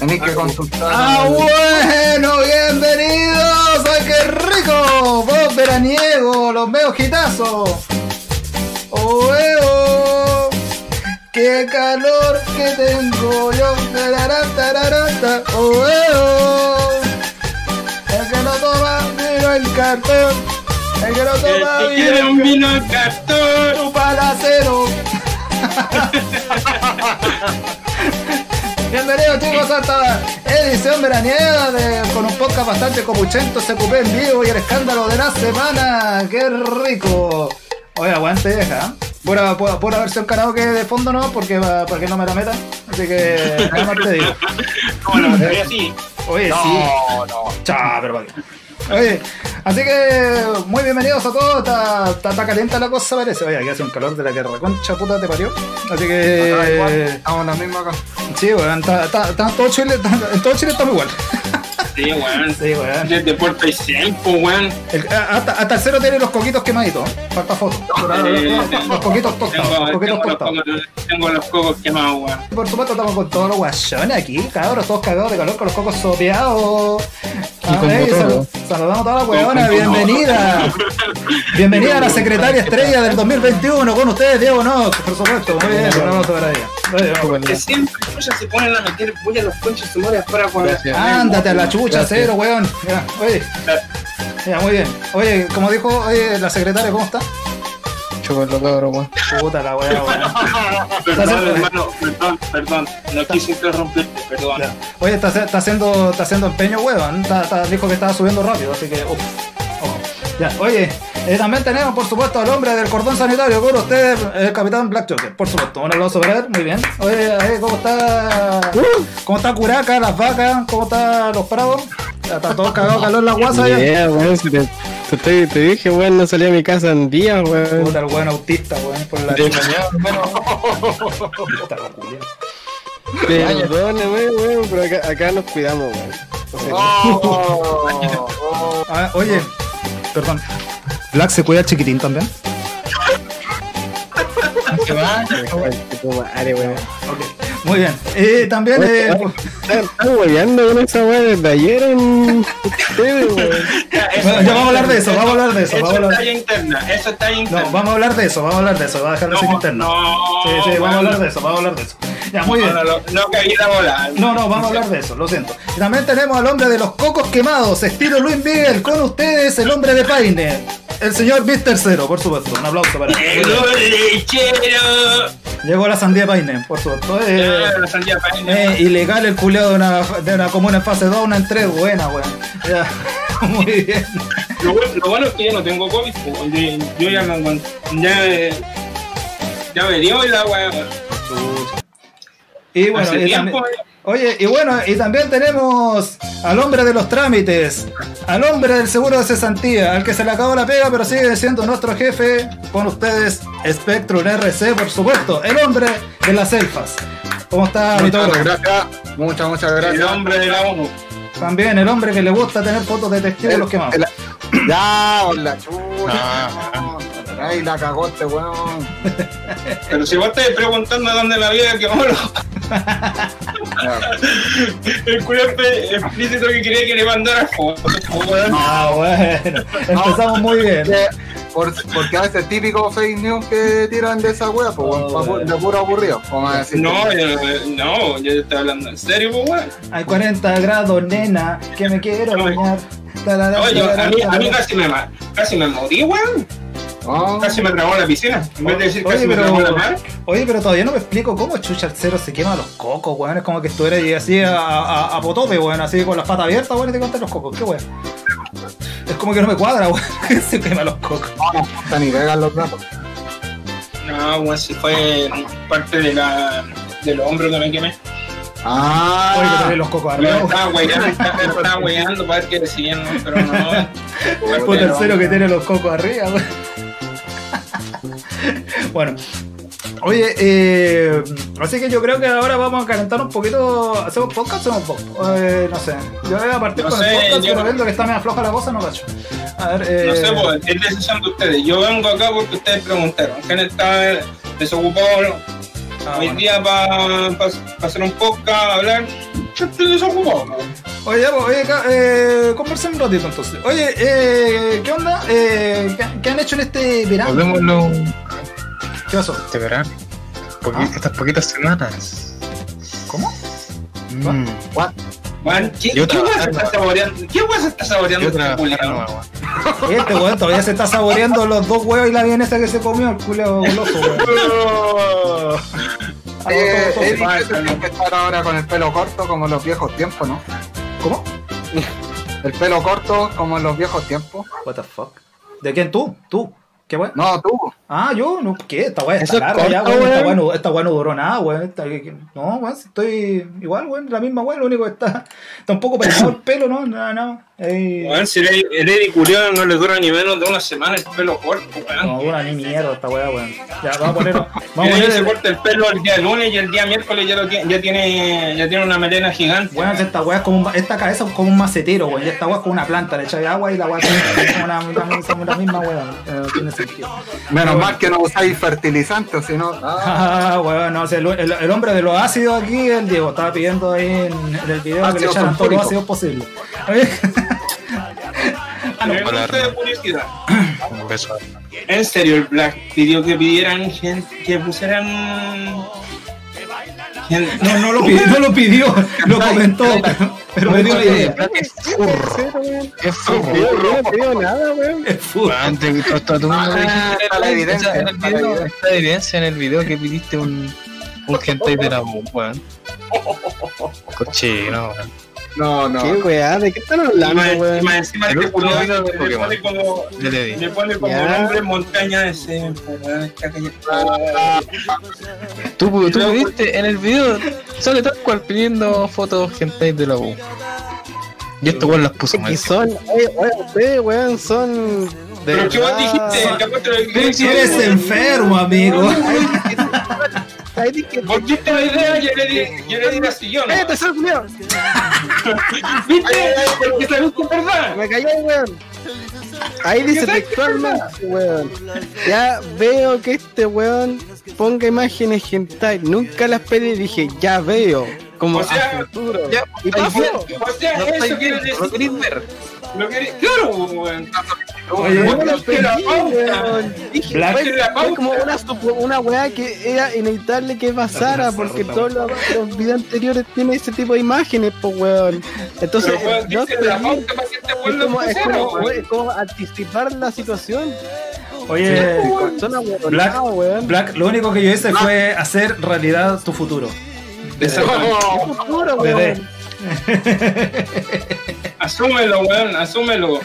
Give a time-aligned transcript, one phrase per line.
[0.00, 0.90] Tenéis que consultar.
[0.94, 3.84] Ah, bueno, bienvenidos.
[3.84, 5.26] ¡Ay, qué rico!
[5.26, 7.70] Vos veraniego, los meos gitazos.
[8.88, 10.48] ¡Oh, eh, oh!
[11.30, 13.74] ¡Qué calor que tengo yo!
[13.92, 15.42] Tarara, tarara, ta.
[15.54, 17.00] ¡Oh, eh, oh!
[18.08, 20.34] El que no toma vino el cartón.
[21.06, 23.80] El que no toma El que quiere un vino vino cartón.
[23.84, 24.86] un palacero.
[28.90, 30.20] Bienvenidos chicos a esta
[30.68, 35.06] edición veraniega de, con un podcast bastante copuchento, se ocupé en vivo y el escándalo
[35.08, 36.26] de la semana.
[36.28, 37.48] ¡Qué rico!
[37.96, 38.94] Oye, aguante vieja.
[39.24, 42.34] Pura, pura, pura versión karaoke de fondo no, porque va- para que no me la
[42.34, 42.58] metan.
[42.90, 44.34] Así que nada más te digo.
[45.04, 45.38] ¿Cómo no?
[45.38, 45.92] Sería así.
[46.26, 46.52] Oye, sí.
[47.08, 47.44] No, no.
[47.62, 48.32] Chao, pero para qué.
[48.92, 49.20] Oye,
[49.64, 51.58] así que muy bienvenidos a todos.
[51.58, 53.44] Está, está, está caliente la cosa, parece.
[53.44, 55.52] Oye, aquí hace un calor de la que reconcha puta te parió.
[55.90, 57.04] Así Acá igual, que.
[57.04, 57.90] Estamos en la misma acá.
[58.36, 59.94] Sí, weón, está, está, está todo Chile,
[60.32, 61.08] en todo Chile estamos igual.
[62.04, 62.54] Sí, weón.
[62.54, 63.08] Sí, weón.
[63.08, 64.68] Desde Puerto Aysén, pues, weón.
[64.92, 67.08] El- hasta, hasta el cero tiene los coquitos quemaditos.
[67.34, 67.76] Falta foto.
[68.30, 69.68] Eh, Los coquitos tostados.
[69.68, 70.62] Tengo, Los coquitos tengo, los tostados.
[70.64, 72.38] cocos, tengo los cocos quemados, weón.
[72.54, 75.74] Por supuesto estamos con todos los guachones aquí, cabros, todos cagados de calor con los
[75.76, 77.02] cocos sopeados.
[77.62, 78.16] Y botoro.
[78.16, 80.72] salu- saludamos a toda la huevona, con- bienvenida.
[81.56, 85.58] Bienvenida a la secretaria estrella del 2021 con ustedes, Diego Nox, por supuesto.
[85.62, 86.68] Muy bien, un aplauso para ella.
[86.92, 87.42] Muy bien.
[87.42, 90.96] Que siempre se ponen a meter bulla a los conchos madre afuera Gracias.
[90.96, 92.08] Ándate a la chucha, Gracias.
[92.08, 92.68] cero, weón.
[92.86, 93.42] Ya, oye,
[94.46, 94.86] ya, muy bien.
[95.12, 97.18] Oye, como dijo oye, la secretaria, ¿cómo está?
[98.22, 99.10] Chupa los cabros, weón.
[99.40, 100.20] Puta la weá, weón.
[101.04, 102.88] Perdón, hermano, perdón, perdón.
[103.14, 104.62] No quise interrumpirte, perdón.
[105.00, 107.22] Oye, está, está haciendo, está haciendo empeño, weón.
[107.22, 109.04] Está- está- dijo que estaba subiendo rápido, así que.
[110.38, 110.88] Ya, oye,
[111.38, 115.36] también tenemos, por supuesto, al hombre del cordón sanitario con usted, el capitán Black Joker,
[115.36, 115.80] por supuesto.
[115.82, 116.80] Un aplauso para él, muy bien.
[116.98, 118.60] Oye, eh, ¿cómo está?
[119.24, 120.64] ¿Cómo está Curaca, las vacas?
[120.68, 121.82] ¿Cómo están los prados?
[122.24, 123.78] Está todo cagado calor la guasa ya.
[123.78, 124.68] Yeah, weón, si te,
[125.10, 127.84] te, te- te dije, weón, no salí a mi casa en días, weón.
[127.84, 129.60] Puta, el weón autista, weón, por la De Puta
[131.76, 132.18] la culia.
[133.26, 136.10] Perdone, weón, weón, pero acá, acá nos cuidamos, weón.
[136.52, 138.84] O sea, Oh, oh.
[138.88, 139.40] Ah, oye,
[140.14, 140.40] perdón.
[141.12, 142.28] ¿Black se cuida chiquitín también?
[144.86, 145.24] ¿Qué va?
[146.54, 146.76] weón,
[147.64, 147.94] muy bien.
[148.16, 149.10] Eh, también, eh,
[149.68, 153.50] Están hueveando con esa weón desde ayer en ustedes, weón.
[154.22, 155.96] Bueno, ya vamos a hablar de eso, vamos a hablar de eso, Eso vamos a
[155.98, 157.60] es hablar- talla interna, eso es talla interna.
[157.62, 159.36] No, vamos a hablar de eso, vamos a hablar de eso, va a dejar de
[159.36, 159.84] ser No, interno.
[159.84, 161.96] no, sí, sí, vamos a hablar de eso, vamos a hablar de eso.
[162.32, 162.72] Ya, muy bien.
[163.12, 164.10] No, caí la bola.
[164.14, 165.54] No, no, vamos a hablar de eso, lo siento.
[165.76, 169.68] Y también tenemos al hombre de los cocos quemados, estilo Luis Miguel, con ustedes, el
[169.70, 170.64] hombre de Paine,
[171.00, 171.76] el señor Mr.
[171.76, 172.52] Cero, por supuesto.
[172.58, 173.44] Un aplauso para él.
[173.44, 175.26] Llegó el lechero.
[175.64, 177.18] Llegó la sandía Paine, por supuesto.
[177.26, 177.49] Eh,
[178.30, 178.64] Paine.
[178.74, 181.68] eh, ilegal el culeado de una, de una comuna en fase 2, una en 3,
[181.68, 182.32] buena, weón.
[183.42, 184.04] Muy bien.
[184.62, 186.12] Lo, bueno, lo bueno es que yo no tengo COVID.
[186.26, 187.60] Yo, yo ya, me-
[188.02, 188.54] ya, eh,
[189.74, 190.70] ya me dio la weá.
[192.74, 196.94] Y bueno, Hace y tiempo, también- oye, y bueno, y también tenemos al hombre de
[196.94, 197.86] los trámites,
[198.26, 201.34] al hombre del seguro de cesantía, al que se le acabó la pega, pero sigue
[201.36, 202.48] siendo nuestro jefe.
[202.72, 203.40] Con ustedes,
[203.70, 205.86] Spectrum RC, por supuesto, el hombre
[206.26, 206.94] de las elfas.
[207.50, 208.44] ¿Cómo está, mi Muchas toro?
[208.44, 208.86] gracias.
[209.16, 210.04] Muchas, muchas el gracias.
[210.10, 210.88] hombre de la ONU.
[211.38, 213.94] También el hombre que le gusta tener fotos de testigos los quemados.
[213.94, 214.06] El-
[214.68, 216.48] Ya, la chucha.
[217.40, 218.86] Ay, la cagó este weón.
[219.88, 222.06] Pero si vos estás preguntando dónde la vida que vamos
[225.06, 227.92] el culo explícito que quería que le mandara fotos.
[228.52, 230.84] Ah, bueno, empezamos muy bien.
[230.84, 231.06] Que-
[231.54, 235.54] por- porque a veces típico fake news que tiran de esa wea, pues Oh, de
[235.56, 236.22] puro aburrido.
[236.58, 236.80] Decir.
[236.80, 237.26] No, yo,
[237.76, 239.64] no, yo te estoy hablando en serio, pues, weón.
[239.90, 242.78] Hay 40 grados, nena, que me quiero bañar.
[243.62, 244.50] Oye, a mí, a mí tarara.
[244.50, 244.88] casi, me,
[245.34, 246.46] casi me morí, weón.
[247.40, 248.42] Casi me tragó la piscina.
[248.58, 249.96] En vez de decir Oye, casi me pero- tragó en la mar.
[250.26, 253.36] Oye, pero todavía no me explico cómo chucha el cero se quema los cocos, weón.
[253.38, 256.44] Es como que estuviera ahí así a, a, a potope, weón, así con las patas
[256.44, 257.56] abiertas, weón, y te contan los cocos.
[257.56, 257.82] ¿Qué weón?
[259.08, 261.30] Es como que no me cuadra, weón, que se quema los cocos.
[261.54, 262.80] no, no, ni pegan los gatos.
[264.06, 265.30] No, weón, si fue
[265.68, 266.64] parte de la,
[267.04, 267.94] de los hombros que me quemé.
[268.62, 270.44] Ah, Oye, que tenés los cocos Me arriba.
[270.44, 273.88] estaba weyando, me estaba- me weyando para ver qué decían, pero no.
[274.66, 276.44] Puta el cero que tiene los cocos arriba, weón.
[278.92, 279.16] Bueno.
[280.02, 281.22] Oye, eh,
[281.60, 283.98] así que yo creo que ahora vamos a calentar un poquito.
[284.02, 285.08] ¿Hacemos podcast o podcast?
[285.36, 285.94] Eh, no sé.
[286.24, 288.20] Yo voy a partir No con sé, el podcast, yo- pero viendo que está medio
[288.20, 289.04] floja la cosa, no cacho.
[289.58, 291.64] A ver, eh, No sé, pues, es decisión de ustedes.
[291.64, 293.36] Yo vengo acá porque ustedes preguntaron.
[293.46, 294.20] ¿Quién está
[294.58, 295.36] desocupado
[296.06, 296.38] Ah, Hoy bueno.
[296.40, 297.28] día para
[297.82, 299.06] hacer un podcast, hablar.
[299.54, 300.46] Yo estoy desocupado.
[301.04, 303.58] Oye, pues, oye, eh, conversemos un ratito entonces.
[303.64, 305.22] Oye, eh, ¿qué onda?
[305.28, 307.30] Eh, ¿qué, qué han hecho en este verano?
[307.30, 307.90] Volvémoslo
[309.10, 309.36] ¿Qué pasó?
[309.46, 309.90] este verano.
[310.62, 310.90] Poqui- Ah.
[310.94, 312.34] Estas poquitas semanas.
[313.06, 313.32] ¿Cómo?
[314.10, 314.46] Mm.
[315.44, 317.26] Man, ¿qué, ¿qué weá se está saboreando?
[317.32, 319.06] ¿Qué weá se está saboreando este culiao?
[319.06, 319.94] weón.
[319.94, 323.10] Este weón todavía se está saboreando los dos huevos y la vienesa que se comió
[323.10, 325.60] el culeo goloso, weón.
[326.48, 326.94] Eh,
[327.48, 330.40] tiene que estar ahora con el pelo corto como en los viejos tiempos, ¿no?
[331.02, 331.22] ¿Cómo?
[332.42, 334.46] El pelo corto como en los viejos tiempos.
[334.64, 335.20] What the fuck?
[335.60, 336.16] ¿De quién tú?
[336.30, 336.52] ¿Tú?
[336.90, 337.12] ¿Qué weón?
[337.14, 337.56] No, tú.
[337.88, 338.86] Ah, yo, no, ¿qué?
[338.86, 340.02] Esta weá está es larga ya, weón.
[340.02, 341.62] Esta weá no, esta weá no duró nada, weón.
[341.62, 341.84] Esta-
[342.34, 345.24] no, weón, estoy igual, weón, la misma weón, lo único que está,
[345.60, 346.84] está un poco pesado el pelo, ¿no?
[346.86, 347.46] Nada, nada.
[347.62, 350.94] Ey, Weón, si el el Eddie culiao no le dura ni menos de una semana
[350.96, 352.06] el pelo corto, weón.
[352.06, 353.52] no dura ni mierda esta weá, weón.
[353.84, 356.54] Ya, vamos a poner, vamos a Eddie se poner, corta el pelo el día lunes
[356.54, 359.76] y el día miércoles ya, lo tiene, ya, tiene, ya tiene una melena gigante.
[359.76, 362.22] weón, esta weá es como un, esta cabeza es como un macetero, weón.
[362.24, 364.64] Y esta weá es como una planta, le echáis agua y la weá es como
[364.64, 366.02] una, una, una, una misma weá.
[366.28, 367.10] Eh, No tiene sentido.
[367.50, 369.72] Menos mal que no usáis fertilizantes, sino.
[369.82, 373.52] Ah, Ah, weón, no el, el- el hombre de los ácidos aquí, el Diego, estaba
[373.52, 376.48] pidiendo ahí en, en el video que le Ácido echaran todos los ácidos posibles.
[379.06, 380.26] de curiosidad.
[380.90, 381.36] Un beso.
[381.88, 385.06] En serio, el Black pidió que pidieran gente, que pusieran.
[387.28, 388.94] gente- No, no lo pidió, no lo pidió,
[389.26, 389.84] lo comentó,
[390.54, 391.34] pero, me dio la idea.
[391.54, 392.62] Es furro.
[393.02, 394.02] Es furro.
[394.02, 395.04] No digo nada, weón.
[395.06, 395.18] Es
[396.38, 399.38] tú mismo Ah, la en el- evidencia, en el está la video- evidencia.
[399.38, 400.72] en el video que pidiste un,
[401.28, 402.60] un hentai de la weón.
[404.16, 405.29] Cochino, weón.
[405.56, 406.02] No, no.
[406.02, 406.58] ¿Qué weá?
[406.58, 407.84] ¿De qué están hablando, weón?
[407.84, 408.72] más encima de le Pokémon.
[409.38, 412.72] pone como, le pone como nombre montaña de ese.
[415.76, 417.38] Tú, tú pidiste en el video,
[417.78, 420.36] sale tal cual pidiendo fotos hentai de la U.
[421.62, 422.50] Y esto weón las puso mal.
[422.50, 425.06] Que son, oye, oye, ustedes, weón, son.
[425.06, 429.10] De Pero que vos dijiste, que lo que Eres enfermo, amigo.
[430.80, 433.64] Ahí dije, Vos diste la idea yo le di, yo le di la sillón.
[433.68, 434.44] ¡Cállate, soy culiao!
[436.08, 436.54] ¿Viste?
[436.78, 437.96] Porque es verdad.
[437.96, 438.78] Me cayó, weón.
[439.84, 441.70] Ahí dice ¿Qué textualmente, weón.
[442.26, 444.18] Ya veo que este weón
[444.56, 445.98] ponga imágenes hentai.
[445.98, 448.06] Nunca las pedí, dije, ya veo.
[448.38, 449.50] Como O sea, a futuro.
[449.50, 450.18] Ya, y pasó.
[450.20, 452.10] O sea, No eso lo decir.
[452.12, 452.42] ver.
[452.98, 454.30] Lo que claro, weón.
[454.90, 455.44] Oye, Vos
[457.76, 458.14] la pauta.
[458.16, 458.56] como una,
[458.98, 463.92] una weá que era inevitable que pasara porque todos los, los videos anteriores tienen ese
[463.92, 465.42] tipo de imágenes, pues weón.
[465.80, 470.30] Entonces, Pero la pauta para que este es como, es como, es como anticipar la
[470.32, 470.92] situación.
[471.68, 472.20] Oye,
[473.08, 473.86] Black, weón.
[473.86, 476.88] Black, lo único que yo hice fue hacer realidad tu futuro.
[477.58, 479.34] Futuro, Bebé.
[479.34, 479.59] weón.
[481.78, 483.28] Asúmelo, weón, asúmelo.
[483.38, 483.40] Lo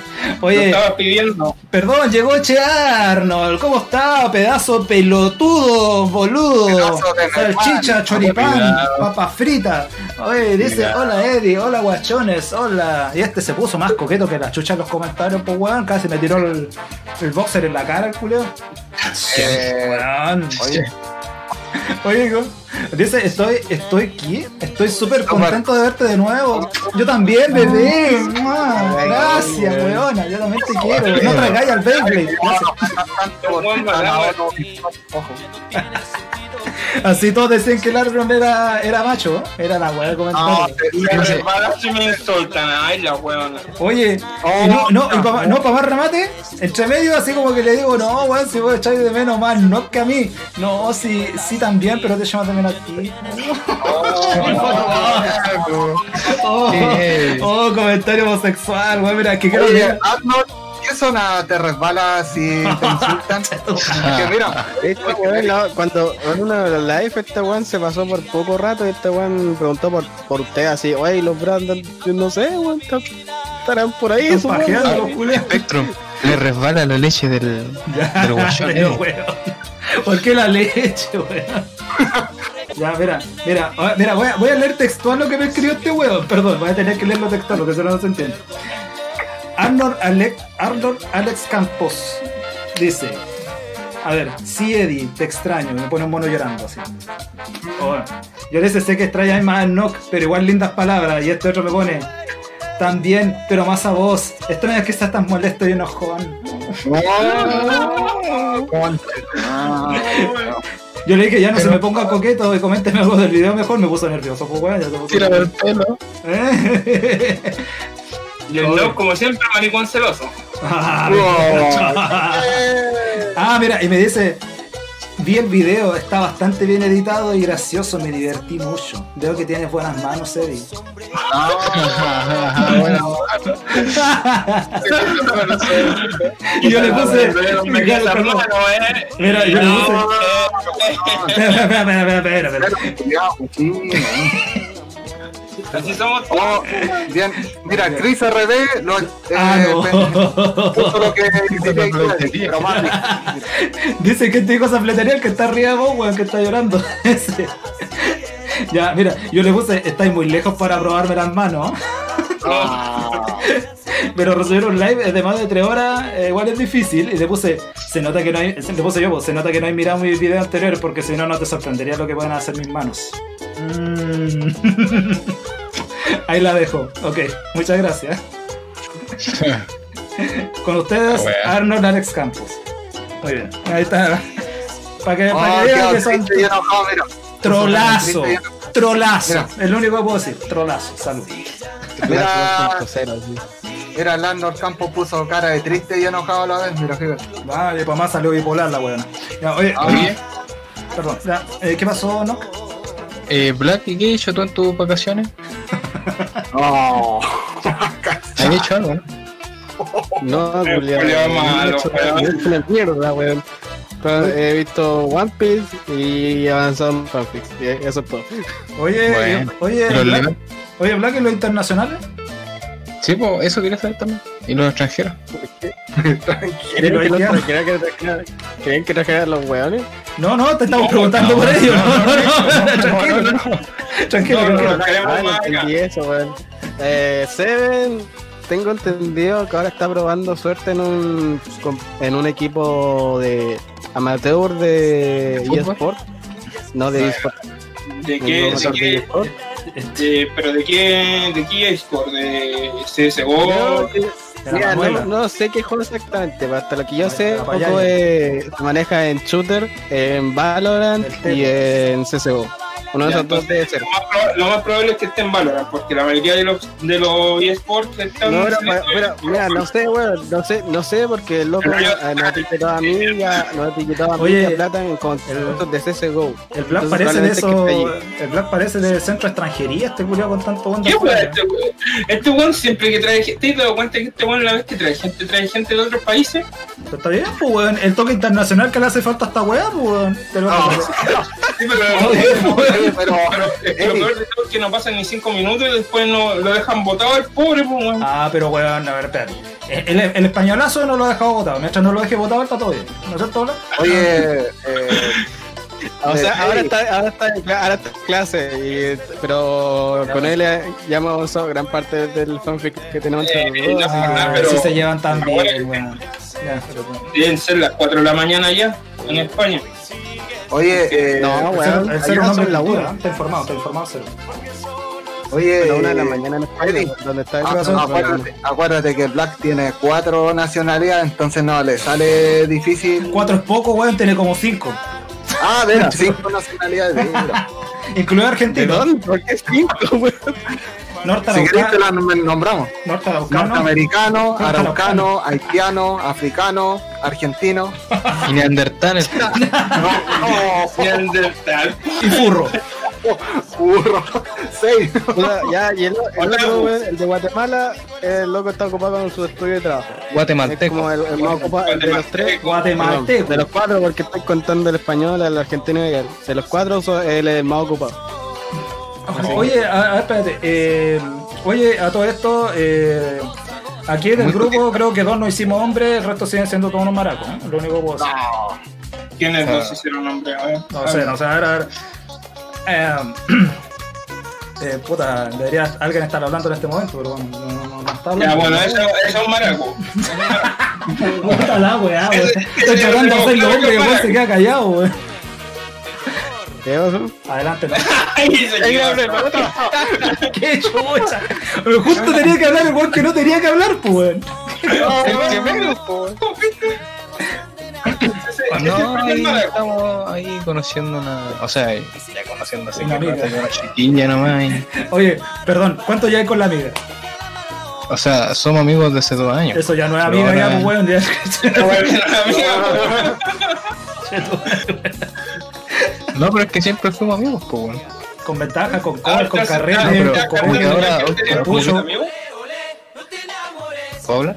[0.47, 1.55] Oye, estaba pidiendo.
[1.71, 3.59] perdón, llegó Che Arnold.
[3.61, 4.29] ¿Cómo está?
[4.29, 6.65] Pedazo pelotudo, boludo.
[6.67, 9.87] Pedazo de Salchicha, choripán, papas fritas.
[10.23, 13.11] Oye, dice, hola Eddie, hola guachones, hola.
[13.15, 15.85] Y este se puso más coqueto que la chucha en los comentarios, pues weón.
[15.85, 16.67] Casi me tiró el,
[17.21, 18.45] el boxer en la cara el culeo.
[19.37, 20.49] Eh, Weón.
[20.61, 20.83] oye,
[22.05, 22.31] Oye,
[22.91, 26.69] dice, estoy, estoy aquí, estoy súper contento de verte de nuevo.
[26.95, 28.23] Yo también, bebé.
[29.05, 31.23] Gracias, weona, yo también te quiero.
[31.23, 32.37] No traigáis al Beyblade.
[35.71, 36.34] Gracias.
[37.03, 39.63] Así todos decían que el árbol era, era macho, ¿eh?
[39.65, 40.67] era la weá de No,
[41.83, 42.69] No me insultan.
[42.81, 43.59] Ay, la weona.
[43.79, 44.17] Oye,
[44.67, 47.97] no, no, y pa- no, para más remate, entre medio así como que le digo,
[47.97, 50.31] no, weón, si vos echáis de menos más, no que a mí.
[50.57, 53.11] No, sí, sí también, pero te llamo también a ti.
[56.43, 56.71] Oh,
[57.41, 59.97] oh, comentario homosexual, weón, mira, que quiero Oye,
[60.99, 61.17] ver.
[61.17, 63.43] Arnold, ¿qué zona te resbala si te insultan?
[64.17, 68.05] que mira, Este weón, la- cuando en una de las live, este weón se pasó
[68.05, 72.13] por poco rato y este weón preguntó por, por usted así, oye, los Brandon, yo
[72.13, 74.59] no sé, weón, estarán por ahí, Están supongo".
[74.61, 75.35] pajeando los.
[75.35, 75.87] Spectrum
[76.23, 78.71] le resbala la leche del, del guachón.
[78.73, 78.97] Pero, eh.
[78.99, 79.25] weón,
[80.03, 81.65] ¿Por qué la leche, weón?
[82.77, 85.91] Ya, mira, mira, mira, voy a, voy a leer textual lo que me escribió este
[85.91, 86.25] weón.
[86.27, 88.35] Perdón, voy a tener que leerlo textual porque eso no se entiende.
[89.57, 92.17] Arnold Alex, Arnold Alex Campos
[92.79, 93.09] dice:
[94.03, 95.71] A ver, sí, Eddie, te extraño.
[95.73, 96.79] Me pone un mono llorando así.
[97.81, 97.95] Oh,
[98.51, 101.25] yo les sé que extraña más al Nock, pero igual lindas palabras.
[101.25, 101.99] Y este otro me pone:
[102.79, 104.33] También, pero más a vos.
[104.49, 106.41] Extraña que estás tan molesto y enojón.
[111.07, 113.77] Yo le dije, ya no se me ponga coqueto y coménteme algo del video mejor,
[113.77, 115.99] me puso nervioso, pues weón, ya te puso Tira del pelo.
[116.25, 117.53] ¿Eh?
[118.51, 120.29] Y el no, como siempre, maricón celoso.
[120.63, 121.09] Ah,
[123.37, 124.37] Ah, mira, y me dice,
[125.19, 129.05] vi el video, está bastante bien editado y gracioso, me divertí mucho.
[129.15, 130.61] Veo que tienes buenas manos, Eddie.
[136.61, 137.27] y yo le puse...
[137.27, 137.67] Perdón.
[139.19, 139.91] Mira, yo le puse...
[141.27, 142.69] Espera, espera, espera, espera,
[145.73, 146.23] Así somos.
[146.29, 146.63] Oh,
[147.13, 147.31] bien,
[147.63, 149.83] mira, Chris RB lo, eh, Ah, no.
[150.73, 151.73] puso lo que dice.
[153.99, 156.41] Dice que te dijo esa fletería el que está arriba de vos, weón, que está
[156.41, 156.81] llorando.
[158.71, 161.73] Ya, mira, yo le puse, estáis muy lejos para probarme las manos.
[162.45, 163.37] Ah,
[164.15, 167.09] Pero recibir un live de más de 3 horas eh, igual es difícil.
[167.11, 167.57] Y le puse,
[167.91, 169.97] se nota que no hay, le puse yo, pues, se nota que no hay mirado
[169.99, 173.09] mis videos anteriores porque si no, no te sorprendería lo que pueden hacer mis manos.
[173.59, 174.51] Mm.
[176.27, 176.89] Ahí la dejo.
[177.03, 177.19] Ok,
[177.53, 178.19] muchas gracias.
[180.65, 181.37] Con ustedes, bueno.
[181.45, 182.51] Arnold Alex Campos.
[183.23, 184.19] Muy bien, ahí está.
[185.03, 187.03] Para que, oh, para que vean qué que son triste y enojado, mira.
[187.41, 188.23] trolazo.
[188.71, 189.33] Trolazo.
[189.33, 189.47] Mira.
[189.65, 190.39] Es lo único que puedo decir.
[190.47, 190.97] Trolazo.
[190.97, 191.27] Salud.
[192.07, 193.35] Mira, 2.0, sí.
[193.97, 197.23] mira, Landor Campos puso cara de triste y enojado a la vez, mira, fíjate.
[197.45, 199.05] Vale, para más salió bipolar la weona.
[199.41, 199.85] Ya, oye, Ah.
[199.87, 200.15] Oye,
[200.95, 201.17] perdón.
[201.25, 202.39] Ya, eh, ¿Qué pasó, no?
[203.29, 205.27] Eh, Black, ¿y qué has hecho tú en tus vacaciones?
[206.57, 207.19] Oh.
[207.65, 209.01] ¿Has hecho algo, no?
[210.21, 211.33] No, Julián.
[211.33, 211.77] malo.
[212.21, 213.43] Es una mierda, weón.
[214.03, 217.43] He visto One Piece y he avanzado en fanfic.
[217.59, 218.21] y Eso es todo.
[218.79, 220.35] Oye, Bueno, oye, Black,
[220.79, 221.97] oye, Black, ¿y los internacionales?
[223.01, 224.21] Sí, pues eso quería saber también.
[224.47, 225.13] ¿Y los extranjeros?
[226.03, 227.79] ¿Y ¿Creen que,
[228.63, 229.81] ¿Creen que trajeran los weones?
[230.17, 231.73] No, no, te estamos preguntando no, por no, ello.
[231.75, 233.59] no, No, no, no, no,
[234.09, 234.79] Tranquilo, no, no.
[234.79, 236.33] Tranquilo, No, Ah, entendí eso, weón.
[236.79, 237.99] Eh, Seven,
[238.49, 241.41] tengo entendido que ahora está probando suerte en un
[242.01, 243.57] en un equipo de
[243.93, 245.97] amateur de eSport.
[246.73, 247.35] No de eSport.
[248.05, 248.53] ¿De qué?
[248.53, 248.95] ¿De qué?
[248.97, 249.29] eSport.
[249.97, 251.31] de- ¿Pero de qué?
[251.33, 252.07] ¿De qué eSport?
[252.11, 253.89] ¿De CSGO?
[254.51, 257.69] Mira, no, no sé qué juego exactamente, pero hasta lo que yo sé, payaya.
[257.81, 262.47] eh, se maneja en shooter, en Valorant y en CSGO.
[262.95, 263.81] Uno de esos dos debe ser.
[263.81, 266.69] Lo más, lo más probable es que esté en Valorant, porque la mayoría de los,
[266.81, 270.81] de los eSports están No, pero, en pero, mira, no sé, weón, no sé, no
[270.81, 274.41] sé porque el loco Pero nos etiquetó a mí, ya, nos etiquetó a mí Oye,
[274.41, 276.33] y a plata en concursos de CSGO.
[276.55, 277.93] El Black Entonces, parece de eso.
[278.21, 280.89] El Black parece de centro extranjería, este culiao con tanto onda.
[280.89, 281.71] ¿Qué weón este weón?
[282.07, 284.75] Este weón siempre que trae gente, ¿te dado cuenta que este weón la vez que
[284.75, 286.45] trae gente, trae gente de otros países?
[286.85, 287.77] Pero está bien, pues, weón.
[287.81, 290.17] El toque internacional que le hace falta a esta weá, pues, weón.
[290.31, 290.71] Te lo No.
[291.57, 293.15] Sí, pero, Oye, pero,
[293.61, 296.07] pero que lo peor de todo es que no pasan ni cinco minutos y después
[296.07, 298.01] no, lo dejan botado al pobre, pues weón.
[298.03, 299.33] Ah, pero weón, a ver, espérate.
[299.69, 301.59] El, el españolazo no lo ha dejado votado.
[301.59, 302.85] Mientras no lo deje votado, está todo bien.
[303.09, 303.47] ¿No es cierto,
[303.79, 305.25] oye, eh,
[306.03, 307.25] O sea, Eh, ahora está, ahora está,
[307.63, 308.51] ahora está en clase,
[308.97, 313.51] y, pero con él eh, ya hemos avanzado gran parte del fanfic que tenemos Eh,
[313.73, 315.97] no, Ah, pero- sí se llevan tan bien, bueno.
[317.13, 318.77] Deben ser las 4 de la mañana ya,
[319.07, 319.61] en España.
[320.49, 322.89] Oye, eh, No, weón, el cero allá un hombre son la de cultura, una.
[322.91, 322.93] ¿eh?
[322.97, 324.05] Está informado, está informado, cero.
[325.31, 328.95] oye, una de la mañana en España, Eddie, donde está el ah, no, acuérdate, acuérdate
[328.95, 333.09] que Black tiene cuatro nacionalidades, entonces no le sale difícil.
[333.11, 334.73] Cuatro es poco, weón, tiene como cinco.
[335.41, 337.07] Ah, ver, cinco nacionalidades.
[337.95, 339.05] Incluido ¿De argentino, dónde?
[339.05, 340.13] ¿Por qué cinco, weón?
[341.03, 342.67] Si querés te las nom- nombramos.
[342.85, 344.37] norteamericano, Norteamericano, Norteamericano.
[344.47, 347.71] araucano, haitiano, africano, argentino.
[348.29, 349.09] Y Neandertales.
[350.77, 351.75] Neandertal.
[352.01, 352.47] y furro.
[353.59, 354.03] Burro.
[354.59, 354.89] Seis.
[355.05, 359.25] Puta, ya, y el, el otro, el de Guatemala, el loco está ocupado con su
[359.25, 359.89] estudio de trabajo.
[360.09, 360.75] Es Guatemalteco.
[360.75, 362.41] como el, el más ocupado el de los tres.
[362.41, 363.29] Guatemalteco.
[363.29, 366.07] de los cuatro, porque estoy contando el español, el argentino y el.
[366.25, 368.14] De los cuatro, él es el más ocupado.
[369.35, 370.39] Oye, a, a- espérate.
[370.41, 371.01] eh,
[371.43, 373.19] oye, a todo esto, eh,
[373.87, 376.69] aquí en el Muy grupo creo que dos no hicimos hombres, el resto siguen siendo
[376.69, 377.27] todos unos maracos.
[377.27, 377.39] ¿eh?
[377.49, 378.13] Lo único que puedo decir.
[379.17, 380.37] ¿Quiénes dos hicieron ver.
[380.71, 381.67] No sé, no sé, a ver, a ver.
[382.67, 382.95] Eh,
[384.61, 388.09] eh, puta, debería alguien estar hablando en este momento, pero bueno, no, no, no está
[388.11, 388.35] hablando.
[388.35, 389.77] Ya, bueno, eso, eso es un maraco.
[391.23, 392.23] Puta la weá, weón.
[392.27, 393.97] Ese- Estoy tratando de no, hacerlo no, hombre no, no.
[393.97, 394.93] se queda callado, weón.
[396.65, 397.09] ¿Qué pasó?
[397.31, 397.75] Adelante, no.
[398.15, 400.31] Ay, se quedó.
[400.33, 401.21] ¡Qué chucha!
[401.63, 404.19] Pero justo tenía que hablar el weón que no tenía que hablar, pues, weón.
[408.27, 411.19] Ese No, ahí estamos ahí conociendo una.
[411.41, 413.27] O sea, ya conociendo así Una que amiga.
[413.39, 414.43] una chiquilla nomás.
[414.43, 416.71] y- Oye, perdón, ¿cuánto ya hay con la amiga?
[417.89, 419.55] O sea, somos amigos de hace dos años.
[419.57, 420.87] Eso ya no es amiga, ya, ahora- pues weón.
[420.87, 420.99] ya.
[421.63, 421.89] Bueno,
[422.25, 423.17] amigo,
[426.17, 427.81] No, pero es que siempre fuimos amigos, pues, weón.
[428.25, 431.79] Con ventaja, con Ah, cover, con carrera, ya, pero ya, con como que ahora- ya,
[431.79, 432.05] amigo.
[434.05, 434.35] ¿Puedo hablar?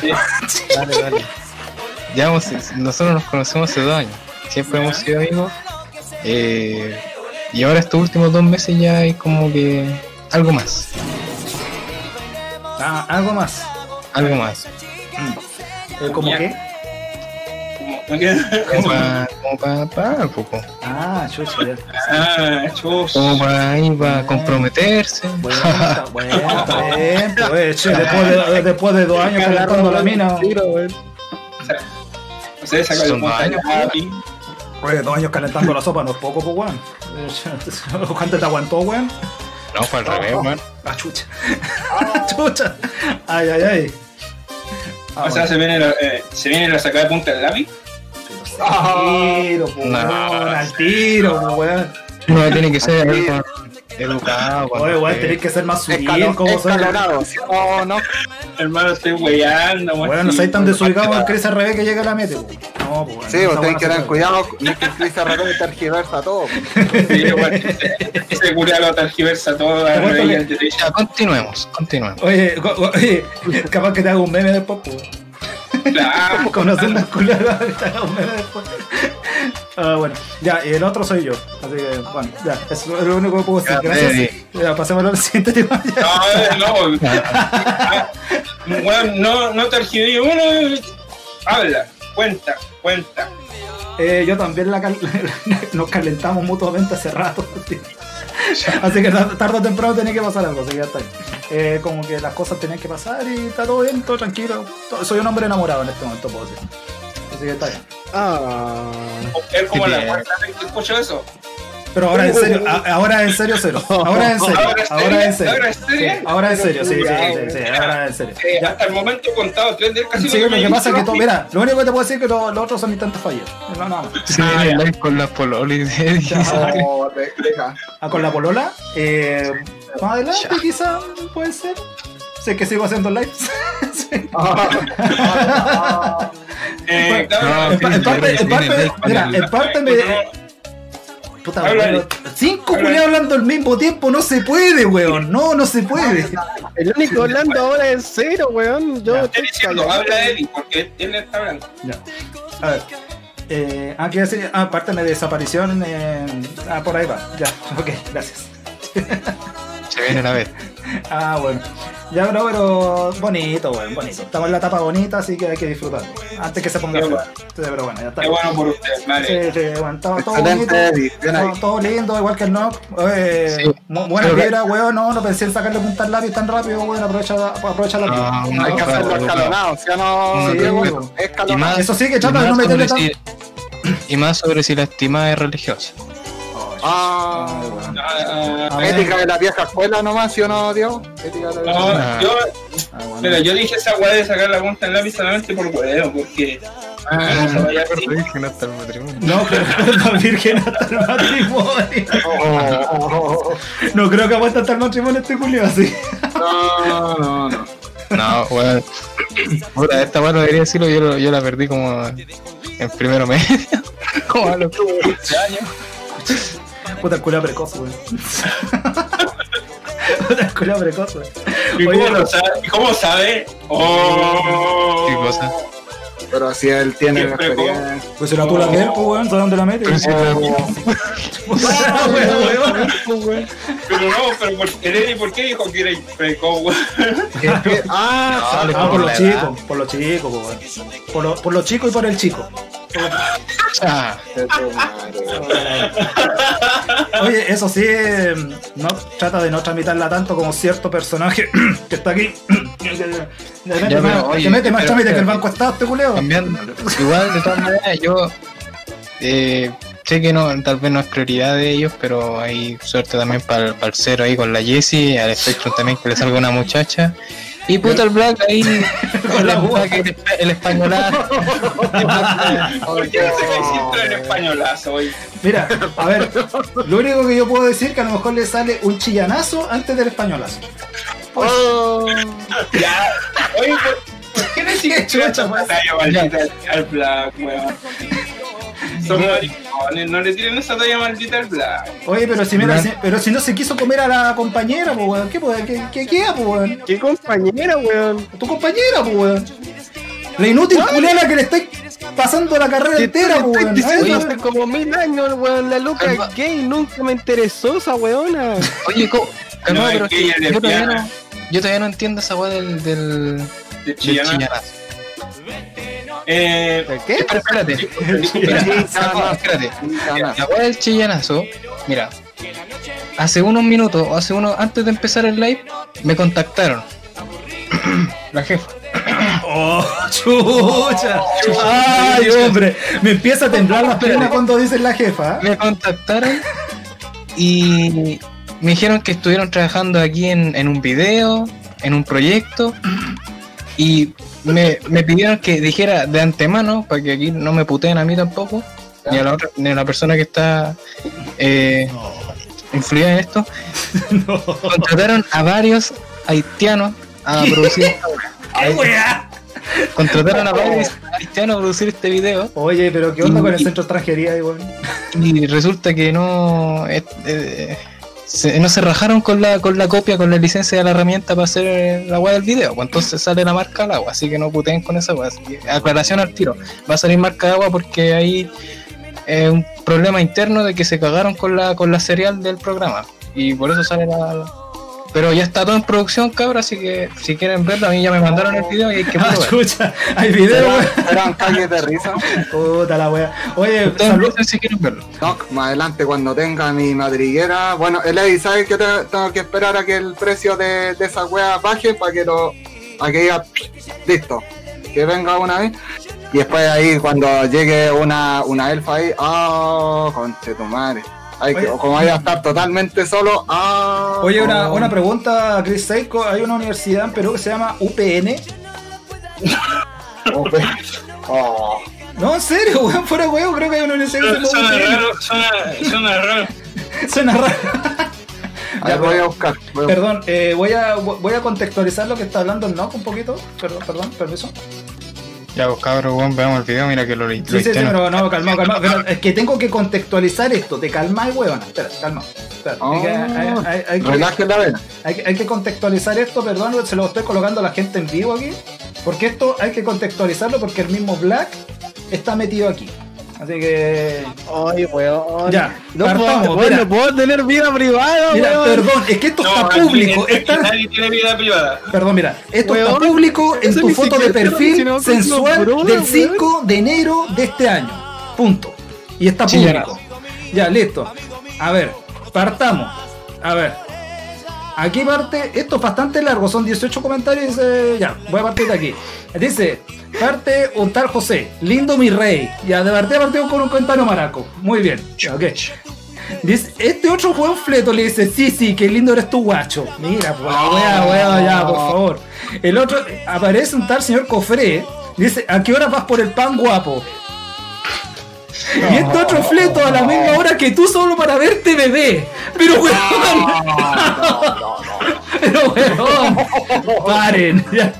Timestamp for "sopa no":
35.80-36.10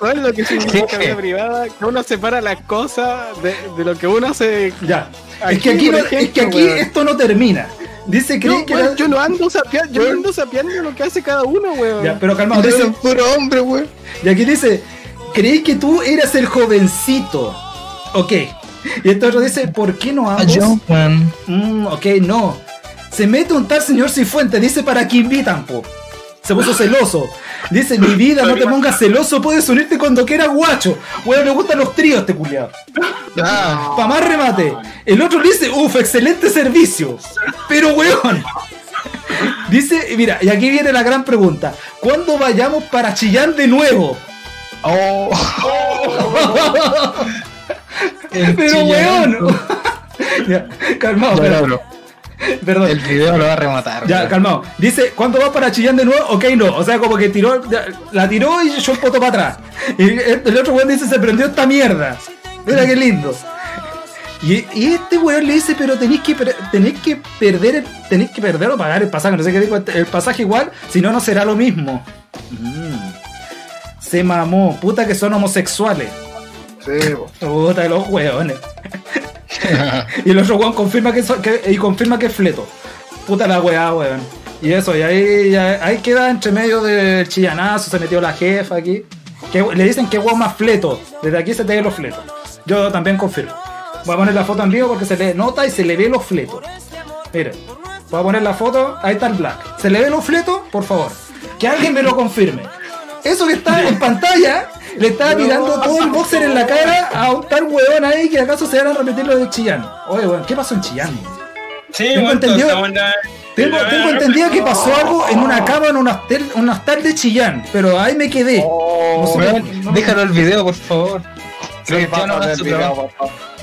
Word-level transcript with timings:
Weón, 0.00 0.22
lo 0.22 0.32
que 0.32 0.44
significa 0.44 0.96
vida 0.98 1.16
privada, 1.16 1.66
que 1.68 1.84
uno 1.84 2.02
separa 2.02 2.40
las 2.40 2.60
cosas 2.62 3.40
de, 3.42 3.54
de 3.76 3.84
lo 3.84 3.96
que 3.96 4.06
uno 4.06 4.28
hace. 4.28 4.72
Ya. 4.86 5.10
Aquí, 5.40 5.54
es 5.56 5.62
que 5.62 5.70
aquí, 5.70 5.90
no- 5.90 5.98
es 5.98 6.30
que 6.30 6.40
aquí 6.40 6.56
weón. 6.64 6.78
esto 6.78 7.04
no 7.04 7.16
termina. 7.16 7.68
Dice 8.06 8.38
que 8.40 8.48
weón, 8.48 8.64
era- 8.68 8.94
yo 8.94 9.08
no 9.08 9.18
ando 9.18 9.50
sapeando, 9.50 9.92
yo 9.92 10.10
ando 10.10 10.32
sapeando 10.32 10.72
lo 10.82 10.94
que 10.94 11.02
hace 11.02 11.22
cada 11.22 11.42
uno, 11.42 11.72
weón. 11.72 12.04
Ya, 12.04 12.18
pero 12.18 12.36
calmado, 12.36 12.62
dice, 12.62 12.84
puro 13.02 13.24
hombre, 13.34 13.60
weón. 13.60 13.88
y 14.22 14.28
aquí 14.28 14.44
dice, 14.44 14.82
creí 15.34 15.62
que 15.62 15.74
tú 15.74 16.02
eras 16.02 16.34
el 16.34 16.46
jovencito. 16.46 17.54
Ok. 18.14 18.32
Y 19.04 19.10
este 19.10 19.26
otro 19.26 19.40
dice, 19.40 19.68
¿por 19.68 19.98
qué 19.98 20.12
no 20.12 20.30
ambos? 20.30 20.46
Mm, 21.46 21.86
ok, 21.86 22.06
no. 22.22 22.56
Se 23.10 23.26
mete 23.26 23.54
un 23.54 23.66
tal 23.66 23.82
señor 23.82 24.10
Cifuentes, 24.10 24.60
dice 24.60 24.82
para 24.82 25.06
que 25.08 25.16
invitan, 25.16 25.64
po. 25.64 25.82
Se 26.42 26.54
puso 26.54 26.72
celoso. 26.72 27.28
Dice, 27.70 27.98
mi 27.98 28.14
vida, 28.14 28.42
no 28.44 28.54
te 28.54 28.66
pongas 28.66 28.98
celoso, 28.98 29.42
puedes 29.42 29.68
unirte 29.68 29.98
cuando 29.98 30.24
quieras 30.24 30.48
guacho. 30.48 30.96
Bueno, 31.26 31.44
le 31.44 31.50
gustan 31.50 31.78
los 31.78 31.94
tríos, 31.94 32.20
este 32.20 32.34
culiado. 32.34 32.70
Ah, 33.42 33.92
Pa' 33.96 34.06
más 34.06 34.26
remate. 34.26 34.74
El 35.04 35.20
otro 35.20 35.42
le 35.42 35.48
dice, 35.50 35.68
uff, 35.68 35.96
excelente 35.96 36.48
servicio. 36.48 37.18
Pero, 37.68 37.90
weón. 37.90 38.42
Dice, 39.68 40.14
mira, 40.16 40.38
y 40.40 40.48
aquí 40.48 40.70
viene 40.70 40.90
la 40.92 41.02
gran 41.02 41.22
pregunta. 41.24 41.74
¿Cuándo 42.00 42.38
vayamos 42.38 42.84
para 42.84 43.12
Chillán 43.12 43.54
de 43.54 43.68
nuevo? 43.68 44.16
oh. 44.82 45.30
Pero, 48.30 48.84
weón. 48.84 49.38
ya, 50.48 50.66
calmado, 50.98 51.44
Ya, 51.44 51.60
bro. 51.60 51.80
Perdón. 52.64 52.88
El 52.90 53.00
video 53.00 53.36
lo 53.36 53.44
va 53.44 53.54
a 53.54 53.56
rematar. 53.56 54.06
Ya, 54.06 54.18
weón. 54.18 54.28
calmado. 54.28 54.62
Dice, 54.78 55.10
¿cuándo 55.14 55.38
vas 55.40 55.50
para 55.50 55.72
Chillán 55.72 55.96
de 55.96 56.04
nuevo? 56.04 56.24
Ok, 56.28 56.44
no. 56.56 56.76
O 56.76 56.84
sea, 56.84 56.98
como 56.98 57.16
que 57.16 57.28
tiró, 57.28 57.60
la 58.12 58.28
tiró 58.28 58.62
y 58.62 58.70
echó 58.70 58.92
el 58.92 58.98
poto 58.98 59.18
para 59.18 59.28
atrás. 59.28 59.58
Y 59.98 60.04
el, 60.10 60.56
otro 60.58 60.72
weón 60.74 60.88
dice, 60.88 61.06
se 61.08 61.18
prendió 61.18 61.46
esta 61.46 61.66
mierda. 61.66 62.16
Mira 62.64 62.86
qué 62.86 62.94
lindo. 62.96 63.34
Y, 64.40 64.64
y 64.72 64.92
este 64.94 65.18
weón 65.18 65.46
le 65.48 65.54
dice, 65.54 65.74
pero 65.76 65.98
tenéis 65.98 66.20
que, 66.20 66.36
tenéis 66.70 67.00
que 67.00 67.20
perder 67.40 67.74
el- 67.76 67.86
tenéis 68.08 68.30
que 68.30 68.40
perder 68.40 68.70
o 68.70 68.76
pagar 68.76 69.02
el 69.02 69.08
pasaje. 69.08 69.36
No 69.36 69.42
sé 69.42 69.50
qué 69.50 69.58
este- 69.58 69.98
el 69.98 70.06
pasaje 70.06 70.42
igual, 70.42 70.70
si 70.90 71.00
no, 71.00 71.10
no 71.10 71.18
será 71.18 71.44
lo 71.44 71.56
mismo. 71.56 72.04
Mm. 72.50 72.98
Se 74.00 74.22
mamó. 74.22 74.78
Puta 74.80 75.06
que 75.08 75.16
son 75.16 75.34
homosexuales. 75.34 76.08
Sí. 76.88 77.14
Puta 77.40 77.88
los 77.88 78.08
weones. 78.08 78.56
y 80.24 80.30
el 80.30 80.38
otro 80.38 80.56
weón 80.56 80.72
confirma 80.72 81.12
que, 81.12 81.22
so- 81.22 81.40
que- 81.42 81.62
y 81.68 81.76
confirma 81.76 82.18
que 82.18 82.26
es 82.26 82.34
fleto. 82.34 82.66
Puta 83.26 83.46
la 83.46 83.60
weá, 83.60 83.92
weón. 83.94 84.20
Y 84.62 84.72
eso, 84.72 84.96
y 84.96 85.02
ahí, 85.02 85.54
ahí 85.54 85.98
queda 85.98 86.30
entre 86.30 86.50
medio 86.50 86.80
del 86.82 87.28
chillanazo, 87.28 87.90
se 87.90 87.98
metió 87.98 88.20
la 88.20 88.32
jefa 88.32 88.76
aquí. 88.76 89.04
Que, 89.52 89.62
le 89.74 89.84
dicen 89.84 90.08
que 90.08 90.18
weón 90.18 90.38
más 90.38 90.56
fleto. 90.56 91.00
Desde 91.22 91.38
aquí 91.38 91.54
se 91.54 91.64
te 91.64 91.76
ve 91.76 91.82
los 91.82 91.94
fletos. 91.94 92.20
Yo 92.66 92.90
también 92.90 93.16
confirmo. 93.16 93.52
Voy 94.04 94.14
a 94.14 94.18
poner 94.18 94.34
la 94.34 94.44
foto 94.44 94.62
en 94.62 94.70
vivo 94.70 94.88
porque 94.88 95.04
se 95.04 95.16
le 95.16 95.34
nota 95.34 95.66
y 95.66 95.70
se 95.70 95.84
le 95.84 95.96
ve 95.96 96.08
los 96.08 96.24
fletos. 96.24 96.62
Miren, 97.32 97.52
voy 98.10 98.20
a 98.20 98.22
poner 98.22 98.42
la 98.42 98.54
foto, 98.54 98.96
ahí 99.02 99.14
está 99.14 99.26
el 99.26 99.34
black. 99.34 99.78
¿Se 99.78 99.90
le 99.90 100.00
ve 100.00 100.10
los 100.10 100.24
fletos? 100.24 100.60
Por 100.72 100.82
favor. 100.84 101.10
Que 101.58 101.68
alguien 101.68 101.92
me 101.92 102.02
lo 102.02 102.16
confirme. 102.16 102.62
Eso 103.24 103.46
que 103.46 103.54
está 103.54 103.86
en 103.86 103.98
pantalla, 103.98 104.68
le 104.98 105.08
estaba 105.08 105.36
tirando 105.36 105.80
todo 105.80 106.02
el 106.02 106.10
boxer 106.10 106.42
en 106.42 106.54
la 106.54 106.66
cara 106.66 107.10
a 107.14 107.32
un 107.32 107.46
tal 107.48 107.64
weón 107.64 108.04
ahí 108.04 108.28
que 108.28 108.40
acaso 108.40 108.66
se 108.66 108.78
van 108.78 108.88
a 108.88 108.92
repetir 108.98 109.26
lo 109.26 109.36
de 109.36 109.48
Chillán. 109.50 109.86
Oye, 110.08 110.26
weón, 110.26 110.44
¿qué 110.44 110.54
pasó 110.56 110.74
en 110.74 110.80
Chillán? 110.80 111.10
Sí, 111.92 112.04
Tengo 112.04 112.20
bueno, 112.22 112.32
entendido- 112.32 112.68
estamos 112.68 112.88
en 112.88 112.94
la- 112.94 113.14
Tengo, 113.56 113.76
tengo 113.90 114.10
entendido 114.10 114.50
que 114.50 114.62
pasó 114.62 114.94
algo 114.94 115.26
en 115.28 115.40
una 115.40 115.64
cama 115.64 115.88
en 115.88 115.96
un 115.96 116.06
hostal, 116.06 116.46
un 116.54 116.68
hostal 116.68 117.02
de 117.02 117.14
Chillán, 117.14 117.64
pero 117.72 117.98
ahí 117.98 118.14
me 118.14 118.30
quedé. 118.30 118.58
No 118.58 119.26
sé, 119.26 119.38
Weón, 119.38 119.84
no- 119.84 119.92
déjalo 119.92 120.22
el 120.22 120.28
video, 120.28 120.64
por 120.64 120.74
favor. 120.74 121.22
Creo 121.88 122.10
que 122.10 122.16
ya 122.16 122.26
no 122.26 122.34
Pasa 122.38 122.50
hace 122.52 122.56
su 122.58 122.64
trabajo. 122.66 123.10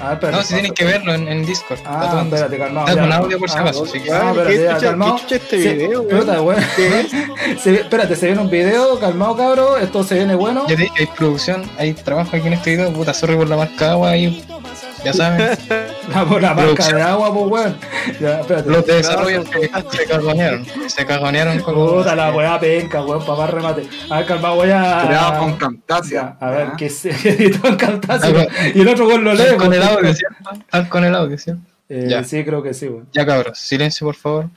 Ah, 0.02 0.14
espérate, 0.14 0.32
No, 0.38 0.44
si 0.44 0.54
tienen 0.54 0.74
que 0.74 0.84
verlo 0.86 1.14
en, 1.14 1.28
en 1.28 1.46
Discord. 1.46 1.80
Ah, 1.86 2.22
espérate, 2.26 2.58
calmado. 2.58 2.88
Está 2.88 3.02
con 3.02 3.12
audio 3.14 3.40
por 3.40 3.50
si 3.50 3.58
Ah, 3.58 3.62
acaso. 3.62 3.84
Ah, 3.86 3.90
¿Qué 3.94 3.98
espérate, 4.00 4.58
ya, 4.58 4.72
escucha- 4.72 4.80
calmado. 4.88 5.16
qué 5.16 5.18
escucha 5.22 5.36
este 5.36 5.64
Se- 5.64 5.74
video, 5.76 6.02
weón? 6.02 6.20
puta, 6.20 6.42
weón. 6.42 6.62
Se 7.64 7.72
ve- 7.72 7.80
espérate, 7.82 8.16
se 8.16 8.26
viene 8.26 8.42
un 8.42 8.50
video, 8.50 9.00
calmado, 9.00 9.38
cabro. 9.38 9.78
Esto 9.78 10.04
se 10.04 10.16
viene 10.16 10.36
bueno. 10.36 10.64
Ya 10.68 10.76
te 10.76 10.82
dije, 10.84 10.94
hay 11.00 11.06
producción, 11.08 11.70
hay 11.78 11.94
trabajo 11.94 12.36
aquí 12.36 12.48
en 12.48 12.54
este 12.54 12.72
video. 12.72 12.92
Puta, 12.92 13.14
sorry 13.14 13.36
por 13.36 13.48
la 13.48 13.56
marca 13.58 13.86
de 13.86 13.92
agua 13.92 14.10
ahí. 14.10 14.44
Ya 15.06 15.14
saben, 15.14 15.58
La, 16.14 16.26
por 16.26 16.42
la 16.42 16.54
marca 16.54 16.88
de 16.94 17.02
agua, 17.02 17.34
pues, 17.34 17.46
weón. 17.48 17.78
Ya, 18.20 18.40
espérate. 18.42 18.70
los 18.70 18.86
de 18.86 18.94
desarrollo 18.96 19.44
que 19.44 19.70
se 19.98 20.06
cagonearon. 20.06 20.66
Se 20.88 21.06
cagonearon 21.06 21.60
con 21.60 21.76
Puta 21.76 22.16
la 22.16 22.32
weá 22.32 22.60
penca, 22.60 23.04
weón, 23.04 23.24
papá 23.26 23.48
remate. 23.48 23.88
A 24.10 24.18
ver, 24.18 24.26
calmado, 24.26 24.56
voy 24.56 24.72
a. 24.72 25.04
Creado 25.06 25.40
con 25.40 25.56
Camtasia. 25.58 26.38
A 26.40 26.50
ver, 26.50 26.72
que 26.78 26.90
se 26.90 27.10
editó 27.30 27.68
en 27.68 27.76
Camtasia. 27.76 28.48
Y 28.74 28.82
el 28.82 28.88
otro 28.88 29.08
weón 29.08 29.24
lo 29.24 29.34
lee, 29.34 29.56
con 29.58 29.74
el 29.74 29.82
audio, 29.84 30.14
¿cierto? 30.14 30.38
Están 30.54 30.86
con 30.88 31.04
el 31.06 31.16
audio, 31.16 31.38
¿cierto? 31.38 31.62
Eh, 31.90 32.08
Ya. 32.10 32.24
Sí, 32.24 32.44
creo 32.44 32.64
que 32.64 32.74
sí, 32.74 32.88
weón. 32.88 33.08
Ya 33.14 33.26
cabros, 33.26 33.58
silencio 33.60 34.06
por 34.08 34.16
favor. 34.16 34.50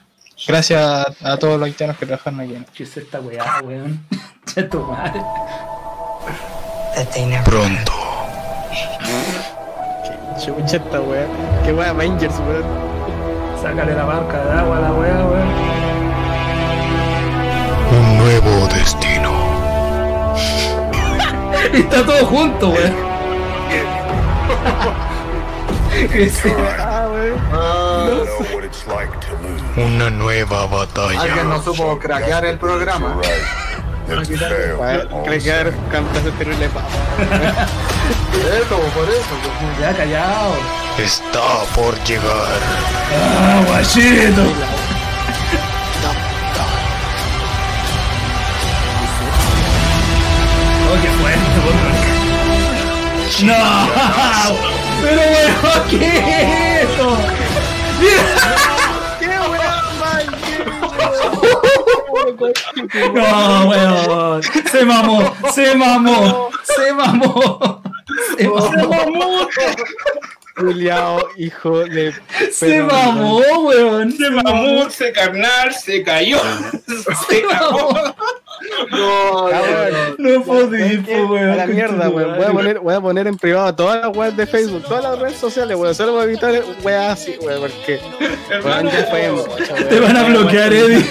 Gracias 0.47 0.81
a, 0.81 1.13
a 1.33 1.37
todos 1.37 1.59
los 1.59 1.67
haitianos 1.67 1.97
que 1.97 2.05
trabajan 2.05 2.39
aquí. 2.39 2.55
¿Qué 2.73 2.83
es 2.83 2.97
esta 2.97 3.19
weá, 3.19 3.61
weón? 3.63 4.03
Che 4.45 4.63
tu 4.63 4.79
madre. 4.81 5.21
Pronto. 7.45 7.93
Chucha 10.39 10.77
esta 10.77 11.01
weá. 11.01 11.27
Qué 11.65 11.73
weá 11.73 11.89
Avengers, 11.89 12.39
weón. 12.39 12.63
Sácale 13.61 13.93
la 13.93 14.05
marca 14.05 14.37
de 14.45 14.51
agua 14.59 14.77
a 14.77 14.79
la 14.79 14.91
weá, 14.93 15.25
weón. 15.25 15.49
Un 17.91 18.17
nuevo 18.17 18.67
destino. 18.67 19.49
Y 21.73 21.81
está 21.81 22.03
todo 22.03 22.25
junto, 22.25 22.69
weón. 22.69 22.93
Ah. 24.71 25.09
Ah, 27.51 28.09
Una 29.77 30.09
nueva 30.09 30.65
batalla. 30.67 31.21
Alguien 31.21 31.49
no 31.49 31.61
supo 31.61 31.99
craquear 31.99 32.45
el 32.45 32.57
programa. 32.57 33.17
Weón, 34.09 34.25
Creo 35.23 35.43
que 35.43 35.51
haber 35.51 35.75
cantado 35.91 36.19
ese 36.19 36.31
terrible 36.31 36.67
papa. 36.69 36.87
Eso, 38.39 38.77
por 38.95 39.07
eso. 39.07 39.35
Ya 39.79 39.93
callado. 39.95 40.55
Está 40.97 41.63
por 41.75 41.93
llegar. 42.03 42.59
Ah, 43.13 43.61
guachito. 43.67 44.41
Oh, 50.91 50.97
qué 51.01 51.09
fuerte, 51.21 51.59
weón. 51.65 51.99
No, 53.45 53.53
pero 55.03 55.21
weón, 55.21 55.89
¿qué 55.89 56.17
es 56.17 56.89
esto? 56.89 57.07
No, 63.13 63.69
weón. 63.69 64.43
Se 64.43 64.85
mamó, 64.85 65.35
se 65.53 65.75
mamó, 65.75 66.49
se 66.63 66.93
mamó. 66.93 67.81
Se 68.37 68.47
mamó, 68.47 69.47
Juliao, 70.55 71.27
hijo 71.37 71.79
de. 71.79 72.13
se 72.51 72.81
mamó, 72.81 73.39
weón. 73.39 74.11
Se 74.11 74.29
mamó, 74.29 74.89
se 74.89 75.11
carnal, 75.11 75.73
se 75.73 76.03
cayó, 76.03 76.39
se 77.27 77.41
cagó. 77.43 78.15
No, 78.91 79.47
Ah, 79.47 79.61
no, 80.17 80.25
weón. 80.27 80.37
No 80.37 80.43
podí, 80.43 80.97
weón. 80.97 81.49
A 81.51 81.55
la 81.55 81.65
mierda, 81.67 82.09
weón. 82.09 82.35
Voy 82.37 82.45
a 82.45 82.51
poner, 82.51 82.79
voy 82.79 82.93
a 82.93 83.01
poner 83.01 83.27
en 83.27 83.37
privado 83.37 83.73
todas 83.75 84.01
las 84.05 84.15
webs 84.15 84.35
de 84.37 84.47
Facebook, 84.47 84.83
todas 84.83 85.03
las 85.03 85.19
redes 85.19 85.37
sociales, 85.37 85.77
weón. 85.77 85.95
Solo 85.95 86.13
voy 86.13 86.21
a 86.21 86.23
evitar 86.25 86.63
weas 86.83 87.13
así, 87.13 87.35
weón, 87.41 87.61
porque. 87.61 87.99
Weón, 88.19 88.33
Hermano, 88.51 88.89
ya 88.91 89.09
weón. 89.13 89.89
Te 89.89 89.99
van 89.99 90.17
a 90.17 90.23
bloquear, 90.23 90.73
Eddie. 90.73 91.05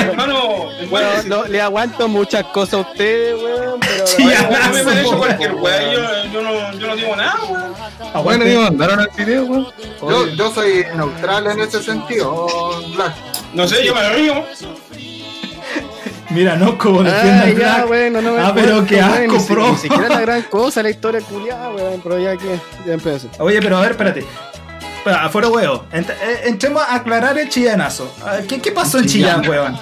hermano, 0.00 0.66
Bueno, 0.90 1.08
no, 1.26 1.44
le 1.46 1.60
aguanto 1.60 2.08
muchas 2.08 2.44
cosas 2.46 2.74
a 2.74 2.78
ustedes, 2.78 3.42
weón, 3.42 3.80
pero. 3.80 4.06
Sí, 4.06 4.28
ya, 4.28 4.48
me 4.48 4.56
han 4.56 4.76
hecho 4.76 4.90
eso, 4.90 5.18
cualquier 5.18 5.54
weá, 5.54 5.92
yo, 5.92 6.00
yo, 6.32 6.42
no, 6.42 6.72
yo 6.78 6.86
no 6.86 6.96
digo 6.96 7.16
nada, 7.16 7.38
weón. 7.48 7.74
Ah, 8.14 8.20
bueno, 8.20 8.44
digo, 8.44 8.62
mandaron 8.62 9.00
el 9.00 9.08
video, 9.24 9.44
weón. 9.44 9.66
Yo, 10.00 10.26
yo 10.28 10.50
soy 10.52 10.84
neutral 10.96 11.46
en 11.48 11.60
ese 11.60 11.82
sentido, 11.82 12.46
Black. 12.94 13.14
No 13.52 13.66
sé, 13.66 13.84
yo 13.84 13.94
me 13.94 14.08
río. 14.14 14.44
Mira, 16.30 16.56
no 16.56 16.76
como 16.76 17.02
defiende 17.02 17.30
Ay, 17.30 17.50
al 17.52 17.58
ya, 17.58 17.74
Black. 17.76 17.86
bueno, 17.86 18.20
no 18.22 18.32
me 18.32 18.40
Ah, 18.40 18.52
pero 18.54 18.84
qué 18.84 19.00
asco, 19.00 19.46
pro. 19.46 19.70
Ni 19.70 19.76
siquiera 19.76 20.08
la 20.08 20.20
gran 20.20 20.42
cosa 20.42 20.82
la 20.82 20.90
historia 20.90 21.20
culiada, 21.20 21.70
weón, 21.70 22.00
pero 22.02 22.18
ya 22.18 22.36
que. 22.36 22.58
Ya 22.86 22.94
empecé. 22.94 23.28
Oye, 23.38 23.60
pero 23.62 23.76
a 23.76 23.80
ver, 23.82 23.92
espérate. 23.92 24.24
Afuera, 25.04 25.48
weón. 25.48 25.82
Ent- 25.92 26.10
eh, 26.10 26.40
entremos 26.46 26.82
a 26.82 26.96
aclarar 26.96 27.38
el 27.38 27.48
chillanazo. 27.48 28.12
Ah, 28.24 28.38
¿Qué, 28.48 28.60
qué 28.60 28.72
pasó 28.72 28.98
en 28.98 29.06
Chillán, 29.06 29.48
weón? 29.48 29.78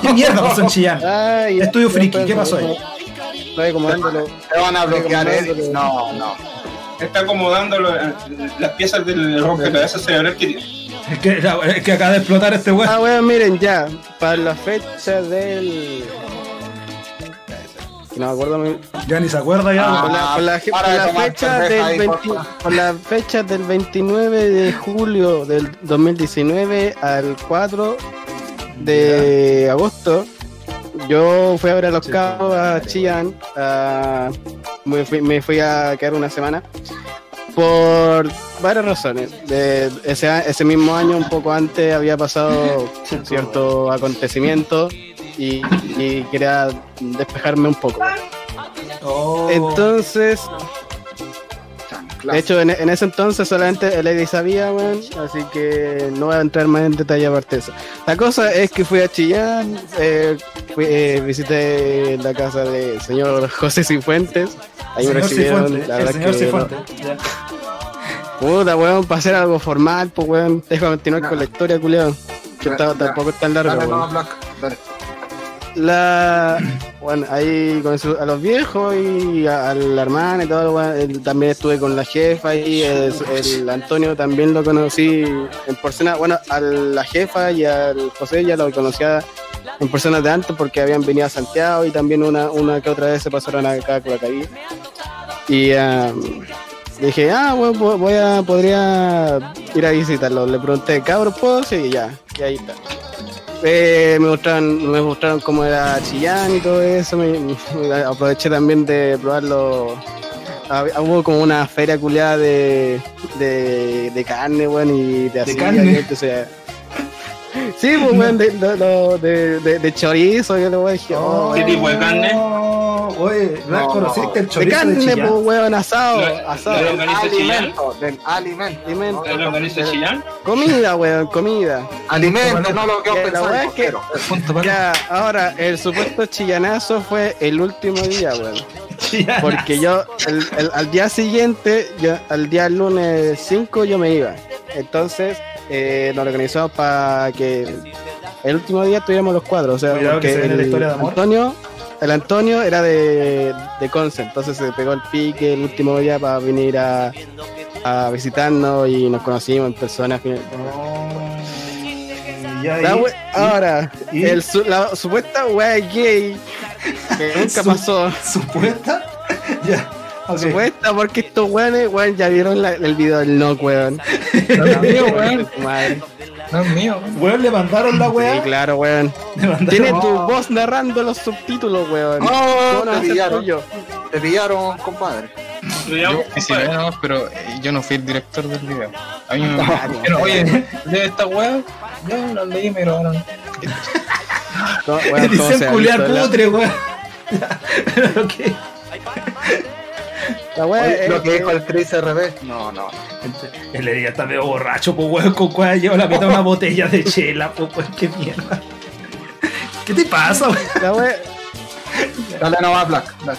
¿Qué 0.00 0.12
mierda 0.12 0.42
pasó 0.42 0.62
en 0.62 0.66
Chillán? 0.68 1.00
Ya, 1.02 1.48
Estudio 1.48 1.88
ya 1.88 1.94
friki, 1.94 2.24
¿qué 2.24 2.34
pasó 2.34 2.56
ahí? 2.56 2.74
Te 3.54 4.58
van 4.58 4.76
a 4.76 4.86
bloquear, 4.86 5.28
No, 5.72 6.12
no. 6.14 6.34
Está 7.02 7.20
acomodando 7.20 7.78
lo- 7.80 7.94
las 8.58 8.70
piezas 8.76 9.04
del 9.06 9.42
rompecabezas 9.42 10.02
cerebral 10.02 10.36
que 10.36 10.46
tiene. 10.46 10.82
Es 11.10 11.18
que, 11.18 11.38
es 11.76 11.82
que 11.82 11.92
acaba 11.92 12.12
de 12.12 12.18
explotar 12.18 12.54
este 12.54 12.70
weón. 12.72 12.88
Ah, 12.92 13.00
weón, 13.00 13.26
miren, 13.26 13.58
ya. 13.58 13.88
Para 14.18 14.36
la 14.36 14.54
fecha 14.54 15.20
del. 15.22 16.04
No 18.16 18.26
me 18.26 18.32
acuerdo 18.32 18.58
muy 18.58 18.78
Ya 19.08 19.20
ni 19.20 19.28
se 19.28 19.38
acuerda 19.38 19.72
ya. 19.72 19.84
Ah, 19.86 19.92
weón. 19.92 20.02
Por 20.02 20.12
la, 20.12 20.34
por 20.34 20.42
la- 20.42 20.60
para 20.70 20.82
por 20.84 20.92
de 20.92 20.98
la 20.98 21.06
tomar 21.06 21.24
fecha 21.24 21.48
cerveza 21.58 21.68
del 21.74 21.82
ahí, 21.84 21.98
20 21.98 22.16
porfa. 22.28 22.58
por 22.62 22.72
la 22.74 22.94
fecha 22.94 23.42
del 23.42 23.62
29 23.62 24.48
de 24.48 24.72
julio 24.72 25.44
del 25.46 25.70
2019 25.82 26.94
al 27.00 27.36
4 27.48 27.96
de 28.78 29.68
agosto 29.70 30.24
yo 31.08 31.56
fui 31.58 31.70
a 31.70 31.74
ver 31.74 31.86
a 31.86 31.90
los 31.90 32.06
cabos 32.06 32.54
a 32.54 32.80
Chillán 32.82 33.34
a- 33.56 34.30
me, 34.84 35.04
fui, 35.04 35.20
me 35.22 35.40
fui 35.42 35.60
a 35.60 35.96
quedar 35.98 36.14
una 36.14 36.30
semana 36.30 36.62
por 37.54 38.28
varias 38.62 38.84
razones 38.84 39.46
De- 39.46 39.90
ese, 40.04 40.28
ese 40.48 40.64
mismo 40.64 40.94
año 40.94 41.16
un 41.16 41.28
poco 41.28 41.52
antes 41.52 41.92
había 41.94 42.16
pasado 42.16 42.88
cierto 43.24 43.90
acontecimiento 43.92 44.88
y, 45.38 45.60
y 45.98 46.22
quería 46.30 46.68
despejarme 47.00 47.68
un 47.68 47.74
poco 47.74 48.00
Oh. 49.04 49.48
entonces 49.50 50.40
De 52.22 52.38
hecho, 52.38 52.60
en, 52.60 52.70
en 52.70 52.88
ese 52.88 53.04
entonces 53.06 53.48
solamente 53.48 53.94
el 53.98 54.04
Lady 54.04 54.26
sabía, 54.26 54.72
weón, 54.72 55.00
así 55.24 55.42
que 55.52 56.10
no 56.16 56.26
voy 56.26 56.36
a 56.36 56.40
entrar 56.40 56.66
más 56.68 56.82
en 56.82 56.92
detalle 56.96 57.26
aparte 57.26 57.56
de 57.56 57.62
eso. 57.62 57.72
La 58.06 58.16
cosa 58.16 58.52
es 58.52 58.70
que 58.70 58.84
fui 58.84 59.00
a 59.00 59.08
Chillán, 59.08 59.78
eh, 59.98 60.36
fui, 60.74 60.84
eh, 60.88 61.20
visité 61.26 62.16
la 62.22 62.32
casa 62.34 62.64
del 62.64 63.00
señor 63.00 63.48
José 63.50 63.82
Cifuentes, 63.84 64.50
ahí 64.94 65.06
me 65.08 65.14
recibieron, 65.14 65.88
la 65.88 65.96
verdad 65.98 66.14
que 66.20 66.32
Cifuente. 66.34 66.76
Ya. 67.02 67.16
Puta, 68.40 68.76
weón, 68.76 69.04
para 69.04 69.18
hacer 69.18 69.34
algo 69.34 69.58
formal, 69.58 70.10
pues 70.14 70.28
weón. 70.28 70.64
Déjame 70.68 70.96
continuar 70.96 71.28
con 71.28 71.38
la 71.38 71.44
historia, 71.44 71.78
culiao. 71.80 72.14
Que 72.58 72.66
Ya, 72.66 72.72
está- 72.72 72.94
tampoco 72.94 73.30
es 73.30 73.38
tan 73.40 73.54
largo, 73.54 73.70
Dale, 73.74 73.86
weón. 73.86 74.12
no, 74.14 74.24
dale. 74.60 74.76
La. 75.74 76.58
Bueno, 77.00 77.26
ahí 77.30 77.80
con 77.82 77.98
su- 77.98 78.16
a 78.18 78.24
los 78.24 78.40
viejos 78.40 78.94
y 78.94 79.46
a, 79.46 79.70
a 79.70 79.74
la 79.74 80.02
hermana 80.02 80.44
y 80.44 80.46
todo, 80.46 80.80
también 81.24 81.50
estuve 81.52 81.78
con 81.78 81.96
la 81.96 82.04
jefa 82.04 82.54
y 82.54 82.82
el, 82.82 83.68
Antonio 83.68 84.14
también 84.14 84.54
lo 84.54 84.62
conocí 84.62 85.22
en 85.24 85.76
persona. 85.82 86.14
Bueno, 86.14 86.38
a 86.48 86.60
la 86.60 87.02
jefa 87.02 87.50
y 87.50 87.64
al 87.64 88.10
José 88.10 88.44
ya 88.44 88.56
lo 88.56 88.70
conocía 88.70 89.24
en 89.80 89.88
personas 89.90 90.22
de 90.22 90.30
antes 90.30 90.54
porque 90.56 90.80
habían 90.80 91.04
venido 91.04 91.26
a 91.26 91.28
Santiago 91.28 91.84
y 91.84 91.90
también 91.90 92.22
una, 92.22 92.50
una 92.50 92.80
que 92.80 92.90
otra 92.90 93.06
vez 93.06 93.22
se 93.22 93.30
pasaron 93.30 93.66
acá 93.66 93.96
a 93.96 94.00
Curacaví. 94.00 94.46
Y 95.48 95.72
ah, 95.72 96.12
dije, 97.00 97.32
ah, 97.32 97.54
bueno, 97.54 97.98
voy 97.98 98.14
a, 98.14 98.42
podría 98.46 99.52
ir 99.74 99.86
a 99.86 99.90
visitarlo. 99.90 100.46
Le 100.46 100.58
pregunté, 100.60 101.00
cabrón, 101.02 101.34
¿puedo? 101.40 101.64
Sí, 101.64 101.90
ya, 101.90 102.16
y 102.38 102.42
ahí 102.42 102.54
está. 102.54 102.74
Eh, 103.64 104.16
me 104.20 104.28
mostraron, 104.28 104.90
me 104.90 105.00
mostraron 105.00 105.40
cómo 105.40 105.64
era 105.64 106.00
Chillán 106.02 106.56
y 106.56 106.60
todo 106.60 106.82
eso. 106.82 107.16
me- 107.16 107.38
me- 107.38 108.02
aproveché 108.04 108.50
también 108.50 108.84
de 108.84 109.18
probarlo. 109.20 109.96
Hubo 111.00 111.22
como 111.22 111.40
una 111.42 111.66
feria 111.66 111.98
culiada 111.98 112.38
de, 112.38 113.00
de, 113.38 114.10
de 114.10 114.24
carne, 114.24 114.66
weón, 114.66 114.94
y 114.96 115.28
de 115.28 115.40
así. 115.40 115.54
carne? 115.56 115.98
entonces, 115.98 116.46
sí, 117.78 117.94
pues, 118.02 118.18
weón, 118.18 118.38
de, 118.38 118.50
de, 118.50 118.76
de, 118.76 119.18
de- 119.18 119.60
de- 119.60 119.78
de 119.78 119.94
chorizo, 119.94 120.58
yo 120.58 120.70
le 120.70 120.76
voy 120.76 120.88
a 120.88 120.92
decir. 120.92 121.16
oh, 121.18 121.52
¿Qué 121.54 121.62
tipo 121.64 121.88
de 121.88 121.98
carne? 121.98 122.30
Oye, 123.18 123.62
No, 123.68 123.86
¿conociste 123.88 124.38
el 124.40 124.46
de 124.46 124.50
chorizo 124.52 124.60
de, 124.60 124.70
carne, 124.84 124.98
Chillán? 125.00 125.28
pues, 125.28 125.44
weón, 125.44 125.74
asado, 125.74 126.20
Lo- 126.20 126.48
asado. 126.50 126.82
lo- 126.82 126.96
Del 126.96 127.08
alimento, 127.08 127.96
del 128.00 128.18
alimento. 128.24 128.80
Alimento. 128.86 129.36
¿Lo 129.36 129.46
organiza 129.48 129.84
Chillán? 129.90 130.24
Comida, 130.44 130.96
weón, 130.96 131.26
comida. 131.28 131.86
Alimento, 132.08 132.72
no 132.72 132.86
lo 132.86 133.02
que 133.02 133.10
La 133.10 133.14
os 133.14 133.20
pensáis, 133.30 133.50
weá 133.50 133.64
es 133.64 133.72
que- 133.72 134.64
Ya, 134.64 134.92
ahora, 135.10 135.54
el 135.58 135.78
supuesto 135.78 136.26
chillanazo 136.26 137.00
fue 137.00 137.36
el 137.40 137.60
último 137.60 138.00
día, 138.02 138.32
weón. 138.34 138.54
Porque 139.40 139.78
yo, 139.80 140.04
el- 140.28 140.46
el- 140.58 140.70
al 140.74 140.90
día 140.90 141.08
siguiente, 141.08 141.90
yo, 142.00 142.16
al 142.28 142.48
día 142.48 142.68
lunes 142.68 143.38
5, 143.46 143.84
yo 143.84 143.98
me 143.98 144.10
iba. 144.14 144.34
Entonces, 144.74 145.36
eh, 145.68 146.12
nos 146.14 146.26
organizamos 146.26 146.70
para 146.72 147.30
que 147.32 147.66
el 148.44 148.54
último 148.54 148.84
día 148.84 149.00
tuviéramos 149.00 149.34
los 149.34 149.42
cuadros. 149.42 149.76
O 149.76 149.78
sea, 149.78 149.92
Cuidado 149.96 150.20
que 150.20 150.28
porque 150.28 150.32
se 150.34 150.38
viene 150.40 150.54
la 150.56 150.60
el 150.62 150.66
historia 150.68 150.88
de 150.88 150.94
amor. 150.94 151.08
Antonio, 151.10 151.54
el 152.02 152.10
Antonio 152.10 152.62
era 152.62 152.82
de, 152.82 153.54
de 153.80 153.88
Conce, 153.88 154.22
entonces 154.22 154.56
se 154.56 154.70
pegó 154.72 154.92
el 154.92 155.00
pique 155.10 155.54
el 155.54 155.62
último 155.62 155.98
día 155.98 156.18
para 156.18 156.38
venir 156.40 156.76
a, 156.76 157.12
a 157.84 158.10
visitarnos 158.10 158.88
y 158.88 159.08
nos 159.08 159.22
conocimos 159.22 159.68
en 159.68 159.74
persona. 159.74 160.20
Ahí- 160.24 160.40
La 162.82 162.96
we- 162.96 163.12
ahora, 163.34 163.90
¿Y? 164.12 164.24
el 164.24 164.42
su- 164.42 164.64
la 164.64 164.94
supuesta 164.94 165.46
wea 165.46 165.76
gay 165.78 166.36
que 167.18 167.32
nunca 167.36 167.62
Su- 167.62 167.64
pasó. 167.64 168.10
¿Supuesta? 168.24 169.02
ya. 169.68 169.90
ok. 170.28 170.38
Supuesta 170.38 170.94
porque 170.94 171.20
estos 171.20 171.50
weones, 171.50 171.88
weón, 171.88 172.16
ya 172.16 172.28
vieron 172.28 172.62
la- 172.62 172.74
el 172.74 172.94
video 172.94 173.18
del 173.18 173.38
no, 173.38 173.52
weón. 173.54 174.00
Weón. 175.62 176.02
No 176.52 176.60
es 176.60 176.70
mío, 176.74 177.00
weón. 177.18 177.42
Le 177.42 177.50
mandaron 177.50 177.98
la 177.98 178.06
Sí, 178.06 178.12
weá. 178.12 178.42
claro, 178.42 178.76
weón. 178.76 179.12
Tiene 179.70 179.90
tu 179.92 180.10
voz 180.26 180.50
narrando 180.50 181.02
los 181.02 181.16
subtítulos, 181.18 181.88
weón. 181.90 182.18
No, 182.20 182.26
¿Cómo 182.28 182.84
no 182.84 182.90
va 182.92 182.98
a 182.98 183.00
te 183.00 183.08
pillaron. 183.08 183.40
tuyo? 183.40 183.62
Te 184.10 184.20
pillaron, 184.20 184.76
compadre. 184.78 185.30
Yo, 185.88 186.22
sí, 186.36 186.52
no, 186.72 186.90
pero 187.00 187.28
eh, 187.28 187.58
yo 187.62 187.72
no 187.72 187.82
fui 187.82 187.96
el 187.96 188.04
director 188.04 188.44
del 188.46 188.58
video. 188.60 188.90
A 189.28 189.34
mí 189.34 189.40
me 189.42 189.62
dijeron, 189.62 190.22
oye, 190.22 190.44
de 190.84 191.04
esta 191.04 191.26
weá, 191.26 191.60
yo 192.08 192.34
lo 192.34 192.44
leí 192.46 192.66
y 192.66 192.70
me 192.70 192.80
grabaron. 192.82 193.24
¿Cómo- 194.86 194.98
weón, 194.98 195.28
cómo 195.28 195.48
Dicen 195.48 195.72
culiar 195.72 196.06
putre, 196.06 196.48
weón. 196.48 196.72
Pero 197.94 198.28
qué. 198.28 198.52
La 200.56 200.66
wea 200.66 200.82
Oye, 200.82 201.04
es 201.04 201.08
lo 201.08 201.22
que 201.22 201.30
que- 201.30 201.38
dijo 201.38 201.50
el 201.50 201.64
Chris 201.64 201.92
RB. 201.92 202.42
No, 202.42 202.70
no. 202.72 202.88
El 203.72 203.84
día 203.86 204.08
está 204.10 204.26
medio 204.26 204.44
borracho, 204.44 204.94
pues 204.94 205.08
weón, 205.08 205.32
con 205.34 205.48
cuál 205.52 205.80
lleva 205.80 205.96
la 205.96 206.06
mitad 206.06 206.20
de 206.22 206.26
una 206.26 206.40
botella 206.40 206.88
de 206.88 207.04
chela, 207.04 207.52
pues 207.52 207.74
weón, 207.76 207.92
qué 207.94 208.08
mierda. 208.08 208.60
¿Qué 209.86 209.94
te 209.94 210.04
pasa, 210.04 210.48
weón? 210.48 210.58
la 210.82 210.92
wea- 210.92 211.16
Dale 212.40 212.56
no 212.60 212.70
va 212.72 212.84
Black. 212.84 213.14
Dale. 213.24 213.38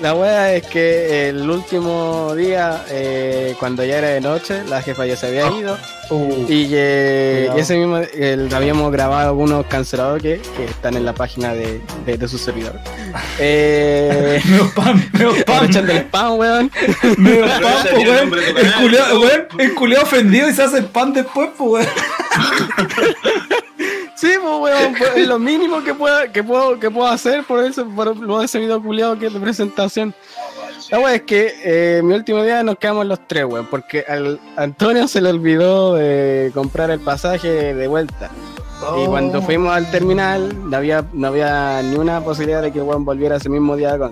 La 0.00 0.14
wea 0.14 0.54
es 0.54 0.66
que 0.66 1.28
el 1.28 1.48
último 1.50 2.34
día, 2.34 2.84
eh, 2.88 3.54
cuando 3.60 3.84
ya 3.84 3.98
era 3.98 4.08
de 4.08 4.22
noche, 4.22 4.62
la 4.64 4.80
jefa 4.80 5.04
ya 5.04 5.14
se 5.14 5.26
había 5.26 5.50
ido. 5.50 5.76
Y, 6.48 6.68
eh, 6.72 7.42
Cuidado. 7.42 7.58
y 7.58 7.60
ese 7.60 7.76
mismo, 7.76 7.98
el- 7.98 8.52
habíamos 8.54 8.90
grabado 8.92 9.28
algunos 9.28 9.66
canceladores 9.66 10.22
que, 10.22 10.40
que 10.56 10.64
están 10.64 10.96
en 10.96 11.04
la 11.04 11.12
página 11.12 11.52
de, 11.54 11.80
de, 12.06 12.16
de 12.16 12.28
su 12.28 12.38
servidor. 12.38 12.78
Eh, 13.40 14.40
Meo 14.48 14.64
spam, 14.66 15.02
meo 15.12 15.34
spam, 15.34 15.56
aprovechando 15.56 15.92
el 15.92 15.98
spam, 15.98 16.38
weón. 16.38 16.70
meo 17.18 17.46
spam, 17.46 17.60
pues 17.82 17.94
tiene 17.94 18.10
weón. 18.10 18.34
El 18.56 18.70
¿no? 18.92 19.20
weón, 19.20 19.46
el 19.58 19.74
culiao 19.74 20.02
ofendido 20.02 20.48
y 20.48 20.52
se 20.54 20.62
hace 20.62 20.78
spam 20.78 21.12
después, 21.12 21.50
pues 21.58 21.70
weón. 21.70 21.88
Sí, 24.20 24.28
pues, 24.40 24.54
weón, 24.60 24.94
pues, 24.98 25.10
es 25.16 25.26
lo 25.26 25.38
mínimo 25.38 25.82
que 25.82 25.94
puedo, 25.94 26.30
que 26.32 26.42
puedo, 26.44 26.78
que 26.78 26.90
puedo 26.90 27.08
hacer 27.08 27.44
por 27.44 27.64
eso, 27.64 27.86
por 27.86 28.16
lo 28.16 28.38
de 28.40 28.44
ese 28.44 28.58
video 28.58 28.82
culiado 28.82 29.18
que 29.18 29.26
es 29.28 29.32
de 29.32 29.40
presentación. 29.40 30.14
La 30.90 30.98
wea 30.98 31.14
es 31.14 31.22
que 31.22 31.54
eh, 31.64 32.02
mi 32.02 32.14
último 32.14 32.42
día 32.42 32.62
nos 32.62 32.76
quedamos 32.76 33.06
los 33.06 33.26
tres, 33.26 33.44
weón, 33.44 33.66
porque 33.70 34.04
al 34.06 34.38
Antonio 34.56 35.06
se 35.08 35.20
le 35.20 35.30
olvidó 35.30 35.94
de 35.94 36.50
comprar 36.52 36.90
el 36.90 37.00
pasaje 37.00 37.74
de 37.74 37.88
vuelta. 37.88 38.30
Y 38.34 38.82
Oh. 38.82 39.06
cuando 39.10 39.42
fuimos 39.42 39.72
al 39.74 39.90
terminal, 39.90 40.70
no 40.70 40.76
había, 40.76 41.04
no 41.12 41.28
había 41.28 41.82
ni 41.82 41.96
una 41.96 42.22
posibilidad 42.22 42.62
de 42.62 42.72
que 42.72 42.80
Juan 42.80 43.04
volviera 43.04 43.36
ese 43.36 43.50
mismo 43.50 43.76
día 43.76 43.98
con. 43.98 44.10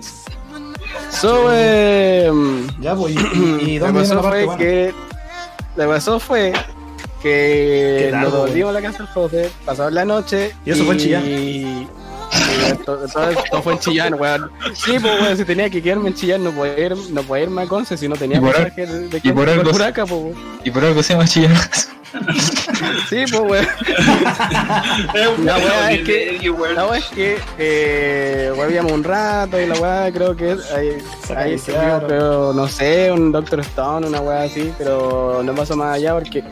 So, 1.09 1.49
eh, 1.51 2.31
Ya, 2.79 2.95
pues, 2.95 3.15
y, 3.15 3.71
y 3.71 3.77
dónde 3.79 4.01
la 4.01 4.07
pasó 4.07 4.21
fue 4.29 4.45
buena? 4.45 4.57
que 4.57 4.93
lo 5.75 5.83
que 5.83 5.89
pasó 5.89 6.19
fue 6.19 6.53
que 7.21 8.09
nos 8.13 8.31
volvimos 8.31 8.69
a 8.69 8.73
la 8.73 8.81
casa 8.81 8.99
del 8.99 9.07
José, 9.07 9.51
pasamos 9.65 9.93
la 9.93 10.05
noche 10.05 10.55
¿Y 10.65 10.71
eso 10.71 10.83
fue 10.85 10.95
en 10.95 10.99
Chillán? 10.99 11.23
y 11.27 11.87
todo, 12.85 13.07
fue 13.63 13.73
en 13.73 13.79
Chillán, 13.79 14.13
weón. 14.13 14.51
Sí, 14.73 14.97
pues 14.99 15.21
weón, 15.21 15.37
si 15.37 15.45
tenía 15.45 15.69
que 15.69 15.81
quedarme 15.81 16.09
en 16.09 16.13
Chillán 16.15 16.43
no 16.43 16.51
podía, 16.51 16.77
ir, 16.79 16.95
no 17.11 17.23
podía 17.23 17.43
irme 17.45 17.63
a 17.63 17.65
Conce 17.67 17.97
si 17.97 18.07
no 18.07 18.15
tenía 18.15 18.37
Y 18.37 18.41
pasaje 18.41 18.85
de, 18.85 19.07
de 19.09 19.21
y 19.23 19.31
por 19.31 19.49
algo- 19.49 19.71
por 19.71 19.81
acá, 19.83 20.05
pues, 20.05 20.21
weón. 20.21 20.35
Y 20.63 20.71
por 20.71 20.83
algo 20.85 21.01
se 21.03 21.13
llama 21.13 21.25
chillanazo. 21.27 21.89
Sí, 23.09 23.23
pues 23.29 23.41
weón. 23.41 23.67
La 25.13 25.57
weón, 25.57 25.65
wea 25.65 25.91
es 25.91 26.01
que-. 26.05 26.51
La 26.75 26.85
weá 26.87 26.97
es 26.99 27.05
que 27.05 27.37
eh, 27.57 28.51
huevíamos 28.55 28.91
un 28.91 29.03
rato 29.03 29.59
y 29.59 29.65
la 29.67 29.75
weá 29.79 30.11
creo 30.11 30.35
que 30.35 30.51
es- 30.53 30.71
ahí, 30.71 30.97
ahí 31.35 31.57
se 31.57 31.73
pero 32.07 32.53
no 32.53 32.67
sé, 32.67 33.11
un 33.11 33.31
Doctor 33.31 33.59
Stone, 33.61 34.07
una 34.07 34.21
weá 34.21 34.43
así, 34.43 34.71
pero 34.77 35.41
no 35.43 35.53
pasó 35.55 35.75
más 35.75 35.95
allá 35.95 36.13
porque 36.13 36.43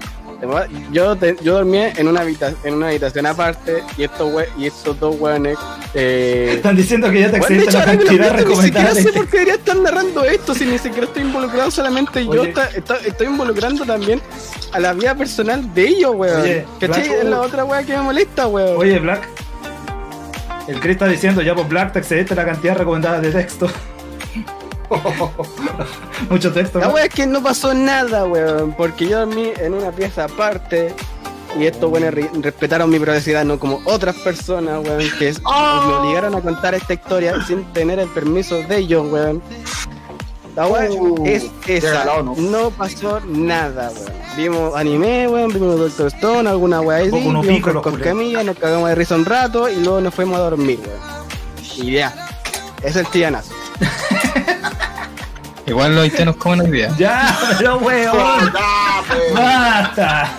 yo 0.91 1.15
te- 1.15 1.35
yo 1.41 1.53
dormía 1.55 1.91
en 1.97 2.07
una 2.07 2.21
habitación 2.21 2.59
en 2.63 2.73
una 2.75 2.87
habitación 2.89 3.25
aparte 3.25 3.83
y 3.97 4.03
estos 4.03 4.31
we- 4.33 4.47
y 4.57 4.67
estos 4.67 4.99
dos 4.99 5.15
weones 5.19 5.57
eh, 5.95 6.51
Están 6.57 6.75
diciendo 6.75 7.09
que 7.09 7.21
ya 7.21 7.31
te 7.31 7.37
excediste 7.37 7.71
la 7.71 7.85
cantidad 7.85 8.07
pienso, 8.09 8.33
ni 8.33 8.39
recomendada 8.43 8.89
siquiera 8.93 9.11
sé 9.11 9.17
por 9.17 9.25
qué 9.27 9.37
debería 9.37 9.55
estar 9.55 9.75
narrando 9.77 10.23
esto 10.25 10.53
si 10.53 10.65
ni 10.65 10.77
siquiera 10.77 11.07
estoy 11.07 11.23
involucrado 11.23 11.71
solamente 11.71 12.23
yo 12.23 12.31
Oye. 12.41 12.49
está- 12.49 12.67
está- 12.67 12.99
estoy 13.05 13.27
involucrando 13.27 13.83
también 13.85 14.21
a 14.73 14.79
la 14.79 14.93
vida 14.93 15.15
personal 15.15 15.73
de 15.73 15.87
ellos 15.87 16.11
weón 16.15 16.41
Oye, 16.41 16.65
¿cachai? 16.79 17.03
Blanco- 17.07 17.15
es 17.21 17.25
la 17.25 17.41
otra 17.41 17.65
weá 17.65 17.83
que 17.83 17.95
me 17.97 18.01
molesta 18.03 18.47
weón 18.47 18.77
Oye, 18.77 18.99
Black. 18.99 19.27
El 20.67 20.79
Chris 20.81 20.91
está 20.95 21.07
diciendo, 21.07 21.41
ya 21.41 21.55
pues 21.55 21.67
Black, 21.69 21.93
te 21.93 21.99
excediste 21.99 22.35
la 22.35 22.45
cantidad 22.45 22.75
recomendada 22.75 23.21
de 23.21 23.31
texto. 23.31 23.69
Mucho 26.29 26.51
texto. 26.53 26.79
La 26.79 26.89
wea 26.89 27.05
es 27.05 27.13
que 27.13 27.25
no 27.25 27.41
pasó 27.41 27.73
nada, 27.73 28.25
weón, 28.25 28.73
porque 28.77 29.07
yo 29.07 29.19
dormí 29.25 29.51
en 29.59 29.73
una 29.73 29.91
pieza 29.91 30.25
aparte 30.25 30.93
y 31.59 31.65
estos 31.65 31.91
weones 31.91 32.13
re- 32.13 32.29
respetaron 32.41 32.89
mi 32.89 32.99
privacidad, 32.99 33.43
no 33.45 33.57
como 33.59 33.81
otras 33.85 34.15
personas, 34.17 34.85
weón, 34.85 35.01
que 35.17 35.29
es- 35.29 35.41
me 35.43 35.93
obligaron 35.93 36.35
a 36.35 36.41
contar 36.41 36.75
esta 36.75 36.93
historia 36.93 37.35
sin 37.45 37.63
tener 37.73 37.99
el 37.99 38.07
permiso 38.09 38.55
de 38.63 38.77
ellos, 38.77 39.05
weón. 39.11 39.41
La 40.55 40.65
wea 40.67 40.89
Uh, 40.89 41.23
es 41.27 41.45
esa, 41.67 41.87
regalado, 41.91 42.23
¿no? 42.23 42.35
no 42.35 42.69
pasó 42.71 43.19
nada, 43.25 43.91
weón. 43.91 44.17
Vimos 44.35 44.75
anime, 44.75 45.27
weón, 45.27 45.51
vimos 45.53 45.77
Doctor 45.79 46.07
Stone, 46.07 46.49
alguna 46.49 46.81
wea 46.81 46.99
así, 46.99 47.09
vimos 47.11 47.81
con 47.83 47.95
camilla, 47.97 48.43
nos 48.43 48.57
cagamos 48.57 48.89
de 48.89 48.95
risa 48.95 49.15
un 49.15 49.25
rato 49.25 49.69
y 49.69 49.75
luego 49.77 49.99
nos 50.01 50.13
fuimos 50.13 50.37
a 50.37 50.41
dormir, 50.41 50.79
weón. 50.85 51.27
Y 51.87 51.91
ya, 51.93 52.13
es 52.83 52.95
el 52.95 53.05
tillanazo. 53.07 53.53
Igual 55.67 55.93
los 55.95 56.03
haitianos 56.03 56.37
comen 56.37 56.61
hoy 56.61 56.71
día. 56.71 56.89
Ya, 56.97 57.37
pero 57.57 57.77
weón. 57.77 58.15
Basta. 59.33 60.29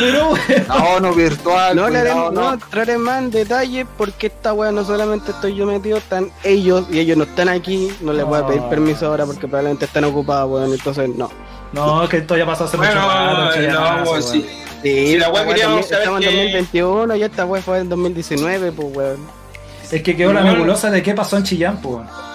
Pero 0.00 0.30
weón. 0.32 0.64
La 0.68 0.74
ONU 0.76 1.14
virtual. 1.14 1.76
No 1.76 1.88
le 1.88 2.00
cuidado, 2.00 2.26
haremos, 2.28 2.32
no 2.34 2.52
entraré 2.54 2.98
más 2.98 3.18
en 3.22 3.30
detalle 3.30 3.86
porque 3.96 4.26
esta 4.28 4.52
weá 4.52 4.70
no 4.72 4.84
solamente 4.84 5.30
estoy 5.30 5.54
yo 5.54 5.66
metido, 5.66 5.96
están 5.98 6.30
ellos 6.42 6.86
y 6.90 6.98
ellos 6.98 7.16
no 7.16 7.24
están 7.24 7.48
aquí. 7.48 7.90
No 8.00 8.12
les 8.12 8.24
voy 8.24 8.38
a 8.38 8.46
pedir 8.46 8.62
No. 8.62 8.70
permiso 8.70 9.06
ahora 9.06 9.24
porque 9.26 9.46
probablemente 9.48 9.86
están 9.86 10.04
ocupados, 10.04 10.50
weón. 10.50 10.72
Entonces, 10.72 11.08
no. 11.08 11.30
No, 11.72 12.08
que 12.08 12.18
esto 12.18 12.36
ya 12.36 12.46
pasó 12.46 12.64
hace 12.64 12.76
Bueno, 12.76 13.00
mucho 13.00 13.60
rato. 13.72 14.04
no, 14.04 14.10
weón. 14.10 14.22
sí. 14.22 14.46
Sí, 14.82 15.06
Si 15.06 15.18
la 15.18 15.30
wea 15.30 15.46
queríamos 15.46 15.86
saber 15.86 16.00
estamos 16.00 16.22
en 16.22 16.28
que- 16.28 16.36
2021 16.36 17.16
y 17.16 17.22
esta 17.22 17.46
wea 17.46 17.62
fue 17.62 17.78
en 17.78 17.88
2019, 17.88 18.70
pues 18.72 18.88
weón. 18.94 19.16
Es 19.90 20.02
que 20.02 20.14
quedó 20.14 20.32
la 20.34 20.42
nebulosa 20.42 20.90
de 20.90 21.02
qué 21.02 21.14
pasó 21.14 21.38
en 21.38 21.44
Chillán, 21.44 21.78
pues. 21.78 21.94
weón. 21.96 22.33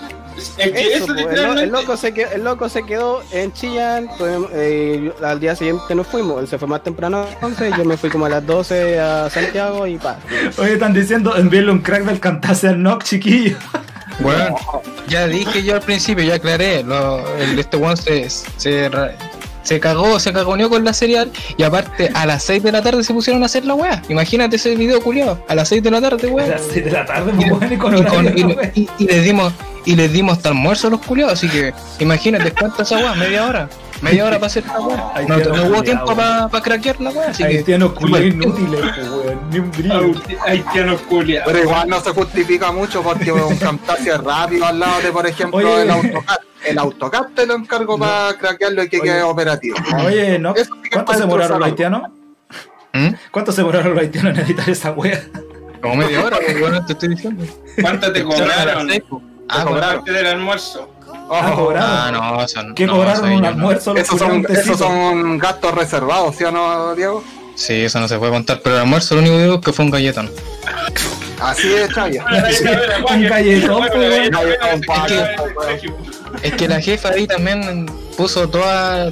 Eso, 0.57 0.57
pues, 0.57 0.73
el, 0.73 1.07
lo- 1.07 1.13
literalmente. 1.15 1.63
el 1.63 1.69
loco 1.71 1.97
se 1.97 2.13
quedó, 2.13 2.31
el 2.31 2.43
loco 2.43 2.69
se 2.69 2.83
quedó 2.85 3.21
en 3.31 3.53
Chillán, 3.53 4.09
pues, 4.17 4.37
eh, 4.53 5.11
al 5.23 5.39
día 5.39 5.55
siguiente 5.55 5.93
nos 5.95 6.07
fuimos, 6.07 6.41
él 6.41 6.47
se 6.47 6.57
fue 6.57 6.67
más 6.67 6.83
temprano 6.83 7.25
a 7.41 7.45
11, 7.45 7.71
yo 7.77 7.85
me 7.85 7.97
fui 7.97 8.09
como 8.09 8.25
a 8.25 8.29
las 8.29 8.45
12 8.45 8.99
a 8.99 9.29
Santiago 9.29 9.85
y 9.87 9.97
pa. 9.97 10.17
Oye, 10.57 10.73
están 10.73 10.93
diciendo 10.93 11.35
envíenle 11.35 11.71
un 11.71 11.79
crack 11.79 12.03
del 12.03 12.19
cantase 12.19 12.67
al 12.69 12.75
knock, 12.77 13.03
chiquillo. 13.03 13.57
Bueno, 14.21 14.53
ya 15.07 15.27
dije 15.27 15.63
yo 15.63 15.75
al 15.75 15.81
principio, 15.81 16.25
ya 16.25 16.35
aclaré, 16.35 16.83
lo, 16.83 17.25
el, 17.37 17.57
este 17.57 17.77
one 17.77 17.95
se, 17.95 18.29
se, 18.29 18.91
se 19.63 19.79
cagó, 19.79 20.19
se 20.19 20.33
cagoneó 20.33 20.69
con 20.69 20.83
la 20.83 20.91
serial 20.91 21.31
y 21.55 21.63
aparte 21.63 22.09
a 22.13 22.25
las 22.25 22.43
6 22.43 22.61
de 22.63 22.71
la 22.73 22.81
tarde 22.81 23.01
se 23.05 23.13
pusieron 23.13 23.41
a 23.43 23.45
hacer 23.45 23.63
la 23.63 23.75
weá. 23.75 24.01
Imagínate 24.09 24.57
ese 24.57 24.75
video 24.75 24.99
culiado, 25.01 25.41
a 25.47 25.55
las 25.55 25.69
6 25.69 25.81
de 25.83 25.91
la 25.91 26.01
tarde, 26.01 26.27
A 26.27 26.31
weá. 26.33 26.47
las 26.47 26.61
6 26.69 26.83
de 26.83 26.91
la 26.91 27.05
tarde, 27.05 27.31
pues, 27.33 27.49
weón, 27.49 27.71
y 27.73 27.77
con 27.77 27.95
Y, 27.95 28.41
y- 28.41 28.43
weón. 28.43 28.71
y- 28.75 28.89
y 28.97 29.05
les 29.07 29.23
dimos 29.23 29.53
y 29.89 29.95
les 29.95 30.13
dimos 30.13 30.37
hasta 30.37 30.49
almuerzo 30.49 30.85
a 30.85 30.91
los 30.91 31.01
culiados, 31.01 31.33
así 31.33 31.49
que 31.49 31.73
imagínate 31.97 32.51
cuánta 32.51 32.83
esa 32.83 32.97
weá, 32.97 33.15
media 33.15 33.43
hora. 33.43 33.69
Media 34.03 34.23
hora 34.23 34.35
para 34.35 34.45
hacer 34.45 34.63
la 34.67 34.79
weá. 34.79 35.13
No, 35.27 35.37
no 35.39 35.63
hubo 35.65 35.81
tiempo 35.81 36.15
para 36.15 36.47
craquear 36.61 37.01
la 37.01 37.09
weá, 37.09 37.29
así 37.29 37.41
que 37.41 37.57
Haitianos 37.57 37.93
culiados 37.93 38.27
inútiles, 38.27 38.81
weón. 38.81 39.49
Ni 39.49 39.57
un 39.57 39.71
brillo. 39.71 40.13
Haitianos 40.45 41.01
culiados. 41.01 41.51
Pero 41.51 41.63
igual 41.63 41.89
no 41.89 41.99
se 42.01 42.11
justifica 42.11 42.71
mucho 42.71 43.01
porque 43.01 43.31
un 43.31 43.57
Camtasia 43.57 44.17
rápido 44.17 44.67
al 44.67 44.79
lado 44.79 45.01
de, 45.01 45.11
por 45.11 45.25
ejemplo, 45.25 45.57
Oye. 45.57 45.81
el 45.81 45.89
AutoCAD. 45.89 46.37
El 46.65 46.77
AutoCAD 46.77 47.25
te 47.33 47.47
lo 47.47 47.55
encargo 47.55 47.97
para 47.97 48.37
craquearlo 48.37 48.83
y 48.83 48.89
que 48.89 48.99
Oye. 48.99 49.09
quede 49.09 49.23
operativo. 49.23 49.77
Oye, 50.05 50.37
¿no? 50.37 50.53
Eso 50.53 50.69
¿cuánto 50.91 51.13
se 51.13 51.19
demoraron 51.21 51.59
los 51.59 51.67
haitianos? 51.67 52.03
¿Mm? 52.93 53.07
¿Cuánto 53.31 53.51
se 53.51 53.61
demoraron 53.61 53.95
los 53.95 54.01
haitianos 54.03 54.37
en 54.37 54.45
editar 54.45 54.69
esa 54.69 54.91
wea? 54.91 55.19
como 55.81 55.95
media 55.95 56.23
hora, 56.23 56.37
weón, 56.61 56.85
te 56.85 56.93
estoy 56.93 57.09
diciendo. 57.09 57.43
¿Cuánto 57.81 58.11
te 58.13 58.23
cobraron? 58.23 58.87
Ah, 59.49 59.63
cobraron. 59.65 59.89
Aparte 59.99 60.11
del 60.11 60.25
almuerzo. 60.27 60.89
Ah, 61.31 61.51
Ojo, 61.53 61.65
cobraron. 61.65 61.89
Ah, 61.91 62.11
no, 62.39 62.47
son, 62.47 62.75
¿Qué 62.75 62.85
no, 62.85 62.93
cobraron 62.95 63.31
un 63.31 63.41
no. 63.41 63.47
almuerzo 63.47 63.95
esos, 63.95 64.19
son, 64.19 64.45
esos 64.49 64.77
son 64.77 65.37
gastos 65.37 65.73
reservados, 65.73 66.35
¿sí 66.35 66.43
o 66.43 66.51
no, 66.51 66.95
Diego? 66.95 67.23
Sí, 67.55 67.73
eso 67.83 67.99
no 67.99 68.07
se 68.07 68.17
puede 68.17 68.31
contar, 68.31 68.61
pero 68.63 68.75
el 68.75 68.81
almuerzo 68.81 69.15
lo 69.15 69.21
único 69.21 69.35
que 69.35 69.43
digo 69.43 69.55
es 69.55 69.61
que 69.61 69.73
fue 69.73 69.85
un 69.85 69.91
galletón. 69.91 70.31
Así 71.41 71.73
es, 71.73 71.89
Chaya. 71.93 72.25
Un 73.09 73.27
galletón, 73.27 73.87
pues, 73.91 73.93
weón. 73.95 74.29
Galletón, 74.29 75.63
Es 76.43 76.53
que 76.53 76.67
la 76.67 76.81
jefa 76.81 77.09
ahí 77.09 77.27
también 77.27 77.85
puso 78.17 78.47
toda 78.49 79.09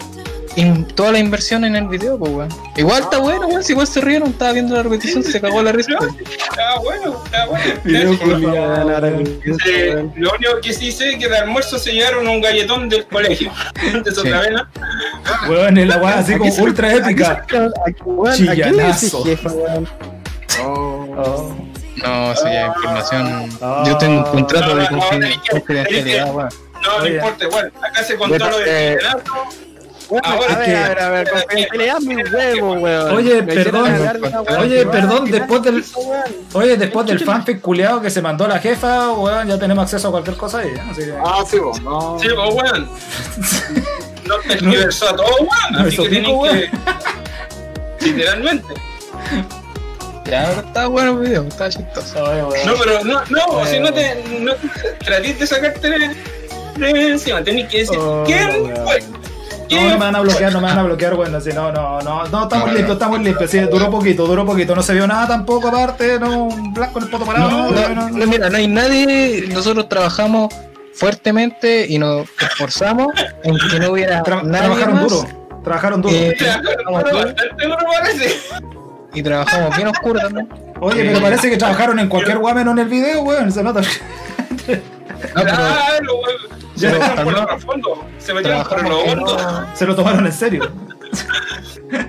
in- 0.58 0.86
toda 0.86 1.14
la 1.14 1.20
inversión 1.20 1.64
en 1.64 1.76
el 1.76 1.88
video, 1.88 2.18
pues 2.20 2.32
weón. 2.32 2.50
Igual 2.76 3.04
está 3.04 3.18
bueno, 3.20 3.48
weón, 3.48 3.64
si 3.64 3.72
igual 3.72 3.88
se 3.88 4.02
rieron, 4.02 4.30
estaba 4.30 4.52
viendo 4.52 4.76
la 4.76 4.84
repetición, 4.84 5.24
se 5.24 5.40
cagó 5.40 5.64
la 5.64 5.72
risa. 5.72 5.94
Está 5.94 6.80
bueno, 6.80 7.24
está 7.26 7.46
bueno. 7.46 7.66
Video 7.86 8.14
Sí, 8.14 8.20
weón. 8.26 9.60
eh, 9.66 10.10
lo 10.18 10.32
único 10.34 10.62
que 10.62 10.74
sí 10.74 10.92
sé 10.92 11.12
es 11.14 11.18
que 11.20 11.30
de 11.30 11.38
almuerzo 11.38 11.80
se 11.80 11.94
llevaron 11.94 12.28
un 12.28 12.42
galletón 12.42 12.90
del 12.90 13.06
colegio. 13.08 13.52
De 14.04 14.10
Sí. 14.12 14.16
Sotavena. 14.16 14.70
Weón, 15.50 15.78
es 15.78 15.88
la 15.88 15.98
wea 15.98 16.20
así 16.20 16.36
como 16.38 16.54
ultra 16.56 16.94
épica. 16.94 17.46
Weón, 18.06 18.50
¿a 18.50 18.54
quién 18.54 18.78
le 18.78 18.84
decís 18.84 19.12
Chillanazo. 19.12 19.24
weón? 19.56 19.88
Oh. 20.64 21.08
Oh. 21.18 21.56
No, 22.04 22.32
es 22.32 22.40
información. 22.78 23.50
Ah. 23.62 23.84
Yo 23.88 23.98
tengo 23.98 24.20
un 24.20 24.24
contrato 24.32 24.76
No, 24.76 24.76
de 24.76 24.90
no, 24.92 25.00
confidencialidad, 25.52 26.34
weón. 26.34 26.50
No, 26.84 27.00
no 27.00 27.08
importa, 27.08 27.46
igual. 27.46 27.74
Acá 27.82 28.04
se 28.04 28.16
contó 28.16 28.38
lo 28.50 28.58
de 28.60 28.94
Eh, 28.94 28.98
Weón, 30.10 30.22
Ahora 30.26 30.54
a 30.54 30.58
ver, 30.60 30.66
que- 30.66 30.76
a 30.78 30.88
ver, 30.90 31.00
a 31.02 31.10
ver, 31.10 31.30
confidencialidad 31.30 32.00
mi 32.00 32.16
huevo, 32.24 32.74
weón. 32.74 33.16
Oye, 33.16 33.42
Me 33.42 33.54
perdón. 33.54 33.92
Oye, 34.60 34.78
weón. 34.80 34.92
perdón, 34.92 35.26
¿Qué 35.26 35.32
después 35.32 35.62
del-? 35.64 35.86
Oye, 36.54 36.78
después 36.78 37.06
del 37.08 37.20
fanfic 37.20 37.60
culiado 37.62 38.02
que 38.02 38.10
se 38.10 38.22
mandó 38.22 38.48
la 38.48 38.60
jefa, 38.60 39.12
weón, 39.12 39.48
ya 39.50 39.60
tenemos 39.60 39.84
acceso 39.84 40.08
a 40.08 40.12
cualquier 40.12 40.38
cosa 40.38 40.60
ahí. 40.60 40.70
Así 40.90 41.02
que... 41.02 41.14
Ah, 41.24 41.44
sí, 41.50 41.60
vos, 41.60 41.82
no. 41.82 42.18
Sí, 42.20 42.28
pues, 42.36 42.54
weón. 42.54 42.90
No 44.28 44.36
tergiversó 44.40 45.10
a 45.10 45.16
todo, 45.16 45.28
weón. 45.40 45.88
Así 45.88 45.98
que 45.98 46.10
que. 46.22 46.70
Literalmente. 48.06 48.74
Ya, 50.26 50.46
pero 50.50 50.68
está 50.68 50.88
bueno 50.88 51.12
el 51.14 51.20
video, 51.28 51.44
está 51.44 51.70
chistoso. 51.70 52.20
No, 52.66 52.74
pero 52.78 53.04
no, 53.06 53.22
no, 53.30 53.66
si 53.66 53.80
no 53.80 53.94
te. 53.94 54.22
No, 54.42 54.52
trates 55.06 55.40
de 55.40 55.48
sacarte 55.48 55.90
de, 55.90 56.16
de 56.78 57.08
encima. 57.12 57.42
Tenés 57.44 57.70
que 57.70 57.78
decir 57.80 57.98
Oh, 57.98 58.24
quién 58.26 58.50
weón. 58.64 58.86
fue. 58.86 59.00
No, 59.70 59.78
¿Quién 59.78 59.84
no 59.90 59.94
me 59.98 60.06
van 60.06 60.16
a 60.16 60.20
bloquear, 60.22 60.54
no 60.54 60.62
me 60.62 60.68
van 60.68 60.80
a 60.80 60.84
bloquear, 60.84 61.16
bueno, 61.16 61.42
si 61.42 61.50
no, 61.52 61.72
no, 61.72 62.00
no, 62.02 62.26
no, 62.28 62.44
estamos 62.44 62.68
limpios, 62.74 62.92
estamos 62.94 63.20
limpios, 63.22 63.50
sí, 63.52 63.60
duró 63.60 63.92
poquito, 63.92 64.26
duró 64.26 64.46
poquito, 64.46 64.74
no 64.76 64.82
se 64.82 64.94
vio 64.94 65.06
nada 65.08 65.28
tampoco 65.28 65.68
aparte, 65.68 66.20
no, 66.20 66.46
un 66.46 66.74
blanco 66.74 67.00
en 67.00 67.06
el 67.06 67.12
poto 67.12 67.26
parado, 67.26 67.50
No, 67.50 67.72
no, 67.72 67.90
no, 67.90 67.96
no, 67.96 68.10
no, 68.10 68.26
mira, 68.28 68.50
no 68.50 68.58
hay 68.58 68.68
nadie, 68.68 69.46
nosotros 69.54 69.90
trabajamos 69.90 70.54
fuertemente 70.94 71.86
y 71.88 72.00
nos 72.00 72.28
esforzamos 72.40 73.08
en 73.44 73.58
que 73.70 73.80
no 73.80 73.92
hubiera 73.92 74.24
Tra- 74.24 74.42
nadie 74.44 74.68
trabajaron 74.68 74.96
más, 74.96 75.04
duro, 75.10 75.50
trabajaron 75.64 76.02
duro. 76.02 76.16
eh, 76.16 76.38
bastante 76.92 77.66
duro 77.66 77.78
parece. 78.00 78.36
y 79.14 79.22
trabajamos 79.22 79.76
bien 79.76 79.88
oscuro 79.90 80.20
también. 80.22 80.50
Oye, 80.80 81.04
pero 81.06 81.22
parece 81.22 81.50
que 81.50 81.58
trabajaron 81.58 82.00
en 82.00 82.08
cualquier 82.08 82.38
guay 82.38 82.56
menos 82.56 82.72
en 82.74 82.80
el 82.80 82.88
video, 82.88 83.22
weón, 83.24 83.52
se 83.52 83.62
nota. 83.64 83.82
No, 85.08 85.18
pero 85.36 85.56
Claro, 85.56 86.16
weón. 86.16 86.38
Se 86.76 86.82
Ya, 86.88 86.92
metieron 86.92 87.24
por 87.26 87.38
el 87.38 87.46
trasfondo. 87.46 88.06
Se 88.20 88.34
metieron 88.34 88.64
por 88.68 88.84
lo 88.90 89.00
hondo. 89.00 89.38
no- 89.38 89.76
Se 89.76 89.86
lo 89.86 89.96
tomaron 89.96 90.26
en 90.26 90.32
serio. 90.34 90.72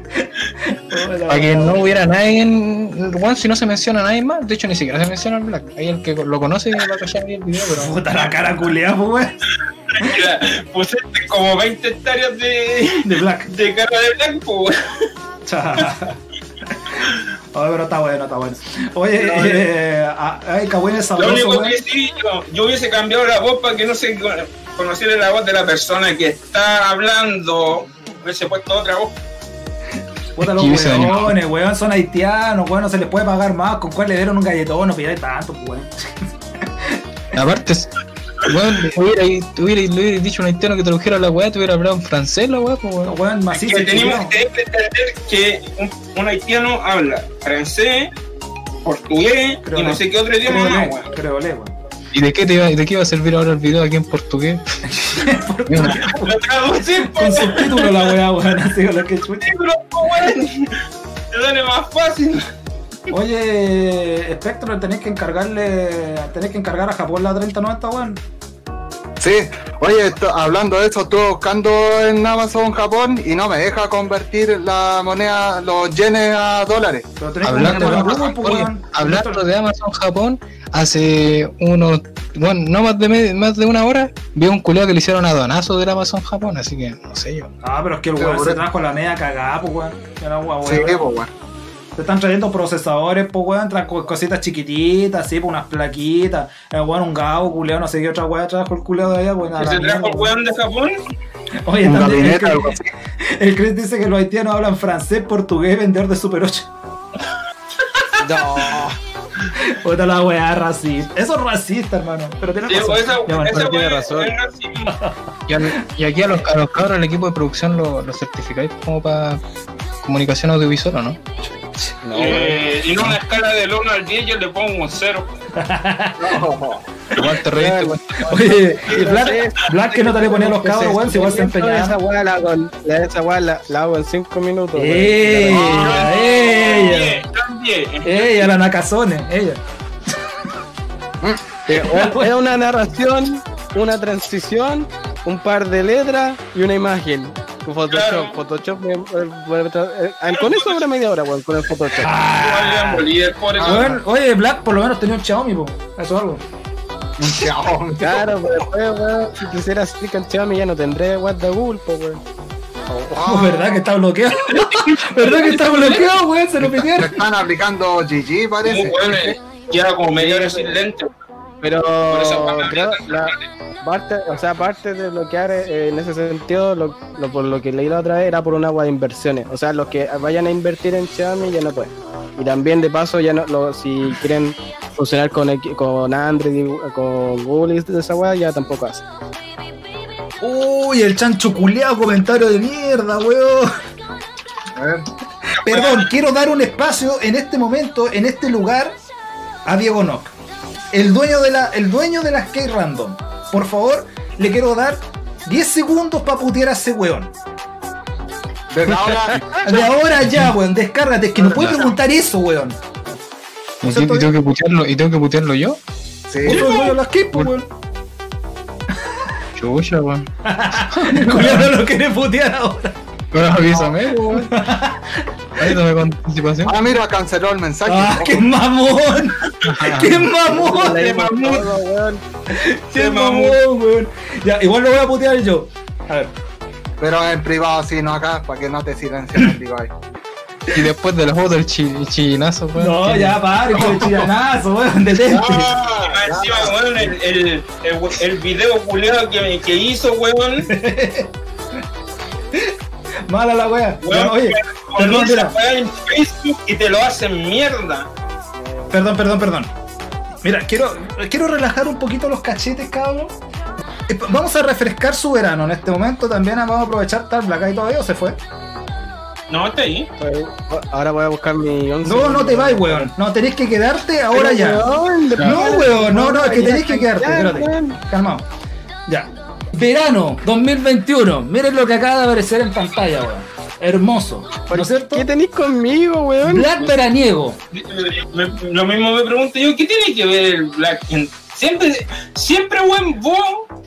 para 1.26 1.40
que 1.40 1.54
no 1.56 1.74
hubiera 1.74 2.04
nadie 2.06 2.40
en 2.42 3.12
One 3.22 3.36
si 3.36 3.46
no 3.48 3.54
se 3.56 3.64
menciona 3.66 4.00
a 4.00 4.04
nadie 4.04 4.22
más. 4.22 4.46
De 4.46 4.54
hecho, 4.54 4.66
ni 4.68 4.74
siquiera 4.74 5.02
se 5.02 5.06
menciona 5.08 5.36
al 5.38 5.44
Black. 5.44 5.62
Ahí 5.76 5.88
el 5.88 6.02
que 6.02 6.14
lo 6.14 6.40
conoce 6.40 6.70
va 6.74 6.84
a 6.84 6.98
callar 6.98 7.24
ahí 7.26 7.34
el 7.34 7.44
video, 7.44 7.62
pero. 7.68 7.82
Puta 7.94 8.12
la 8.12 8.28
cara 8.28 8.56
culiada, 8.56 8.96
pues, 8.96 9.28
pusiste 10.72 11.26
como 11.28 11.56
20 11.56 11.88
hectáreas 11.88 12.36
de, 12.38 12.90
De 13.04 13.16
Black. 13.16 13.46
de 13.46 13.74
cara 13.74 13.98
de 14.00 14.14
blanco, 14.14 14.62
weón. 14.64 14.74
Oye, 17.54 17.70
pero 17.70 17.82
está 17.84 17.98
bueno, 18.00 18.24
está 18.24 18.36
bueno. 18.36 18.56
Oye, 18.94 19.22
No, 19.24 19.44
eh, 19.44 20.08
ay, 20.46 20.66
Kawin 20.68 20.96
es 20.96 21.10
Lo 21.10 21.28
único 21.28 21.62
que 21.62 21.78
sí, 21.78 22.12
yo, 22.22 22.44
yo 22.52 22.64
hubiese 22.66 22.90
cambiado 22.90 23.26
la 23.26 23.40
voz 23.40 23.60
para 23.60 23.76
que 23.76 23.86
no 23.86 23.94
se 23.94 24.18
conociera 24.76 25.16
la 25.16 25.30
voz 25.30 25.44
de 25.44 25.52
la 25.52 25.64
persona 25.64 26.16
que 26.16 26.28
está 26.28 26.90
hablando. 26.90 27.86
Hubiese 28.22 28.46
puesto 28.46 28.78
otra 28.78 28.96
voz. 28.96 29.10
Puta 30.36 30.54
los 30.54 30.64
weones, 30.64 31.46
weón, 31.46 31.74
son 31.74 31.90
haitianos, 31.90 32.70
weón, 32.70 32.82
no 32.82 32.88
se 32.88 32.98
les 32.98 33.08
puede 33.08 33.26
pagar 33.26 33.54
más. 33.54 33.78
¿Con 33.78 33.90
cuál 33.90 34.08
le 34.08 34.16
dieron 34.16 34.38
un 34.38 34.44
galletón? 34.44 34.86
No 34.86 34.94
pidáis 34.94 35.20
tanto, 35.20 35.52
pues, 35.52 35.68
weón. 35.68 35.88
Aparte, 37.36 37.74
bueno, 38.52 38.78
hubiera, 38.96 39.24
hubiera, 39.58 39.80
le 39.80 40.00
hubiera 40.00 40.18
dicho 40.20 40.42
a 40.42 40.46
un 40.46 40.52
haitiano 40.54 40.76
que 40.76 40.82
tradujera 40.82 41.18
la 41.18 41.30
weá, 41.30 41.50
te 41.50 41.58
hubiera 41.58 41.74
hablado 41.74 41.96
en 41.96 42.02
francés 42.02 42.48
la 42.48 42.60
weá, 42.60 42.76
pues 42.76 42.94
weón. 42.94 43.20
Weón 43.20 43.44
macizo 43.44 43.76
que 43.76 43.84
tenemos 43.84 44.26
que 44.26 44.42
entender 44.42 45.14
que 45.28 45.60
un, 45.78 45.90
un 46.16 46.28
haitiano 46.28 46.80
habla 46.82 47.24
francés, 47.40 48.10
portugués 48.84 49.58
y 49.76 49.82
no 49.82 49.94
sé 49.94 50.10
qué 50.10 50.18
otro 50.18 50.36
idioma 50.36 50.68
más, 50.68 50.88
weón. 50.88 51.12
creole, 51.14 51.52
weón. 51.54 51.78
¿Y 52.10 52.22
de 52.22 52.32
qué, 52.32 52.46
te 52.46 52.54
iba, 52.54 52.66
de 52.68 52.86
qué 52.86 52.94
iba 52.94 53.02
a 53.02 53.06
servir 53.06 53.34
ahora 53.34 53.52
el 53.52 53.58
video 53.58 53.82
aquí 53.82 53.96
en 53.96 54.04
portugués? 54.04 54.58
Lo 55.68 56.38
traducimos, 56.38 57.08
Con 57.12 57.32
subtítulos 57.34 57.92
la 57.92 58.12
weá, 58.12 58.32
weón, 58.32 58.58
así 58.60 58.86
con 58.86 58.96
lo 58.96 59.04
que 59.04 59.18
chucha. 59.18 59.46
weón. 59.58 60.64
Te 61.30 61.42
sale 61.44 61.62
más 61.62 61.90
fácil. 61.92 62.42
Oye, 63.12 64.34
Spectrum, 64.40 64.80
tenés 64.80 65.00
que 65.00 65.08
encargarle, 65.08 65.88
tenés 66.32 66.50
que 66.50 66.58
encargar 66.58 66.88
a 66.90 66.92
Japón 66.92 67.22
la 67.22 67.34
3090, 67.34 67.88
weón. 67.90 68.14
Sí, 69.18 69.34
oye, 69.80 70.06
esto- 70.08 70.32
hablando 70.32 70.78
de 70.78 70.86
eso, 70.86 71.00
estuve 71.02 71.28
buscando 71.30 71.70
en 72.06 72.24
Amazon 72.24 72.70
Japón 72.70 73.20
y 73.24 73.34
no 73.34 73.48
me 73.48 73.58
deja 73.58 73.88
convertir 73.88 74.60
la 74.60 75.00
moneda, 75.02 75.60
los 75.60 75.90
yenes 75.90 76.32
a 76.36 76.64
dólares. 76.64 77.02
Pero 77.18 77.32
tenés 77.32 77.48
que 77.48 77.54
Hablando, 77.54 77.90
de 77.90 77.96
Amazon, 77.98 78.34
pues, 78.34 78.48
oye, 78.48 78.62
weón. 78.62 78.82
hablando 78.92 79.42
de 79.42 79.56
Amazon 79.56 79.90
Japón, 79.90 80.40
hace 80.70 81.50
unos, 81.58 82.00
bueno, 82.36 82.60
no 82.68 82.82
más 82.84 82.96
de, 82.98 83.08
me- 83.08 83.34
más 83.34 83.56
de 83.56 83.66
una 83.66 83.84
hora, 83.86 84.12
vi 84.36 84.46
un 84.46 84.60
culiao 84.60 84.86
que 84.86 84.92
le 84.92 84.98
hicieron 84.98 85.24
adonazo 85.24 85.76
del 85.78 85.88
Amazon 85.88 86.20
Japón, 86.22 86.56
así 86.56 86.76
que 86.78 86.90
no 86.90 87.16
sé 87.16 87.34
yo. 87.38 87.48
Ah, 87.64 87.80
pero 87.82 87.96
es 87.96 88.00
que 88.02 88.10
el 88.10 88.14
weón 88.16 88.38
se 88.44 88.54
trajo 88.54 88.78
la 88.80 88.92
media 88.92 89.16
cagada, 89.16 89.60
pues, 89.62 89.72
weón. 89.74 89.90
Era 90.24 90.38
weón, 90.38 90.64
Sí, 90.66 90.76
pues, 90.86 90.96
bueno. 90.96 91.26
Te 91.98 92.02
están 92.02 92.20
trayendo 92.20 92.52
procesadores, 92.52 93.26
pues, 93.32 93.44
weón, 93.44 93.68
cositas 94.06 94.38
chiquititas, 94.40 95.26
así, 95.26 95.40
pues, 95.40 95.48
unas 95.50 95.64
plaquitas. 95.64 96.48
El 96.70 96.82
weón, 96.82 97.02
un 97.02 97.12
gao, 97.12 97.50
culeado, 97.52 97.80
no 97.80 97.88
sé 97.88 98.00
qué 98.00 98.08
otra 98.10 98.24
weá 98.24 98.46
trajo 98.46 98.72
el 98.76 98.84
culeado 98.84 99.14
de 99.14 99.18
allá, 99.18 99.34
weón. 99.34 99.66
¿Se 99.66 99.80
trajo 99.80 100.06
el 100.06 100.14
weón 100.16 100.44
de 100.44 100.54
Japón? 100.54 100.90
Oye, 101.66 101.88
Un 101.88 101.98
también 101.98 102.26
el, 102.26 102.46
algo 102.46 102.62
Chris- 102.68 102.80
así. 102.80 103.36
el 103.40 103.56
Chris 103.56 103.74
dice 103.74 103.98
que 103.98 104.06
los 104.06 104.16
haitianos 104.20 104.54
hablan 104.54 104.76
francés, 104.76 105.24
portugués, 105.24 105.76
vendedor 105.76 106.06
de 106.06 106.14
Super 106.14 106.44
8. 106.44 106.64
No. 108.28 108.54
Puta 109.82 110.06
la 110.06 110.22
weá 110.22 110.54
racista. 110.54 111.12
Eso 111.20 111.34
es 111.36 111.40
racista, 111.42 111.96
hermano. 111.96 112.28
Pero 112.40 112.54
tenés 112.54 112.70
Sí, 112.70 112.78
razón. 112.78 112.96
esa, 112.96 113.12
Ya, 113.26 113.34
bueno, 113.36 113.50
esa 113.50 113.70
tiene 113.70 113.88
razón. 113.88 114.26
Y, 115.48 115.52
al- 115.52 115.84
y 115.96 116.04
aquí 116.04 116.22
a 116.22 116.28
los, 116.28 116.40
a 116.46 116.58
los 116.58 116.70
cabros, 116.70 116.96
el 116.98 117.02
equipo 117.02 117.26
de 117.26 117.32
producción 117.32 117.76
lo, 117.76 118.02
lo 118.02 118.12
certificáis 118.12 118.70
como 118.84 119.02
para 119.02 119.38
comunicación 120.06 120.52
audiovisual, 120.52 120.94
¿o 120.94 121.02
no? 121.02 121.16
Eh, 122.12 122.82
y 122.84 122.92
en 122.92 122.98
una 123.00 123.16
escala 123.16 123.48
del 123.52 123.72
1 123.72 123.90
al 123.90 124.04
10 124.04 124.26
yo 124.26 124.36
le 124.36 124.48
pongo 124.48 124.82
un 124.84 124.90
0. 124.90 125.26
Igual 127.16 127.38
te 127.42 127.50
reíste. 127.50 128.00
Oye, 128.32 128.78
y 128.98 129.04
Black, 129.04 129.54
Black 129.70 129.92
que 129.94 130.04
no 130.04 130.12
te 130.12 130.20
le 130.20 130.30
ponía 130.30 130.48
los 130.48 130.62
cabros, 130.62 130.94
weón, 130.94 131.10
si 131.10 131.16
igual 131.18 131.32
se 131.32 131.44
Esa 131.44 131.96
weá 131.98 132.22
la, 132.24 132.38
la- 132.38 132.96
esa 133.04 133.22
weá 133.22 133.40
la, 133.40 133.60
la 133.68 133.82
hago 133.82 133.96
en 133.96 134.04
5 134.04 134.40
minutos. 134.40 134.74
weón. 134.74 134.86
Ella, 134.86 136.12
ella, 136.14 137.22
ella, 138.04 138.46
la 138.46 138.58
Nakazone, 138.58 139.16
ella. 139.30 139.54
Eh, 141.68 141.82
weón, 142.14 142.26
Es 142.26 142.34
una 142.34 142.56
narración, 142.56 143.42
una 143.74 143.98
transición, 144.00 144.86
un 145.24 145.38
par 145.38 145.68
de 145.68 145.82
letras 145.82 146.36
y 146.54 146.62
una 146.62 146.74
imagen. 146.74 147.30
Con 147.68 147.74
Photoshop, 147.74 148.08
Claro. 148.08 148.30
Photoshop. 148.34 148.80
me- 148.80 148.96
me- 148.96 149.62
me- 149.62 149.68
eh, 149.68 150.36
con 150.40 150.54
eso 150.54 150.72
dura 150.72 150.86
media 150.86 151.10
hora, 151.10 151.22
weón, 151.22 151.42
con 151.42 151.58
el 151.58 151.64
Photoshop. 151.64 152.04
Ah, 152.06 152.96
oye, 154.06 154.34
Black 154.34 154.62
por 154.62 154.74
lo 154.74 154.82
menos 154.82 154.98
tenía 154.98 155.16
un 155.16 155.22
Xiaomi, 155.22 155.54
po. 155.54 155.66
Eso 155.98 156.16
es 156.16 156.22
algo. 156.22 156.36
Chao. 157.44 157.88
Claro, 157.98 158.40
pero 158.42 158.54
después, 158.54 159.00
weón, 159.00 159.28
si 159.38 159.46
quisiera 159.48 159.82
explicar 159.82 160.22
el 160.22 160.30
Xiaomi 160.30 160.56
ya 160.56 160.64
no 160.66 160.74
tendré 160.76 161.16
WhatsApp 161.18 161.52
Google, 161.54 161.78
pues, 161.84 162.00
weón. 162.00 162.20
Oh, 163.16 163.38
¿Verdad 163.42 163.72
que 163.72 163.78
está 163.78 163.96
bloqueado? 163.96 164.34
¿Verdad 165.14 165.38
que 165.42 165.48
está 165.50 165.68
bloqueado, 165.68 166.26
weón? 166.28 166.48
Se 166.48 166.60
lo 166.60 166.68
Le 166.70 166.80
pidieron. 166.80 167.04
están 167.04 167.34
aplicando 167.34 167.98
GG, 167.98 168.48
parece. 168.48 168.92
Eh, 169.12 169.40
Queda 169.70 169.94
como 169.94 170.10
media 170.10 170.36
hora 170.36 170.48
sin 170.48 170.72
lente. 170.72 171.04
Pero 171.60 171.82
creo 172.70 172.90
la 173.08 173.26
parte, 173.84 174.14
o 174.28 174.36
sea, 174.38 174.54
parte 174.54 174.92
de 174.94 175.08
bloquear 175.10 175.50
eh, 175.50 175.88
en 175.88 175.98
ese 175.98 176.14
sentido, 176.14 176.74
lo, 176.74 176.94
lo- 177.18 177.32
por 177.32 177.44
lo 177.44 177.60
que 177.62 177.72
leí 177.72 177.88
la 177.88 178.00
otra 178.00 178.16
vez, 178.18 178.26
era 178.28 178.42
por 178.42 178.54
un 178.54 178.64
agua 178.64 178.84
de 178.84 178.90
inversiones. 178.90 179.46
O 179.50 179.56
sea, 179.56 179.72
los 179.72 179.88
que 179.88 180.08
vayan 180.20 180.46
a 180.46 180.50
invertir 180.50 180.94
en 180.94 181.06
Xiaomi 181.08 181.50
ya 181.50 181.60
no 181.60 181.72
pueden. 181.72 181.90
Y 182.38 182.44
también 182.44 182.80
de 182.80 182.90
paso, 182.90 183.18
ya 183.20 183.32
no, 183.32 183.46
lo- 183.46 183.72
si 183.72 184.12
quieren 184.20 184.54
funcionar 184.94 185.30
con, 185.30 185.56
con 185.74 186.14
Android, 186.14 186.66
y 186.66 186.90
con 186.92 187.44
Google 187.44 187.76
y 187.76 187.80
de 187.80 188.00
esa 188.00 188.14
weá, 188.14 188.34
ya 188.34 188.52
tampoco 188.52 188.86
hace. 188.86 189.02
Uy, 190.42 191.02
el 191.02 191.16
chancho 191.16 191.52
culeado 191.52 191.98
comentario 191.98 192.48
de 192.48 192.58
mierda, 192.60 193.18
weón. 193.18 193.70
A 194.76 194.84
ver. 194.84 195.00
Perdón, 195.64 196.04
quiero 196.08 196.30
dar 196.32 196.48
un 196.48 196.60
espacio 196.60 197.14
en 197.20 197.34
este 197.34 197.58
momento, 197.58 198.10
en 198.12 198.26
este 198.26 198.48
lugar, 198.48 198.92
a 199.66 199.76
Diego 199.76 200.04
Nock. 200.04 200.22
El 200.92 201.12
dueño 201.12 201.40
de 201.40 201.50
la, 201.50 201.66
el 201.66 201.90
dueño 201.90 202.22
de 202.22 202.30
la 202.30 202.46
Skate 202.46 202.70
Random. 202.70 203.14
Por 203.52 203.66
favor, 203.66 204.06
le 204.38 204.50
quiero 204.50 204.74
dar 204.74 204.96
10 205.48 205.66
segundos 205.66 206.22
para 206.22 206.38
putear 206.38 206.70
a 206.70 206.72
ese 206.72 206.92
weón. 206.92 207.30
Desde 208.74 208.92
ahora, 208.94 209.40
De 209.70 209.82
ahora 209.82 210.22
ya, 210.24 210.52
weón, 210.52 210.74
descárgate. 210.74 211.28
Es 211.28 211.32
que 211.32 211.42
no 211.42 211.50
puedes 211.50 211.74
preguntar 211.74 212.10
eso, 212.10 212.38
weón. 212.38 212.72
¿Y, 213.82 213.88
O 213.88 213.92
sea, 213.92 214.02
y 214.02 214.06
tengo 214.06 214.32
que 214.32 214.40
putearlo, 214.42 214.86
¿Y 214.86 214.96
tengo 214.96 215.10
que 215.10 215.18
putearlo 215.18 215.54
yo? 215.54 215.76
sí. 216.30 216.44
Vos 216.46 216.54
sos 216.58 216.68
el 216.68 216.74
dueño 216.74 216.84
de 216.90 216.94
la 216.94 217.04
skate, 217.04 217.30
po, 217.30 217.38
weón. 217.40 217.64
Chucha, 219.58 220.00
weón. 220.00 220.24
Culeado 221.30 221.70
no 221.70 221.76
lo 221.78 221.84
quiere 221.84 222.10
putear 222.10 222.54
ahora. 222.54 222.92
Pero 223.32 223.46
avísame. 223.46 224.00
Avísame 225.60 225.92
con 225.92 226.02
anticipación. 226.14 226.68
Ah, 226.72 226.80
mira, 226.80 227.08
canceló 227.08 227.52
el 227.52 227.58
mensaje. 227.58 227.92
¡Ah, 227.92 228.20
qué 228.24 228.36
mamón! 228.38 229.32
¡Qué 230.00 230.18
mamón! 230.18 230.72
Todo, 230.82 231.76
weón. 231.78 232.18
¡Qué 232.92 233.10
mamón, 233.10 233.82
weón! 233.82 234.08
Ya, 234.44 234.58
igual 234.62 234.84
lo 234.84 234.90
voy 234.90 234.98
a 234.98 235.06
putear 235.06 235.38
yo. 235.38 235.66
A 236.08 236.14
ver. 236.14 236.28
Pero 237.00 237.28
en 237.30 237.42
privado, 237.42 237.82
sí, 237.82 238.00
no 238.02 238.14
acá, 238.14 238.42
para 238.42 238.60
que 238.60 238.68
no 238.68 238.82
te 238.82 238.94
silencien 238.94 239.50
el 239.50 239.58
device. 239.58 239.88
Y 240.76 240.80
después 240.82 241.16
de 241.16 241.26
la 241.26 241.34
foto, 241.34 241.54
el, 241.54 241.66
chi, 241.66 241.82
el 241.82 242.06
chillinazo, 242.06 242.66
weón. 242.66 242.86
No, 242.86 243.16
ya, 243.16 243.40
pare, 243.40 243.72
con 243.74 243.92
el 243.94 244.00
chillanazo, 244.00 244.74
weón, 244.74 245.04
detente. 245.04 245.34
Y 245.48 245.52
más 245.52 246.28
encima, 246.28 246.56
weón, 246.72 246.98
el, 246.98 247.22
el, 247.22 247.36
el, 247.82 248.10
el 248.20 248.38
video 248.38 248.78
culiado 248.82 249.28
que, 249.28 249.60
que 249.60 249.74
hizo, 249.74 250.12
weón. 250.14 250.64
Mala 253.28 253.54
la 253.54 253.68
wea. 253.68 253.98
weón 254.02 254.24
Ya, 254.24 254.32
oye, 254.32 254.52
perdón, 254.98 255.24
mira. 255.28 255.50
en 255.74 255.88
Facebook 255.90 256.58
y 256.66 256.74
te 256.76 256.88
lo 256.88 256.98
hacen 257.02 257.42
mierda. 257.48 258.06
Perdón, 258.90 259.16
perdón, 259.16 259.38
perdón. 259.38 259.66
Mira, 260.42 260.60
quiero, 260.60 260.96
quiero 261.30 261.48
relajar 261.48 261.86
un 261.88 261.98
poquito 261.98 262.28
los 262.28 262.40
cachetes, 262.40 262.88
cabrón. 262.88 263.26
Eh, 264.08 264.18
Vamos 264.30 264.54
a 264.56 264.62
refrescar 264.62 265.14
su 265.14 265.32
verano 265.32 265.64
en 265.64 265.72
este 265.72 265.90
momento. 265.90 266.28
También 266.28 266.56
vamos 266.56 266.78
a 266.78 266.82
aprovechar 266.82 267.28
tal 267.28 267.42
Black 267.42 267.62
Eye 267.62 267.74
todavía 267.74 268.00
o 268.00 268.02
se 268.02 268.14
fue. 268.14 268.34
No, 269.50 269.66
está 269.66 269.82
ahí. 269.82 270.08
Ahora 270.92 271.10
voy 271.10 271.24
a 271.24 271.28
buscar 271.28 271.54
mi 271.54 271.90
11. 271.90 272.08
No, 272.14 272.28
no 272.28 272.44
te 272.46 272.54
vayas, 272.54 272.78
weón. 272.78 273.10
No, 273.16 273.32
tenés 273.32 273.54
que 273.54 273.68
quedarte 273.68 274.20
ahora 274.22 274.50
Pero, 274.50 274.58
ya. 274.58 274.78
weón, 274.78 275.28
No, 275.30 275.60
weón, 275.72 276.14
no, 276.14 276.32
no, 276.32 276.44
es 276.44 276.50
que 276.50 276.62
tenés 276.62 276.84
que 276.84 276.98
quedarte. 276.98 277.24
Espérate. 277.24 277.64
Calmado. 278.10 278.38
Ya. 279.08 279.26
Verano 279.78 280.36
2021. 280.44 281.42
Miren 281.42 281.74
lo 281.76 281.86
que 281.86 281.94
acaba 281.94 282.18
de 282.20 282.24
aparecer 282.24 282.60
en 282.60 282.72
pantalla, 282.72 283.20
weón. 283.22 283.58
Hermoso. 283.80 284.48
¿No 284.74 284.82
es 284.82 284.88
cierto? 284.88 285.16
¿Qué 285.16 285.24
tenéis 285.24 285.50
conmigo, 285.50 286.22
weón? 286.22 286.54
Black 286.54 286.84
veraniego. 286.86 287.54
Me- 288.34 288.48
lo 288.72 288.84
mismo 288.84 289.12
me 289.14 289.22
pregunto 289.22 289.58
yo, 289.58 289.76
¿qué 289.76 289.86
tiene 289.86 290.14
que 290.16 290.26
ver 290.26 290.54
el 290.56 290.64
Black? 290.66 291.00
Siempre, 291.54 292.06
siempre, 292.34 292.80
weón, 292.80 293.20
vos 293.20 293.38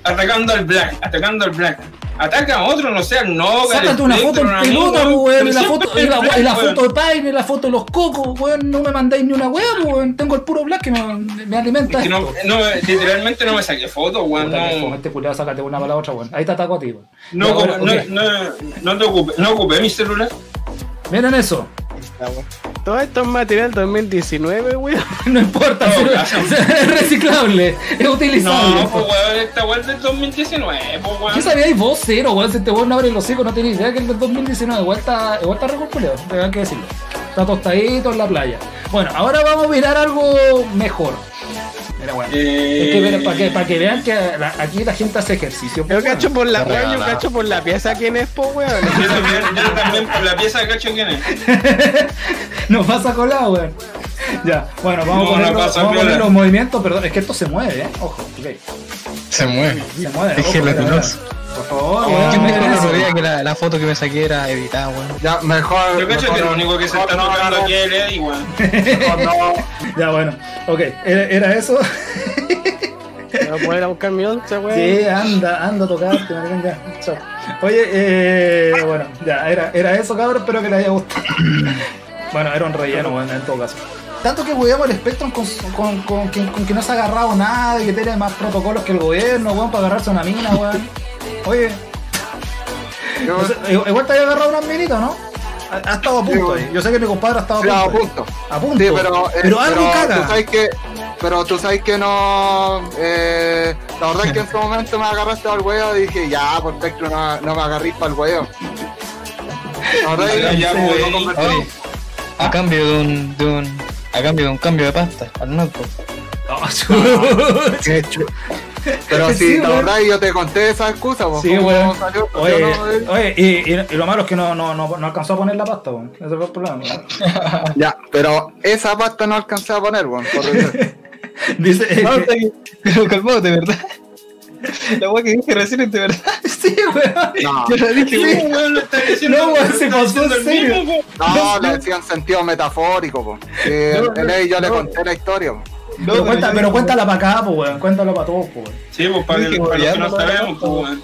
atacando 0.04 0.54
al 0.54 0.66
Black, 0.66 0.96
atacando 1.02 1.46
al 1.46 1.52
Black. 1.52 1.80
Ataca 2.22 2.60
a 2.60 2.64
otro, 2.66 2.92
no 2.92 3.02
Noga. 3.34 3.80
al 3.80 3.84
Sácate 3.84 4.02
una 4.04 4.18
foto 4.18 4.42
en 4.42 4.62
pelota, 4.62 5.10
weón. 5.10 5.48
Y 5.48 5.52
la 5.52 5.64
foto, 5.64 5.92
y 5.96 6.00
el 6.02 6.10
la, 6.10 6.20
Black, 6.20 6.38
y 6.38 6.44
la 6.44 6.56
foto 6.56 6.82
de 6.84 6.90
Paine, 6.92 7.30
y 7.30 7.32
la 7.32 7.44
foto 7.44 7.68
de 7.68 7.72
los 7.72 7.86
cocos, 7.86 8.40
weón. 8.40 8.70
No 8.70 8.82
me 8.82 8.92
mandáis 8.92 9.24
ni 9.24 9.34
una 9.34 9.48
weá, 9.48 9.66
weón. 9.84 10.16
Tengo 10.16 10.36
el 10.36 10.42
puro 10.42 10.64
black 10.64 10.82
que 10.84 10.92
me, 10.92 11.02
me 11.48 11.58
alimenta. 11.58 11.98
Es 11.98 12.04
que 12.04 12.10
no, 12.10 12.28
no, 12.46 12.60
literalmente 12.88 13.44
no 13.44 13.56
me 13.56 13.64
saqué 13.64 13.88
fotos, 13.88 14.24
weón. 14.28 14.52
No, 14.52 14.58
con 14.82 14.94
este 14.94 15.10
culiado, 15.10 15.34
sácate 15.34 15.64
una 15.64 15.80
para 15.80 15.90
la 15.90 15.98
otra, 15.98 16.14
weón. 16.14 16.30
Ahí 16.32 16.46
te 16.46 16.52
ataco 16.52 16.76
a 16.76 16.80
ti, 16.80 16.92
weón. 16.92 17.08
no, 17.32 17.66
no, 17.66 17.94
ok. 17.94 18.08
no, 18.10 18.22
no 18.84 18.98
te 19.00 19.04
ocupé, 19.04 19.34
no 19.38 19.52
ocupé 19.54 19.82
mi 19.82 19.90
celular. 19.90 20.30
Miren 21.10 21.34
eso. 21.34 21.68
Todo 22.84 23.00
esto 23.00 23.22
es 23.22 23.28
material 23.28 23.72
2019, 23.72 24.76
weón. 24.78 25.00
No 25.28 25.40
importa, 25.40 25.88
No, 25.88 26.12
es 26.74 26.88
reciclable, 27.00 27.76
es 28.00 28.08
utilizable. 28.08 28.82
No, 28.84 28.90
pues 28.90 29.06
weón, 29.06 29.40
esta 29.40 29.66
weón 29.66 29.82
es 29.82 29.88
del 29.88 30.02
2019, 30.02 30.80
pues 31.04 31.18
¿Qué 31.18 31.24
weón. 31.24 31.42
sabíais 31.44 31.78
vos, 31.78 32.00
cero, 32.04 32.34
weón? 32.34 32.52
Si 32.52 32.58
este 32.58 32.72
weón 32.72 32.90
no 32.90 32.96
abre 32.96 33.12
los 33.12 33.24
hocico, 33.24 33.44
no 33.44 33.54
tenía 33.54 33.72
idea 33.72 33.94
que 33.94 34.00
el 34.00 34.08
del 34.08 34.20
2019 34.20 34.82
igual 34.82 34.98
está, 35.00 35.40
igual 35.42 35.60
está 35.62 35.68
tengan 36.30 36.52
que 36.52 36.60
decirlo. 36.60 36.84
Está 37.32 37.46
tostadito 37.46 38.12
en 38.12 38.18
la 38.18 38.28
playa. 38.28 38.58
Bueno, 38.92 39.10
ahora 39.16 39.42
vamos 39.44 39.66
a 39.66 39.70
mirar 39.70 39.98
algo 39.98 40.66
mejor. 40.76 41.14
Mira, 42.00 42.14
weón. 42.14 42.30
Eh, 42.34 42.84
Es 42.88 42.94
que, 42.96 43.02
mira, 43.02 43.20
para 43.24 43.38
que, 43.38 43.52
para 43.52 43.66
que 43.68 43.80
vean 43.80 44.04
que 44.04 44.14
la- 44.14 44.54
aquí 44.60 44.84
la 44.84 44.94
gente 44.94 45.18
hace 45.20 45.34
ejercicio. 45.34 45.84
Yo 45.88 45.88
pues, 45.88 46.04
cacho 46.04 46.30
por 46.32 46.46
la 46.48 46.64
weón, 46.64 46.94
yo 46.94 47.00
cacho 47.06 47.32
por 47.32 47.46
la 47.46 47.62
pieza 47.64 47.94
quién 47.96 48.18
es, 48.18 48.28
po, 48.30 48.48
weón. 48.48 48.70
Yo 48.72 49.08
también, 49.08 49.42
yo 49.56 49.72
también 49.72 50.08
por 50.08 50.22
la 50.24 50.36
pieza 50.36 50.68
cacho 50.68 50.90
quién 50.94 51.08
es. 51.10 51.20
Nos 52.70 52.86
pasa 52.86 53.14
colado, 53.14 53.52
weón. 53.54 53.74
Ya, 54.46 54.68
bueno, 54.84 55.06
vamos, 55.06 55.24
No, 55.26 55.30
a, 55.30 55.38
poner, 55.38 55.54
los- 55.54 55.62
pasa 55.68 55.80
vamos 55.84 55.94
a 55.94 56.00
poner 56.00 56.02
piola. 56.14 56.18
los 56.26 56.32
movimientos, 56.32 56.84
perdón, 56.84 57.06
es 57.06 57.12
que 57.12 57.20
esto 57.20 57.34
se 57.34 57.46
mueve, 57.48 57.82
eh. 57.82 57.90
Ojo, 58.02 58.22
ok. 58.40 58.48
Se 59.30 59.46
mueve. 59.48 59.84
Se 60.00 60.10
mueve. 60.10 60.34
Es 60.34 60.40
ojo, 60.46 60.52
gelatinoso. 60.54 61.18
Por 61.56 61.66
favor, 61.66 62.08
weón, 62.08 62.44
me 62.44 63.14
que 63.14 63.22
la, 63.22 63.44
la 63.44 63.56
foto 63.56 63.78
que 63.78 63.86
me 63.86 63.96
saqué 63.96 64.26
era 64.26 64.50
editada, 64.50 64.90
weón. 64.90 65.08
Ya, 65.22 65.40
mejor. 65.42 66.00
Yo 66.00 66.08
cacho 66.08 66.34
que 66.34 66.42
lo 66.42 66.54
único 66.54 66.78
que 66.78 66.88
se 66.88 67.00
está 67.00 67.16
no 67.16 67.30
tocando 67.30 67.58
aquí 67.58 67.74
es 67.74 67.92
Eddie, 67.92 68.20
weón. 68.20 68.46
Ya, 69.98 70.10
bueno, 70.10 70.34
ok, 70.68 70.80
era, 71.06 71.24
era 71.26 71.56
eso. 71.56 71.78
No 73.50 73.58
puedo 73.58 73.78
ir 73.78 73.84
a 73.84 73.88
buscar 73.88 74.12
mi 74.12 74.26
11, 74.26 74.58
weón. 74.60 74.76
Sí, 74.76 75.06
anda, 75.08 75.66
anda 75.68 75.86
a 75.86 75.88
tocarte, 75.88 76.34
maricón, 76.34 76.64
ya. 76.64 76.78
Chao. 77.02 77.16
Oye, 77.62 77.84
eh, 77.92 78.74
bueno, 78.86 79.06
ya, 79.26 79.50
era, 79.50 79.72
era 79.74 79.96
eso, 79.96 80.16
cabrón, 80.16 80.38
espero 80.38 80.62
que 80.62 80.70
les 80.70 80.80
haya 80.80 80.90
gustado. 80.90 81.26
bueno, 82.34 82.54
era 82.54 82.66
un 82.66 82.74
relleno, 82.74 83.10
bueno, 83.10 83.32
en 83.34 83.42
todo 83.42 83.60
caso. 83.60 83.76
Tanto 84.24 84.46
que 84.46 84.54
weamos 84.54 84.90
el 84.90 84.96
Spectrum 84.98 85.32
con, 85.32 85.46
con, 85.76 86.02
con, 86.04 86.30
que, 86.30 86.46
con 86.52 86.66
que 86.66 86.74
no 86.74 86.82
se 86.82 86.92
ha 86.92 86.96
agarrado 86.96 87.36
nada 87.36 87.82
y 87.82 87.88
que 87.88 87.94
tiene 87.94 88.16
más 88.16 88.32
protocolos 88.34 88.84
que 88.84 88.92
el 88.92 89.00
gobierno, 89.00 89.52
weón, 89.54 89.72
para 89.72 89.88
agarrarse 89.88 90.10
una 90.12 90.24
mina, 90.24 90.52
weón. 90.52 90.88
Oye, 91.46 91.72
Yo- 93.26 93.38
no 93.38 93.48
sé, 93.48 93.56
igual 93.88 94.06
te 94.06 94.14
había 94.14 94.24
agarrado 94.26 94.50
una 94.50 94.62
minita, 94.62 95.00
¿no? 95.00 95.16
Ha, 95.72 95.76
ha 95.92 95.94
estado 95.96 96.20
a 96.20 96.26
punto 96.26 96.54
ahí. 96.54 96.70
Yo 96.74 96.82
sé 96.82 96.92
que 96.92 97.00
mi 97.00 97.06
compadre 97.08 97.40
ha 97.40 97.42
estado 97.44 97.60
a 97.62 97.64
Sí, 97.64 97.70
a 97.70 97.90
punto. 97.90 98.26
A 98.50 98.60
punto. 98.60 98.78
Sí, 98.84 98.90
pero, 98.94 99.30
eh, 99.30 99.34
Pero 99.44 99.60
algo 99.60 99.76
pero 99.80 99.92
caga. 99.94 100.16
Tú 100.22 100.28
sabes 100.28 100.46
que, 100.48 100.70
pero 101.22 101.46
tú 101.46 101.58
sabes 101.60 101.82
que 101.84 101.98
no. 101.98 102.90
Eh, 102.98 103.76
la 104.02 104.08
verdad 104.08 104.26
es 104.26 104.34
que 104.34 104.40
en 104.40 104.50
su 104.52 104.58
momento 104.58 105.00
me 105.00 105.06
agarraste 105.06 105.48
al 105.48 105.62
huevo 105.62 105.96
y 105.96 106.02
dije, 106.02 106.28
ya, 106.30 106.60
por 106.62 106.74
Spectrum 106.76 107.10
no, 107.12 107.40
no 107.42 107.56
me 107.56 107.62
agarrís 107.62 107.94
para 107.96 108.12
el 108.12 108.20
huevo. 108.20 108.48
La 110.04 110.10
verdad 110.16 110.30
es 110.36 110.42
Ya, 110.42 110.50
que 110.50 110.58
ya, 110.58 110.74
no 110.74 110.88
pues, 111.36 111.68
a 112.38 112.50
cambio 112.50 112.86
de 112.86 113.02
un, 113.02 113.38
de 113.38 113.46
un, 113.46 113.82
A 114.14 114.22
cambio 114.22 114.46
de 114.46 114.52
un 114.52 114.58
cambio 114.58 114.86
de 114.88 114.92
pasta 114.94 115.28
al 115.40 115.56
notebook. 115.56 115.88
Oh, 116.54 116.68
Pero 119.10 119.30
si 119.30 119.36
Sí, 119.36 119.46
te 119.54 119.60
weón. 119.62 119.72
acordás, 119.74 120.04
yo 120.06 120.20
te 120.20 120.32
conté 120.34 120.70
esa 120.72 120.90
excusa, 120.90 121.28
pues, 121.30 121.44
Sí, 121.44 121.56
¿cómo 121.56 121.68
weón. 121.68 121.98
salió? 122.00 122.28
Oye, 122.34 122.60
Yo 122.60 122.70
no- 122.76 122.92
eh. 122.92 123.06
oye 123.10 123.34
y, 123.38 123.44
y- 123.72 123.86
y 123.92 123.96
lo 123.96 124.06
malo 124.08 124.24
es 124.24 124.28
que 124.28 124.36
no, 124.36 124.56
no, 124.56 124.74
no, 124.74 124.98
no 124.98 125.06
alcanzó 125.08 125.34
a 125.34 125.38
poner 125.38 125.56
la 125.56 125.66
pasta, 125.66 125.92
weón. 125.92 126.12
Ese 126.20 126.36
fue 126.36 126.46
el 126.46 126.52
problema. 126.52 126.82
Ya, 127.76 127.96
pero 128.12 128.52
esa 128.64 128.98
pasta 128.98 129.28
no 129.28 129.36
alcancé 129.36 129.74
a 129.74 129.80
poner, 129.80 130.08
weón. 130.08 130.26
Dice 131.60 132.04
No, 132.04 132.12
pero 132.84 133.08
calmado, 133.08 133.40
de 133.42 133.52
verdad. 133.52 133.80
La 135.00 135.10
weá 135.10 135.24
que 135.24 135.32
dije 135.38 135.54
recién 135.56 135.82
es 135.82 135.92
de 135.92 136.00
verdad. 136.02 136.22
Sí, 136.44 136.76
weón. 136.94 137.14
No, 137.44 137.70
Yo 137.70 137.76
la 137.78 137.92
dije, 137.94 138.16
Sí. 138.16 138.48
weón. 138.48 138.74
lo 138.74 138.80
está 138.82 138.98
diciendo. 139.02 139.38
No, 139.38 139.54
weón, 139.54 139.74
se 139.74 139.88
pasó 139.88 140.24
en 140.24 140.32
el 140.32 140.44
serio. 140.44 141.04
no, 141.20 141.60
lo 141.60 141.70
decía 141.74 141.96
en 141.98 142.04
sentido 142.04 142.44
metafórico, 142.44 143.24
po. 143.24 143.40
Que 143.64 144.00
No, 144.02 144.14
él- 144.34 144.48
yo 144.50 144.60
le 144.60 144.68
no. 144.70 144.74
conté 144.76 145.04
la 145.06 145.14
historia, 145.14 145.54
po. 145.54 145.62
No, 146.02 146.14
pero, 146.14 146.26
cuenta, 146.26 146.52
pero 146.54 146.72
cuéntala 146.72 147.06
para 147.06 147.18
acá, 147.18 147.44
pues, 147.46 147.58
weón. 147.58 147.80
Cuéntalo 147.80 148.14
para 148.14 148.26
todos, 148.26 148.48
pues. 148.54 148.70
Sí, 148.92 149.08
pues 149.08 149.26
para, 149.26 149.50
que- 149.50 149.58
para 149.60 149.78
los 149.78 149.94
que 149.94 150.00
no 150.00 150.10
sabemos, 150.10 150.58
pues, 150.60 150.72
weón. 150.72 151.02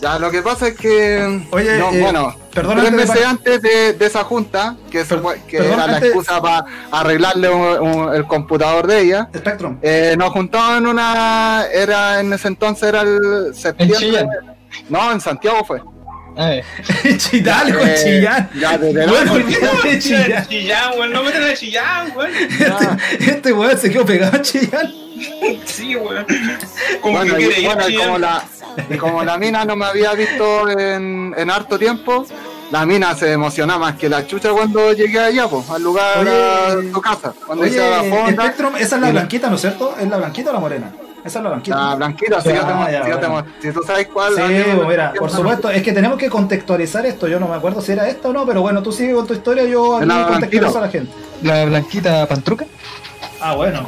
Ya, 0.00 0.16
lo 0.18 0.30
que 0.30 0.42
pasa 0.42 0.68
es 0.68 0.76
que. 0.76 1.44
Oye, 1.50 1.76
no, 1.78 1.90
eh, 1.92 2.00
bueno, 2.00 2.36
perdón, 2.54 2.78
tres 2.78 2.92
meses 2.92 3.26
antes 3.26 3.60
de, 3.60 3.94
de 3.94 4.06
esa 4.06 4.22
junta, 4.22 4.76
que, 4.92 5.00
se 5.04 5.14
Per- 5.14 5.18
fue- 5.22 5.40
que 5.48 5.58
perdón, 5.58 5.72
era 5.74 5.86
la 5.88 5.98
excusa 5.98 6.40
para 6.40 6.64
arreglarle 6.92 7.48
un- 7.50 7.80
un- 7.80 8.14
el 8.14 8.24
computador 8.24 8.86
de 8.86 9.00
ella, 9.00 9.28
Spectrum. 9.36 9.78
eh, 9.82 10.14
nos 10.16 10.30
juntamos 10.30 10.78
en 10.78 10.86
una. 10.86 11.64
Era 11.72 12.20
en 12.20 12.32
ese 12.32 12.46
entonces, 12.46 12.88
era 12.88 13.00
el 13.00 13.52
septiembre. 13.54 13.98
Chillán. 13.98 14.28
No, 14.88 15.10
en 15.10 15.20
Santiago 15.20 15.64
fue. 15.64 15.82
Ver, 16.46 16.64
Chillán, 17.18 17.72
con 17.72 17.88
Eh, 17.88 17.94
Chillán. 18.02 18.50
Ya, 18.54 18.78
desde 18.78 19.06
Bueno, 19.06 19.34
de 19.34 19.98
Chillán, 19.98 20.46
Chillán. 20.48 20.90
Weón, 20.98 21.12
no 21.12 21.22
meten 21.24 21.42
a 21.42 21.54
Chillán, 21.54 22.12
weón. 22.16 22.30
Este, 22.34 23.30
este 23.32 23.52
weón 23.52 23.78
se 23.78 23.90
quedó 23.90 24.04
pegado 24.06 24.36
a 24.36 24.42
Chillán. 24.42 24.92
Sí, 25.64 25.96
weón. 25.96 26.24
Como 27.00 27.18
Bueno, 27.18 27.34
que 27.34 27.42
y, 27.42 27.46
quiere 27.46 27.60
ir 27.60 27.66
bueno, 27.66 27.84
a 27.84 27.90
y 27.90 27.96
como 27.96 28.18
la, 28.18 28.44
como 29.00 29.24
la 29.24 29.38
mina 29.38 29.64
no 29.64 29.74
me 29.76 29.86
había 29.86 30.12
visto 30.14 30.68
en, 30.70 31.34
en 31.36 31.50
harto 31.50 31.76
tiempo, 31.78 32.24
la 32.70 32.86
mina 32.86 33.14
se 33.16 33.32
emocionaba 33.32 33.78
más 33.80 33.96
que 33.96 34.08
la 34.08 34.26
chucha 34.26 34.50
cuando 34.50 34.92
llegué 34.92 35.18
allá, 35.18 35.48
pues, 35.48 35.68
al 35.70 35.82
lugar 35.82 36.18
Oye, 36.18 36.30
a 36.30 36.92
su 36.92 37.00
casa. 37.00 37.34
Cuando 37.46 37.66
hice 37.66 37.78
la 37.78 38.02
Oye, 38.02 38.10
fonda, 38.10 38.42
Spectrum, 38.44 38.76
esa 38.76 38.96
es 38.96 39.02
la 39.02 39.10
blanquita, 39.10 39.48
¿no 39.48 39.54
es 39.56 39.60
cierto? 39.62 39.96
¿Es 39.98 40.06
la 40.08 40.18
blanquita 40.18 40.50
o 40.50 40.52
la 40.52 40.60
morena? 40.60 40.92
Esa 41.24 41.38
es 41.38 41.42
la 41.44 41.50
blanquita. 41.50 41.76
La 41.76 41.94
blanquita, 41.96 42.40
si, 42.40 42.50
si, 43.60 43.72
tú 43.72 43.82
sabes 43.86 44.06
cuál. 44.08 44.34
Sí, 44.34 44.42
pues, 44.76 44.88
mira, 44.88 45.12
por 45.18 45.30
supuesto, 45.30 45.68
es 45.70 45.82
que 45.82 45.92
tenemos 45.92 46.16
que 46.18 46.30
contextualizar 46.30 47.04
esto. 47.06 47.26
Yo 47.28 47.38
no 47.40 47.48
me 47.48 47.56
acuerdo 47.56 47.80
si 47.82 47.92
era 47.92 48.08
esta 48.08 48.28
o 48.28 48.32
no, 48.32 48.46
pero 48.46 48.60
bueno, 48.62 48.82
tú 48.82 48.92
sigue 48.92 49.12
con 49.14 49.26
tu 49.26 49.34
historia, 49.34 49.64
yo 49.64 49.96
aquí 49.98 50.06
contextualizo 50.08 50.78
a 50.78 50.80
la 50.82 50.88
gente. 50.88 51.12
la 51.42 51.64
blanquita 51.64 52.26
pantruca. 52.26 52.64
Ah, 53.40 53.54
bueno. 53.54 53.86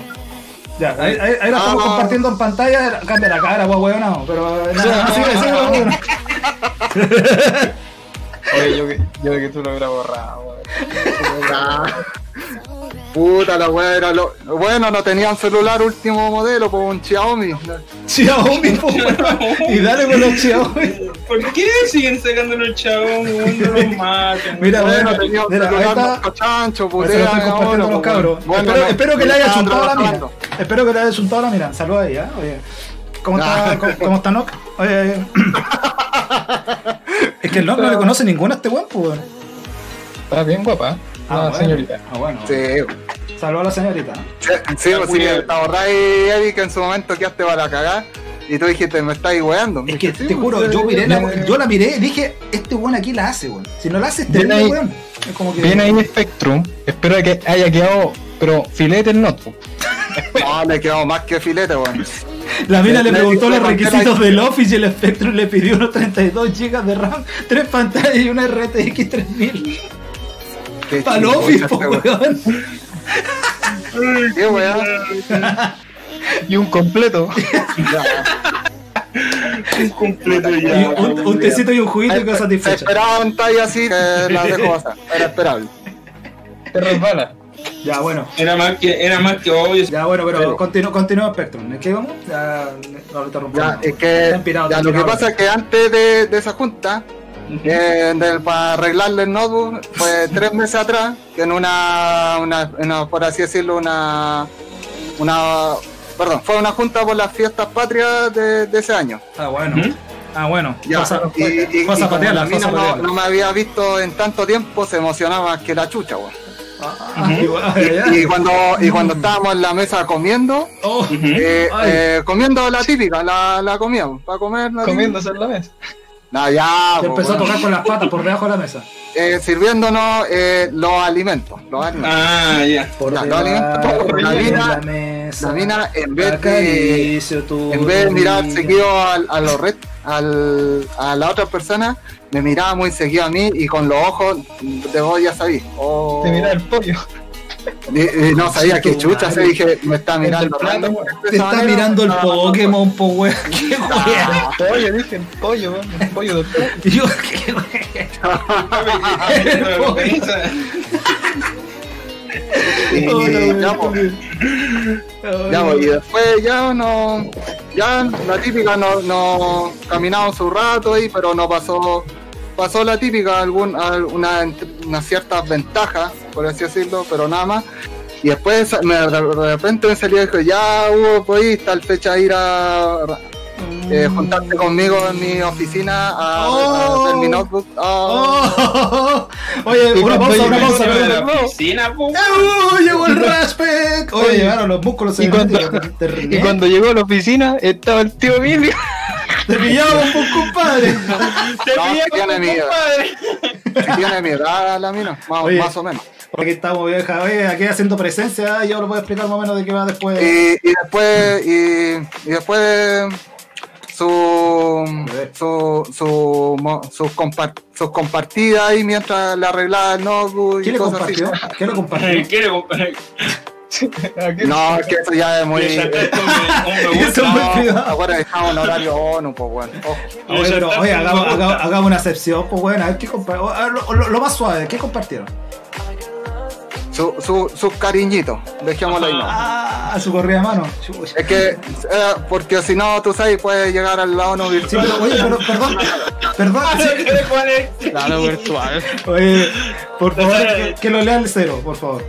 Ya, 0.78 0.96
ahí, 0.98 1.16
ahí, 1.20 1.32
ahí 1.40 1.50
la 1.50 1.56
Ah, 1.58 1.60
estamos 1.60 1.84
no. 1.84 1.90
compartiendo 1.90 2.28
en 2.28 2.38
pantalla. 2.38 3.00
Cambia 3.06 3.28
la 3.28 3.38
cara, 3.40 3.64
guau, 3.66 3.84
weón, 3.84 4.00
no. 4.00 4.24
Pero 4.26 4.66
nada, 4.74 5.06
sigue, 5.08 5.30
sigue, 5.38 5.52
weón. 5.52 5.90
Oye, 8.56 8.76
yo 8.76 8.88
que, 8.88 9.00
yo 9.22 9.32
que 9.32 9.48
tú 9.50 9.62
lo 9.62 9.70
hubieras 9.70 9.90
borrado, 9.90 10.40
weón. 10.40 10.60
Puta, 13.12 13.58
la 13.58 13.68
wea 13.68 13.96
era 13.96 14.12
lo. 14.12 14.34
Bueno, 14.44 14.88
no 14.90 15.02
tenían 15.02 15.36
celular 15.36 15.82
último 15.82 16.30
modelo, 16.30 16.70
pues 16.70 16.82
un 16.84 17.02
Xiaomi. 17.02 17.52
Xiaomi, 18.06 18.70
po. 18.72 18.88
Y 19.68 19.80
dale 19.80 20.06
con 20.06 20.20
los 20.20 20.34
Xiaomi. 20.34 21.10
¿Por 21.26 21.52
qué 21.52 21.66
siguen 21.88 22.22
sacando 22.22 22.56
los? 22.56 22.84
No 22.84 23.72
los 23.72 23.96
maten. 23.96 24.58
Mira. 24.60 24.82
Bueno, 24.82 25.16
tenía 25.18 25.44
un 25.44 25.52
mira, 25.52 25.68
celular 25.68 26.32
chancho, 26.34 26.88
putea, 26.88 27.76
los 27.76 28.00
cabros. 28.00 28.44
pues, 28.44 28.60
espero, 28.60 28.78
no, 28.78 28.86
espero 28.86 29.18
que 29.18 29.26
le 29.26 29.32
haya 29.32 29.54
chuntado 29.54 29.86
la 29.86 29.92
trabajando. 29.92 30.32
Espero 30.58 30.86
que 30.86 30.92
le 30.92 31.00
haya 31.00 31.10
chuntado 31.12 31.42
la 31.42 31.50
mina. 31.50 31.72
Saludos 31.72 32.02
ahí, 32.04 32.16
¿eh? 32.16 32.24
Oye. 32.38 32.60
¿Cómo 33.24 33.38
está, 33.38 33.76
cómo, 33.78 33.92
cómo 33.98 34.16
está 34.16 34.30
Nock? 34.30 34.52
Oye. 34.78 35.14
es 37.42 37.50
que 37.50 37.58
el 37.58 37.66
Nock 37.66 37.80
no 37.80 37.90
le 37.90 37.96
conoce 37.96 38.24
ninguno 38.24 38.54
a 38.54 38.56
este 38.56 38.68
weón, 38.68 38.86
pues. 38.88 39.18
Está 40.24 40.44
bien 40.44 40.62
guapa. 40.62 40.96
Ah, 41.30 41.34
la 41.34 41.40
bueno. 41.50 41.58
señorita. 41.58 42.00
Ah, 42.12 42.18
bueno. 42.18 42.40
Sí, 42.46 42.54
Saludos 43.38 43.60
a 43.60 43.64
la 43.64 43.70
señorita. 43.70 44.12
sí, 44.40 44.50
sí, 44.76 44.90
pues, 44.98 45.10
sí, 45.10 45.18
¿te 45.18 45.38
acordás, 45.52 45.86
Eddie, 45.88 46.54
que 46.54 46.62
en 46.62 46.70
su 46.70 46.80
momento 46.80 47.16
quedaste 47.16 47.44
para 47.44 47.70
cagar? 47.70 48.04
Y 48.48 48.58
tú 48.58 48.66
dijiste, 48.66 49.00
me 49.00 49.12
estáis 49.12 49.40
weando. 49.40 49.84
Es 49.86 49.96
que 49.96 50.08
Sí, 50.08 50.26
te 50.26 50.34
pues, 50.34 50.38
juro, 50.38 50.70
yo 50.70 50.84
miré 50.84 51.06
la, 51.06 51.20
eh. 51.22 51.44
yo 51.46 51.56
la 51.56 51.66
miré 51.66 51.94
y 51.96 52.00
dije, 52.00 52.34
este 52.50 52.74
weón 52.74 52.96
aquí 52.96 53.12
la 53.12 53.28
hace, 53.28 53.48
weón. 53.48 53.66
Si 53.80 53.88
no 53.88 54.00
la 54.00 54.08
hace, 54.08 54.22
este 54.22 54.38
Viene 54.38 54.54
ahí. 54.54 54.66
weón. 54.66 54.92
Es 55.26 55.32
como 55.36 55.54
que. 55.54 55.62
Viene 55.62 55.84
ahí 55.84 56.04
Spectrum. 56.04 56.62
Espero 56.84 57.22
que 57.22 57.40
haya 57.46 57.70
quedado, 57.70 58.12
pero 58.40 58.64
filete 58.64 59.10
el 59.10 59.22
notebook. 59.22 59.54
No, 60.40 60.64
le 60.68 60.80
quedó 60.80 61.06
más 61.06 61.20
que 61.22 61.38
filete, 61.38 61.76
weón. 61.76 62.04
La 62.66 62.82
mina 62.82 63.02
le 63.04 63.12
preguntó 63.12 63.48
los 63.48 63.62
requisitos 63.62 64.18
del 64.18 64.38
Office 64.40 64.74
y 64.76 64.82
el 64.82 64.90
Spectrum 64.92 65.32
le 65.34 65.46
pidió 65.46 65.76
unos 65.76 65.92
32 65.92 66.50
GB 66.58 66.82
de 66.82 66.94
RAM, 66.96 67.24
3 67.48 67.68
pantallas 67.68 68.16
y 68.16 68.28
una 68.28 68.46
RTX 68.48 69.08
3000. 69.10 69.80
Qué 70.90 70.98
este 70.98 71.68
po, 71.68 71.76
weón. 71.78 72.00
weón. 72.04 72.40
Qué 74.34 74.46
weón. 74.46 74.86
Y 76.48 76.56
un 76.56 76.66
completo. 76.66 77.28
Un 79.80 79.88
completo 79.90 80.50
Y 80.50 80.62
ya. 80.62 80.90
un, 80.98 81.20
un 81.26 81.38
tecito 81.38 81.72
y 81.72 81.80
un 81.80 81.86
juguito 81.88 82.16
y 82.16 82.24
quedó 82.24 82.34
Se 82.34 82.38
satisfecho. 82.42 82.76
esperaba 82.76 83.18
en 83.22 83.36
talla 83.36 83.64
así, 83.64 83.88
que 83.88 84.32
la 84.32 84.44
dejo 84.44 84.72
pasar. 84.74 84.94
Era 85.14 85.24
esperable. 85.26 85.66
Te 86.72 86.80
resbala. 86.80 87.32
Ya, 87.84 88.00
bueno. 88.00 88.26
Era 88.38 88.56
más 88.56 88.78
que, 88.78 89.04
era 89.04 89.18
más 89.20 89.36
que 89.38 89.50
obvio. 89.50 89.84
Ya, 89.84 90.06
bueno, 90.06 90.24
pero 90.24 90.38
Pero- 90.38 90.56
continúa 90.56 90.92
continúa 90.92 91.32
Spectrum. 91.32 91.72
¿En 91.72 91.78
qué 91.80 91.92
vamos? 91.92 92.12
Ya, 92.28 92.70
no. 93.12 93.52
Ya, 93.52 93.78
es 93.82 93.94
que 93.96 94.40
ya, 94.70 94.82
lo 94.82 94.92
que 94.92 95.00
pasa 95.00 95.30
es 95.30 95.36
que 95.36 95.48
antes 95.48 95.90
de, 95.90 96.26
de 96.28 96.38
esa 96.38 96.52
junta, 96.52 97.02
eh, 97.64 98.12
del- 98.16 98.40
para 98.42 98.74
arreglarle 98.74 99.24
el 99.24 99.32
notebook, 99.32 99.80
fue 99.94 100.28
tres 100.28 100.52
meses 100.52 100.74
atrás, 100.76 101.14
que 101.34 101.42
en 101.42 101.52
una, 101.52 102.38
una, 102.40 102.70
una- 102.78 103.06
por 103.06 103.24
así 103.24 103.42
decirlo, 103.42 103.76
una, 103.76 104.46
una, 105.18 105.74
perdón, 106.16 106.42
fue 106.44 106.56
una 106.58 106.72
junta 106.72 107.04
por 107.04 107.16
las 107.16 107.32
fiestas 107.32 107.66
patrias 107.68 108.32
de, 108.34 108.66
de 108.66 108.78
ese 108.78 108.94
año. 108.94 109.20
Ah, 109.38 109.48
bueno. 109.48 109.76
¿Mm? 109.76 109.94
Ah, 110.34 110.46
bueno. 110.46 110.76
Ya, 110.86 111.02
y, 111.36 111.42
y- 111.42 111.68
y 111.82 111.84
fue 111.84 111.94
a 111.94 111.96
como 111.96 111.96
zapatearla, 111.98 112.44
la 112.44 112.46
fue 112.46 112.56
a 112.64 112.68
mina 112.70 112.70
no, 112.70 112.96
no 112.96 113.14
me 113.14 113.22
había 113.22 113.50
visto 113.52 113.98
en 114.00 114.12
tanto 114.12 114.46
tiempo, 114.46 114.86
se 114.86 114.96
emocionaba 114.98 115.50
más 115.50 115.60
que 115.62 115.74
la 115.74 115.88
chucha, 115.88 116.16
weón. 116.16 116.30
Ah. 116.82 117.28
Y, 118.10 118.20
y 118.20 118.24
cuando, 118.24 118.50
y 118.80 118.88
cuando 118.88 119.12
estábamos 119.12 119.52
en 119.52 119.60
la 119.60 119.74
mesa 119.74 120.06
comiendo, 120.06 120.66
Oh, 120.82 121.06
eh, 121.10 121.68
eh, 121.84 122.22
comiendo 122.24 122.70
la 122.70 122.82
típica, 122.82 123.22
la, 123.22 123.60
la 123.60 123.76
comíamos, 123.76 124.22
para 124.22 124.38
comer 124.38 124.72
la 124.72 124.84
Comiéndose 124.84 125.28
en 125.28 125.40
la 125.40 125.46
mesa. 125.48 125.70
Nah, 126.32 126.48
ya, 126.50 126.98
po, 127.00 127.06
empezó 127.06 127.32
a 127.32 127.38
tocar 127.38 127.60
con 127.60 127.70
las 127.72 127.84
patas 127.86 128.08
por 128.08 128.22
debajo 128.22 128.44
de 128.44 128.50
la 128.52 128.56
mesa. 128.56 128.84
eh, 129.16 129.40
sirviéndonos 129.42 130.26
eh, 130.30 130.68
los 130.72 130.92
alimentos. 130.92 131.60
Los 131.68 131.84
alimentos. 131.84 132.16
Ah, 132.16 132.64
ya. 132.64 132.88
Por 132.98 133.12
Ya, 133.12 133.22
debajo 133.24 133.42
no, 133.42 134.16
de 134.16 134.22
la 134.22 134.30
mina- 134.30 134.80
la 134.80 135.90
en 135.94 136.14
vez 136.14 136.40
de, 136.40 137.16
en 137.72 137.84
vez 137.86 138.04
de 138.04 138.10
mirar 138.10 138.48
seguido 138.50 138.86
a, 138.88 139.40
los 139.40 139.60
red, 139.60 139.74
al, 140.04 140.86
a 140.98 141.16
la 141.16 141.30
otra 141.30 141.46
persona, 141.46 141.96
me 142.30 142.40
miraba 142.42 142.74
muy 142.76 142.92
seguido 142.92 143.24
a 143.24 143.28
mí 143.30 143.50
y 143.52 143.66
con 143.66 143.88
los 143.88 143.98
ojos 144.06 144.38
de 144.60 145.00
vos 145.00 145.20
ya 145.20 145.34
sabí. 145.34 145.60
Oh, 145.76 146.22
Te 146.24 146.30
mira 146.30 146.52
el 146.52 146.60
pollo. 146.62 146.94
Y- 147.92 148.28
y 148.30 148.34
no 148.34 148.52
sabía 148.52 148.80
qué 148.80 148.96
chucha, 148.96 149.30
se 149.30 149.42
dije, 149.42 149.78
me 149.82 149.96
está 149.96 150.18
mirando. 150.18 150.56
el 150.56 150.60
plato, 150.60 151.02
Te 151.28 151.36
está 151.36 151.62
mirando 151.64 152.04
el 152.04 152.12
ah, 152.12 152.20
Pokémon, 152.22 152.90
po 152.96 153.06
weón. 153.06 153.34
Qué. 153.50 153.76
Pollo, 154.68 154.92
dije 154.92 155.20
pollo, 155.40 155.72
weón. 155.72 155.92
El 156.00 156.08
pollo 156.10 156.36
del 156.36 156.46
pollo. 156.46 156.66
Y 156.84 156.90
yo, 156.90 157.04
qué 157.06 157.54
Oh, 165.22 165.50
ya, 165.50 165.64
Oh, 165.64 165.78
y 165.78 165.86
después 165.86 166.42
ya 166.42 166.72
no, 166.72 167.30
ya 167.76 168.08
la 168.26 168.40
típica 168.40 168.76
no, 168.76 169.00
no 169.02 169.72
caminamos 169.88 170.40
un 170.40 170.54
rato 170.54 170.94
ahí, 170.94 171.08
pero 171.12 171.34
no 171.34 171.48
pasó, 171.48 172.04
pasó 172.60 172.84
la 172.84 172.98
típica, 172.98 173.40
algún, 173.40 173.74
al- 173.74 174.04
una, 174.04 174.46
una 174.86 175.00
ciertas 175.02 175.48
ventajas, 175.48 176.12
por 176.34 176.46
así 176.46 176.64
decirlo, 176.64 177.04
pero 177.08 177.26
nada 177.26 177.46
más. 177.46 177.64
Y 178.22 178.28
después 178.28 178.76
me, 178.82 178.94
de 178.96 179.20
repente 179.20 179.86
me 179.86 179.96
salió 179.96 180.18
y 180.18 180.26
dijo, 180.26 180.40
ya 180.40 180.88
Hugo, 180.92 181.24
pues 181.24 181.64
tal 181.64 181.82
fecha 181.82 182.18
ir 182.18 182.32
a 182.34 182.98
eh, 183.90 184.08
juntarte 184.14 184.54
conmigo 184.56 184.96
en 185.10 185.18
mi 185.20 185.40
oficina 185.42 186.10
a, 186.10 186.44
a 186.46 187.04
hacer 187.04 187.16
mi 187.16 187.28
notebook. 187.28 187.66
Ah, 187.78 188.46
Oh. 188.92 189.28
Oye, 189.64 189.92
una 190.02 190.18
pausa, 190.18 190.42
una 190.44 190.58
pausa. 190.60 190.86
la 190.86 191.24
pausa. 191.26 191.44
oficina. 191.46 191.94
Llegó 192.84 193.06
el 193.06 193.16
Raspek. 193.24 194.12
Oye, 194.12 194.36
llegaron 194.38 194.68
los 194.68 194.84
músculos. 194.84 195.18
y 195.20 195.28
cuando- 195.28 195.58
Y 196.30 196.38
cuando 196.40 196.66
llegó 196.66 196.90
a 196.90 196.94
la 196.94 197.02
oficina, 197.02 197.56
estaba 197.60 198.00
el 198.02 198.12
tío 198.12 198.36
Emilio. 198.36 198.74
Te 199.50 199.58
pillamos, 199.58 200.04
pues, 200.12 200.30
compadre. 200.30 200.92
Te 201.64 201.76
No, 201.76 201.82
pillamos, 201.82 202.04
tiene 202.12 202.38
miedo. 202.38 202.66
compadre. 202.68 203.96
Tiene 203.96 204.22
mi 204.22 204.28
edad 204.30 204.80
la 204.80 204.92
mina, 204.92 205.18
más, 205.28 205.44
Oye. 205.44 205.58
más 205.58 205.76
o 205.76 205.82
menos. 205.82 206.02
Aquí 206.38 206.50
estamos, 206.50 206.86
vieja. 206.88 207.22
Oye, 207.22 207.46
aquí 207.46 207.64
haciendo 207.64 207.96
presencia. 207.96 208.64
Yo 208.64 208.80
lo 208.80 208.86
voy 208.86 208.96
a 208.96 209.00
explicar 209.00 209.26
más 209.26 209.34
o 209.36 209.40
menos 209.40 209.56
de 209.56 209.64
qué 209.64 209.72
va 209.72 209.84
después. 209.84 210.20
Y, 210.22 210.58
y 210.68 210.72
después, 210.82 211.46
y, 211.46 212.28
y 212.28 212.32
después 212.32 213.12
su, 213.92 214.84
su, 215.34 215.92
su, 215.92 216.58
sus, 216.92 217.12
sus 217.74 217.90
compartidas 217.90 218.62
ahí 218.70 218.84
mientras 218.84 219.36
le 219.36 219.46
arreglaba 219.46 219.94
el 219.94 220.04
notebook 220.04 220.60
y 220.60 220.62
¿Quién 220.62 220.72
le 220.74 220.78
cosas 220.78 221.02
así. 221.02 221.14
compartió? 221.20 221.48
¿Quién 221.58 221.70
le 222.42 222.48
compartió? 222.48 222.88
¿Quiere 223.70 224.14
comp- 224.14 224.46
No, 224.46 224.78
es 224.78 224.86
que 224.86 224.94
eso 224.96 225.12
ya 225.12 225.40
es 225.40 225.46
muy. 225.46 225.62
un 225.62 225.68
un 226.92 226.98
Eso 226.98 227.22
es 227.24 227.28
muy 227.28 227.40
No, 227.40 227.52
privado. 227.52 227.86
ahora 227.88 228.14
que 228.16 228.22
estamos 228.22 228.50
en 228.50 228.58
horario 228.58 228.94
ONU, 228.96 229.34
pues 229.34 229.50
bueno. 229.50 229.72
Ojo. 229.86 229.96
Oye, 230.28 230.58
un 230.58 230.64
hagamos, 231.00 231.20
gusta. 231.20 231.34
hagamos- 231.34 231.62
hagamos 231.64 231.86
una 231.86 231.96
excepción, 231.96 232.48
pues 232.48 232.60
bueno, 232.62 232.84
a 232.84 232.88
ver 232.88 232.98
qué 232.98 233.06
compartieron. 233.06 233.74
Lo, 233.74 233.92
lo- 233.94 234.08
lo 234.08 234.20
más 234.20 234.34
suave, 234.36 234.66
¿qué 234.68 234.76
compartieron? 234.78 235.26
Su, 236.92 237.14
su, 237.24 237.50
sus 237.54 237.72
cariñitos, 237.74 238.40
dejémoslo 238.62 239.06
ahí. 239.06 239.12
¿no? 239.14 239.20
Ah, 239.24 239.96
su 240.02 240.10
corrida 240.12 240.38
de 240.38 240.42
mano. 240.42 240.66
Es 241.16 241.24
que, 241.24 241.48
eh, 241.50 241.56
porque 242.28 242.60
si 242.62 242.74
no, 242.74 243.00
tú 243.00 243.14
sabes, 243.14 243.40
puedes 243.40 243.72
llegar 243.72 243.98
a 244.00 244.04
la 244.04 244.28
ONU 244.30 244.44
Sí, 244.50 244.56
virtual. 244.56 244.86
pero, 244.90 245.04
oye, 245.04 245.14
pero, 245.22 245.38
perdón, 245.38 245.78
perdón, 246.36 246.62
sí. 247.78 247.90
Claro, 247.90 248.22
virtual. 248.22 248.82
Oye, 249.06 249.48
por 249.98 250.14
favor, 250.16 250.36
que, 250.56 250.74
que 250.80 250.90
lo 250.90 251.00
lea 251.02 251.16
el 251.18 251.28
cero, 251.28 251.60
por 251.64 251.76
favor. 251.76 252.04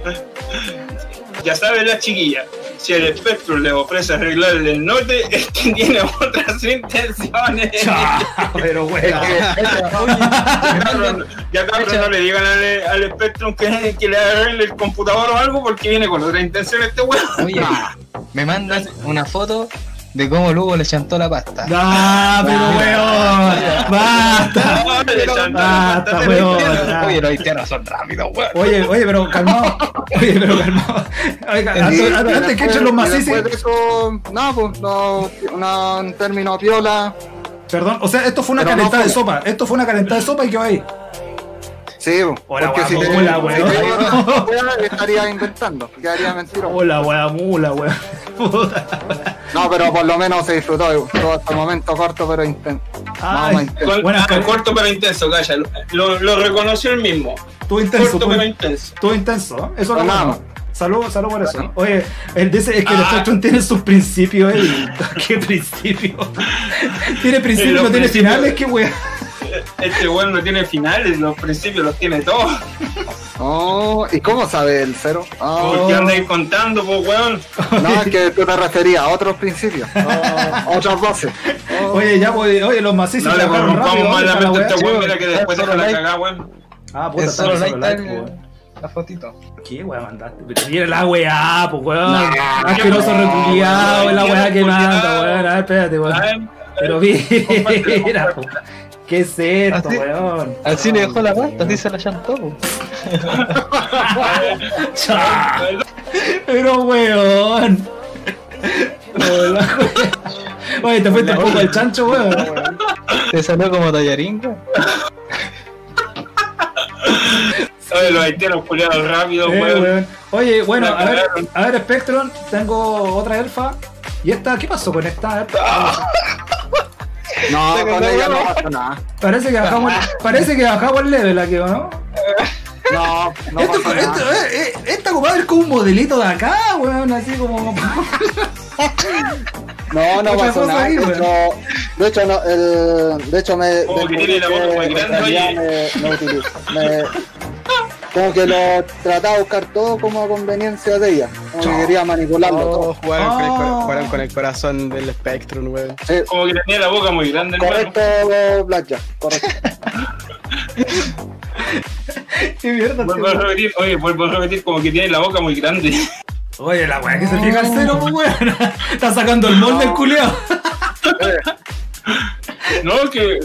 Ya 1.44 1.56
sabe 1.56 1.84
la 1.86 1.98
chiquilla, 2.00 2.46
si 2.78 2.94
el 2.94 3.08
espectro 3.08 3.58
le 3.58 3.72
ofrece 3.72 4.14
arreglarle 4.14 4.74
el 4.74 4.86
norte, 4.86 5.24
es 5.36 5.48
que 5.48 5.74
tiene 5.74 6.00
otras 6.02 6.64
intenciones. 6.64 7.72
Pero 8.54 8.86
bueno. 8.86 9.22
Ya 9.58 9.90
cabrón, 9.90 11.26
ya 11.52 11.66
cabrón, 11.66 11.98
no 11.98 12.10
le 12.10 12.20
digan 12.20 12.46
al, 12.46 13.04
al 13.04 13.12
Spectrum 13.12 13.56
que, 13.56 13.96
que 14.00 14.08
le 14.08 14.18
arregle 14.18 14.64
el 14.66 14.76
computador 14.76 15.30
o 15.32 15.38
algo 15.38 15.64
porque 15.64 15.90
viene 15.90 16.08
con 16.08 16.24
otra 16.24 16.40
intención 16.40 16.84
este 16.84 17.02
weón. 17.02 17.24
Oye, 17.44 17.62
me 18.34 18.46
mandan 18.46 18.88
una 19.04 19.26
foto 19.26 19.68
de 20.14 20.30
cómo 20.30 20.52
Lugo 20.52 20.76
le 20.76 20.86
chantó 20.86 21.18
la 21.18 21.30
pasta. 21.30 21.66
No, 21.68 22.46
pero 22.46 22.70
weón, 22.78 23.92
basta. 23.92 24.84
Basta, 25.54 26.20
weón. 26.28 26.58
Oye, 27.06 27.22
los 27.22 27.30
haitianos 27.32 27.70
son 27.70 27.86
rápidos, 27.86 28.30
weón. 28.36 28.52
Oye, 28.56 28.84
oye, 28.88 29.06
pero 29.06 29.30
calmado. 29.30 29.78
Oye, 30.20 30.38
pero 30.40 30.60
calmado. 30.60 31.06
Oiga, 31.54 31.74
antes, 32.18 32.58
que 32.58 32.66
echen 32.66 32.84
los 32.84 32.94
macices. 32.94 33.64
no, 34.32 34.56
pues, 34.56 34.82
no, 34.82 35.30
un 36.00 36.14
término 36.14 36.58
piola. 36.58 37.14
Perdón, 37.70 38.00
o 38.02 38.08
sea, 38.08 38.26
esto 38.26 38.44
fue 38.44 38.54
una 38.54 38.66
calentada 38.66 39.04
de 39.04 39.10
sopa. 39.10 39.42
Esto 39.46 39.66
fue 39.66 39.76
una 39.76 39.86
calentada 39.86 40.20
de 40.20 40.26
sopa 40.26 40.44
y 40.44 40.50
quedó 40.50 40.62
ahí. 40.62 40.84
Sí, 42.02 42.20
Hola, 42.48 42.74
porque 42.74 42.88
si 42.90 42.96
guapo, 42.96 43.12
te 43.12 43.18
hola, 43.18 43.36
si 43.36 43.62
weón. 43.62 43.70
weá, 44.50 44.86
estaría 44.86 45.30
inventando, 45.30 45.92
quedaría 46.02 46.34
mentira. 46.34 46.66
Hola, 46.68 47.02
wea, 47.02 47.28
mula. 47.28 47.74
Puta. 48.38 48.88
No, 49.54 49.70
pero 49.70 49.94
por 49.94 50.06
lo 50.06 50.18
menos 50.18 50.44
se 50.48 50.54
disfrutó 50.56 50.86
todo 51.12 51.34
hasta 51.34 51.52
el 51.52 51.58
momento 51.58 51.96
corto, 51.96 52.28
pero 52.28 52.44
intenso. 52.44 52.82
Ay, 53.22 53.54
Más 53.54 53.64
intenso. 53.66 53.94
Con- 53.94 54.02
Buenas 54.02 54.24
ah, 54.24 54.28
cal- 54.28 54.44
corto 54.44 54.74
pero 54.74 54.88
intenso, 54.88 55.30
calla. 55.30 55.56
Lo, 55.92 56.18
lo 56.20 56.36
reconoció 56.38 56.92
él 56.94 57.02
mismo. 57.02 57.36
Estuvo 57.62 57.82
intenso, 57.82 58.12
corto 58.14 58.30
pero 58.30 58.42
estuvo, 58.42 58.50
intenso. 58.66 58.94
estuvo 58.96 59.14
intenso. 59.14 59.58
¿eh? 59.58 59.70
Eso 59.78 59.94
es 59.94 60.00
lo 60.00 60.04
Nada 60.04 60.24
bueno. 60.24 60.42
Salud, 60.74 61.06
salud 61.12 61.30
por 61.30 61.44
eso. 61.44 61.72
Oye, 61.76 62.04
él 62.34 62.50
dice 62.50 62.80
es 62.80 62.84
que 62.86 62.94
el 62.96 63.00
Ah. 63.00 63.08
Spectrum 63.12 63.40
tiene 63.42 63.62
sus 63.62 63.82
principios, 63.84 64.52
él. 64.56 64.90
¿Qué 65.28 65.38
principio? 65.38 66.16
tiene 67.22 67.40
principios, 67.42 67.76
Los 67.76 67.84
no 67.84 67.92
tiene 67.92 68.08
finales, 68.08 68.54
qué 68.56 68.66
wea. 68.66 68.92
Este 69.82 70.08
weón 70.08 70.34
no 70.34 70.42
tiene 70.42 70.66
finales, 70.66 71.20
los 71.20 71.36
principios 71.36 71.86
los 71.86 71.96
tiene 71.98 72.22
todos. 72.22 72.52
Oh, 73.40 74.08
¿Y 74.12 74.20
cómo 74.22 74.48
sabe 74.48 74.84
el 74.84 74.96
cero? 74.96 75.26
Oh, 75.40 75.74
¿Por 75.74 75.88
qué 75.88 75.94
andáis 75.96 76.24
contando, 76.28 76.84
pues 76.86 77.08
weón? 77.08 77.42
no, 77.82 78.02
es 78.02 78.08
que 78.10 78.32
tú 78.32 78.46
te 78.46 78.56
referías 78.56 79.04
a 79.04 79.10
otros 79.10 79.36
principios, 79.38 79.88
a 79.96 80.66
otras 80.76 81.02
bases. 81.02 81.32
Oh, 81.82 81.94
Oye, 81.94 82.20
ya, 82.20 82.34
pues, 82.34 82.62
oye, 82.64 82.82
los 82.82 82.94
macizos 82.94 83.32
No 83.36 83.38
le 83.38 83.48
corrompamos 83.48 84.10
más 84.10 84.24
la 84.24 84.34
¿dónde 84.36 84.60
mente 84.60 84.74
a 84.74 84.76
este 84.76 84.86
weón, 84.86 85.00
mira 85.00 85.18
que 85.18 85.28
después 85.28 85.58
deja 85.58 85.76
la 85.76 85.92
cagada, 85.92 86.20
weón. 86.20 86.52
Ah, 86.94 87.12
puta, 87.12 87.30
solo 87.30 87.56
like 87.58 88.04
pues, 88.04 88.12
weón. 88.12 88.42
la 88.82 88.90
fotito. 88.90 89.40
¿Qué 89.68 89.84
weá 89.84 90.02
mandaste? 90.02 90.44
Pero 90.48 90.68
mira 90.68 90.88
la 90.88 91.06
weá, 91.06 91.68
pues 91.72 91.84
weón. 91.84 92.12
Nah, 92.12 92.62
Asqueroso 92.66 93.12
es 93.12 93.58
la 94.14 94.26
weá 94.26 94.52
que 94.52 94.64
manda, 94.66 95.22
weón. 95.22 95.46
A 95.48 95.52
ver, 95.54 95.60
espérate, 95.60 96.00
weón. 96.00 96.50
Pero 96.80 97.00
mira. 98.06 98.36
¿Qué 99.12 99.20
es 99.20 99.38
esto, 99.38 99.90
Así- 99.90 99.98
weón? 99.98 100.56
Así 100.64 100.92
le 100.94 101.02
dejó 101.02 101.22
la 101.22 101.36
pasta, 101.36 101.66
así 101.66 101.76
se 101.76 101.90
la. 101.90 101.98
Cha. 104.94 105.62
Pero 106.46 106.82
weón. 106.84 107.86
Oye, 110.82 111.02
te 111.02 111.12
fuiste 111.12 111.32
un 111.34 111.38
poco 111.44 111.60
al 111.60 111.72
chancho, 111.72 112.06
weón. 112.08 112.78
Te 113.32 113.44
salió 113.44 113.70
como 113.70 113.92
tallarín, 113.92 114.40
weón. 114.42 114.58
Oye, 117.94 118.12
los 118.12 118.24
haitianos 118.24 118.64
culiados 118.66 119.06
rápidos, 119.10 119.52
Eh, 119.52 119.62
weón. 119.62 119.82
weón. 119.82 120.08
Oye, 120.32 120.62
bueno, 120.64 120.88
a 120.88 121.04
ver, 121.04 121.26
a 121.54 121.62
ver, 121.70 121.82
Spectrum, 121.82 122.30
tengo 122.50 123.16
otra 123.18 123.40
elfa. 123.40 123.74
¿Y 124.24 124.32
esta? 124.32 124.58
¿Qué 124.58 124.70
pasó 124.70 124.94
con 124.94 125.06
esta? 125.06 125.46
No, 127.52 127.74
con 127.80 127.86
quedó 127.86 128.10
ella 128.10 128.28
no 128.30 128.44
pasa 128.54 128.70
nada. 128.70 129.02
Parece 129.20 129.50
que 129.50 129.60
bajamos, 129.60 129.94
parece 130.22 130.56
que 130.56 130.64
bajamos 130.64 131.02
el 131.02 131.12
level 131.12 131.40
aquí, 131.40 131.58
¿o 131.58 131.68
no? 131.68 131.90
No, 132.92 133.34
no 133.52 133.60
Esto- 133.62 133.82
pasa 133.84 134.00
esto- 134.00 134.12
nada. 134.20 134.48
eh, 134.48 134.50
eh, 134.54 134.74
esta 134.88 135.12
comadre 135.12 135.40
es 135.40 135.46
como 135.46 135.62
un 135.62 135.70
modelito 135.70 136.18
de 136.20 136.26
acá, 136.26 136.56
weón, 136.80 137.12
así 137.14 137.32
como. 137.34 137.76
No, 139.94 140.24
no 140.24 140.38
pasó 140.38 140.66
nada. 140.66 140.86
ahí, 140.86 140.96
hecho, 140.96 141.24
de 141.98 142.08
hecho, 142.08 142.26
no, 142.26 142.42
el, 142.44 143.30
de 143.32 143.40
hecho 143.40 143.58
me. 143.58 143.86
Como 143.86 144.08
que 144.08 144.16
descubrí 144.16 144.26
tiene 144.26 144.40
la 144.40 144.48
boca 144.48 144.66
muy 144.78 144.94
grande, 144.94 145.92
me, 146.02 146.10
me. 146.10 146.98
Me- 147.00 147.04
como 148.14 148.34
que 148.34 148.46
lo 148.46 148.84
trataba 149.04 149.36
de 149.36 149.40
buscar 149.42 149.66
todo 149.74 149.98
como 149.98 150.24
a 150.24 150.28
conveniencia 150.28 151.00
de 151.00 151.10
ella. 151.14 151.30
Como 151.52 151.64
que 151.64 151.70
quería 151.82 152.04
manipularlo 152.06 152.60
Oh, 152.60 152.64
todo. 152.80 152.94
jugaron, 152.96 153.30
con 153.34 153.42
el, 153.44 153.50
cora- 153.52 153.82
jugaron 153.82 154.08
con 154.08 154.22
el 154.22 154.34
corazón 154.34 154.90
del 154.90 155.10
Spectrum, 155.14 155.68
weón. 155.74 155.96
Sí, 156.06 156.16
Como 156.28 156.46
que 156.48 156.54
tenía 156.66 156.80
la 156.82 156.88
boca 156.90 157.12
muy 157.12 157.32
grande, 157.32 157.58
hermano. 157.58 157.74
correcto, 157.94 158.66
Blackjack, 158.66 159.02
correcto. 159.20 159.48
Qué 162.62 162.74
mierda, 162.74 163.04
Vuelvo 163.04 163.28
a 163.28 163.34
repetir, 163.34 163.72
oye, 163.78 163.96
vuelvo 163.96 164.26
a 164.26 164.32
repetir, 164.32 164.64
como 164.64 164.82
que 164.82 164.92
tiene 164.92 165.10
la 165.10 165.20
boca 165.20 165.40
muy 165.42 165.56
grande. 165.56 165.96
Oye, 166.58 166.86
la 166.88 167.00
weá 167.00 167.20
que 167.20 167.28
se 167.28 167.40
fija 167.40 167.60
al 167.62 167.68
cero, 167.74 167.98
pues, 168.00 168.14
weón. 168.14 168.56
Está 168.94 169.14
sacando 169.14 169.48
el 169.48 169.56
molde 169.58 169.86
el 169.86 169.94
culiao. 169.94 170.32
No, 172.84 173.10
que 173.10 173.40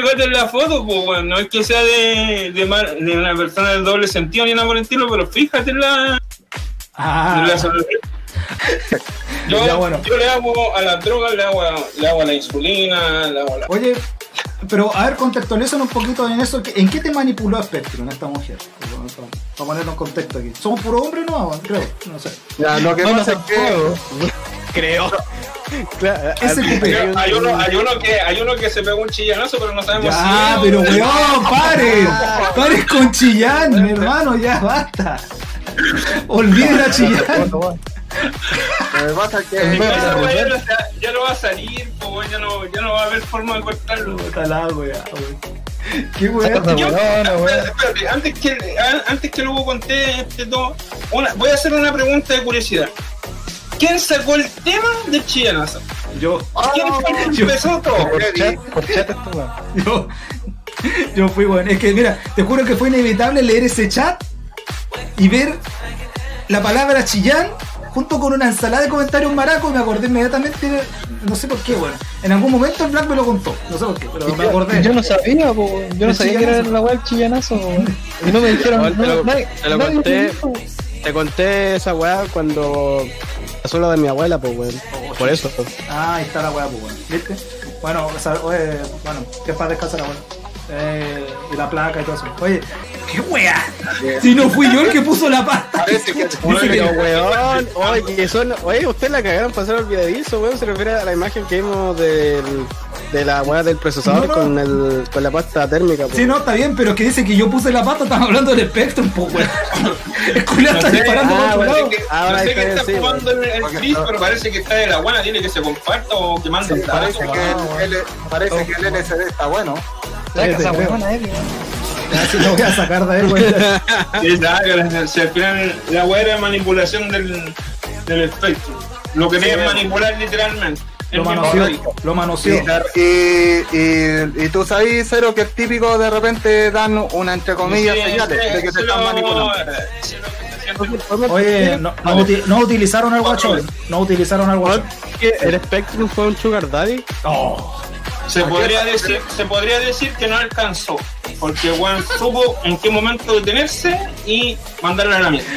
fíjate 0.00 0.24
en 0.24 0.32
la 0.32 0.48
foto, 0.48 0.84
pues, 0.86 0.98
weón, 1.06 1.28
no 1.28 1.38
es 1.38 1.48
que 1.48 1.62
sea 1.62 1.82
de, 1.82 2.50
de, 2.52 2.64
de 3.00 3.16
una 3.18 3.34
persona 3.36 3.70
del 3.72 3.84
doble 3.84 4.08
sentido 4.08 4.46
ni 4.46 4.54
nada 4.54 4.66
por 4.66 4.76
el 4.76 4.82
estilo, 4.82 5.06
pero 5.10 5.26
fíjate 5.26 5.70
en 5.70 5.80
la, 5.80 6.18
Ah, 6.94 7.36
en 7.42 7.48
la 7.48 7.58
sonrisa. 7.58 7.88
Yo, 9.48 9.64
Ya, 9.66 9.74
bueno. 9.74 10.00
yo 10.04 10.16
le 10.16 10.28
hago 10.28 10.74
a 10.76 10.82
las 10.82 11.04
drogas, 11.04 11.34
le 11.34 11.42
hago 11.42 11.62
a, 11.62 11.74
le 11.98 12.08
hago 12.08 12.22
a 12.22 12.24
la 12.24 12.32
insulina, 12.34 13.26
le 13.28 13.40
hago 13.40 13.54
a 13.54 13.58
la... 13.58 13.66
Oye, 13.68 13.94
pero 14.68 14.94
a 14.94 15.06
ver, 15.06 15.16
contextualízanos 15.16 15.86
un 15.88 15.92
poquito 15.92 16.28
en 16.28 16.40
eso. 16.40 16.62
¿En 16.74 16.88
qué 16.88 17.00
te 17.00 17.10
manipuló 17.12 17.62
Spectrum 17.62 18.08
esta 18.08 18.26
mujer? 18.26 18.58
Para 19.56 19.66
ponernos 19.66 19.92
en 19.94 19.98
contexto 19.98 20.38
aquí. 20.38 20.52
¿Somos 20.60 20.80
puro 20.80 21.02
hombre 21.02 21.22
o 21.22 21.30
no? 21.30 21.50
Creo, 21.62 21.82
no 22.10 22.18
sé. 22.18 22.30
Ya, 22.58 22.78
lo 22.78 22.94
que 22.96 23.02
Bueno, 23.02 23.18
pasa 23.18 23.32
es 23.32 23.38
que. 23.46 24.32
Creo. 24.72 25.10
Claro, 25.98 26.34
cupé. 26.40 26.96
hay 26.98 27.08
un- 27.08 27.18
Hay 27.18 27.32
uno, 27.32 27.58
hay, 27.58 27.76
uno 27.76 27.90
que, 27.98 28.20
hay 28.20 28.40
uno 28.42 28.54
que 28.56 28.68
se 28.68 28.82
pegó 28.82 29.00
un 29.02 29.08
chillanazo, 29.08 29.56
pero 29.58 29.72
no 29.72 29.82
sabemos 29.82 30.14
Ya, 30.14 30.56
si... 30.56 30.62
pero 30.64 30.80
weón, 30.80 31.44
pare. 31.48 32.06
Pare 32.56 32.86
con 32.86 33.10
Chillán, 33.10 33.82
mi 33.82 33.90
hermano, 33.92 34.36
ya 34.36 34.60
basta. 34.60 35.18
Olviden 36.28 36.78
a 36.80 36.90
Que 38.12 39.12
pasa 39.14 39.38
es 39.40 39.52
En 39.52 39.70
mi 39.72 39.78
que. 39.78 39.88
casa, 39.88 40.32
ya, 40.34 40.44
no 40.46 40.56
se- 40.58 41.00
ya 41.00 41.12
no 41.12 41.20
va 41.22 41.30
a 41.30 41.34
salir, 41.34 41.92
pues, 41.98 42.30
ya, 42.30 42.38
no, 42.38 42.64
ya 42.66 42.80
no 42.80 42.92
va 42.92 43.02
a 43.02 43.06
haber 43.06 43.22
forma 43.22 43.56
de 43.56 43.60
cortarlo. 43.62 44.16
Weá, 44.16 44.68
weón. 44.74 45.38
Qué 46.18 46.28
Bueno, 46.28 46.60
bueno. 46.62 47.64
espérate, 47.64 48.08
antes 48.08 48.38
que, 48.38 48.52
an- 48.78 49.02
antes 49.08 49.30
que 49.30 49.42
luego 49.42 49.64
conté 49.64 50.20
este 50.20 50.46
todo, 50.46 50.76
una- 51.10 51.34
voy 51.34 51.50
a 51.50 51.54
hacer 51.54 51.72
una 51.72 51.92
pregunta 51.92 52.34
de 52.34 52.42
curiosidad. 52.44 52.88
¿Quién 53.78 53.98
sacó 53.98 54.36
el 54.36 54.48
tema 54.62 54.88
del 55.08 55.26
chillanazo? 55.26 55.80
Yo, 56.20 56.38
¿Quién 56.74 56.86
fue 56.94 57.10
el 57.24 57.30
que 57.30 57.36
yo- 57.36 57.44
empezó 57.46 57.80
todo? 57.80 57.96
Por 58.10 58.22
chat, 58.34 58.56
por 58.56 58.86
chat 58.86 59.10
esto, 59.10 59.50
yo, 59.84 60.08
yo 61.16 61.28
fui 61.28 61.46
weón. 61.46 61.68
Es 61.68 61.78
que 61.78 61.92
mira, 61.92 62.18
te 62.36 62.42
juro 62.44 62.64
que 62.64 62.76
fue 62.76 62.88
inevitable 62.88 63.42
leer 63.42 63.64
ese 63.64 63.88
chat 63.88 64.22
y 65.18 65.28
ver 65.28 65.58
la 66.48 66.62
palabra 66.62 67.04
Chillán 67.04 67.48
junto 67.92 68.18
con 68.18 68.32
una 68.32 68.46
ensalada 68.48 68.82
de 68.82 68.88
comentarios 68.88 69.32
maracos 69.34 69.70
y 69.70 69.74
me 69.74 69.80
acordé 69.80 70.06
inmediatamente, 70.06 70.68
de- 70.68 70.82
no 71.22 71.36
sé 71.36 71.46
por 71.46 71.58
qué, 71.58 71.74
weón. 71.74 71.92
En 72.22 72.32
algún 72.32 72.50
momento 72.50 72.84
el 72.84 72.90
Black 72.90 73.08
me 73.08 73.16
lo 73.16 73.24
contó, 73.24 73.54
no 73.70 73.78
sé 73.78 73.84
por 73.84 73.98
qué, 73.98 74.08
pero 74.12 74.34
me 74.36 74.44
acordé. 74.46 74.82
Yo 74.82 74.92
no 74.92 75.02
sabía, 75.02 75.52
po, 75.52 75.80
yo 75.96 76.06
no 76.06 76.14
sabía 76.14 76.38
que 76.38 76.44
era 76.44 76.62
la 76.62 76.80
weá 76.80 76.94
del 76.94 77.02
chillanazo, 77.04 77.54
weón. 77.56 77.96
Y 78.26 78.30
no 78.32 78.40
me 78.40 78.50
dijeron, 78.52 78.80
Oye, 78.80 78.90
te 78.94 78.96
no, 79.06 79.14
lo- 79.16 79.24
nadie, 79.24 79.48
te 79.62 79.68
lo 79.68 79.76
nadie 79.78 79.94
conté. 79.94 80.32
Te 81.02 81.12
conté 81.12 81.76
esa 81.76 81.94
weá 81.94 82.24
cuando 82.32 83.04
pasó 83.62 83.78
lo 83.78 83.90
de 83.90 83.96
mi 83.96 84.08
abuela, 84.08 84.38
pues 84.38 84.56
weón. 84.56 84.74
Por 85.18 85.28
eso. 85.28 85.50
Ah, 85.90 86.16
ahí 86.16 86.24
está 86.24 86.42
la 86.42 86.50
weá, 86.50 86.66
pues, 86.66 86.82
weón. 86.82 86.96
¿Viste? 87.08 87.36
Bueno, 87.82 88.06
o 88.06 88.18
sea, 88.18 88.34
oye, 88.42 88.78
bueno, 89.04 89.20
que 89.44 89.52
para 89.52 89.70
descansar 89.70 90.00
la 90.00 90.06
weá. 90.06 90.16
Eh, 90.70 91.26
y 91.52 91.56
la 91.56 91.68
placa 91.68 92.00
y 92.00 92.04
todo 92.04 92.14
eso. 92.16 92.24
Oye, 92.40 92.60
¿qué 93.12 93.20
weá? 93.20 93.62
Si 94.20 94.34
no 94.34 94.48
fui 94.48 94.72
yo 94.72 94.80
el 94.80 94.90
que 94.90 95.02
puso 95.02 95.28
la 95.28 95.44
pasta. 95.44 95.84
Parece 95.84 96.12
que 96.12 96.26
Pero 96.26 96.86
weón, 96.92 97.68
oye, 97.74 98.28
son, 98.28 98.54
oye, 98.64 98.86
usted 98.86 99.10
la 99.10 99.22
cagaron 99.22 99.52
pasar 99.52 99.76
olvidadizo, 99.76 100.40
weón, 100.40 100.58
se 100.58 100.64
refiere 100.64 100.92
a 100.92 101.04
la 101.04 101.12
imagen 101.12 101.44
que 101.46 101.56
vimos 101.56 101.98
del, 101.98 102.66
de 103.12 103.24
la 103.24 103.42
weá 103.42 103.62
del 103.62 103.76
procesador 103.76 104.26
No, 104.28 104.36
no. 104.36 104.42
con 104.42 104.58
el 104.58 105.04
con 105.12 105.22
la 105.22 105.30
pasta 105.30 105.68
térmica, 105.68 106.04
pues. 106.04 106.16
Sí, 106.16 106.26
no, 106.26 106.38
está 106.38 106.54
bien, 106.54 106.74
pero 106.74 106.90
es 106.90 106.96
que 106.96 107.04
dice 107.04 107.24
que 107.24 107.36
yo 107.36 107.50
puse 107.50 107.70
la 107.70 107.84
pata, 107.84 108.04
estamos 108.04 108.28
hablando 108.28 108.54
del 108.54 108.68
Spectrum, 108.68 109.10
pues, 109.10 109.34
weón. 109.34 109.48
El 110.34 110.44
culiao 110.44 110.76
está 110.76 110.90
disparando 110.90 111.34
ah, 111.34 111.52
por 111.56 111.68
otro 111.68 111.88
lado. 111.90 111.90
sé 111.90 112.44
está 112.44 112.44
que 112.44 112.54
bien, 112.54 112.68
está 112.70 112.84
sí, 112.84 112.92
jugando 112.96 113.30
el, 113.32 113.62
Chris, 113.76 113.98
pero 114.06 114.18
parece 114.20 114.50
que 114.52 114.58
está 114.58 114.74
de 114.74 114.86
la 114.86 114.98
buena, 115.00 115.20
tiene 115.22 115.42
que 115.42 115.48
se 115.48 115.60
comparta 115.60 116.14
o 116.14 116.40
que 116.40 116.48
manda 116.48 116.76
dato. 116.76 116.92
parece 116.92 117.18
que 117.18 117.84
el, 117.84 117.96
parece 118.30 118.66
que 118.66 118.72
el 118.72 118.94
LCD 118.94 119.20
está 119.28 119.46
bueno. 119.48 119.74
Esa. 120.34 120.72
Así 122.20 122.38
lo 122.38 122.52
voy 122.52 122.62
a 122.62 122.74
sacar 122.74 123.06
de. 123.06 123.80
Sí, 124.20 124.38
si 125.12 125.20
al 125.20 125.28
final 125.30 125.74
la 125.90 126.04
weá 126.04 126.22
era 126.22 126.38
manipulación 126.38 127.08
del, 127.08 127.54
del 128.06 128.20
espectro. 128.22 128.78
Lo 129.14 129.28
quería 129.28 129.56
manipular 129.58 130.16
literalmente. 130.18 130.80
Lo 131.10 131.24
manoseó, 131.24 131.68
lo 132.04 132.12
Y, 132.12 132.14
manoseó. 132.14 132.64
y, 132.94 133.00
y, 133.00 134.44
y 134.44 134.48
tú 134.50 134.64
sabes, 134.64 135.06
Cero, 135.10 135.34
que 135.34 135.42
es 135.42 135.54
típico 135.54 135.98
de 135.98 136.08
repente 136.08 136.70
dan 136.70 137.06
una 137.12 137.34
entre 137.34 137.54
comillas 137.54 137.96
Sí, 137.96 138.02
señales 138.02 138.38
sí, 138.42 138.54
de 138.56 138.62
que 138.62 138.68
sí 138.68 138.74
te 138.76 138.80
están 138.80 138.98
lo- 138.98 139.04
manipulando. 139.04 139.52
sí 140.00 140.08
sí 140.08 140.16
lo- 140.16 140.41
Oye, 141.30 141.76
no, 141.78 141.94
no, 142.04 142.16
uti- 142.18 142.42
no 142.46 142.58
utilizaron 142.58 143.12
al 143.14 143.22
guachón. 143.22 143.66
No 143.88 143.98
utilizaron 144.00 144.48
al 144.50 144.58
guachón. 144.58 144.84
el 145.20 145.54
Spectrum 145.60 146.08
fue 146.08 146.26
un 146.28 146.36
Sugar 146.36 146.68
Daddy. 146.70 147.04
Oh. 147.24 147.80
Se 148.28 148.44
podría 148.44 148.84
decir, 148.84 149.20
se 149.36 149.44
podría 149.44 149.78
decir 149.80 150.12
que 150.14 150.26
no 150.26 150.36
alcanzó, 150.36 150.96
porque 151.38 151.70
Juan 151.76 152.02
supo 152.18 152.56
en 152.64 152.78
qué 152.78 152.88
momento 152.88 153.34
detenerse 153.34 153.98
y 154.24 154.56
mandarla 154.80 155.16
a 155.16 155.20
la 155.20 155.30
mierda. 155.30 155.48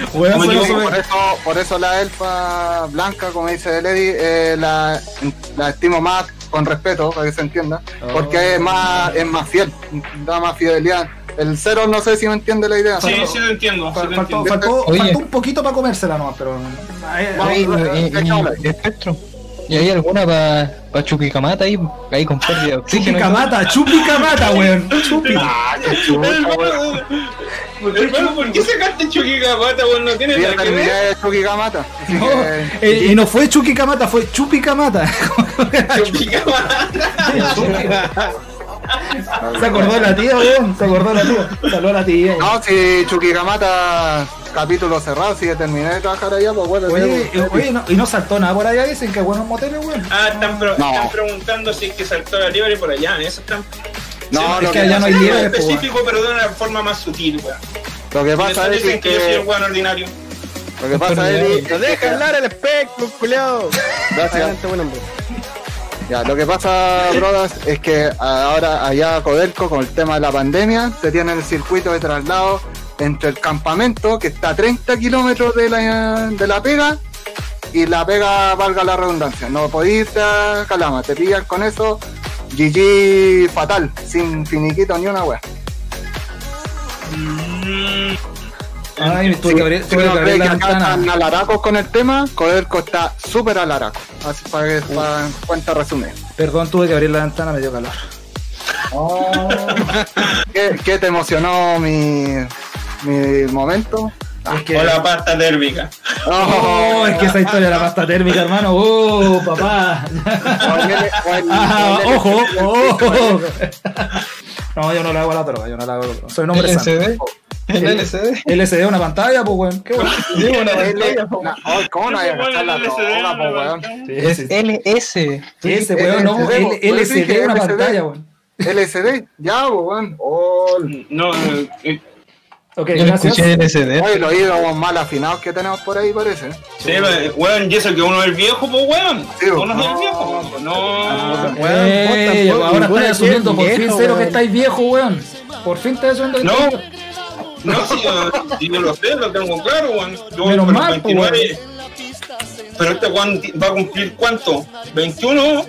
Por 0.84 0.96
eso, 0.96 1.14
por 1.44 1.58
eso 1.58 1.80
la 1.80 2.02
elfa 2.02 2.88
blanca, 2.88 3.30
como 3.30 3.48
dice 3.50 3.82
Lady, 3.82 4.10
eh, 4.14 4.56
la, 4.60 5.00
la 5.56 5.70
estimo 5.70 6.02
más 6.02 6.26
con 6.50 6.66
respeto, 6.66 7.12
para 7.12 7.28
que 7.28 7.34
se 7.34 7.42
entienda, 7.42 7.82
porque 8.12 8.56
es 8.56 8.60
más, 8.60 9.16
es 9.16 9.26
más 9.26 9.48
fiel, 9.48 9.72
da 10.26 10.40
más 10.40 10.58
fidelidad. 10.58 11.08
El 11.38 11.58
cero 11.58 11.86
no 11.88 12.00
sé 12.02 12.16
si 12.18 12.28
me 12.28 12.34
entiende 12.34 12.70
la 12.70 12.80
idea. 12.80 13.02
Sí, 13.02 13.14
sí 13.32 13.40
lo 13.40 13.50
entiendo, 13.52 13.92
sí 13.94 14.00
Fal- 14.00 14.10
lo 14.30 14.46
Faltó, 14.46 14.86
un 14.86 15.28
poquito 15.28 15.62
para 15.64 15.74
comérsela 15.76 16.18
nomás, 16.18 16.36
pero. 16.38 16.58
ahí- 17.12 17.28
Vamos. 17.38 17.54
ahí- 17.54 17.66
Oye, 17.66 18.00
y- 18.14 18.28
y- 18.28 18.66
y- 18.66 18.68
Espectro. 18.70 19.18
¿Y 19.68 19.78
hay 19.78 19.90
alguna 19.90 20.26
para 20.28 20.72
pa 20.92 21.04
Chuquicamata 21.04 21.64
ahí? 21.66 21.76
Ahí 22.12 22.24
con 22.24 22.40
pérdida 22.40 22.68
de 22.68 22.76
oxígeno. 22.76 23.18
Chupicamata, 23.18 23.68
chupicamata, 23.68 24.52
weón. 24.52 24.88
Chupi. 25.10 25.34
Ah. 25.36 25.76
Hermano, 27.84 28.36
¿por 28.36 28.52
qué 28.52 28.62
sacaste 28.62 29.10
Chuquicamata, 29.10 29.86
weón? 29.88 30.06
No 30.06 30.12
tiene 30.12 30.38
nada 30.38 30.56
que 30.64 30.70
ver. 30.70 30.86
de 31.16 31.22
Chuquicamata. 31.22 31.84
No, 32.10 32.28
eh, 32.82 33.08
y 33.10 33.16
no 33.16 33.26
fue 33.26 33.50
Chupicamata, 33.50 34.08
fue 34.08 34.32
Chupicamata. 34.32 35.12
Chuquicamata. 35.98 36.90
Se 39.60 39.66
acordó 39.66 39.94
de 39.94 40.02
la 40.02 40.16
tía, 40.16 40.36
weón. 40.38 40.78
Se 40.78 40.86
acordó 40.86 41.10
de 41.14 41.16
la 41.16 41.22
tía. 41.24 41.50
Saludó 41.72 41.90
a 41.90 41.94
la 41.94 42.06
tía. 42.06 42.28
weón. 42.34 42.40
No, 42.40 42.62
si 42.64 43.06
Chuquicamata, 43.10 44.26
capítulo 44.54 45.00
cerrado, 45.00 45.36
si 45.38 45.48
terminé 45.56 45.94
de 45.96 46.02
trabajar 46.02 46.34
allá, 46.34 46.54
pues 46.54 46.68
bueno. 46.68 46.88
Oye, 46.88 47.32
eh, 47.34 47.48
oye, 47.52 47.72
no- 47.72 47.84
y 47.88 47.96
no 47.96 48.06
saltó 48.06 48.40
nada 48.40 48.54
por 48.54 48.68
allá, 48.68 48.86
dicen 48.86 49.12
que 49.12 49.22
buenos 49.22 49.46
moteles, 49.46 49.84
weón. 49.86 50.04
Ah, 50.12 50.30
están, 50.34 50.60
pre- 50.60 50.78
No. 50.78 50.92
están 50.94 51.10
preguntando 51.10 51.74
si 51.74 51.86
es 51.86 51.94
que 51.96 52.06
saltó 52.06 52.40
la 52.40 52.50
liebre 52.50 52.78
por 52.78 52.90
allá. 52.92 53.18
Eso 53.20 53.42
están. 53.42 53.64
No, 54.32 54.42
Sí, 54.42 54.48
lo 54.48 54.56
es 54.62 54.68
que 54.68 54.72
que, 54.72 54.80
allá 54.80 55.00
no 55.00 55.06
hay 55.06 55.14
es 55.14 55.20
liebre, 55.22 55.50
pues, 55.50 55.60
específico, 55.62 56.00
pero 56.06 56.22
de 56.24 56.30
una 56.34 56.50
forma 56.50 56.82
más 56.82 57.00
sutil, 57.00 57.40
weón. 57.44 57.58
lo 58.14 58.24
que 58.24 58.36
Por 58.36 58.48
pasa 58.48 58.68
es 58.74 58.84
dicen 58.84 59.00
que 59.02 59.14
yo 59.14 59.20
soy 59.20 59.34
el 59.34 59.42
que, 59.42 59.48
weón 59.48 59.64
ordinario. 59.64 60.08
lo 60.82 60.90
que 60.90 61.00
pasa 61.00 61.30
es 61.32 61.70
¡No 61.70 61.78
deja 61.80 62.12
hablar 62.12 62.36
el 62.36 62.52
Spectrum, 62.52 63.10
culiao! 63.20 63.70
Gracias. 64.12 64.34
Adelante, 64.34 64.68
buen 64.68 64.80
hombre. 64.82 65.00
Ya, 66.10 66.24
lo 66.24 66.36
que 66.36 66.46
pasa, 66.46 67.10
brothers, 67.16 67.66
es 67.66 67.80
que 67.80 68.12
ahora 68.20 68.86
allá 68.86 69.24
Codelco, 69.24 69.68
con 69.70 69.80
el 69.80 69.88
tema 69.88 70.16
de 70.16 70.20
la 70.20 70.32
pandemia, 70.32 70.92
se 71.02 71.12
tiene 71.12 71.34
el 71.34 71.44
circuito 71.44 71.92
de 71.92 72.00
traslado 72.00 72.62
entre 73.00 73.30
el 73.30 73.40
campamento, 73.40 74.20
que 74.20 74.28
está 74.28 74.50
a 74.50 74.56
30 74.56 74.98
kilómetros 74.98 75.56
de 75.56 75.70
la, 75.70 76.30
de 76.30 76.48
la 76.48 76.62
pega, 76.62 76.98
y 77.74 77.88
la 77.88 78.06
pega, 78.06 78.54
valga 78.56 78.84
la 78.84 78.96
redundancia. 78.96 79.50
No 79.50 79.68
podéis 79.68 80.16
a 80.16 80.66
Calama, 80.68 81.02
te 81.02 81.16
pillan 81.16 81.44
con 81.46 81.64
eso, 81.64 82.00
GG 82.56 83.50
fatal, 83.50 83.92
sin 84.08 84.46
finiquito 84.46 84.98
ni 84.98 85.08
una 85.08 85.24
wea. 85.24 85.42
Mm, 87.18 88.35
Ay, 88.98 89.36
tuve 89.36 89.56
que 89.56 89.62
abrir, 89.62 89.84
Si 89.84 89.90
que 89.90 89.98
la 89.98 90.14
están 90.24 90.60
ventana. 90.60 91.14
alaracos 91.14 91.62
con 91.62 91.76
el 91.76 91.86
tema, 91.88 92.26
Codelco 92.34 92.80
está 92.80 93.14
súper 93.18 93.58
alaraco. 93.58 94.00
Así 94.28 94.48
para 94.50 94.68
que 94.68 94.82
para 94.94 95.28
cuenta 95.46 95.74
resumida. 95.74 96.12
Perdón, 96.36 96.70
tuve 96.70 96.88
que 96.88 96.94
abrir 96.94 97.10
la 97.10 97.20
ventana, 97.22 97.52
me 97.52 97.60
dio 97.60 97.72
calor. 97.72 97.92
¿Qué, 100.54 100.80
qué 100.84 101.00
te 101.00 101.08
emocionó 101.08 101.80
mi, 101.80 102.26
mi 103.04 103.44
momento? 103.52 104.12
Es 104.56 104.64
que, 104.64 104.78
O 104.78 104.84
la 104.84 105.02
pasta 105.02 105.38
térmica. 105.38 105.90
oh, 106.28 107.06
es 107.08 107.18
que 107.18 107.26
esa 107.26 107.40
historia 107.40 107.68
de 107.68 107.74
la 107.74 107.80
pasta 107.80 108.06
térmica, 108.06 108.42
hermano. 108.42 108.72
Oh, 108.74 109.42
papá. 109.44 110.06
Ah, 111.50 112.00
ojo, 112.06 112.44
ojo. 112.60 113.42
No, 114.76 114.94
yo 114.94 115.04
no 115.04 115.14
le 115.14 115.20
hago 115.20 115.32
a 115.32 115.36
la 115.36 115.44
droga, 115.44 115.68
yo 115.68 115.78
no 115.78 115.86
le 115.86 115.92
hago. 115.92 116.30
Soy 116.30 116.44
un 116.44 116.50
hombre. 116.52 116.72
LCD. 116.74 117.18
El 117.68 117.84
LCD. 118.00 118.44
LCD 118.46 118.82
es 118.82 118.88
una 118.88 119.00
pantalla, 119.00 119.44
pues, 119.44 119.58
weón. 119.58 119.84
Qué 119.84 119.94
bueno. 119.96 120.10
Sí, 120.36 120.46
una 120.46 120.72
pantalla, 120.72 121.56
ay, 121.64 121.88
¿Cómo 121.90 122.12
no 122.12 122.18
hay 122.20 122.32
que 122.32 122.38
gastar 122.38 122.66
la 122.66 122.78
droga, 122.78 123.38
po, 123.38 123.44
weón? 123.44 123.82
Es 124.10 124.40
LS. 124.50 125.42
Ese, 125.64 125.96
weón, 125.96 126.24
no. 126.24 126.50
LCD, 126.50 127.32
es 127.32 127.46
una 127.46 127.56
pantalla, 127.56 128.04
weón. 128.04 128.28
LCD, 128.58 129.28
ya, 129.38 129.68
weón. 129.68 130.16
Oh, 130.20 130.78
No, 131.10 131.32
eh, 132.78 132.82
eh, 132.82 132.82
Ok, 132.82 132.90
Yo 132.90 133.06
gracias. 133.06 133.38
escuché 133.40 134.02
oye, 134.02 134.20
los 134.20 134.30
oídos 134.32 134.76
mal 134.76 134.98
afinados 134.98 135.40
que 135.40 135.54
tenemos 135.54 135.80
por 135.82 135.98
ahí, 135.98 136.12
parece. 136.14 136.50
sí, 136.80 136.92
weón, 137.36 137.72
y 137.72 137.76
eso 137.76 137.94
que 137.96 138.02
uno 138.02 138.22
es 138.22 138.28
el 138.30 138.36
viejo, 138.36 138.70
pues 138.70 138.84
weón. 138.88 139.28
Sí, 139.40 139.46
Uno 139.50 139.74
es 139.74 139.86
el 139.86 139.94
no. 139.94 140.00
viejo. 140.00 140.48
pues, 140.52 140.62
No. 140.64 141.54
Weón, 141.58 141.88
Ey, 141.88 142.48
tampoco, 142.50 142.66
ahora 142.66 142.86
estáis 142.88 143.10
asumiendo 143.12 143.56
por 143.56 143.66
fin 143.66 143.76
cero 143.78 143.98
que 143.98 144.04
weón. 144.14 144.22
estáis 144.22 144.52
viejo, 144.52 144.82
weón. 144.82 145.22
Por 145.64 145.78
fin 145.78 145.94
estáis 145.96 146.14
asumiendo 146.20 146.38
que 146.40 146.44
No. 146.44 146.96
No, 147.64 147.86
si 147.88 148.02
yo, 148.04 148.32
si 148.60 148.70
yo 148.70 148.80
lo 148.82 148.94
sé, 148.94 149.16
lo 149.16 149.32
tengo 149.32 149.64
claro, 149.64 149.92
weón. 149.92 150.16
Yo 150.38 150.46
Menos 150.46 150.68
mal, 150.68 151.02
pues, 151.02 151.16
29. 151.16 151.60
Pero 152.78 152.92
este 152.92 153.08
weón 153.08 153.42
va 153.62 153.68
a 153.68 153.72
cumplir 153.72 154.14
cuánto? 154.16 154.66
¿21? 154.94 155.66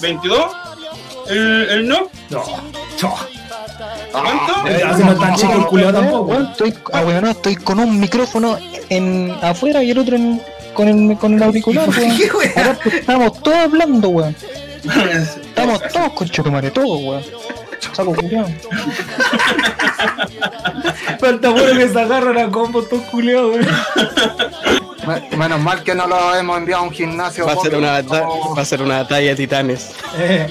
¿22? 0.00 0.50
¿El, 1.28 1.68
el 1.70 1.88
no? 1.88 2.10
No, 2.30 2.44
no. 3.00 3.14
¿Cuánto? 4.12 4.68
Ya, 4.78 4.94
si 4.96 5.02
no 5.04 5.12
es 5.12 5.18
tan 5.18 5.34
chico 5.36 5.52
el 5.54 5.66
culiao 5.66 5.92
tampoco. 5.92 6.22
Weón, 6.32 6.48
estoy, 6.52 6.74
ah, 6.92 7.02
no, 7.22 7.30
estoy 7.30 7.56
con 7.56 7.78
un 7.80 7.98
micrófono 7.98 8.58
en 8.90 9.34
afuera 9.42 9.82
y 9.82 9.90
el 9.90 9.98
otro 9.98 10.16
en, 10.16 10.40
con, 10.74 10.88
el, 10.88 11.16
con 11.18 11.34
el 11.34 11.42
auricular, 11.42 11.88
weón. 11.88 12.16
¿Qué 12.16 12.30
weón? 12.30 12.50
Aparte, 12.58 12.98
estamos 12.98 13.42
todos 13.42 13.56
hablando, 13.58 14.08
weón. 14.10 14.36
Estamos 14.84 15.80
todos 15.92 16.12
con 16.12 16.28
Chotomare, 16.28 16.70
todos, 16.70 17.00
weón. 17.02 17.22
Saco 17.92 18.14
culiao. 18.14 18.46
Falta 21.18 21.50
bueno 21.50 21.78
que 21.78 21.88
se 21.88 22.00
agarran 22.00 22.38
a 22.38 22.50
combo 22.50 22.80
estos 22.80 23.00
culiados, 23.02 23.56
weón. 23.56 23.66
Me- 25.30 25.36
Menos 25.36 25.60
mal 25.60 25.82
que 25.82 25.94
no 25.94 26.06
lo 26.06 26.34
hemos 26.36 26.58
enviado 26.58 26.82
a 26.82 26.86
un 26.86 26.92
gimnasio. 26.92 27.44
Va 27.46 27.52
a 27.54 27.56
ser 27.56 27.74
una, 27.74 28.02
va 28.02 28.60
a 28.60 28.64
ser 28.64 28.82
una 28.82 28.98
batalla 29.02 29.30
de 29.30 29.36
titanes. 29.36 29.90
Eh, 30.16 30.48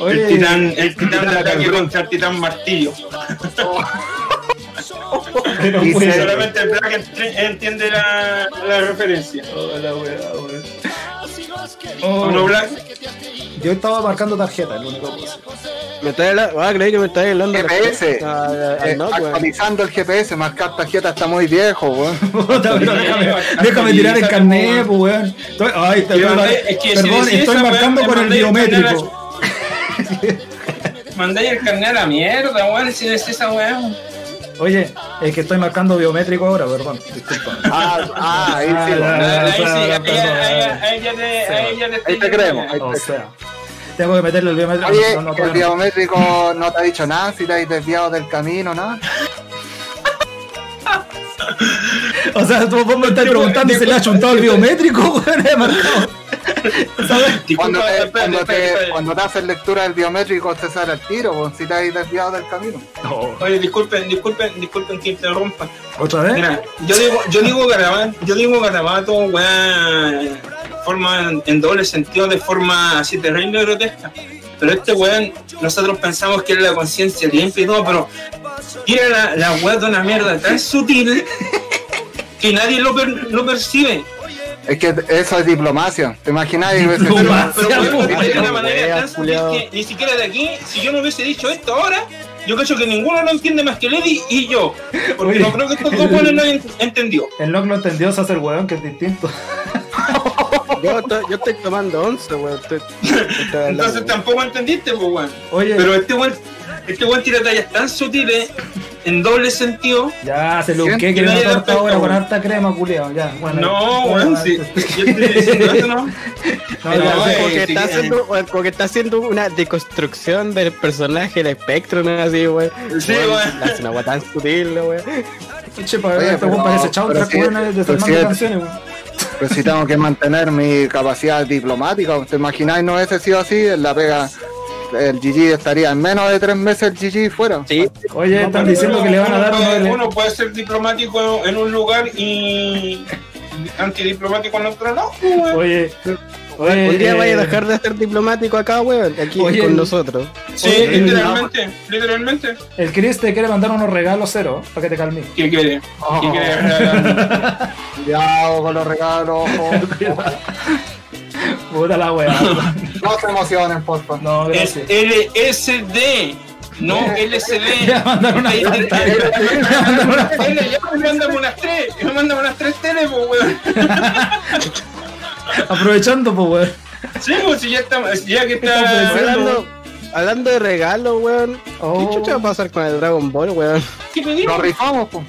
El 0.00 0.28
titán, 0.28 0.74
el 0.76 0.96
titán 0.96 1.28
de 1.30 1.38
ataque 1.38 1.70
contra 1.70 2.00
el 2.02 2.08
titán 2.08 2.38
martillo. 2.40 2.92
pero 5.60 5.84
y 5.84 5.92
Solamente 5.92 6.60
el 6.60 6.68
Black 6.70 6.92
ent- 6.92 7.34
entiende 7.38 7.90
la, 7.90 8.48
la 8.66 8.80
referencia. 8.80 9.44
Hola, 9.54 9.94
weón, 9.94 10.04
weón. 10.46 10.62
¿O 12.02 12.30
no, 12.30 12.42
Oh, 12.42 12.44
Black? 12.46 12.68
yo 13.62 13.72
estaba 13.72 14.00
marcando 14.02 14.36
tarjeta, 14.36 14.74
el 14.76 14.86
único 14.86 15.14
que 15.16 15.22
puse. 15.22 15.68
Me 16.02 16.10
está 16.10 16.30
hablando, 16.30 16.60
ah, 16.60 16.72
creí 16.74 16.90
que 16.90 16.98
me 16.98 17.06
está 17.06 17.20
hablando 17.20 17.52
de 17.58 17.62
la- 17.62 17.68
GPS. 17.68 18.18
Ah, 18.24 18.76
Eh, 18.84 18.96
no, 18.96 19.04
actualizando 19.06 19.84
el 19.84 19.90
GPS, 19.90 20.34
marcar 20.34 20.74
tarjeta 20.76 21.10
está 21.10 21.26
muy 21.28 21.46
viejo, 21.46 21.88
weón. 21.90 22.18
Déjame, 22.62 23.34
déjame 23.62 23.92
tirar 23.92 24.18
el 24.18 24.28
carnet, 24.28 24.86
pues, 24.86 24.98
weón. 24.98 25.36
Estoy- 25.48 25.72
Ay, 25.74 26.02
te- 26.02 26.94
perdón, 26.94 27.28
estoy 27.30 27.56
marcando 27.58 28.04
con 28.04 28.32
el 28.32 28.52
me 28.52 28.66
mandé 29.98 30.28
el 30.28 30.36
biométrico. 30.36 31.16
Mandáis 31.16 31.50
el 31.52 31.58
carnet 31.60 31.88
a 31.88 31.92
la 31.92 32.06
mierda, 32.06 32.64
weón, 32.72 32.92
si 32.92 33.08
es 33.08 33.28
esa 33.28 33.50
weón. 33.52 33.96
Oye, 34.58 34.92
es 35.22 35.34
que 35.34 35.40
estoy 35.40 35.58
marcando 35.58 35.96
biométrico 35.96 36.46
ahora, 36.46 36.66
perdón. 36.66 36.98
Disculpa. 37.14 37.58
Ah, 37.64 38.00
ah, 38.14 38.54
ahí 38.58 38.68
sí, 38.68 38.74
Ah. 39.02 39.42
Ahí 39.44 39.52
sí, 39.52 39.62
ahí 39.62 39.88
ya- 41.78 42.18
te- 42.20 42.30
creemos. 42.30 42.66
O 42.80 42.94
sea, 42.94 43.28
tengo 43.96 44.14
que 44.16 44.22
meterle 44.22 44.50
el 44.50 44.56
biométrico. 44.56 44.90
Oye, 44.90 45.14
No, 45.16 45.22
no, 45.22 45.34
el 45.36 45.46
no. 45.48 45.52
biométrico 45.52 46.52
no 46.56 46.72
te 46.72 46.78
ha 46.78 46.82
dicho 46.82 47.06
nada, 47.06 47.32
si 47.36 47.46
te 47.46 47.52
has 47.62 47.68
desviado 47.68 48.10
del 48.10 48.28
camino, 48.28 48.74
¿no? 48.74 48.98
O 52.34 52.44
sea, 52.46 52.68
tú 52.68 52.84
vos 52.84 52.98
me 52.98 53.08
estás 53.08 53.26
preguntando 53.26 53.74
si 53.74 53.84
le 53.84 53.94
ha 53.94 54.00
chuntado 54.00 54.34
el 54.34 54.40
biométrico, 54.40 55.00
weón, 55.26 55.76
Cuando 57.56 57.80
te, 57.80 57.98
espérate, 57.98 58.12
cuando, 58.12 58.38
espérate, 58.40 58.44
te, 58.46 58.66
espérate. 58.66 58.90
cuando 58.90 59.14
te 59.14 59.20
haces 59.22 59.44
lectura 59.44 59.82
del 59.82 59.92
biométrico 59.92 60.54
te 60.54 60.68
sale 60.70 60.94
el 60.94 61.00
tiro, 61.00 61.32
weón, 61.32 61.54
si 61.56 61.66
te 61.66 61.74
has 61.74 61.94
desviado 61.94 62.32
del 62.32 62.48
camino. 62.48 62.80
Oye, 63.40 63.58
disculpen, 63.58 64.08
disculpen, 64.08 64.60
disculpen 64.60 65.00
que 65.00 65.10
interrumpa. 65.10 65.68
¿Otra 65.98 66.22
vez? 66.22 66.34
Mira, 66.34 66.62
yo 66.86 66.96
digo, 66.96 67.20
yo 67.30 67.40
digo 67.42 67.66
garabato, 67.66 68.14
yo 68.22 68.34
digo 68.34 68.60
garabato, 68.60 69.12
weón, 69.12 70.38
forma 70.84 71.30
en, 71.46 71.60
doble 71.60 71.84
sentido, 71.84 72.26
de 72.26 72.38
forma 72.38 72.98
así 73.00 73.18
terrible 73.18 73.60
y 73.60 73.64
grotesca. 73.64 74.12
Pero 74.58 74.72
este 74.72 74.92
weón, 74.92 75.32
nosotros 75.60 75.98
pensamos 75.98 76.42
que 76.44 76.52
era 76.52 76.62
la 76.62 76.74
conciencia 76.74 77.28
limpia 77.28 77.64
y 77.64 77.66
todo, 77.66 77.84
pero 77.84 78.08
tira 78.84 79.08
la, 79.08 79.36
la 79.36 79.52
weá 79.54 79.76
de 79.76 79.86
una 79.86 80.02
mierda 80.04 80.38
tan 80.38 80.58
sutil 80.58 81.24
que 82.40 82.52
nadie 82.52 82.80
lo, 82.80 82.94
per- 82.94 83.30
lo 83.32 83.44
percibe. 83.44 84.04
Es 84.66 84.78
que 84.78 84.94
eso 85.08 85.38
es 85.38 85.46
diplomacia. 85.46 86.16
¿Te 86.22 86.30
imaginas? 86.30 86.74
Diplomacia. 86.74 87.52
Pero 87.68 88.06
dice 88.06 88.32
de 88.32 88.38
una 88.40 88.52
manera 88.52 88.96
tan 89.00 89.08
sutil 89.08 89.34
que 89.50 89.68
ni 89.72 89.82
siquiera 89.82 90.14
de 90.16 90.24
aquí, 90.24 90.50
si 90.66 90.80
yo 90.80 90.92
no 90.92 91.00
hubiese 91.00 91.24
dicho 91.24 91.50
esto 91.50 91.74
ahora, 91.74 92.04
yo 92.46 92.56
creo 92.56 92.76
que 92.78 92.86
ninguno 92.86 93.22
lo 93.22 93.30
entiende 93.30 93.62
más 93.64 93.78
que 93.78 93.90
Lady 93.90 94.20
y 94.30 94.46
yo. 94.48 94.74
Porque 95.16 95.32
Oye. 95.38 95.40
no 95.40 95.52
creo 95.52 95.68
que 95.68 95.74
estos 95.74 95.96
dos 95.96 96.10
buenos 96.10 96.32
lo 96.32 96.42
hayan 96.42 96.60
entendido. 96.78 97.26
El 97.38 97.50
lock 97.50 97.66
lo 97.66 97.74
entendió, 97.76 98.12
se 98.12 98.20
hace 98.20 98.32
el 98.34 98.38
weón, 98.38 98.66
que 98.66 98.76
es 98.76 98.82
distinto. 98.82 99.30
Yo, 100.82 100.98
estoy- 100.98 101.22
yo 101.30 101.36
estoy 101.36 101.54
tomando 101.54 102.02
11, 102.02 102.34
weón. 102.34 102.58
estoy- 102.60 102.80
estoy 103.02 103.20
hablando, 103.52 103.68
Entonces 103.84 104.06
tampoco 104.06 104.42
entendiste, 104.42 104.92
pues, 104.92 105.08
weón. 105.08 105.30
Oye, 105.52 105.74
Pero 105.76 105.94
este 105.94 106.14
weón, 106.14 106.34
este 106.88 107.04
weón 107.04 107.22
tira 107.22 107.40
tallas 107.42 107.70
tan 107.70 107.88
sutiles, 107.88 108.50
en 109.04 109.22
doble 109.22 109.50
sentido. 109.50 110.12
ya 110.24 110.62
se 110.62 110.74
lo 110.74 110.84
que 110.84 110.96
¿Quién 110.96 111.24
una 111.24 111.32
hay 111.34 111.42
torta 111.42 111.72
ahora 111.74 111.98
con 111.98 112.10
harta 112.12 112.40
crema, 112.40 112.74
culiao. 112.74 113.12
Ya, 113.12 113.32
bueno. 113.40 113.60
No, 113.60 114.04
weón, 114.06 114.36
sí. 114.42 114.58
ya. 114.58 114.64
Yo 114.96 115.04
estoy 115.04 115.28
diciendo 115.28 115.72
eso, 115.72 115.86
¿no? 115.86 116.06
No, 116.84 116.96
No, 116.96 117.10
como, 117.12 117.46
que 117.46 117.66
sí, 117.66 117.72
está 117.72 117.84
haciendo, 117.84 118.24
weón, 118.24 118.46
como 118.46 118.62
que 118.64 118.68
está 118.70 118.84
haciendo 118.84 119.20
una 119.20 119.48
deconstrucción 119.48 120.52
del 120.54 120.72
personaje, 120.72 121.40
el 121.40 121.46
espectro, 121.48 122.02
¿no? 122.02 122.20
Así, 122.22 122.46
weón. 122.46 122.70
Sí, 123.00 123.12
Weón. 123.12 123.62
Hace 123.62 123.80
una 123.82 123.90
weá 123.92 124.02
tan 124.04 124.20
sutil, 124.20 124.72
weón. 124.72 125.02
Che, 125.84 125.98
para 125.98 126.32
este 126.32 126.46
weón 126.46 126.62
parece 126.64 126.88
desarmando 126.88 128.16
es- 128.18 128.24
canciones, 128.24 128.58
weón. 128.58 128.92
Pues 129.38 129.52
si 129.52 129.62
tengo 129.62 129.84
que 129.86 129.96
mantener 129.96 130.50
mi 130.52 130.86
capacidad 130.88 131.44
diplomática, 131.46 132.24
¿te 132.28 132.36
imagináis 132.36 132.84
no 132.84 132.94
hubiese 132.94 133.18
sido 133.18 133.40
así? 133.40 133.66
En 133.66 133.82
la 133.82 133.94
pega, 133.94 134.28
el 134.98 135.20
GG 135.20 135.52
estaría 135.54 135.90
en 135.90 136.00
menos 136.00 136.30
de 136.30 136.38
tres 136.40 136.56
meses 136.56 136.92
el 137.02 137.10
GG 137.28 137.30
fuera. 137.32 137.62
Sí, 137.68 137.86
Oye, 138.14 138.40
No, 138.40 138.46
están 138.46 138.66
diciendo 138.68 138.96
uno 138.98 139.04
que 139.04 139.10
le 139.10 139.18
van 139.18 139.32
a 139.32 139.38
dar 139.38 139.54
uno 139.54 139.70
de- 139.72 139.90
Uno 139.90 140.10
puede 140.10 140.30
ser 140.30 140.52
diplomático 140.52 141.44
en 141.46 141.56
un 141.56 141.70
lugar 141.72 142.08
y 142.16 143.04
antidiplomático 143.78 144.56
en 144.58 144.66
otro 144.66 144.94
no, 144.94 145.10
weón. 145.22 145.56
Oye, 145.56 145.92
oye. 146.58 146.88
un 146.88 146.98
día 146.98 147.12
eh, 147.12 147.18
vaya 147.18 147.34
a 147.34 147.36
dejar 147.38 147.66
de 147.66 147.78
ser 147.78 147.94
diplomático 147.96 148.56
acá, 148.56 148.80
weón, 148.80 149.14
aquí 149.20 149.40
Oye, 149.40 149.58
con 149.60 149.76
nosotros. 149.76 150.26
Sí, 150.54 150.68
Oye, 150.68 150.86
literalmente, 151.00 151.70
literalmente. 151.88 152.54
El 152.76 152.92
Chris 152.92 153.18
te 153.18 153.32
quiere 153.32 153.48
mandar 153.48 153.70
unos 153.70 153.90
regalos 153.90 154.30
cero, 154.32 154.62
para 154.74 154.82
que 154.82 154.90
te 154.90 154.96
calmes. 154.96 155.24
¿Qué 155.36 155.48
quiere? 155.50 155.80
¿Qué 155.80 155.86
Oh. 156.00 156.20
quiere? 156.32 156.46
Cuidado 158.04 158.62
con 158.62 158.74
los 158.74 158.86
regalos. 158.86 159.50
Puta 161.72 161.96
la 161.96 162.12
weá. 162.12 162.32
No 163.02 163.18
se 163.18 163.26
emocionen, 163.26 163.82
por 163.82 164.04
favor. 164.04 164.22
No, 164.22 164.50
Es. 164.50 164.76
LSD, 164.76 166.36
no 166.80 167.00
LSD. 167.16 167.86
Le 167.86 168.00
mandaron 168.04 168.40
una 168.40 168.50
Ahí- 168.50 168.64
pantalla. 168.64 169.14
Le 170.94 170.98
mandaron 171.00 171.36
unas 171.36 171.56
tres, 171.56 171.86
mándame 172.14 172.40
unas 172.40 172.56
tres 172.56 172.74
teles, 172.76 173.10
pues, 173.10 173.26
weón. 173.28 173.58
Aprovechando, 175.68 176.34
pues, 176.34 176.48
weón. 176.48 176.72
Sí, 177.20 177.34
pues 177.44 177.60
si 177.60 177.70
ya 177.70 177.80
está, 177.80 178.00
ya 178.24 178.46
que 178.46 178.54
está. 178.54 179.12
Hablando, 180.14 180.50
de 180.50 180.58
regalos, 180.58 181.22
weón. 181.22 181.58
Oh. 181.80 181.98
¿Qué 182.08 182.14
chucha 182.16 182.32
va 182.32 182.38
a 182.38 182.42
pasar 182.42 182.70
con 182.70 182.84
el 182.84 183.00
Dragon 183.00 183.32
Ball, 183.32 183.50
weón? 183.50 183.82
¿Qué 184.12 184.22
pedimos? 184.22 184.52
Nos 184.56 184.62
rifamos, 184.62 185.08
pues. 185.10 185.24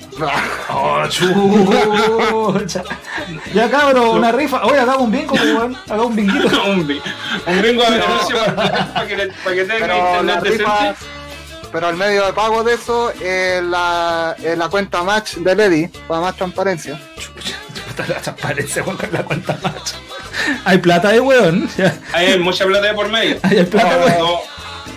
Oh, 0.70 1.04
chucha. 1.08 2.84
Ya 3.54 3.70
cabrón, 3.70 4.18
una 4.18 4.32
rifa. 4.32 4.64
Oye, 4.66 4.80
hagamos 4.80 5.04
un 5.04 5.12
bingo, 5.12 5.34
weón. 5.36 5.76
Hagamos 5.86 6.08
un 6.08 6.16
binguito. 6.16 6.64
Un 6.66 6.88
bi- 6.88 7.02
un 7.48 7.58
gringo 7.62 7.84
de 7.84 8.02
anuncio 8.02 8.38
para 8.56 9.08
que, 9.08 9.16
para 9.44 9.56
que 9.56 9.64
tenga 9.66 9.80
Pero 9.80 9.94
la 10.24 10.34
internet 10.34 10.44
rifa, 10.44 10.74
decente. 10.80 11.00
pero 11.72 11.90
el 11.90 11.96
medio 11.96 12.26
de 12.26 12.34
pago 12.34 12.64
de 12.64 12.74
eso 12.74 13.12
es 13.22 13.64
la, 13.64 14.36
es 14.44 14.58
la 14.58 14.70
cuenta 14.70 15.04
match 15.04 15.36
de 15.36 15.56
Lady, 15.56 15.88
para 16.08 16.22
más 16.22 16.36
transparencia. 16.36 17.00
Puta 17.88 18.08
la 18.08 18.16
transparencia, 18.22 18.84
weón, 18.84 18.98
con 18.98 19.10
la 19.14 19.24
cuenta 19.24 19.58
macho. 19.62 19.96
Hay 20.66 20.78
plata 20.80 21.10
ahí, 21.10 21.20
weón. 21.20 21.70
Hay 22.14 22.38
mucha 22.40 22.66
plata 22.66 22.88
de 22.88 22.94
por 22.94 23.10
medio. 23.10 23.38
Hay 23.44 23.64
plata, 23.66 23.98
Los 23.98 24.06
weón. 24.08 24.20
dos- 24.20 24.40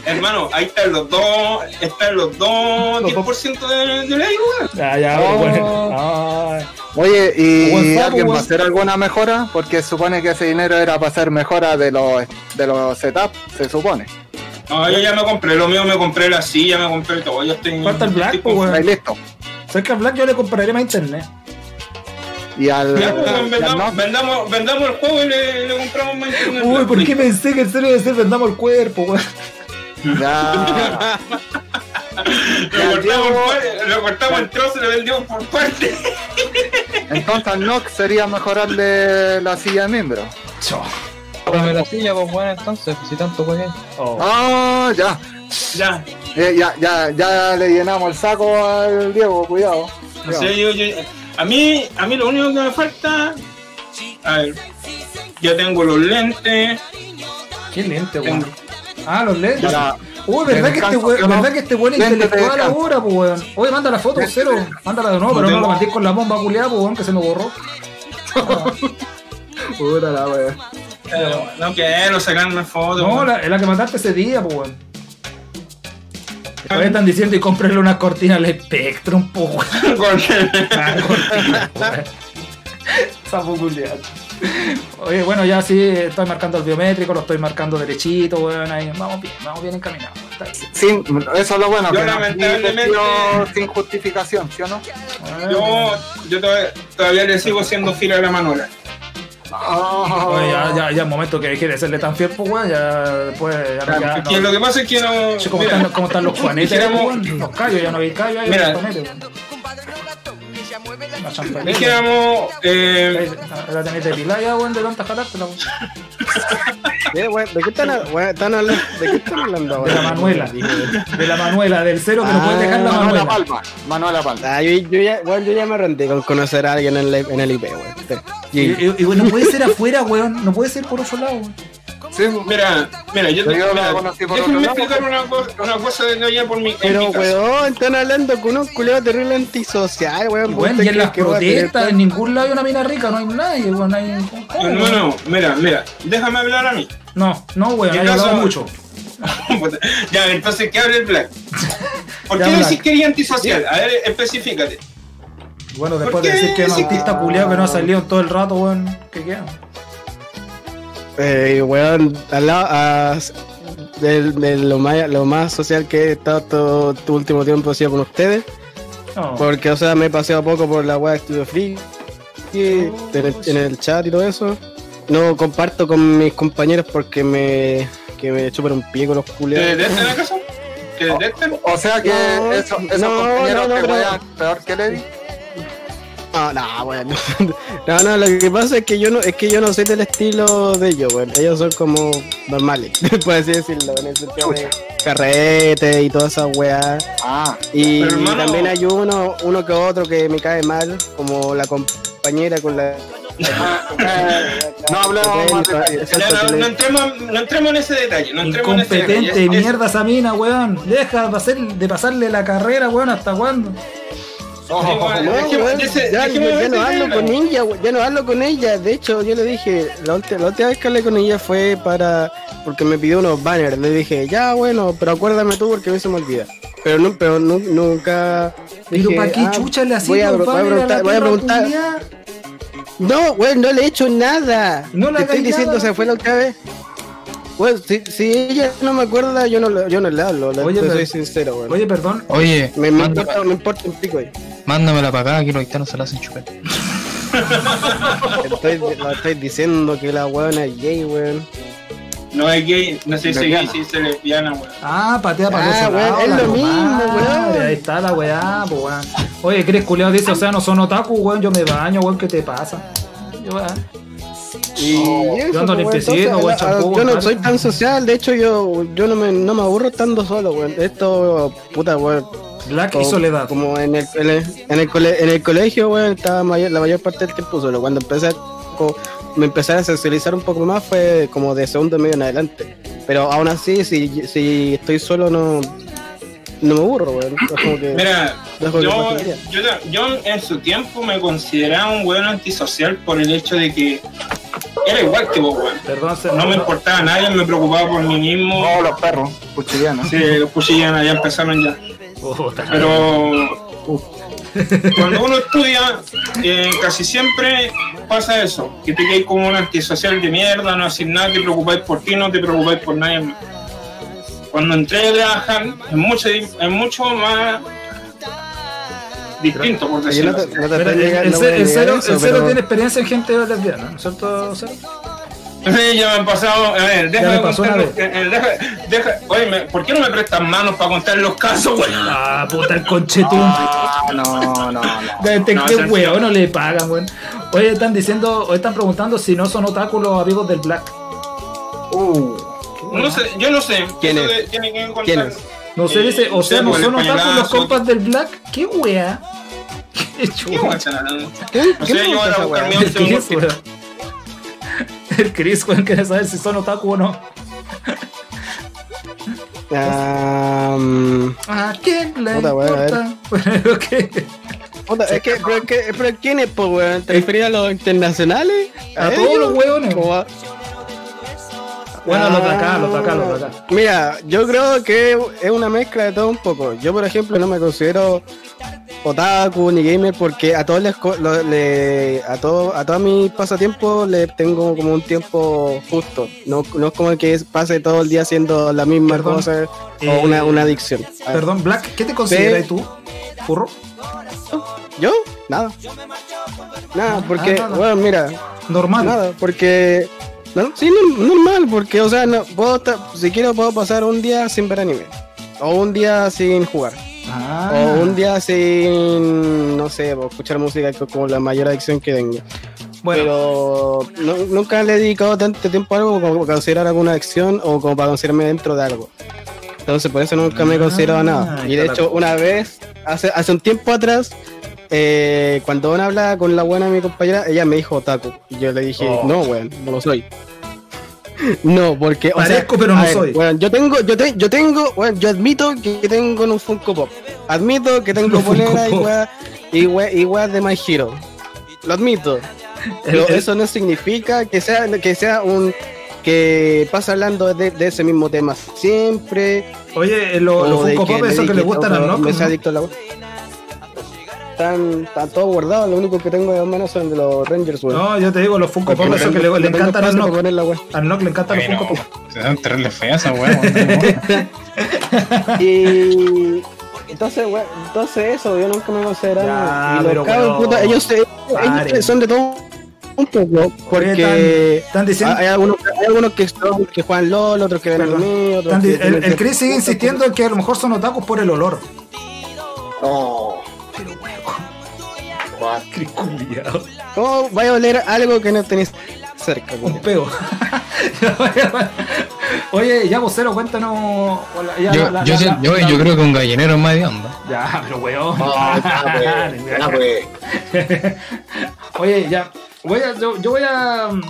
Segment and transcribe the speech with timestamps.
[0.05, 3.45] Hermano, ahí están los dos, están los dos Los dos.
[3.45, 4.71] 10% de, de ley, weón.
[4.75, 6.57] Ya, ya, Oh.
[6.97, 9.49] Oye, ¿y alguien va a hacer alguna mejora?
[9.53, 12.25] Porque supone que ese dinero era para hacer mejora de los,
[12.55, 14.07] de los setups, se supone.
[14.69, 17.45] No, yo ya me compré lo mío, me compré la silla, me compré todo.
[17.45, 17.83] Yo estoy.
[17.85, 18.71] Falta el Black, estoy pues.
[18.71, 19.17] Ahí listo.
[19.69, 21.25] ¿Sabes que a Black yo le compraré más internet?
[22.59, 26.17] Y al, Ya, pues, y al vendamos, vendamos, vendamos el juego y le, le compramos
[26.17, 26.63] más internet.
[26.65, 29.21] Uy, ¿por qué pensé que en serio de ser vendamos el cuerpo, weón?
[30.21, 31.19] ya.
[32.73, 33.55] Lo cortamos,
[33.89, 35.95] lo cortamos en trozos y lo vendimos por parte.
[37.11, 40.23] Entonces al Nox sería mejorarle la silla de miembro.
[41.45, 43.47] Cómprame la silla, pues bueno, entonces, si tanto.
[43.99, 44.19] Oh.
[44.21, 45.17] Ah, ya.
[45.75, 46.05] Ya.
[46.35, 49.83] Eh, ya, ya, ya le llenamos el saco al Diego, cuidado.
[49.83, 49.91] O
[50.25, 50.43] cuidado.
[50.43, 50.97] sea, yo, yo-
[51.37, 53.35] a mí, a mí lo único que me falta,
[54.25, 54.55] a ver,
[55.41, 56.81] ya tengo los lentes,
[57.73, 58.45] Qué lente, weón.
[59.07, 59.73] Ah, los lentes.
[59.73, 59.97] Para-
[60.27, 63.15] Uy, ¿verdad de que, este weón, no- ¿verdad que este weón es intelectual ahora, pues
[63.15, 63.45] weón?
[63.55, 64.51] Oye, manda la foto, cero.
[64.85, 67.05] Mándala de nuevo, No pero no la mandé con la bomba culiada, pues weón, que
[67.05, 67.51] se me borró.
[69.79, 70.27] Puta la
[71.15, 73.03] eh, no quiero sacarme fotos.
[73.07, 73.29] No, weón.
[73.29, 74.77] la, es la que mandaste ese día, pues weón.
[76.69, 79.97] Después están diciendo y cómprenle unas cortinas al Spectrum, pues weón.
[79.97, 82.05] Con- Una cortina, weón.
[85.01, 88.71] Oye, bueno, ya sí, estoy marcando el biométrico, lo estoy marcando derechito, weón.
[88.73, 88.91] Ahí.
[88.99, 90.19] Vamos bien, vamos bien encaminados.
[90.73, 92.93] Sin, eso es lo bueno, Yo que lamentablemente-
[93.55, 94.81] sin justificación, ¿sí o no?
[95.51, 95.93] yo
[96.29, 98.69] yo todavía, todavía le sigo siendo fiel a la Manuela.
[99.53, 100.33] Oh.
[100.35, 102.69] Oye, ya, ya, ya es momento que de serle tan fiel, pues, weón.
[102.69, 103.57] Ya después.
[103.79, 104.41] Ya no, ya, Es que no.
[104.41, 105.41] lo que pasa es que no.
[105.41, 106.91] Sí, ¿Cómo, mira, están, ¿Cómo están los juanetes?
[107.39, 108.51] Los callos, ya no hay callos ahí.
[108.51, 108.75] Mira.
[110.99, 111.23] Weón.
[111.23, 111.79] La champanilla.
[111.79, 112.51] Dijéramos.
[112.63, 113.31] Eh,
[113.73, 115.47] La tenéis de pilar ya, weón, de tanta jalártela.
[117.15, 118.75] Eh, weón, ¿De qué están, hablando?
[119.01, 120.47] ¿De qué están hablando De la Manuela.
[120.47, 123.27] De la Manuela, del cero que no Ah, puede dejar la Manuela Manuela.
[123.27, 123.63] Palma.
[123.89, 124.57] Manuela Palma.
[124.57, 127.15] Ah, yo, yo ya, weón, yo ya me rendí con conocer a alguien en el,
[127.15, 127.95] en el IP, weón.
[128.53, 130.45] Y, y- y, weón, no puede ser afuera, weón.
[130.45, 131.55] No puede ser por otro lado, weón.
[132.11, 136.25] Sí, mira, mira, yo te Yo la mira, déjenme explicar una cosa, una cosa de
[136.25, 136.75] allá por mi.
[136.81, 140.55] Pero, weón, están hablando con un culeo terrible antisocial, weón.
[140.55, 143.71] ¿Usted y en las protestas, en ningún lado hay una mina rica, no hay nadie,
[143.71, 143.91] weón.
[143.91, 144.27] No, hay...
[144.31, 144.73] ¿Cómo, weón?
[144.73, 146.89] Hermano, mira, mira, déjame hablar a mí.
[147.15, 148.67] no, no, weón, ¿Qué hay hablado mucho.
[150.13, 151.31] ya, entonces, ¿qué hable el Black?
[152.29, 153.65] ¿Por Ya, qué decís que eres antisocial?
[153.71, 154.79] A ver, especifícate.
[155.77, 158.09] Bueno, después ¿Por de decir que es un artista culiado que no ha salido en
[158.09, 158.99] todo el rato, weón.
[159.13, 159.45] ¿Qué queda?
[161.19, 163.19] Eh, weón, al lado, a-
[164.01, 167.75] de, de lo, más, lo más social que he estado todo tu último tiempo ha
[167.75, 168.45] sido con ustedes.
[169.15, 169.35] No.
[169.37, 171.79] Porque, o sea, me he paseado poco por la weá de Studio Free,
[172.53, 174.57] y en, el, en el chat y todo eso.
[175.09, 177.89] No comparto con mis compañeros porque me,
[178.19, 179.79] que me chupan un pico los ¿Te culiados.
[179.79, 180.35] detestan acaso?
[180.99, 181.53] ¿Te detestan?
[181.63, 185.05] O sea que No, esos no, compañeros no, no, que pero- wean peor que Levi.
[186.37, 187.09] No, no, weón.
[187.87, 190.01] No, no, lo que pasa es que yo no, es que yo no soy del
[190.01, 191.31] estilo de ellos, weón.
[191.39, 192.11] Ellos son como
[192.49, 192.93] normales,
[193.25, 194.69] por así decirlo, en el sentido de
[195.03, 196.99] carrete y toda esa weá.
[197.23, 201.65] Ah, Y hermano- también hay uno, uno que otro que me cae mal, como la
[201.67, 202.97] compañera con la.
[204.91, 205.69] no hablemos más
[206.53, 208.33] no, entremos, no entremos en ese detalle.
[208.35, 209.19] No entremos en ese detalle.
[209.21, 210.79] Incompetente mierda esa mina, weón.
[210.87, 213.11] Deja de, hacer, de pasarle la carrera, weón.
[213.11, 213.71] ¿Hasta cuándo?
[214.69, 218.79] Ya, no hablo con ella, ya no hablo con ella.
[218.79, 221.79] De hecho, yo le dije, la última, la última vez que hablé con ella fue
[221.83, 222.33] para,
[222.65, 223.79] porque me pidió unos banners.
[223.79, 226.47] Le dije, ya bueno, pero acuérdame tú porque a mí se me olvida.
[226.85, 228.55] Pero, no, pero nu- nunca.
[228.91, 231.15] Pero ¿para qué ah, chucha le hacía voy a, voy a preguntar, la voy a
[231.15, 231.63] perra preguntar.
[231.65, 231.99] culiá?
[232.99, 234.89] No, güey, no le he hecho nada.
[234.93, 235.81] No le Te estoy diciendo, nada.
[235.81, 236.57] se fue la otra vez.
[237.59, 240.53] Güey, si, si ella no me acuerda, yo no, le- yo no le hablo.
[240.53, 241.73] le- Oye, te soy sincero, güey.
[241.73, 242.23] Oye, perdón.
[242.29, 244.31] Oye, Me, me manda- importa, me importa un pico, güey.
[244.67, 246.45] mándamela para acá, que los haitianos se la hacen chupar.
[248.45, 251.47] Estoy, lo estoy diciendo que la weona es gay, weón.
[252.33, 254.69] No es gay, no sé si es gay, si es lesbiana, weón.
[254.83, 257.63] Ah, patea para Ah, los weón, es lo mismo, weón.
[257.67, 259.01] Ahí está la weá, pues weón.
[259.43, 261.41] Oye, Chris Culeado dice, o sea, no son otaku, weón.
[261.41, 262.19] Yo me baño, weón.
[262.19, 262.83] ¿Qué te pasa?
[263.45, 263.67] Yo, ah,
[264.79, 264.95] Y
[265.41, 269.17] eso, yo pues, a- champú, Yo no soy tan social, de hecho yo, yo no,
[269.17, 270.75] me, no me aburro estando solo, weón.
[270.79, 272.27] Esto, puta, weón.
[272.69, 273.49] Black y Como- Soledad.
[273.49, 276.81] Como en el, en el, en el, cole- en el colegio, weón, estaba mayor- la
[276.81, 277.81] mayor parte del tiempo solo.
[277.81, 278.33] Cuando empecé a,
[278.77, 278.97] co-
[279.37, 282.77] me empecé a socializar un poco más fue como de segundo medio en adelante.
[283.07, 285.61] Pero aún así, si, si estoy solo, no,
[286.61, 287.37] no me aburro, weón.
[287.63, 289.17] Como Mira, yo,
[289.53, 289.61] yo,
[289.91, 294.01] yo en su tiempo me consideraba un weón antisocial por el hecho de que
[294.87, 295.79] era igual que vos, weón.
[295.85, 298.61] Perdón, se- No me importaba a nadie, me preocupaba por mí mismo.
[298.61, 300.09] oh, los perros, cuchillanos.
[300.09, 301.77] Sí, los cuchillas ya empezaron ya.
[302.71, 303.31] Pero
[304.97, 306.01] cuando uno estudia,
[306.43, 307.71] eh, casi siempre
[308.09, 311.81] pasa eso, que te quedas como un antisocial de mierda, no haces nada, te preocupáis
[311.81, 313.37] por ti, no te preocupáis por nadie más.
[314.51, 317.61] Cuando entré a trabajar, es mucho, es mucho más
[319.43, 320.51] distinto, por no decirlo te, así.
[320.55, 323.01] no te Pero estoy el, el no el cero- eso, el cero pero- tiene experiencia
[323.01, 324.73] en gente lesbiana, ¿no es cierto, Cero?
[325.65, 326.67] Sí, ya me han pasado.
[326.67, 328.47] A ver, déjame contar eh, deja,
[328.89, 331.91] deja, oye, me- ¿por qué no me prestan manos para contar los casos, güey?
[331.93, 333.41] Ah, puta, el conchetún.
[333.43, 334.81] Ah, no, no, no.
[334.81, 335.87] No, qué Sergio.
[335.93, 337.07] weón no le pagan, weón.
[337.53, 340.83] Oye, están diciendo, o están preguntando si no son otaku los amigos del Black.
[341.93, 342.37] Uh,
[342.93, 343.85] No sé, yo no sé.
[344.01, 344.31] ¿Quién es?
[345.05, 345.37] ¿Quién es?
[345.77, 348.29] No sé, Eh, dice, o sea, no son otaku los compas del Black.
[348.51, 349.21] ¿Qué wea?
[350.19, 350.27] Qué.
[350.47, 350.57] ¿Qué,
[351.79, 353.49] No qué sé, yo voy a buscar mi El Chris, weón.
[355.19, 357.21] El Chris, weón, quiere saber si son otaku o no.
[359.73, 363.15] Ah, mm, ¿A quién le Puta, a importa?
[363.31, 364.25] Bueno, ¿qué?
[364.87, 367.03] puta, es que, pero, es que, pero ¿quién es, pues, weón?
[367.03, 368.69] ¿Te referías a los internacionales?
[368.97, 369.15] A ellos?
[369.25, 369.95] todos los weones.
[369.97, 370.27] ¿O a-
[372.07, 373.51] Bueno, de acá, de acá, de acá.
[373.71, 376.73] Mira, yo creo que es una mezcla de todo un poco.
[376.75, 378.23] Yo, por ejemplo, no me considero
[379.05, 384.09] otaku ni gamer porque a todos les, lo- le- a todo, a todos mis pasatiempos
[384.09, 386.29] le tengo como un tiempo justo.
[386.47, 390.09] No, no es como que pase todo el día haciendo la misma Perdón, cosa eh,
[390.09, 391.05] o una, una adicción.
[391.25, 392.85] Perdón, Black, ¿qué te consideras tú?
[393.47, 393.67] ¿Furro?
[394.99, 395.13] ¿Yo?
[395.49, 395.71] Nada.
[396.95, 397.77] Nada, porque, Ah, nada.
[397.77, 398.29] bueno, mira,
[398.69, 399.05] Normal.
[399.05, 400.09] nada, porque.
[400.57, 404.21] No, sí, no- normal, porque, o sea, no, puedo estar- si quiero puedo pasar un
[404.23, 405.03] día sin ver anime.
[405.61, 406.93] O un día sin jugar.
[407.29, 407.73] Ah.
[407.99, 412.39] O un día sin, no sé, escuchar música como la mayor adicción que tengo.
[413.03, 417.13] Bueno, Pero no- nunca le he dedicado tanto tiempo a algo como para considerar alguna
[417.13, 419.11] acción o como para considerarme dentro de algo.
[419.79, 421.69] Entonces por eso nunca me he considerado Ah, nada.
[421.69, 424.31] Y de hecho una vez, hace, hace un tiempo atrás,
[424.91, 428.33] eh, cuando una hablaba con la buena mi compañera, ella me dijo otaku.
[428.49, 429.23] Y yo le dije, Oh.
[429.27, 430.25] no, weón, no lo soy.
[431.63, 432.29] No, porque.
[432.35, 433.33] o sea, Parezco, pero no ver, soy.
[433.33, 437.09] weón, yo tengo, yo, te- yo tengo, weón, yo admito que tengo un Funko Pop.
[437.49, 438.93] Admito que tengo polera y
[439.87, 441.13] weas y wea- de My Hero.
[441.87, 442.39] Lo admito.
[443.05, 445.75] Pero eso no significa que sea, que sea un
[446.23, 449.67] que pasa hablando de, de ese mismo tema siempre.
[449.95, 452.21] oye, eh, lo- los de Funko Pop, eso que le gustan o al que Nock.
[452.21, 452.91] Me sea adicto a la wea.
[454.57, 457.99] Están, están todos guardados, lo único que tengo de menos son de los Rangers, weón.
[457.99, 460.35] No, yo te digo, los Funko Pop, eso que le, le encantan al Nock.
[460.95, 461.99] Al Nock le encantan los Funko Pop.
[462.33, 463.61] se dan terrible fea esa weá.
[463.61, 464.49] weón.
[465.61, 466.63] Y
[467.09, 467.47] entonces,
[467.87, 469.99] entonces eso, yo nunca me consideraba.
[470.01, 472.55] Y los weón, puta, ellos, ellos son de todo
[473.17, 475.37] un poco, porque están, diciendo.
[475.39, 478.95] hay algunos, hay algunos que, son- que juegan LOL, otros que ven anime, otros que
[478.95, 481.79] el, el Chris sigue insistiendo en que a lo mejor son otakus por el olor.
[483.03, 483.61] Oh,
[486.15, 486.83] Culiao.
[487.15, 488.93] ¿Cómo vaya a oler algo que no tenés
[489.37, 489.75] cerca?
[489.81, 490.27] Un peo.
[492.73, 494.41] Oye, ya vocero, cuéntanos.
[494.57, 496.79] hola, ya, Yo, la- yo, la- la- yo, la- yo creo que un gallinero es
[496.79, 497.31] más de onda.
[497.49, 498.37] Ya, pero weón.
[498.41, 500.25] oh, ya, ya, pues.
[501.99, 502.51] Oye, ya.
[502.85, 504.09] Voy a, yo, yo voy a.
[504.13, 504.23] mm,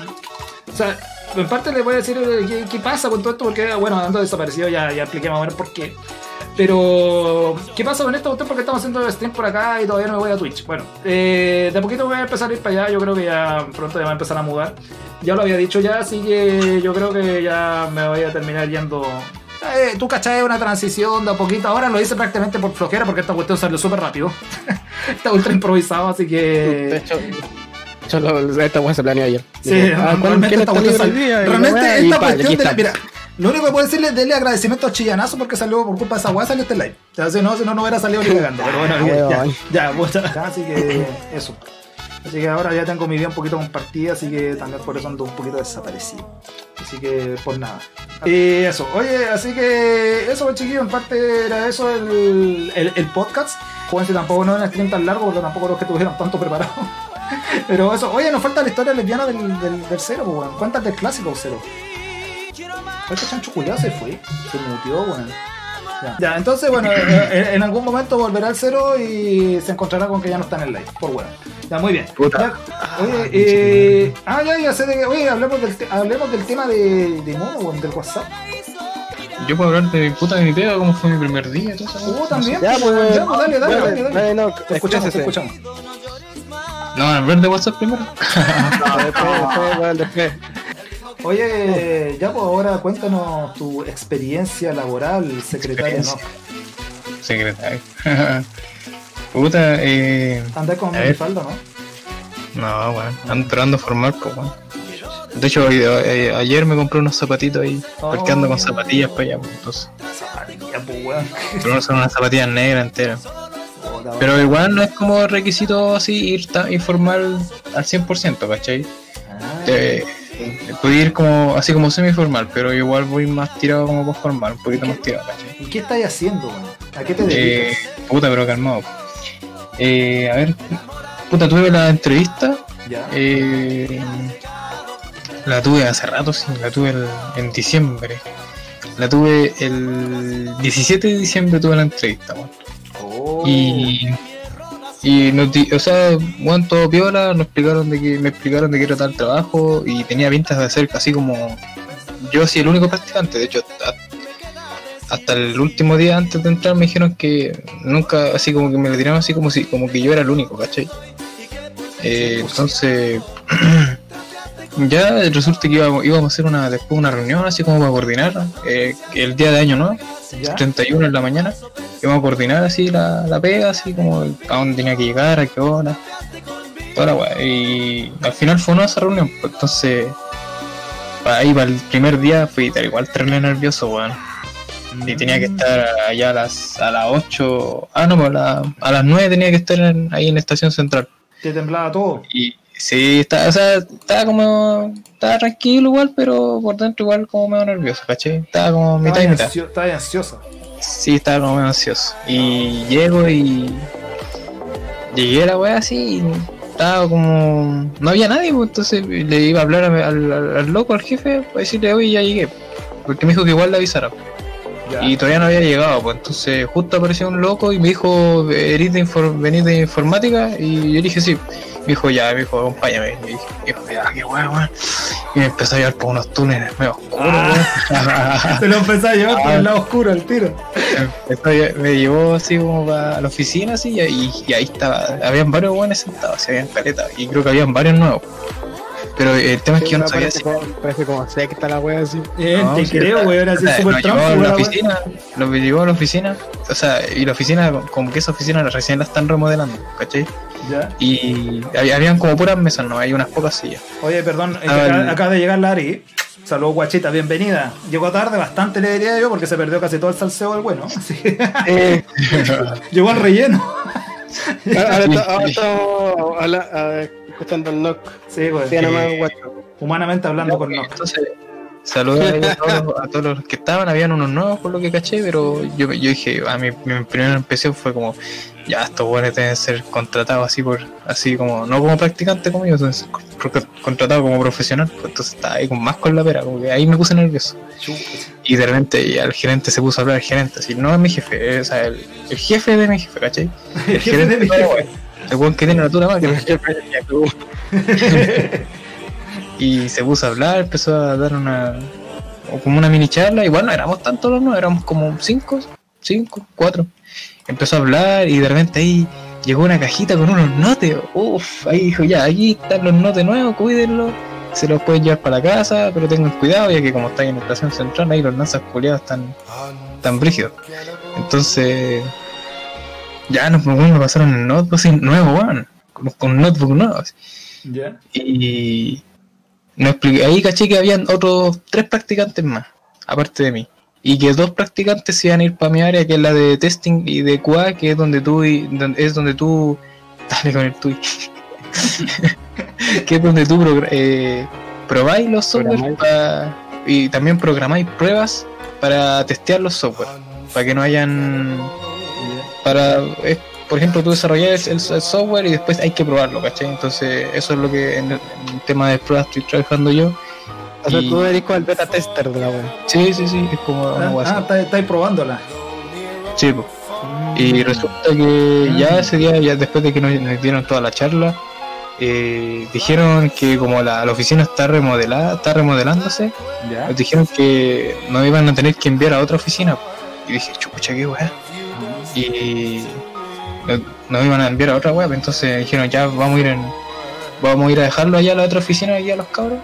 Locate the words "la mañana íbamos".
171.12-172.18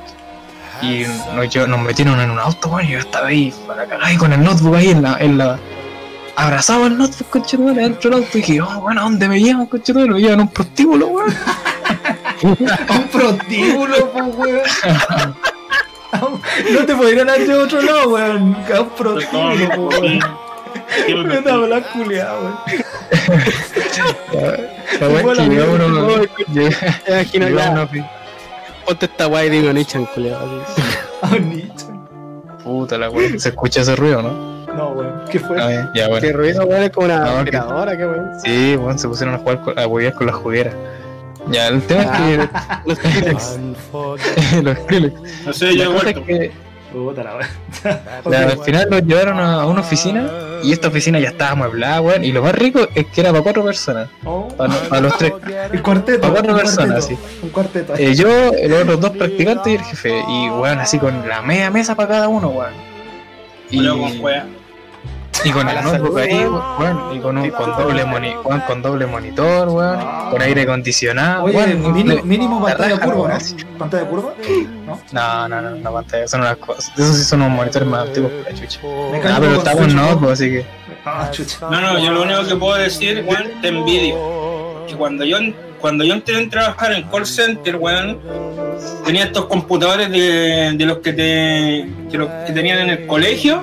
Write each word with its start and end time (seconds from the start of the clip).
Y 0.81 1.05
nos, 1.35 1.81
metieron 1.81 2.19
en 2.21 2.31
un 2.31 2.41
auto, 2.41 2.69
weón, 2.69 2.89
y 2.89 2.93
yo 2.93 2.99
estaba 2.99 3.29
ahí 3.29 3.55
para 3.67 3.85
cagar 3.85 4.05
ahí 4.05 4.17
con 4.17 4.33
el 4.33 4.43
notebook 4.43 4.75
ahí 4.75 4.91
en 4.91 5.03
la, 5.03 5.17
en 5.21 5.39
la 5.39 5.59
abrazado 6.35 6.85
al 6.85 6.99
notebook, 6.99 7.31
conchetumare, 7.31 7.83
dentro 7.83 8.11
del 8.11 8.25
auto, 8.25 8.39
y 8.39 8.41
dije, 8.41 8.61
oh, 8.61 8.81
bueno, 8.81 9.01
¿a 9.01 9.05
dónde 9.05 9.29
me 9.29 9.41
llevan, 9.41 9.67
conchetumare? 9.67 10.11
Me 10.11 10.21
llevan 10.21 10.41
a 10.41 10.43
un 10.43 10.49
prostíbulo, 10.49 11.07
weón. 11.09 11.35
Un 12.43 13.09
prostíbulo, 13.13 14.13
pues, 14.13 14.37
weón. 14.37 14.63
No 16.73 16.85
te 16.85 16.95
podrían 16.95 17.29
llevado 17.29 17.61
a 17.61 17.65
otro 17.65 17.83
lado, 17.83 18.09
weón. 18.09 18.57
A 18.75 18.81
un 18.81 18.91
prostíbulo, 18.91 19.89
pues, 19.89 20.01
weón. 20.01 21.27
Me 21.29 21.51
hablando 21.51 21.89
culiado, 21.93 22.43
weón. 22.43 22.59
La 25.01 25.09
weá 25.09 25.21
es 25.33 25.39
que 25.39 25.49
llegamos 25.49 25.81
a 25.81 25.87
una- 25.87 26.01
lleg- 26.53 27.03
Te 27.05 27.13
imagino 27.13 27.49
ya. 27.49 27.75
ofi- 27.87 28.11
Ponte 28.87 29.07
esta 29.07 29.29
wea 29.29 29.45
y 29.45 29.51
digo 29.51 29.73
Nichan, 29.73 30.07
culiado. 30.07 30.65
un 31.33 31.49
nicho. 31.57 31.87
Puta 32.65 32.99
la 32.99 33.11
weá, 33.11 33.39
se 33.39 33.51
escucha 33.51 33.81
ese 33.83 33.95
ruido, 33.97 34.23
¿no? 34.23 34.53
No, 34.75 34.89
weón. 34.91 35.25
¿Qué 35.31 35.39
fue? 35.39 35.61
A 35.61 35.67
ver, 35.67 35.89
ya 35.95 36.09
bueno. 36.09 36.21
Qué 36.27 36.33
ruido, 36.33 36.65
weón, 36.65 36.83
es 36.85 36.91
como 36.91 37.07
una 37.07 37.19
No, 37.19 37.25
que- 37.45 37.57
aspiradora, 37.57 37.97
qué 37.97 38.07
weón. 38.07 38.41
Sí, 38.43 38.77
bueno, 38.77 38.99
se 38.99 39.09
pusieron 39.09 39.35
a 39.35 39.39
jugar 39.39 39.61
con, 39.63 39.79
a 39.79 39.87
huevear 39.87 40.15
con 40.15 40.27
las 40.27 40.37
jugueras. 40.37 40.75
Ya, 41.49 41.69
el 41.69 41.83
tema 41.83 42.03
es 42.03 42.11
que 42.11 42.49
Los 42.87 42.99
Skrillex. 42.99 43.59
los 44.63 44.79
Skrillex. 44.79 45.45
No 45.47 45.53
sé, 45.53 45.77
yo 45.77 45.85
he 45.85 46.51
Puta 46.93 47.25
la 47.25 47.37
weón. 47.37 48.35
al 48.51 48.65
final 48.65 48.91
nos 48.91 49.03
llevaron 49.03 49.41
a, 49.41 49.67
una 49.67 49.81
oficina 49.81 50.31
y 50.63 50.73
esta 50.73 50.89
oficina 50.89 51.19
ya 51.19 51.31
estaba 51.31 51.53
amueblada, 51.53 52.01
weón. 52.01 52.25
Y 52.25 52.33
lo 52.33 52.43
más 52.43 52.55
rico 52.55 52.87
es 52.95 53.07
que 53.07 53.21
era 53.21 53.31
para 53.31 53.43
cuatro 53.43 53.65
personas, 53.65 54.09
Oh, 54.25 54.49
para, 54.49 54.75
para 54.89 55.01
los 55.01 55.17
tres. 55.19 55.33
el 55.73 55.83
cuarteto. 55.83 56.21
Para 56.21 56.33
cuatro 56.35 56.57
personas, 56.57 57.07
cuarteto, 57.07 57.23
Un 57.43 57.49
cuarteto. 57.51 57.95
Eh, 57.97 58.15
yo, 58.15 58.29
los 58.69 58.83
otros 58.83 59.01
dos 59.01 59.11
practicantes 59.11 59.73
y 59.73 59.77
el 59.77 59.83
jefe. 59.83 60.23
Y 60.29 60.51
weón, 60.51 60.79
así 60.79 60.99
con 60.99 61.29
la 61.29 61.43
media 61.43 61.71
mesa 61.71 61.95
para 61.95 62.09
cada 62.09 62.29
uno, 62.29 62.49
weón. 62.49 62.73
Y, 63.71 63.77
Julio 63.77 63.99
con 63.99 64.19
juega. 64.21 64.47
Y 65.45 65.51
con 65.51 65.69
el 65.69 65.83
notebook 65.85 66.19
ahí, 66.19 66.45
weón. 66.45 67.17
Y 67.17 67.21
con, 67.21 67.39
un, 67.39 67.51
con, 67.51 67.77
doble 67.77 68.05
moni- 68.05 68.35
weón, 68.45 68.61
con 68.61 68.83
doble 68.83 69.07
monitor, 69.07 69.69
weón. 69.69 70.31
Con 70.31 70.43
aire 70.43 70.63
acondicionado. 70.63 71.45
Oye, 71.45 71.57
weón, 71.57 72.27
mínimo, 72.27 72.63
pantalla 72.63 72.97
raja, 72.97 73.05
curva, 73.13 73.39
¿no? 73.39 73.79
¿Pantalla 73.79 74.05
curva? 74.09 74.35
¿No? 74.87 75.01
No, 75.13 75.49
no, 75.49 75.61
no, 75.63 75.71
no 75.71 75.93
pantalla, 75.93 76.29
son 76.29 76.41
unas 76.41 76.57
cosas. 76.57 76.93
Esos 76.97 77.17
sí 77.17 77.25
son 77.25 77.43
unos 77.43 77.57
monitores 77.57 77.89
más 77.89 78.07
antiguos 78.09 78.31
que 78.33 78.53
la 78.53 78.59
chucha. 78.59 78.81
Ah, 78.85 79.37
pero 79.41 79.55
está 79.55 79.73
con 79.73 79.95
¿no? 79.95 80.03
notebook, 80.03 80.31
así 80.33 80.51
que. 80.51 80.67
Ah, 81.05 81.29
chucha. 81.33 81.59
No, 81.71 81.81
no, 81.81 81.99
yo 81.99 82.11
lo 82.13 82.23
único 82.23 82.47
que 82.47 82.57
puedo 82.57 82.77
decir, 82.77 83.25
weón, 83.27 83.61
te 83.61 83.69
envidio. 83.69 84.17
Que 84.87 84.95
cuando 84.97 85.25
yo, 85.25 85.39
cuando 85.81 86.05
yo 86.05 86.15
entré 86.15 86.37
a 86.45 86.49
trabajar 86.49 86.93
en 86.93 87.03
call 87.09 87.27
center, 87.27 87.77
weón, 87.77 88.19
tenía 89.05 89.25
estos 89.25 89.47
computadores 89.47 90.11
de, 90.11 90.73
de 90.77 90.85
los 90.87 90.99
que 90.99 91.13
te 91.13 91.89
que 92.11 92.19
los 92.19 92.29
que 92.47 92.53
tenían 92.53 92.79
en 92.81 92.91
el 92.91 93.07
colegio. 93.07 93.63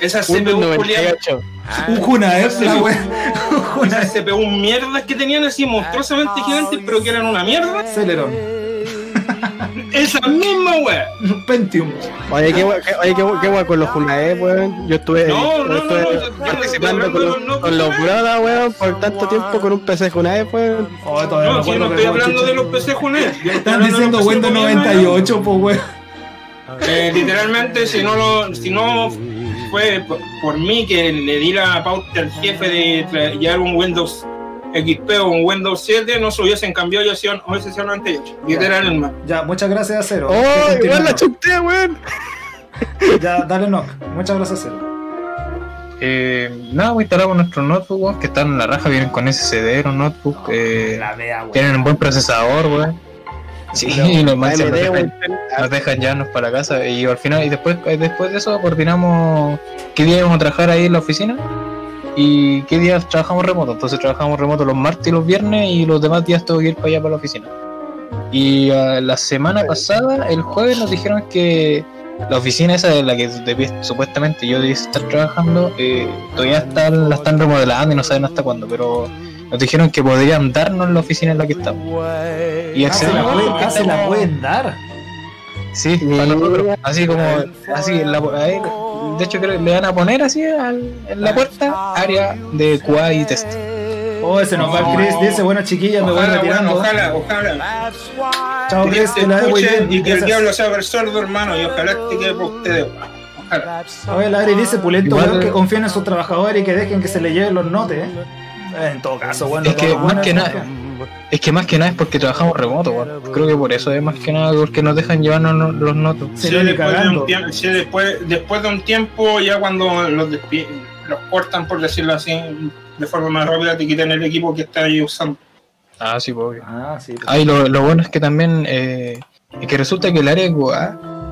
Esas 0.00 0.28
Windows 0.30 0.56
CPU. 0.56 0.74
98. 0.74 1.40
Un 1.88 1.96
Junaef, 2.00 2.60
la 2.60 2.76
wea. 2.76 3.06
Un 3.50 3.58
Junaef. 3.60 3.92
Esas 4.04 4.12
CPU 4.24 4.46
mierdas 4.46 5.02
que 5.02 5.14
tenían 5.14 5.44
así 5.44 5.66
monstruosamente 5.66 6.32
gigantes, 6.46 6.80
pero 6.84 7.02
que 7.02 7.10
eran 7.10 7.26
una 7.26 7.44
mierda. 7.44 7.84
Celeron. 7.86 8.30
Esa 9.92 10.20
misma 10.28 10.76
wea. 10.78 11.08
Un 11.22 11.44
Pentium. 11.46 11.90
Oye, 12.30 12.52
qué 12.52 12.62
guay, 12.62 12.80
oye, 13.02 13.14
qué 13.14 13.22
guay, 13.22 13.38
qué 13.40 13.48
guay 13.48 13.64
con 13.64 13.80
los 13.80 13.88
Junae, 13.90 14.34
weón. 14.34 14.88
Yo 14.88 14.96
estuve, 14.96 15.26
No, 15.28 15.58
yo 15.58 15.64
no, 15.64 15.76
estuve 15.76 16.02
no, 16.02 16.12
no, 16.12 16.20
yo- 16.20 16.32
participando 16.44 17.06
yo- 17.06 17.12
con, 17.12 17.22
no, 17.22 17.28
los- 17.28 17.40
no, 17.46 17.60
con 17.60 17.78
los 17.78 17.98
weón, 17.98 18.72
por 18.74 19.00
tanto 19.00 19.28
tiempo 19.28 19.60
con 19.60 19.72
un 19.72 19.80
PC 19.80 20.10
Junae, 20.10 20.42
weón. 20.44 20.88
Oh, 21.04 21.22
No, 21.22 21.62
si 21.64 21.70
no 21.72 21.88
que 21.88 21.94
estoy 21.94 22.06
hablando 22.06 22.42
de 22.44 22.54
los 22.54 22.66
PC. 22.66 22.92
Yo 22.92 23.08
estoy 23.18 23.50
Están 23.50 23.84
diciendo 23.86 24.18
Windows 24.20 24.52
PC 24.52 24.74
98, 24.74 25.42
pues 25.42 25.58
weón. 25.60 25.80
Eh, 26.86 27.10
literalmente, 27.14 27.86
si 27.86 28.02
no 28.02 28.14
lo, 28.14 28.54
si 28.54 28.68
no 28.70 29.10
fue 29.70 30.04
por, 30.06 30.18
por 30.42 30.58
mí 30.58 30.86
que 30.86 31.12
le 31.12 31.36
di 31.36 31.52
la 31.52 31.82
pauta 31.84 32.20
al 32.20 32.30
jefe 32.32 32.68
de 32.68 33.36
llevar 33.38 33.60
un 33.60 33.74
Windows 33.76 34.26
XP 34.74 35.10
o 35.20 35.28
un 35.28 35.44
Windows 35.44 35.82
7, 35.84 36.20
no 36.20 36.30
se 36.30 36.42
hubiesen 36.42 36.72
cambiado 36.72 37.04
y 37.04 37.08
hubiesen 37.08 37.40
hubiese 37.46 37.72
sido 37.72 37.84
98. 37.86 38.38
Literalmente. 38.46 39.08
Ya, 39.26 39.42
muchas 39.42 39.70
gracias 39.70 39.98
a 39.98 40.02
Cero. 40.02 40.28
¡Oh, 40.30 40.84
igual 40.84 41.04
la 41.04 41.14
chunté, 41.14 41.58
weón! 41.60 41.98
Ya, 43.20 43.42
dale 43.44 43.66
knock. 43.66 43.86
Muchas 44.14 44.36
gracias 44.36 44.60
a 44.60 44.62
Cero. 44.64 44.98
Eh, 46.00 46.68
nada, 46.72 46.94
instalamos 47.00 47.36
nuestros 47.36 47.66
notebooks, 47.66 48.00
weón, 48.02 48.20
que 48.20 48.26
están 48.28 48.48
en 48.48 48.58
la 48.58 48.66
raja, 48.68 48.88
vienen 48.88 49.08
con 49.08 49.26
SSD 49.32 49.82
los 49.84 49.94
notebooks, 49.94 50.48
eh, 50.52 50.96
La 51.00 51.14
vea, 51.16 51.38
weón. 51.40 51.52
tienen 51.52 51.74
un 51.76 51.82
buen 51.84 51.96
procesador, 51.96 52.66
weón. 52.66 53.00
Sí, 53.74 53.86
más 54.36 54.58
nos 54.58 54.60
AMD, 54.68 54.72
dejan, 54.74 55.14
nos 55.60 55.70
dejan 55.70 55.98
llevarnos 56.00 56.28
para 56.28 56.50
la 56.50 56.58
casa 56.58 56.86
y 56.86 57.04
al 57.04 57.18
final, 57.18 57.44
y 57.44 57.48
después, 57.48 57.76
eh, 57.86 57.96
después 57.96 58.32
de 58.32 58.38
eso 58.38 58.58
coordinamos 58.60 59.58
qué 59.94 60.04
día 60.04 60.18
íbamos 60.18 60.36
a 60.36 60.38
trabajar 60.38 60.70
ahí 60.70 60.86
en 60.86 60.92
la 60.94 61.00
oficina 61.00 61.36
y 62.16 62.62
qué 62.62 62.78
días 62.78 63.08
trabajamos 63.08 63.44
remoto. 63.44 63.72
Entonces 63.72 63.98
trabajamos 64.00 64.40
remoto 64.40 64.64
los 64.64 64.74
martes 64.74 65.06
y 65.08 65.10
los 65.10 65.24
viernes 65.26 65.70
y 65.70 65.84
los 65.86 66.00
demás 66.00 66.24
días 66.24 66.44
tengo 66.44 66.60
que 66.60 66.68
ir 66.70 66.74
para 66.76 66.88
allá 66.88 66.98
para 66.98 67.10
la 67.10 67.16
oficina. 67.16 67.48
Y 68.32 68.70
ah, 68.70 69.00
la 69.00 69.16
semana 69.16 69.64
pasada, 69.64 70.26
el 70.28 70.42
jueves, 70.42 70.78
nos 70.78 70.90
dijeron 70.90 71.24
que 71.30 71.84
la 72.30 72.38
oficina 72.38 72.74
esa 72.74 72.88
de 72.88 73.02
la 73.02 73.16
que 73.16 73.28
debí- 73.44 73.72
supuestamente 73.82 74.46
yo 74.48 74.58
debía 74.58 74.74
estar 74.74 75.02
trabajando, 75.02 75.72
eh, 75.78 76.08
todavía 76.34 76.58
están, 76.58 77.08
la 77.08 77.14
están 77.16 77.38
remodelando 77.38 77.92
y 77.92 77.96
no 77.96 78.02
saben 78.02 78.24
hasta 78.24 78.42
cuándo, 78.42 78.66
pero 78.66 79.08
nos 79.50 79.58
dijeron 79.58 79.90
que 79.90 80.02
podrían 80.02 80.52
darnos 80.52 80.90
la 80.90 81.00
oficina 81.00 81.32
en 81.32 81.38
la 81.38 81.46
que 81.46 81.52
estamos. 81.54 82.04
Y 82.74 82.84
Ah, 82.84 82.92
se 82.92 83.12
la 83.12 83.22
pueden, 83.32 83.48
porque 83.50 83.64
ah, 83.64 83.70
se 83.70 83.84
la 83.84 84.06
pueden 84.06 84.40
dar. 84.40 84.74
Sí, 85.74 85.96
para 85.98 86.26
nosotros. 86.26 86.66
Así 86.82 87.06
como, 87.06 87.22
así, 87.74 87.92
en 88.00 88.10
la, 88.12 88.18
ahí, 88.18 88.60
de 89.18 89.24
hecho 89.24 89.38
creo 89.38 89.52
que 89.52 89.58
le 89.62 89.74
van 89.74 89.84
a 89.84 89.94
poner 89.94 90.22
así 90.22 90.44
al- 90.44 90.92
en 91.08 91.20
la 91.20 91.34
puerta 91.34 91.92
área 91.94 92.36
de 92.52 92.80
QA 92.80 93.12
y 93.12 93.24
test. 93.24 93.46
Oh, 94.22 94.40
ese 94.40 94.58
nos 94.58 94.74
va 94.74 94.80
el 94.80 94.96
Chris. 94.96 95.14
Dice, 95.20 95.42
bueno, 95.42 95.62
chiquillas, 95.62 96.02
me 96.04 96.10
voy 96.10 96.18
Ojalá, 96.20 96.34
retirando. 96.34 96.74
bueno, 96.74 97.14
ojalá, 97.14 97.14
ojalá. 97.14 97.92
Chao, 98.68 98.84
Que 98.84 98.90
Chris, 98.90 99.14
te 99.14 99.20
que 99.20 99.26
la 99.28 99.42
y 99.88 100.02
que 100.02 100.12
el 100.12 100.24
diablo 100.24 100.52
sea 100.52 100.66
el 100.66 100.82
sordo, 100.82 101.20
hermano, 101.20 101.56
y 101.56 101.64
ojalá 101.64 101.92
te 102.10 102.18
quede 102.18 102.34
para 102.34 102.46
ustedes. 102.46 102.86
Ojalá. 103.46 103.84
Oye, 104.16 104.30
la 104.30 104.40
Ari 104.40 104.54
dice, 104.56 104.78
Pulento, 104.78 105.16
Igual- 105.16 105.40
que 105.40 105.48
confíen 105.50 105.84
en 105.84 105.90
sus 105.90 106.02
trabajadores 106.04 106.60
y 106.60 106.64
que 106.64 106.74
dejen 106.74 107.00
que 107.00 107.08
se 107.08 107.20
le 107.20 107.32
lleven 107.32 107.54
los 107.54 107.70
notes. 107.70 107.98
eh. 108.04 108.24
Eh, 108.76 108.90
En 108.94 109.02
todo 109.02 109.18
caso, 109.18 109.48
bueno, 109.48 109.68
Es 109.68 109.76
que 109.76 109.94
más 109.94 110.14
que 110.16 110.34
nada, 110.34 110.64
es 111.30 111.40
que 111.40 111.52
más 111.52 111.66
que 111.66 111.78
nada 111.78 111.90
es 111.90 111.96
porque 111.96 112.18
trabajamos 112.18 112.56
remoto. 112.56 113.20
Creo 113.32 113.46
que 113.46 113.56
por 113.56 113.72
eso 113.72 113.92
es 113.92 114.02
más 114.02 114.16
que 114.18 114.32
nada 114.32 114.52
porque 114.52 114.82
nos 114.82 114.96
dejan 114.96 115.22
llevarnos 115.22 115.54
no- 115.54 115.72
los 115.72 115.94
notos. 115.96 116.28
Sí, 116.34 116.50
después, 116.50 117.02
de 117.02 117.08
un 117.08 117.26
tiempo, 117.26 117.52
sí, 117.52 117.68
después, 117.68 118.16
después 118.28 118.62
de 118.62 118.68
un 118.68 118.80
tiempo, 118.82 119.40
ya 119.40 119.58
cuando 119.58 120.08
los, 120.08 120.30
los 120.30 121.18
cortan, 121.30 121.66
por 121.66 121.80
decirlo 121.80 122.14
así, 122.14 122.32
de 122.98 123.06
forma 123.06 123.28
más 123.30 123.48
rápida, 123.48 123.76
te 123.76 123.86
quitan 123.86 124.10
el 124.12 124.22
equipo 124.24 124.54
que 124.54 124.62
estás 124.62 124.84
ahí 124.84 125.00
usando. 125.02 125.36
Ah, 126.00 126.20
sí, 126.20 126.32
pues, 126.32 126.46
obvio. 126.46 126.62
Ah, 126.66 126.98
sí. 127.00 127.14
Ah, 127.26 127.38
y 127.38 127.44
lo, 127.44 127.68
lo 127.68 127.82
bueno 127.82 128.02
es 128.02 128.08
que 128.08 128.20
también, 128.20 128.64
eh, 128.68 129.18
es 129.60 129.66
que 129.66 129.76
resulta 129.76 130.12
que 130.12 130.20
el 130.20 130.28
área 130.28 130.48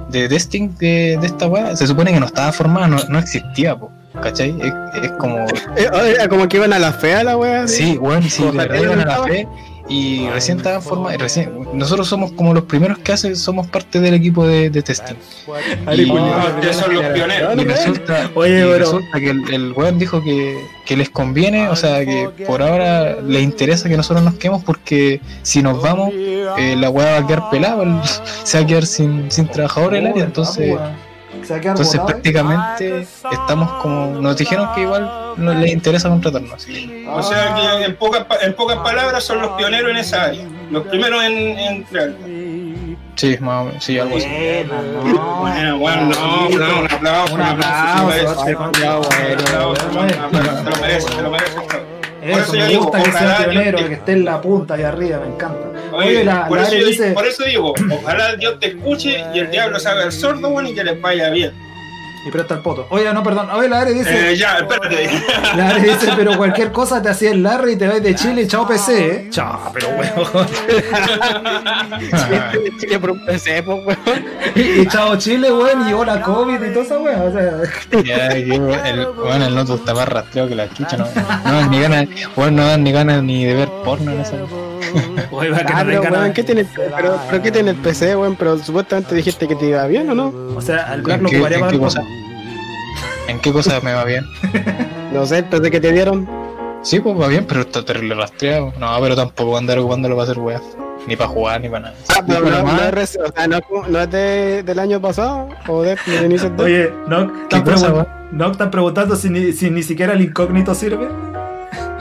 de 0.09 0.29
testing 0.29 0.77
de, 0.79 1.19
de 1.21 1.27
esta 1.27 1.47
weá, 1.47 1.75
se 1.77 1.87
supone 1.87 2.13
que 2.13 2.21
no 2.21 2.27
estaba 2.27 2.53
formada, 2.53 2.87
no, 2.89 2.97
no 3.09 3.19
existía, 3.19 3.77
po, 3.77 3.91
¿cachai? 4.22 4.55
Es, 4.60 5.02
es 5.05 5.10
como, 5.12 5.38
Eh, 5.76 5.88
Era 6.14 6.28
como 6.28 6.48
que 6.48 6.56
iban 6.59 6.72
a 6.72 6.78
la 6.78 6.93
fea 6.93 7.22
la 7.24 7.36
wea. 7.36 7.66
sí, 7.68 7.97
weón, 7.98 8.22
sí, 8.28 8.43
de 8.44 8.51
verdad 8.51 8.82
iban 8.82 9.01
a 9.01 9.05
la 9.06 9.22
fe 9.24 9.47
y 9.88 10.28
recién 10.30 10.56
estaban 10.59 10.82
formados, 10.82 11.20
recién, 11.22 11.48
nosotros 11.72 12.09
somos 12.09 12.32
como 12.32 12.52
los 12.52 12.64
primeros 12.64 12.98
que 12.98 13.12
hacen, 13.12 13.36
somos 13.36 13.68
parte 13.68 14.01
del 14.01 14.14
equipo 14.14 14.44
de, 14.44 14.68
de 14.68 14.82
testing. 14.82 15.14
Y-. 15.97 16.06
No, 16.06 16.43
son 16.72 16.93
los 16.94 17.05
pioneros. 17.05 17.55
Y 17.56 17.64
resulta, 17.64 18.30
Oye, 18.34 18.59
y 18.59 18.62
pero- 18.64 18.78
resulta 18.80 19.20
que 19.20 19.30
el, 19.30 19.55
el 19.55 19.72
weón 19.76 19.97
dijo 20.01 20.20
que, 20.24 20.59
que 20.84 20.97
les 20.97 21.09
conviene, 21.09 21.68
o 21.68 21.76
sea, 21.76 22.05
que 22.05 22.28
por 22.48 22.62
ahora 22.62 23.20
les 23.22 23.44
interesa 23.44 23.88
que 23.88 23.97
nosotros 23.97 24.24
nos 24.24 24.34
quedemos 24.34 24.64
porque 24.64 25.20
si 25.43 25.62
nos 25.62 25.80
vamos, 25.80 26.10
eh, 26.12 26.74
la 26.76 26.90
weá 26.90 27.12
va 27.12 27.18
a 27.18 27.26
quedar 27.28 27.51
pelada, 27.51 27.84
el- 27.84 28.01
se 28.43 28.59
va 28.59 28.64
a 28.64 28.66
quedar 28.66 28.86
sin, 28.86 29.30
sin 29.30 29.47
trabajadores 29.47 30.01
el 30.01 30.06
área, 30.09 30.24
entonces, 30.24 30.76
Se 31.47 31.52
va 31.52 31.59
a 31.59 31.60
quedar 31.60 31.73
entonces 31.77 31.94
¿eh? 31.94 32.02
prácticamente 32.06 33.06
estamos 33.32 33.70
como, 33.82 34.20
nos 34.20 34.36
dijeron 34.36 34.68
que 34.74 34.82
igual 34.82 35.10
no 35.36 35.55
les 35.55 35.73
interesa 35.73 36.09
contratarnos. 36.09 36.52
así 36.55 36.73
que- 36.89 37.09
O 37.09 37.23
sea 37.23 37.55
que 37.55 37.85
en 37.85 37.97
pocas, 37.97 38.24
pa- 38.24 38.39
en 38.43 38.55
pocas 38.55 38.78
palabras 38.78 39.23
son 39.24 39.40
los 39.40 39.51
pioneros 39.52 39.90
en 39.90 39.97
esa 39.98 40.24
área. 40.24 40.44
Los 40.70 40.86
primeros 40.89 41.23
en, 41.23 41.36
en. 41.59 42.97
Sí, 43.14 43.39
más 43.40 43.62
o 43.62 43.64
menos, 43.66 43.85
sí, 43.85 43.98
algo 43.98 44.16
así. 44.16 44.27
Bueno, 45.40 45.78
bueno, 45.78 46.02
no, 46.02 46.48
no, 46.51 46.81
un 46.82 46.93
aplauso, 46.93 47.35
Un 47.35 47.40
un 47.40 47.47
aplauso. 47.47 48.44
Un 48.44 48.62
aplauso, 48.62 49.89
bueno. 49.94 50.12
un 50.18 50.24
aplauso, 50.24 50.62
te 50.64 50.70
lo 50.70 50.77
merece, 50.82 51.09
te 51.14 51.23
lo 51.23 51.31
merece. 51.31 51.56
Por 52.32 52.40
Eso, 52.40 52.53
me 52.53 52.66
digo, 52.66 52.82
gusta 52.82 53.03
que 53.03 53.12
sea 53.12 53.36
pionero, 53.39 53.78
que 53.89 53.94
esté 53.94 54.12
en 54.12 54.24
la 54.24 54.40
punta 54.40 54.74
ahí 54.74 54.82
arriba, 54.82 55.20
me 55.20 55.35
encanta. 55.35 55.69
Oye, 55.93 56.09
Oye, 56.09 56.24
la, 56.24 56.48
por, 56.48 56.59
la 56.59 56.65
eso 56.65 56.73
Ari 56.73 56.81
yo, 56.81 56.86
dice, 56.89 57.12
por 57.12 57.27
eso 57.27 57.44
digo, 57.44 57.74
ojalá 57.90 58.36
Dios 58.36 58.59
te 58.59 58.69
escuche 58.69 59.24
y 59.35 59.39
el 59.39 59.51
diablo 59.51 59.78
se 59.78 59.89
haga 59.89 60.05
el 60.05 60.12
sordo, 60.12 60.51
bueno, 60.51 60.69
y 60.69 60.74
que 60.74 60.85
les 60.85 61.01
vaya 61.01 61.31
bien. 61.31 61.53
Y 62.27 62.31
presta 62.31 62.55
el 62.55 62.61
poto. 62.61 62.86
Oye, 62.90 63.12
no, 63.12 63.23
perdón. 63.23 63.51
Oye, 63.51 63.69
la 63.69 63.81
Ari 63.81 63.94
dice, 63.94 64.32
Eh, 64.32 64.36
ya, 64.36 64.59
espérate. 64.59 65.11
la 65.57 65.69
Ari 65.70 65.82
dice, 65.82 66.09
pero 66.16 66.36
cualquier 66.36 66.73
cosa 66.73 67.01
te 67.01 67.09
hacía 67.09 67.31
el 67.31 67.43
Larry 67.43 67.73
y 67.73 67.77
te 67.77 67.86
vas 67.89 68.03
de 68.03 68.15
Chile 68.15 68.47
chao 68.47 68.66
PC, 68.66 69.07
¿eh? 69.09 69.27
Chao, 69.31 69.73
pero 69.73 69.89
weón. 69.90 70.47
Chile 72.81 72.98
por 72.98 73.11
un 73.12 73.24
PC, 73.24 73.62
pues, 73.62 73.78
weón. 73.86 74.24
Y, 74.55 74.61
y 74.82 74.86
chao 74.89 75.16
Chile, 75.16 75.53
weón, 75.53 75.82
y 75.82 75.85
llegó 75.85 76.05
la 76.05 76.20
COVID 76.20 76.62
y 76.62 76.73
toda 76.73 76.85
esa 76.85 76.98
weón. 76.98 77.20
O 77.23 77.32
sea, 77.32 78.03
Ya, 78.03 78.28
que, 78.31 78.90
el, 78.90 79.07
bueno, 79.07 79.47
el 79.47 79.55
noto 79.55 79.77
está 79.77 79.94
más 79.94 80.09
rastreado 80.09 80.48
que 80.48 80.55
la 80.55 80.69
chucha, 80.73 80.97
no, 80.97 81.07
no 81.44 81.53
dan 81.53 81.70
ni 81.70 81.81
ganas, 81.81 82.07
bueno, 82.35 82.62
no 82.62 82.66
dan 82.69 82.85
ni 82.85 82.93
ganas 82.93 83.23
ni 83.23 83.44
de 83.44 83.55
ver 83.55 83.69
porno 83.85 84.12
en 84.12 84.20
esa. 84.20 84.36
Va 85.32 85.59
que 85.59 85.73
Ah, 85.73 85.85
no 85.85 85.90
pero, 85.90 86.03
weón. 86.03 86.32
¿qué 86.32 86.43
tiene 86.44 86.61
el, 86.62 86.66
pero, 86.74 87.19
pero 87.31 87.43
¿qué 87.43 87.51
tiene 87.51 87.70
el 87.70 87.77
PC, 87.77 88.16
weón? 88.16 88.36
Pero 88.36 88.59
supuestamente 88.59 89.15
dijiste 89.15 89.47
que 89.48 89.55
te 89.57 89.66
iba 89.69 89.86
bien, 89.86 90.09
¿o 90.11 90.15
no? 90.15 90.32
O 90.57 90.61
sea, 90.61 90.85
al 90.93 91.03
Black 91.03 91.19
¿En 91.19 91.23
lo 91.24 91.31
qué, 91.31 91.36
ocuparía 91.36 91.57
en 91.59 91.61
para 91.62 91.73
qué 91.73 91.78
ver 91.78 91.85
cosa? 91.86 92.03
¿En 93.28 93.40
qué 93.40 93.53
cosa 93.53 93.81
me 93.81 93.93
va 93.93 94.05
bien? 94.05 94.24
No 95.12 95.27
sé, 95.27 95.39
el 95.39 95.44
PC 95.44 95.70
que 95.70 95.81
te 95.81 95.93
dieron. 95.93 96.28
Sí, 96.82 97.01
pues 97.01 97.19
va 97.20 97.27
bien, 97.27 97.44
pero 97.48 97.62
está 97.62 97.85
terrible 97.85 98.15
rastreado. 98.15 98.73
No, 98.78 98.97
pero 99.01 99.16
tampoco 99.16 99.57
andar 99.57 99.78
ocupándolo 99.78 100.15
para 100.16 100.24
hacer 100.31 100.39
weas. 100.39 100.62
Ni 101.09 101.16
para 101.16 101.28
jugar, 101.31 101.61
ni 101.61 101.69
para 101.69 101.82
nada. 101.86 101.94
Ah, 102.09 102.23
pero 102.27 102.40
no, 102.40 102.62
no 102.62 103.01
es, 103.01 103.16
o 103.16 103.32
sea, 103.32 103.47
no, 103.48 103.61
no 103.89 104.01
es 104.01 104.11
de, 104.11 104.62
del 104.62 104.78
año 104.78 105.01
pasado 105.01 105.48
o 105.69 105.82
de, 105.82 105.97
de. 105.97 106.51
Oye, 106.62 106.93
¿no? 107.09 107.32
¿Qué 107.48 107.57
¿Están, 107.57 107.62
cosa, 107.65 107.89
pregun- 107.89 107.93
weón? 107.94 108.07
¿no 108.32 108.51
están 108.53 108.70
preguntando 108.70 109.16
si 109.16 109.31
ni, 109.31 109.53
si 109.53 109.70
ni 109.70 109.82
siquiera 109.82 110.12
el 110.15 110.20
incógnito 110.23 110.74
sirve? 110.74 111.09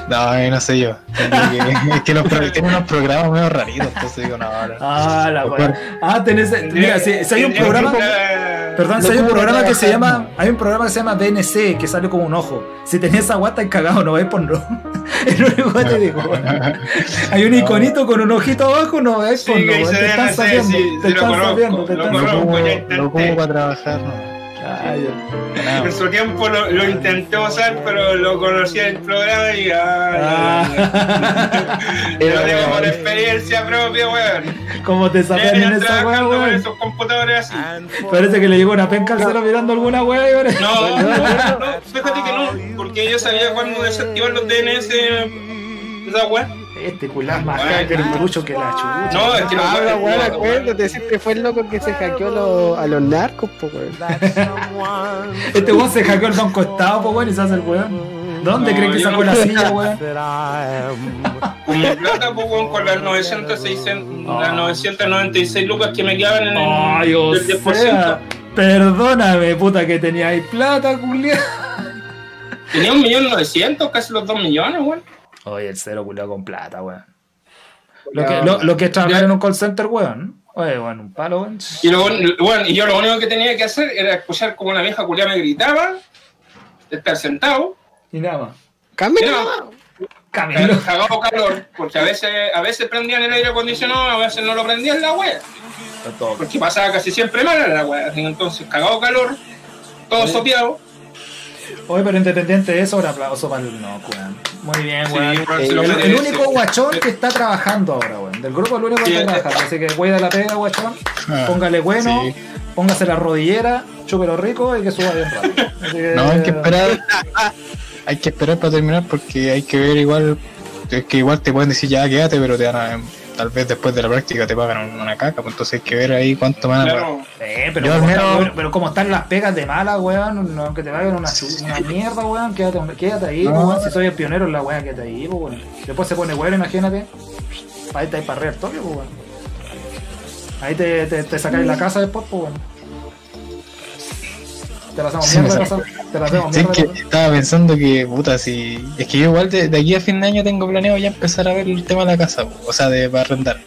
No, 0.07 0.33
eh, 0.35 0.49
no 0.49 0.59
sé 0.59 0.79
yo. 0.79 0.97
Es 1.17 2.01
que 2.01 2.13
los 2.13 2.27
tienen 2.27 2.65
unos 2.65 2.83
programas 2.83 3.31
medio 3.31 3.49
raritos, 3.49 3.87
entonces 3.87 4.23
digo, 4.25 4.37
no, 4.37 4.45
ahora. 4.45 4.77
Ah, 4.79 5.29
la 5.33 5.45
weón. 5.45 5.73
Ah, 6.01 6.23
tenés. 6.23 6.51
Mira, 6.71 6.99
si, 6.99 7.23
si 7.23 7.33
hay 7.33 7.45
un 7.45 7.53
programa. 7.53 7.93
Perdón, 8.77 9.01
si 9.01 9.07
No 9.07 9.13
hay 9.13 9.19
un 9.19 9.27
programa 9.27 9.63
que 9.63 9.75
se 9.75 9.89
llama. 9.89 10.27
Hay 10.37 10.49
un 10.49 10.57
programa 10.57 10.85
que 10.85 10.91
se 10.91 10.99
llama 10.99 11.15
DNC 11.15 11.77
que 11.77 11.87
sale 11.87 12.09
como 12.09 12.25
un 12.25 12.33
ojo. 12.33 12.63
Si 12.85 12.99
tenés 12.99 13.25
esa 13.25 13.35
guata 13.35 13.63
y 13.63 13.69
cagado, 13.69 14.03
no 14.03 14.11
vais 14.13 14.27
por 14.27 14.41
no. 14.41 14.63
Es 15.25 15.39
lo 15.39 15.47
único 15.47 15.73
que 15.73 15.85
te 15.85 15.99
digo. 15.99 16.21
Hay 17.31 17.45
un 17.45 17.53
iconito 17.53 18.05
con 18.05 18.21
un 18.21 18.31
ojito 18.31 18.65
abajo, 18.65 19.01
no 19.01 19.19
vais 19.19 19.47
no. 19.47 19.55
se 19.55 19.63
Te 19.63 20.05
están 20.05 20.33
sabiendo. 20.35 20.77
Te 21.01 21.07
están 21.07 21.33
sabiendo. 21.33 21.85
Te 21.85 21.93
están 21.93 22.13
sabiendo. 22.13 22.39
como, 22.41 22.57
ya 22.57 22.63
lo 22.63 22.71
intenté. 22.71 22.97
como 22.97 23.35
para 23.35 23.47
trabajar, 23.47 24.01
no. 24.01 24.34
Ay, 24.67 25.07
Nada. 25.63 25.85
En 25.85 25.91
su 25.91 26.09
tiempo 26.09 26.49
lo, 26.49 26.71
lo 26.71 26.89
intenté 26.89 27.37
usar, 27.37 27.77
pero 27.85 28.15
lo 28.15 28.39
conocí 28.39 28.79
en 28.79 28.95
el 28.95 28.97
programa 28.97 29.51
y 29.55 29.69
Ah. 29.71 30.67
ay, 32.19 32.29
lo 32.29 32.45
digo 32.45 32.59
por 32.73 32.85
experiencia 32.85 33.65
propia, 33.65 34.09
weón. 34.09 34.43
¿Cómo 34.83 35.09
te 35.11 35.23
sapean 35.23 35.55
en 35.63 35.73
esa 35.73 36.05
weón? 36.05 36.49
esos 36.53 36.75
computadores 36.77 37.51
así. 37.51 37.55
Parece 38.09 38.39
que 38.41 38.47
le 38.49 38.57
llegó 38.57 38.73
una 38.73 38.89
penca 38.89 39.13
al 39.13 39.19
cero 39.23 39.41
mirando 39.41 39.73
alguna 39.73 40.03
weá 40.03 40.29
y 40.29 40.33
ahora. 40.33 40.51
No, 40.59 40.89
no, 40.89 40.97
no, 41.01 41.59
no, 41.59 41.81
fíjate 41.81 42.23
que 42.23 42.31
no, 42.31 42.75
porque 42.77 43.09
yo 43.11 43.19
sabía 43.19 43.53
cuándo 43.53 43.81
desactivar 43.83 44.31
los 44.31 44.47
DNS, 44.47 44.89
esa 46.09 46.27
weá. 46.27 46.47
Este 46.81 47.07
culán 47.07 47.45
más 47.45 47.61
hacker 47.61 47.99
y 47.99 48.03
trucho 48.17 48.43
que 48.43 48.53
la 48.53 48.71
chucha. 48.71 49.09
No, 49.13 49.35
es 49.35 49.43
que 49.45 49.55
Ah, 49.57 49.79
no, 49.91 49.97
weón, 49.97 50.17
no, 50.19 50.23
acuérdate, 50.25 50.89
siempre 50.89 51.19
fue 51.19 51.33
el 51.33 51.43
loco 51.43 51.67
que 51.69 51.79
se 51.79 51.93
hackeó 51.93 52.29
lo- 52.29 52.77
a 52.77 52.85
los 52.87 53.01
narcos, 53.01 53.49
pues, 53.59 53.73
weón. 53.73 53.93
Este 55.53 55.71
weón 55.73 55.89
se 55.89 56.03
hackeó 56.03 56.27
el 56.27 56.33
banco 56.33 56.61
estado, 56.61 57.01
pues 57.01 57.15
weón, 57.15 57.29
y 57.29 57.33
se 57.33 57.41
hace 57.41 57.53
el 57.55 57.59
weón. 57.61 58.15
¿Dónde 58.43 58.71
No, 58.71 58.77
creen 58.77 58.91
que 58.91 58.99
sacó 58.99 59.23
no- 59.23 59.23
la 59.23 59.35
silla, 59.35 59.71
weón? 59.71 59.97
Con 61.65 61.79
mi 61.81 61.87
plata, 61.95 62.33
pues, 62.35 62.47
weón, 62.49 62.69
con 62.69 62.85
las 62.85 63.01
900, 63.01 63.59
600, 63.61 64.39
las 64.41 64.53
996 64.53 65.67
lucas 65.67 65.91
que 65.95 66.03
me 66.03 66.17
quedaban 66.17 66.43
en 66.47 66.57
el 66.57 66.67
Ay, 66.69 67.13
o 67.15 67.31
del 67.33 67.47
10%. 67.47 67.73
sea, 67.73 68.19
perdóname, 68.55 69.55
puta, 69.55 69.85
que 69.87 69.97
tenía 69.99 70.27
ahí 70.29 70.41
plata, 70.41 70.97
culiao. 70.97 71.37
Tenía 72.71 72.91
un 72.91 73.01
millón 73.01 73.29
novecientos, 73.29 73.89
casi 73.89 74.11
los 74.13 74.25
dos 74.27 74.37
millones, 74.37 74.81
weón. 74.81 75.01
Oye, 75.45 75.69
el 75.69 75.77
cero 75.77 76.03
culiao 76.03 76.27
con 76.27 76.43
plata, 76.43 76.81
weón. 76.81 77.05
Lo 78.11 78.25
que, 78.25 78.41
lo, 78.41 78.63
lo 78.63 78.77
que 78.77 78.85
es 78.85 78.91
trabajar 78.91 79.23
en 79.23 79.31
un 79.31 79.39
call 79.39 79.55
center, 79.55 79.87
weón. 79.87 80.41
Oye, 80.53 80.79
weón, 80.79 80.99
un 80.99 81.13
palo, 81.13 81.41
weón. 81.41 81.59
Y, 81.81 81.89
lo, 81.89 82.03
bueno, 82.39 82.65
y 82.65 82.73
yo 82.73 82.85
lo 82.85 82.97
único 82.97 83.19
que 83.19 83.27
tenía 83.27 83.55
que 83.55 83.63
hacer 83.63 83.91
era 83.95 84.15
escuchar 84.15 84.55
como 84.55 84.71
una 84.71 84.81
vieja 84.81 85.05
culiada 85.05 85.31
me 85.31 85.39
gritaba, 85.39 85.93
estar 86.89 87.17
sentado, 87.17 87.77
Y 88.11 88.19
nada 88.19 88.37
más. 88.37 88.57
Camina. 88.95 89.27
Mira, 89.27 90.09
Camilo. 90.31 90.81
cagado 90.85 91.19
calor, 91.19 91.65
porque 91.77 91.97
a 91.97 92.03
veces, 92.03 92.29
a 92.53 92.61
veces 92.61 92.87
prendían 92.89 93.23
el 93.23 93.31
aire 93.31 93.49
acondicionado, 93.49 94.01
a 94.01 94.17
veces 94.17 94.43
no 94.43 94.53
lo 94.53 94.63
prendían 94.63 95.01
la 95.01 95.13
wea, 95.13 95.39
porque 96.37 96.59
pasaba 96.59 96.91
casi 96.91 97.09
siempre 97.11 97.43
mal 97.43 97.73
la 97.73 97.85
wea, 97.85 98.11
entonces 98.13 98.67
cagado 98.67 98.99
calor, 98.99 99.35
todo 100.09 100.27
sopeado. 100.27 100.84
Oye, 101.87 102.03
pero 102.03 102.17
independiente 102.17 102.71
de 102.71 102.81
eso, 102.81 102.97
un 102.97 103.05
aplauso 103.05 103.49
para 103.49 103.61
el 103.61 103.81
no, 103.81 103.99
weón. 104.11 104.35
Muy 104.63 104.83
bien, 104.83 105.11
weón. 105.11 105.45
lo 105.75 105.83
el, 105.83 106.15
único 106.15 106.45
guachón 106.51 106.99
que 106.99 107.09
está 107.09 107.29
trabajando 107.29 107.93
ahora, 107.93 108.19
weón. 108.19 108.41
Del 108.41 108.53
grupo, 108.53 108.77
el 108.77 108.85
único 108.85 109.03
que 109.03 109.11
Sí, 109.11 109.17
está 109.17 109.37
eh, 109.37 109.39
trabajando. 109.41 109.67
Así 109.67 109.79
que 109.79 109.87
cuida 109.87 110.19
la 110.19 110.29
pega, 110.29 110.55
guachón. 110.55 110.93
Ah, 111.29 111.45
Póngale 111.47 111.79
bueno, 111.79 112.23
sí. 112.23 112.35
póngase 112.73 113.05
la 113.05 113.15
rodillera, 113.15 113.83
chúpelo 114.05 114.37
rico 114.37 114.75
y 114.77 114.83
que 114.83 114.91
suba 114.91 115.11
bien 115.11 115.29
rápido. 115.31 115.67
Así 115.81 115.97
que- 115.97 116.13
No, 116.15 116.29
hay 116.31 116.41
que 116.43 116.49
esperar. 116.49 116.99
Hay 118.07 118.17
que 118.17 118.29
esperar 118.29 118.57
para 118.59 118.71
terminar 118.71 119.03
porque 119.09 119.51
hay 119.51 119.61
que 119.63 119.79
ver 119.79 119.97
igual. 119.97 120.37
Es 120.91 121.05
que 121.05 121.17
igual 121.17 121.41
te 121.41 121.51
pueden 121.51 121.69
decir 121.69 121.89
ya 121.89 122.07
quédate, 122.07 122.39
pero 122.39 122.57
te 122.57 122.65
van 122.65 122.75
a. 122.75 122.99
Tal 123.37 123.49
vez 123.49 123.67
después 123.67 123.93
de 123.93 124.01
la 124.01 124.07
práctica 124.07 124.47
te 124.47 124.55
pagan 124.55 124.97
una 124.99 125.17
caca, 125.17 125.41
pues 125.41 125.53
entonces 125.53 125.73
hay 125.73 125.79
que 125.81 125.95
ver 125.95 126.13
ahí 126.13 126.35
cuánto 126.37 126.69
van 126.69 126.81
a 126.81 126.83
pagar. 126.85 126.99
Claro, 126.99 127.21
Eh, 127.41 127.71
pero, 127.73 127.87
como 127.93 128.07
menos- 128.07 128.39
está- 128.41 128.53
pero 128.55 128.71
como 128.71 128.87
están 128.87 129.11
las 129.11 129.23
pegas 129.27 129.53
de 129.53 129.65
mala, 129.65 129.97
weón, 129.99 130.55
no, 130.55 130.65
aunque 130.65 130.83
te 130.83 130.91
vayan 130.91 131.15
una, 131.17 131.29
mierda, 131.85 132.25
weón, 132.25 132.53
quédate, 132.55 132.79
quédate 132.95 133.25
ahí, 133.25 133.43
No. 133.43 133.51
weón. 133.67 133.83
Si 133.83 133.91
soy 133.91 134.05
el 134.05 134.13
pionero 134.13 134.45
en 134.45 134.53
la 134.53 134.61
weá, 134.61 134.81
quédate 134.81 135.01
ahí, 135.01 135.27
pues, 135.27 135.41
weón. 135.41 135.61
Después 135.85 136.07
se 136.07 136.15
pone 136.15 136.33
weón, 136.33 136.53
imagínate. 136.53 137.05
Ahí 137.93 138.07
te 138.07 138.17
hay 138.17 138.21
para 138.23 138.39
arriba 138.39 138.53
el 138.53 138.59
toque, 138.59 138.77
pues, 138.77 138.95
weón. 138.95 139.07
Ahí 140.61 140.75
te, 140.75 141.05
te, 141.07 141.23
te 141.25 141.37
sacáis 141.39 141.65
la 141.67 141.77
casa 141.77 141.99
después, 141.99 142.25
pues, 142.29 142.43
weón. 142.43 142.53
Te 144.95 145.03
la 145.03 145.09
hacemos 145.09 145.29
mierda, 145.35 145.83
te 146.11 146.19
la 146.19 146.25
hacemos 146.25 146.55
Sí, 146.55 146.61
es 146.61 146.67
mierda. 146.69 146.93
que 146.93 146.99
estaba 146.99 147.33
pensando 147.33 147.75
que, 147.75 148.07
puta, 148.07 148.37
si. 148.37 148.83
Es 148.97 149.07
que 149.07 149.19
yo 149.19 149.25
igual 149.25 149.49
de, 149.49 149.67
de 149.67 149.77
aquí 149.79 149.95
a 149.95 149.99
fin 149.99 150.21
de 150.21 150.27
año 150.27 150.43
tengo 150.43 150.67
planeado 150.67 150.97
ya 150.97 151.07
empezar 151.07 151.47
a 151.47 151.53
ver 151.53 151.67
el 151.67 151.83
tema 151.83 152.05
de 152.05 152.13
la 152.13 152.17
casa, 152.17 152.45
po, 152.47 152.69
o 152.69 152.73
sea, 152.73 152.89
de 152.89 153.09
para 153.09 153.25
quiero 153.25 153.59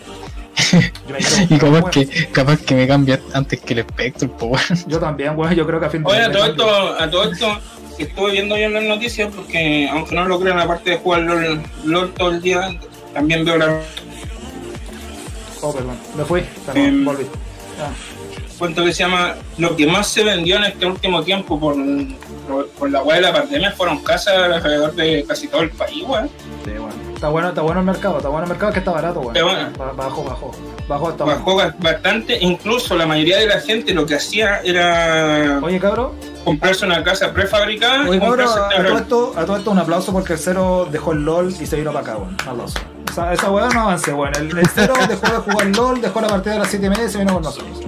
Y 1.50 1.58
capaz 1.58 1.90
que, 1.90 2.06
capaz 2.32 2.60
que 2.62 2.74
me 2.74 2.86
cambie 2.86 3.20
antes 3.32 3.60
que 3.60 3.74
el 3.74 3.80
Spectre, 3.82 4.28
pues 4.28 4.68
bueno. 4.68 4.82
Yo 4.86 4.98
también, 4.98 5.38
weón, 5.38 5.54
yo 5.54 5.66
creo 5.66 5.80
que 5.80 5.86
a 5.86 5.90
fin 5.90 6.02
de 6.02 6.10
Oye, 6.10 6.20
a 6.22 6.32
todo 6.32 6.44
esto, 6.46 7.00
a 7.00 7.10
todo 7.10 7.32
esto, 7.32 7.46
que 7.96 8.04
estuve 8.04 8.32
viendo 8.32 8.56
yo 8.56 8.64
en 8.64 8.74
las 8.74 8.84
noticias, 8.84 9.28
porque 9.34 9.88
aunque 9.90 10.14
no 10.14 10.24
lo 10.26 10.40
crean, 10.40 10.58
aparte 10.58 10.90
de 10.90 10.96
jugar 10.98 11.22
LOL, 11.22 11.62
LOL 11.84 12.12
todo 12.14 12.30
el 12.30 12.42
día, 12.42 12.74
también 13.14 13.44
veo 13.44 13.56
la 13.58 13.80
Oh, 15.60 15.72
perdón, 15.74 15.96
me 16.16 16.24
fui, 16.24 16.42
perdón, 16.64 16.84
Em, 16.84 17.04
volví. 17.04 17.26
Ah. 17.80 17.90
Cuento 18.58 18.84
que 18.84 18.92
se 18.92 19.04
llama 19.04 19.34
Lo 19.56 19.76
que 19.76 19.86
más 19.86 20.08
se 20.08 20.24
vendió 20.24 20.56
en 20.56 20.64
este 20.64 20.86
último 20.86 21.22
tiempo 21.22 21.58
por, 21.58 21.76
por, 22.48 22.68
por 22.70 22.90
la 22.90 23.02
web 23.02 23.16
de 23.16 23.22
la 23.22 23.32
pandemia 23.32 23.72
fueron 23.72 23.98
casas 24.02 24.34
alrededor 24.36 24.94
de 24.94 25.24
casi 25.26 25.48
todo 25.48 25.62
el 25.62 25.70
país, 25.70 26.02
weón. 26.06 26.28
Sí, 26.64 26.70
bueno. 26.72 27.08
Está 27.14 27.28
bueno, 27.30 27.48
está 27.48 27.62
bueno 27.62 27.80
el 27.80 27.86
mercado, 27.86 28.18
está 28.18 28.28
bueno 28.28 28.44
el 28.44 28.50
mercado 28.50 28.72
que 28.72 28.78
está 28.78 28.92
barato, 28.92 29.20
weón. 29.20 29.32
Bueno. 29.32 29.68
Ba- 29.76 29.92
Bajó, 29.92 30.22
bajó. 30.24 30.52
Bajó 30.86 31.08
hasta. 31.08 31.24
Bajó 31.24 31.56
ba- 31.56 31.74
bastante, 31.78 32.38
incluso 32.40 32.94
la 32.96 33.06
mayoría 33.06 33.38
de 33.38 33.46
la 33.46 33.60
gente 33.60 33.92
lo 33.92 34.06
que 34.06 34.14
hacía 34.14 34.60
era 34.64 35.58
Oye, 35.62 35.78
cabrón, 35.80 36.12
comprarse 36.44 36.86
una 36.86 37.02
casa 37.04 37.32
prefabricada 37.32 38.04
y 38.04 38.08
oye, 38.08 38.20
cabrón, 38.20 38.46
a, 38.48 38.80
a 38.80 38.84
todo 38.84 38.98
esto, 38.98 39.32
a 39.36 39.44
todo 39.44 39.56
esto 39.56 39.70
un 39.72 39.78
aplauso 39.78 40.12
porque 40.12 40.34
el 40.34 40.38
cero 40.38 40.88
dejó 40.90 41.12
el 41.12 41.24
LOL 41.24 41.54
y 41.60 41.66
se 41.66 41.76
vino 41.76 41.92
para 41.92 42.04
acá, 42.04 42.16
weón. 42.18 42.36
Un 42.44 42.48
aplauso. 42.48 42.78
Esa, 43.10 43.32
esa 43.32 43.50
weá 43.50 43.68
no 43.70 43.80
avance, 43.82 44.12
weón. 44.12 44.32
El, 44.36 44.56
el 44.56 44.66
cero 44.68 44.94
dejó 45.08 45.26
de 45.26 45.38
jugar 45.52 45.66
LOL, 45.76 46.00
dejó 46.00 46.20
la 46.20 46.28
partida 46.28 46.52
de 46.54 46.58
las 46.60 46.68
7 46.68 46.86
y 46.86 46.88
media 46.90 47.04
y 47.04 47.08
se 47.10 47.18
vino 47.18 47.34
con 47.34 47.42
nosotros. 47.42 47.80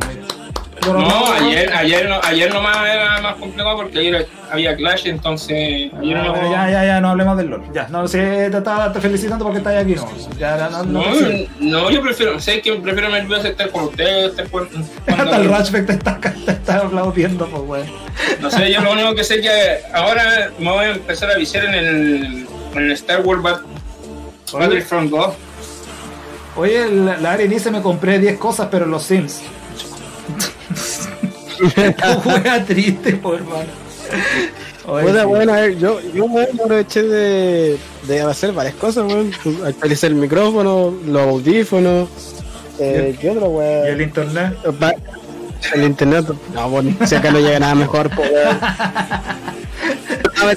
No, 0.86 0.92
weón. 0.92 1.44
ayer, 1.44 1.72
ayer, 1.72 2.08
no, 2.08 2.20
ayer 2.22 2.52
nomás 2.52 2.76
era 2.88 3.20
más 3.20 3.34
complicado 3.36 3.76
porque 3.76 3.98
ayer 3.98 4.26
había 4.50 4.74
Clash, 4.76 5.06
entonces 5.06 5.92
ayer 5.98 6.16
Ah, 6.16 6.22
no, 6.24 6.50
ya, 6.50 6.70
ya, 6.70 6.84
ya, 6.84 7.00
no 7.00 7.10
hablemos 7.10 7.36
del 7.36 7.48
LOL. 7.48 7.62
Ya, 7.72 7.86
no 7.88 8.08
sé, 8.08 8.48
te 8.50 8.56
estaba 8.58 8.92
felicitando 8.94 9.44
porque 9.44 9.58
estás 9.58 9.76
aquí, 9.76 9.94
no. 9.94 10.08
Ya, 10.38 10.56
no, 10.70 10.84
no, 10.84 11.02
No, 11.02 11.46
no, 11.60 11.90
yo 11.90 12.00
prefiero, 12.02 12.40
sé 12.40 12.60
que 12.62 12.72
prefiero 12.74 13.10
veces 13.10 13.44
estar 13.46 13.70
con 13.70 13.84
ustedes, 13.84 14.30
estar 14.30 14.48
con, 14.48 14.68
Hasta 15.06 15.36
el 15.36 15.48
Ratchback 15.48 15.86
te 15.86 15.92
está, 15.92 16.18
te 16.18 16.52
está 16.52 16.76
aplaudiendo, 16.78 17.46
pues, 17.46 17.62
weón. 17.62 17.86
no 18.40 18.50
sé, 18.50 18.72
yo 18.72 18.80
lo 18.80 18.92
único 18.92 19.14
que 19.14 19.24
sé 19.24 19.36
es 19.36 19.40
que 19.42 19.78
ahora 19.92 20.50
me 20.58 20.70
voy 20.70 20.84
a 20.86 20.90
empezar 20.92 21.30
a 21.30 21.36
viciar 21.36 21.66
en 21.66 21.74
el, 21.74 22.46
en 22.74 22.82
el 22.82 22.92
Star 22.92 23.20
Wars 23.22 23.42
Bat-. 23.42 23.62
Battlefront 24.52 25.10
2. 25.10 25.34
Oye, 26.56 26.88
la, 26.90 27.16
la 27.18 27.32
Ari 27.32 27.46
dice 27.46 27.70
me 27.70 27.80
compré 27.80 28.18
10 28.18 28.38
cosas, 28.38 28.68
pero 28.70 28.86
los 28.86 29.04
Sims. 29.04 29.42
Juega 32.22 32.64
triste, 32.64 33.12
por 33.14 33.36
hermano. 33.36 33.68
Oye, 34.86 35.20
sí. 35.20 35.26
bueno, 35.26 35.52
ver, 35.52 35.78
yo, 35.78 36.00
yo 36.00 36.24
weón, 36.24 36.48
aproveché 36.62 37.02
de, 37.02 37.78
de 38.08 38.20
hacer 38.22 38.52
varias 38.52 38.74
cosas, 38.74 39.04
weón. 39.06 39.30
Actualicé 39.66 40.06
el 40.08 40.14
micrófono, 40.14 40.94
los 41.06 41.22
audífonos. 41.22 42.08
Eh, 42.78 43.16
¿Qué 43.20 43.30
otro, 43.30 43.50
¿Y 43.50 43.54
weón? 43.54 43.86
el 43.86 44.00
internet? 44.00 44.56
El 45.74 45.84
internet, 45.84 46.26
no, 46.54 46.70
bueno, 46.70 46.96
si 47.06 47.14
acá 47.14 47.30
no 47.30 47.38
llega 47.38 47.60
nada 47.60 47.74
mejor, 47.74 48.10
pues, 48.10 48.30
weón. 48.30 48.58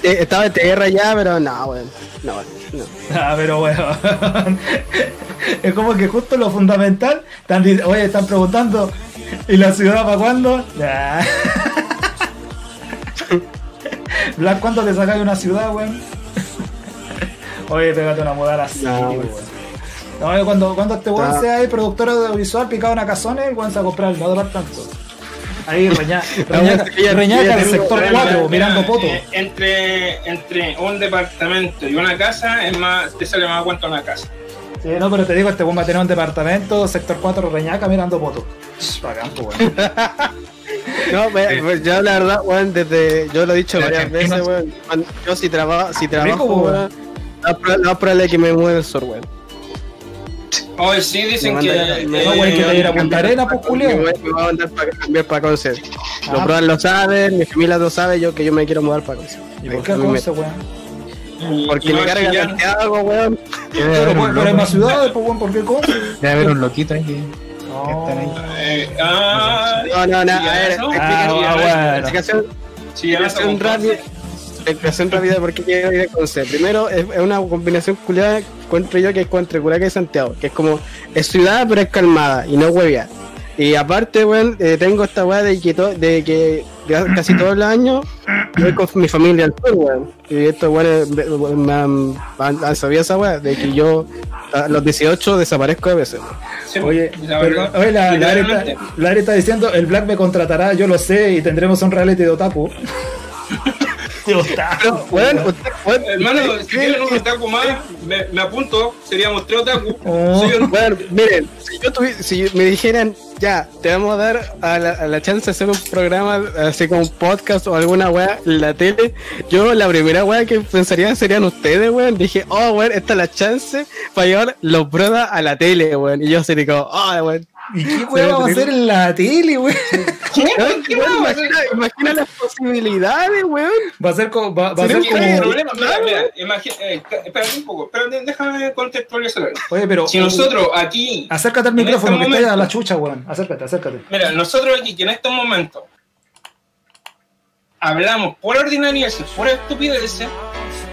Estaba, 0.04 0.45
en 0.45 0.54
tierra 0.54 0.88
ya, 0.88 1.14
pero 1.16 1.40
no, 1.40 1.66
weón. 1.66 1.90
No, 2.24 2.36
no. 2.38 2.44
Ah, 3.14 3.34
pero 3.38 3.60
bueno. 3.60 3.86
es 5.64 5.74
como 5.74 5.95
que 5.95 6.08
justo 6.08 6.38
lo 6.38 6.50
fundamental. 6.50 7.22
Están, 7.41 7.64
oye, 7.86 8.06
están 8.06 8.26
preguntando. 8.26 8.91
¿Y 9.48 9.58
la 9.58 9.72
ciudad 9.74 10.04
para 10.06 10.18
cuándo? 10.18 10.64
Black, 14.38 14.60
¿cuánto 14.60 14.84
te 14.84 14.94
sacáis 14.94 15.22
una 15.22 15.36
ciudad, 15.36 15.74
weón? 15.74 16.02
Oye, 17.70 17.94
pégate 17.94 18.22
una 18.22 18.34
modal 18.34 18.60
así, 18.62 18.86
weón. 18.86 19.18
weón. 19.20 19.30
No, 20.40 20.45
cuando, 20.45 20.76
cuando 20.76 20.95
este 20.95 21.10
weón 21.12 21.40
sea 21.41 21.58
ahí 21.58 21.68
productor 21.68 22.10
audiovisual 22.10 22.68
picado 22.70 22.94
una 22.94 23.06
casona, 23.06 23.45
el 23.45 23.56
weón 23.56 23.72
se 23.72 23.76
va 23.76 23.82
a 23.82 23.86
comprar 23.86 24.12
el 24.12 24.20
departamento. 24.20 24.88
Ahí, 25.66 25.88
reña, 25.90 26.22
reñaca, 26.50 26.86
reñaca 27.14 27.44
ya 27.44 27.58
el 27.58 27.64
tengo- 27.64 27.72
sector 27.72 28.04
ya- 28.04 28.12
4, 28.12 28.50
mirando 28.50 28.86
poto. 28.86 29.06
Eh, 29.06 29.24
entre, 29.32 30.30
entre 30.30 30.78
un 30.78 31.00
departamento 31.00 31.88
y 31.88 31.95
una 31.95 32.18
casa, 32.18 32.68
es 32.68 32.78
más, 32.78 33.18
te 33.18 33.26
sale 33.26 33.48
más 33.48 33.64
cuánto 33.64 33.88
una 33.88 34.02
casa. 34.04 34.28
Sí, 34.84 34.89
no, 34.99 35.10
pero 35.10 35.26
te 35.26 35.34
digo, 35.34 35.49
este 35.49 35.64
weón 35.64 35.77
va 35.77 35.81
a 35.81 35.85
tener 35.85 36.01
un 36.01 36.07
departamento, 36.07 36.88
sector 36.88 37.18
4, 37.22 37.49
reñaca, 37.49 37.88
mirando 37.88 38.19
poto. 38.19 38.45
Bacán, 39.01 39.31
weón. 39.38 39.73
No, 41.11 41.30
pues, 41.30 41.61
pues, 41.61 41.84
yo 41.84 42.01
la 42.01 42.19
verdad, 42.19 42.39
weón, 42.43 42.73
desde. 42.73 43.30
Yo 43.34 43.45
lo 43.45 43.53
he 43.53 43.57
dicho 43.57 43.77
Pero 43.80 43.91
varias 43.91 44.11
veces, 44.11 44.41
weón. 44.47 44.73
Yo 45.26 45.35
si, 45.35 45.47
traba, 45.49 45.93
si 45.93 46.07
trabajo, 46.07 46.43
Rico, 46.43 46.45
weón. 46.55 46.73
weón. 46.73 47.81
Más 47.84 47.97
probable 47.97 48.26
es 48.26 48.31
que 48.31 48.38
me 48.38 48.53
mueva 48.53 48.77
el 48.80 48.84
sur, 48.84 49.03
weón. 49.03 49.22
Hoy 50.77 51.01
sí 51.01 51.22
dicen 51.23 51.55
Me 51.55 51.61
que. 51.61 52.05
me- 52.07 52.23
No, 52.26 52.35
güey, 52.35 52.57
que 52.57 52.64
te 52.64 52.76
ir 52.77 52.88
a 52.88 52.93
Punta 52.93 53.18
Arena, 53.18 53.47
pues, 53.47 53.61
Me 53.77 53.95
voy- 53.95 54.14
me 54.23 54.31
va 54.31 54.41
a 54.41 54.45
mandar 54.47 54.69
para 54.69 54.89
cambiar 54.91 55.26
para 55.26 55.41
Conce. 55.41 55.73
Ah. 56.27 56.31
Los 56.34 56.43
brothers 56.45 56.68
lo 56.68 56.80
saben, 56.80 57.38
mi 57.38 57.45
familia 57.45 57.77
lo 57.77 57.89
sabe, 57.89 58.19
yo 58.19 58.34
que 58.34 58.43
yo 58.43 58.51
me 58.51 58.65
quiero 58.65 58.81
mudar 58.81 59.03
para 59.03 59.19
Conce. 59.19 59.38
¿Y 59.61 59.69
por 59.69 59.84
qué 59.84 59.93
Conce, 59.93 60.31
weón? 60.31 60.82
Porque 61.68 61.94
no 61.94 62.06
carga 62.06 62.30
chillar. 62.30 62.49
Santiago, 62.49 62.99
weón. 63.02 63.40
Pero, 63.72 64.28
loco 64.34 64.53
más 64.53 64.70
ciudades, 64.70 65.11
pues, 65.11 65.26
weón, 65.26 65.40
¿por 65.40 65.52
qué 65.52 65.60
Conce? 65.61 65.94
Debe 66.22 66.34
haber 66.34 66.49
un 66.49 66.61
loquito 66.61 66.94
ahí 66.94 67.03
que. 67.03 67.22
No. 67.68 68.07
Eh, 68.57 68.95
ah, 69.02 69.84
No, 69.90 70.07
no, 70.07 70.26
no, 70.26 70.32
a 70.34 70.53
ver, 70.53 70.80
¿no? 70.80 70.91
Ah, 70.94 71.98
explicación- 71.99 72.45
explicación, 72.91 73.57
ya 73.57 73.64
rápida. 73.70 73.94
Explicación 74.65 75.11
rápida 75.11 75.34
de 75.34 75.40
por 75.40 75.53
qué 75.53 75.64
quiero 75.64 75.91
ir 75.91 76.02
a 76.02 76.07
Conce. 76.07 76.45
Primero, 76.45 76.90
es, 76.90 77.06
una 77.18 77.38
combinación 77.41 77.95
culiada, 77.98 78.40
encuentro 78.40 78.99
yo 78.99 79.11
que 79.11 79.22
es 79.22 79.28
entre 79.32 79.60
Curaca 79.60 79.86
y 79.86 79.90
Santiago, 79.90 80.36
que 80.40 80.48
es 80.48 80.53
como, 80.53 80.80
es 81.14 81.28
ciudad 81.28 81.65
pero 81.68 81.82
es 81.82 81.90
calmada 81.90 82.48
y 82.48 82.56
no 82.56 82.68
huevia. 82.68 83.10
Y 83.57 83.75
aparte, 83.75 84.25
weón, 84.25 84.55
eh, 84.59 84.77
tengo 84.80 85.03
esta 85.03 85.25
weá 85.25 85.43
de 85.43 85.59
que, 85.61 85.73
to- 85.75 85.93
de 85.93 86.23
que 86.23 86.65
casi 87.15 87.38
todos 87.38 87.55
los 87.55 87.67
años 87.67 88.03
voy 88.57 88.73
con 88.73 88.88
mi 88.95 89.07
familia 89.07 89.45
al 89.45 89.53
sur, 89.63 89.73
weón. 89.75 90.11
Y 90.30 90.45
estos 90.45 90.69
weones 90.69 91.09
me, 91.09 91.23
me 91.55 91.73
han, 91.73 92.15
han- 92.39 92.65
han 92.65 92.75
sabido 92.75 93.01
esa 93.01 93.15
weá, 93.17 93.39
de 93.39 93.55
que 93.55 93.71
yo 93.71 94.05
a 94.53 94.67
los 94.67 94.84
18 94.84 95.38
desaparezco 95.38 95.91
a 95.91 95.93
veces. 95.95 96.19
Sí, 96.67 96.80
Oye, 96.80 97.11
la 97.27 97.39
verdad, 97.41 97.75
oye, 97.75 97.91
la, 97.91 98.17
la, 98.17 98.34
está, 98.39 98.63
la 98.97 99.11
está 99.13 99.34
diciendo, 99.34 99.71
el 99.71 99.85
Black 99.85 100.05
me 100.07 100.15
contratará, 100.15 100.73
yo 100.73 100.88
lo 100.88 100.97
sé, 100.97 101.34
y 101.34 101.41
tendremos 101.43 101.80
un 101.84 101.91
reality 101.91 102.23
de 102.23 102.30
otaku. 102.30 102.71
Pero, 104.25 104.41
weón, 105.11 105.38
usted, 105.45 105.69
weón, 105.85 106.03
Hermano, 106.05 106.39
¿ustedes 106.43 106.65
si 106.67 106.77
quieren 106.77 107.01
un 107.01 107.13
otaku 107.17 107.47
más, 107.49 107.65
me, 108.07 108.25
me 108.31 108.41
apunto, 108.41 108.95
seríamos 109.03 109.45
tres 109.45 109.59
otaku. 109.61 109.95
Oh. 110.05 110.39
Soy 110.39 110.53
un- 110.57 110.69
Bueno, 110.69 110.95
miren, 111.11 111.49
si, 111.61 111.77
yo 111.80 111.91
tuvi- 111.91 112.13
si 112.21 112.45
me 112.57 112.63
dijeran, 112.65 113.13
ya, 113.39 113.68
te 113.81 113.89
vamos 113.89 114.14
a 114.14 114.18
dar 114.18 114.55
a 114.61 114.80
la, 114.80 114.91
a 114.91 115.07
la 115.07 115.22
chance 115.22 115.45
de 115.45 115.51
hacer 115.51 115.69
un 115.69 115.77
programa, 115.91 116.41
así 116.60 116.88
como 116.88 117.01
un 117.01 117.10
podcast 117.10 117.68
o 117.68 117.76
alguna 117.76 118.10
weá 118.10 118.39
en 118.45 118.61
la 118.61 118.73
tele, 118.73 119.14
yo 119.49 119.73
la 119.73 119.88
primera 119.88 120.23
weá 120.23 120.45
que 120.45 120.60
pensaría 120.61 121.15
serían 121.15 121.43
ustedes, 121.43 121.89
weón. 121.91 122.18
Dije, 122.18 122.45
oh, 122.49 122.72
weón, 122.72 122.91
esta 122.91 123.14
es 123.14 123.18
la 123.18 123.27
chance 123.30 123.85
para 124.14 124.27
llevar 124.27 124.55
los 124.61 124.89
brothers 124.89 125.27
a 125.31 125.41
la 125.41 125.57
tele, 125.57 125.95
weón. 125.95 126.22
Y 126.23 126.30
yo 126.30 126.43
sería 126.43 126.65
como, 126.65 126.81
oh, 126.91 127.23
weón. 127.23 127.47
¿Y 127.73 127.84
qué 127.85 128.05
weón 128.05 128.30
vamos 128.31 128.49
a 128.49 128.51
hacer 128.51 128.69
en 128.69 128.88
la 128.88 129.15
tele, 129.15 129.57
weón? 129.57 129.76
Weón, 130.35 130.84
weón, 130.89 131.18
imagina, 131.19 131.57
imagina 131.73 132.14
las 132.14 132.30
posibilidades, 132.30 133.43
weón. 133.45 133.69
Va 134.03 134.10
a 134.10 134.14
ser 134.14 134.30
como. 134.30 134.53
Va, 134.53 134.73
va 134.73 134.84
a 134.84 134.88
ser 134.88 135.01
¿Cuál 135.10 135.23
es 135.23 135.30
el 135.30 135.39
como. 135.39 135.51
problema? 135.53 135.72
Mira, 135.76 135.99
mira, 136.03 136.23
imagina, 136.35 136.76
eh, 136.81 137.01
espérate 137.26 137.57
un 137.57 137.65
poco, 137.65 137.85
espérate, 137.85 138.26
déjame 138.26 138.73
contextualizar. 138.73 139.51
Oye, 139.69 139.88
pero. 139.88 140.07
Si 140.07 140.19
nosotros 140.19 140.68
aquí, 140.76 141.27
Acércate 141.30 141.69
al 141.69 141.73
micrófono, 141.76 142.14
este 142.15 142.26
que 142.26 142.31
está 142.31 142.38
ahí 142.38 142.43
a 142.43 142.47
momento- 142.47 142.64
la 142.64 142.68
chucha, 142.68 142.97
weón. 142.97 143.23
Acércate, 143.28 143.64
acércate. 143.64 144.02
mira, 144.10 144.32
nosotros 144.32 144.80
aquí 144.80 144.95
que 144.95 145.04
en 145.04 145.10
estos 145.10 145.32
momentos 145.32 145.84
hablamos 147.80 148.36
por 148.38 148.58
ordinariedades, 148.58 149.16
por 149.36 149.48
estupideces, 149.48 150.28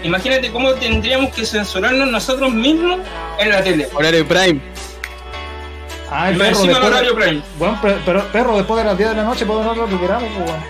imagínate 0.03 0.51
cómo 0.51 0.73
tendríamos 0.73 1.33
que 1.33 1.45
censurarnos 1.45 2.09
nosotros 2.09 2.51
mismos 2.53 2.99
en 3.39 3.49
la 3.49 3.63
tele. 3.63 3.87
Horario 3.93 4.27
Prime. 4.27 4.61
Ah, 6.13 6.29
el 6.29 6.35
Y 6.35 6.39
perro 6.39 6.59
después. 6.59 6.83
horario 6.85 7.15
prime. 7.15 7.41
Bueno, 7.57 7.79
pero, 7.81 7.97
pero, 8.05 8.27
perro, 8.33 8.57
después 8.57 8.77
de 8.79 8.83
las 8.89 8.97
10 8.97 9.09
de 9.11 9.15
la 9.15 9.23
noche 9.23 9.45
podemos 9.45 9.71
hablar 9.71 9.89
lo 9.89 9.97
que 9.97 10.01
queramos, 10.05 10.29
pues, 10.35 10.49
weón. 10.49 10.61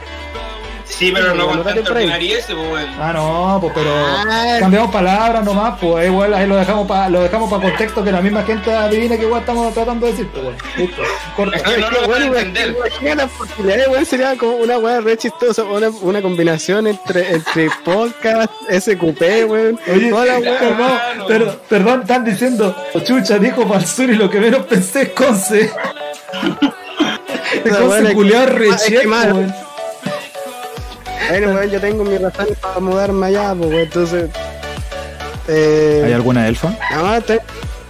Sí, 0.97 1.11
pero 1.13 1.34
no 1.34 1.47
con 1.47 1.63
prime. 1.63 1.81
ordinariedades, 1.89 2.45
pues. 2.45 2.85
Ah, 2.99 3.11
no, 3.13 3.57
pues 3.61 3.73
pero 3.73 3.89
Ah. 3.95 4.57
cambiamos 4.59 4.91
palabras 4.91 5.43
nomás, 5.43 5.80
pues 5.80 6.05
igual 6.07 6.34
ahí 6.34 6.45
lo 6.47 6.57
dejamos 6.57 6.88
para 6.88 7.09
lo 7.09 7.22
dejamos 7.22 7.49
para 7.49 7.63
contexto 7.63 8.03
que 8.03 8.11
la 8.11 8.22
misma 8.22 8.43
gente 8.43 8.72
adivine 8.73 9.18
qué 9.18 9.23
igual 9.23 9.39
estamos 9.41 9.73
tratando 9.73 10.05
de 10.05 10.11
decir, 10.11 10.27
pues 10.31 10.43
bueno. 10.43 10.57
Listo. 10.77 11.01
Corta. 11.35 11.57
Es 11.57 11.63
que 11.63 11.77
no 11.80 11.89
lo 11.91 12.15
entender. 12.18 12.76
Imagina 12.77 13.15
las 13.15 13.31
posibilidades, 13.31 13.88
weón, 13.88 14.05
sería 14.05 14.38
como 14.38 14.53
una 14.57 14.77
weá 14.77 14.99
re 15.01 15.18
chistosa, 15.18 15.63
una, 15.63 15.89
una 16.01 16.22
combinación 16.22 16.85
entre, 16.88 17.31
entre 17.35 17.69
podcast, 17.84 18.51
SQP, 18.69 19.22
weón. 19.47 19.80
Oye, 19.91 20.09
toda 20.09 20.26
la 20.26 20.39
weá. 20.39 20.59
perdón, 20.59 20.72
Hermano. 20.81 21.27
perdón, 21.27 21.59
perdón, 21.69 22.01
están 22.01 22.23
diciendo, 22.26 22.76
Chucha 23.03 23.39
dijo 23.39 23.65
Marsuri 23.65 24.15
lo 24.15 24.30
que 24.30 24.39
menos 24.39 24.65
pensé 24.65 25.03
es 25.03 25.09
Conce. 25.09 25.72
Conce 27.63 28.07
es 28.07 28.13
culiado 28.13 28.45
que- 28.47 28.51
que 28.53 28.59
recheco, 28.72 29.09
weón. 29.34 29.53
Bueno, 31.30 31.52
weón, 31.53 31.69
yo 31.69 31.80
tengo 31.80 32.03
mis 32.03 32.22
razones 32.22 32.57
para 32.57 32.80
mudarme 32.80 33.27
allá, 33.27 33.53
pues, 33.57 33.72
entonces. 33.72 34.30
Eh, 35.48 36.03
¿Hay 36.06 36.14
alguna 36.14 36.48
elfa? 36.48 36.73
más 37.02 37.23
te- 37.26 37.39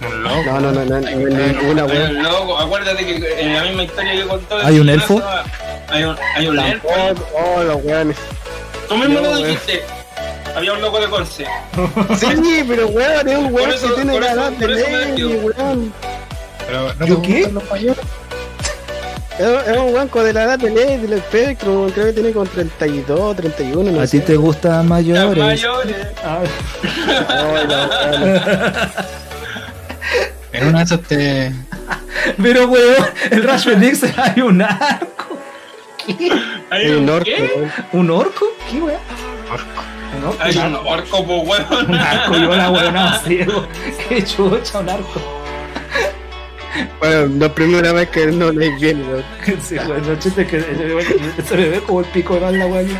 Un 0.06 0.22
loco. 0.22 0.42
No, 0.46 0.60
no, 0.60 0.72
no, 0.72 0.84
no, 0.84 1.00
no, 1.00 1.10
ninguna, 1.10 1.82
Hay 1.84 1.88
weón. 1.90 2.16
un 2.16 2.22
loco, 2.22 2.58
acuérdate 2.58 3.04
que 3.06 3.40
en 3.40 3.54
la 3.54 3.62
misma 3.64 3.82
historia 3.84 4.12
que 4.12 4.26
contó. 4.26 4.60
el 4.60 4.66
¿Hay 4.66 4.78
un 4.80 4.88
elfo? 4.88 5.22
Hay 5.88 6.04
un, 6.04 6.16
hay 6.36 6.48
un 6.48 6.58
elfo. 6.58 6.88
oh, 7.34 7.62
los 7.62 7.84
weones. 7.84 8.16
Tú 8.88 8.96
mismo 8.96 9.20
No, 9.20 9.30
lo 9.30 9.36
dijiste. 9.38 9.82
Había 10.56 10.72
un 10.74 10.80
loco 10.82 11.00
de 11.00 11.08
Conce. 11.08 11.46
Sí, 12.18 12.64
pero 12.68 12.88
weón, 12.88 13.28
es 13.28 13.38
un 13.38 13.54
weón 13.54 13.70
que 13.70 13.88
tiene 13.94 14.20
la 14.20 14.32
edad 14.32 14.50
de 14.52 15.12
digo. 15.14 15.30
weón. 15.30 15.92
Pero 16.66 16.94
no 16.94 17.06
¿Yo 17.06 17.16
te 17.18 17.28
qué? 17.28 17.42
gustan 17.44 17.54
los. 17.86 17.96
Es, 19.38 19.76
un 19.78 19.94
weón 19.94 20.10
de 20.12 20.32
la 20.32 20.42
edad 20.44 20.58
de 20.58 20.70
Lenny, 20.70 20.98
del 21.02 21.14
espectro, 21.14 21.88
creo 21.94 22.06
que 22.06 22.12
tiene 22.12 22.32
como 22.32 22.44
32, 22.46 23.36
31, 23.36 23.90
no 23.90 24.00
¿A 24.00 24.06
ti 24.06 24.20
te 24.20 24.36
gustan 24.36 24.72
Las 24.76 24.84
mayores? 24.84 25.38
mayores. 25.44 25.96
Ah, 26.24 26.38
Oh, 27.30 27.66
no, 27.66 27.84
weón. 28.24 28.90
En 30.52 30.68
una 30.68 30.78
de 30.80 30.84
esas 30.84 31.00
te. 31.02 31.52
pero 32.42 32.66
weón, 32.68 33.06
el 33.30 33.42
Rash 33.42 33.64
Phoenix 33.64 34.02
hay 34.18 34.42
un 34.42 34.60
arco. 34.62 35.38
Hay 36.70 36.84
El 36.86 36.96
un 36.98 37.06
norte, 37.06 37.32
qué? 37.34 37.52
weón. 37.56 37.72
¿Un 37.92 38.10
orco? 38.10 38.44
¿Qué 38.70 38.80
weón? 38.82 39.00
Un 40.18 40.24
orco. 40.28 40.42
Hay 40.42 40.56
un 40.58 40.74
orco, 40.76 41.26
po, 41.26 41.36
Un 41.40 41.48
weón. 41.48 41.94
arco, 41.94 42.36
yo 42.36 42.54
la 42.54 42.70
weón 42.70 42.96
ciego. 43.24 43.66
Qué 44.08 44.22
chucha, 44.24 44.80
un 44.80 44.90
arco. 44.90 45.41
Bueno, 46.98 47.34
la 47.38 47.54
primera 47.54 47.92
vez 47.92 48.08
que 48.10 48.26
no 48.26 48.50
leí 48.50 48.70
bien. 48.80 49.04
Sí, 49.62 49.76
los 49.76 50.18
chistes 50.18 50.46
que 50.48 50.60
se 50.60 51.56
me 51.56 51.68
ve 51.68 51.80
como 51.80 52.00
el 52.00 52.06
pico 52.06 52.34
de 52.36 52.52
la 52.58 52.66
weón. 52.66 52.88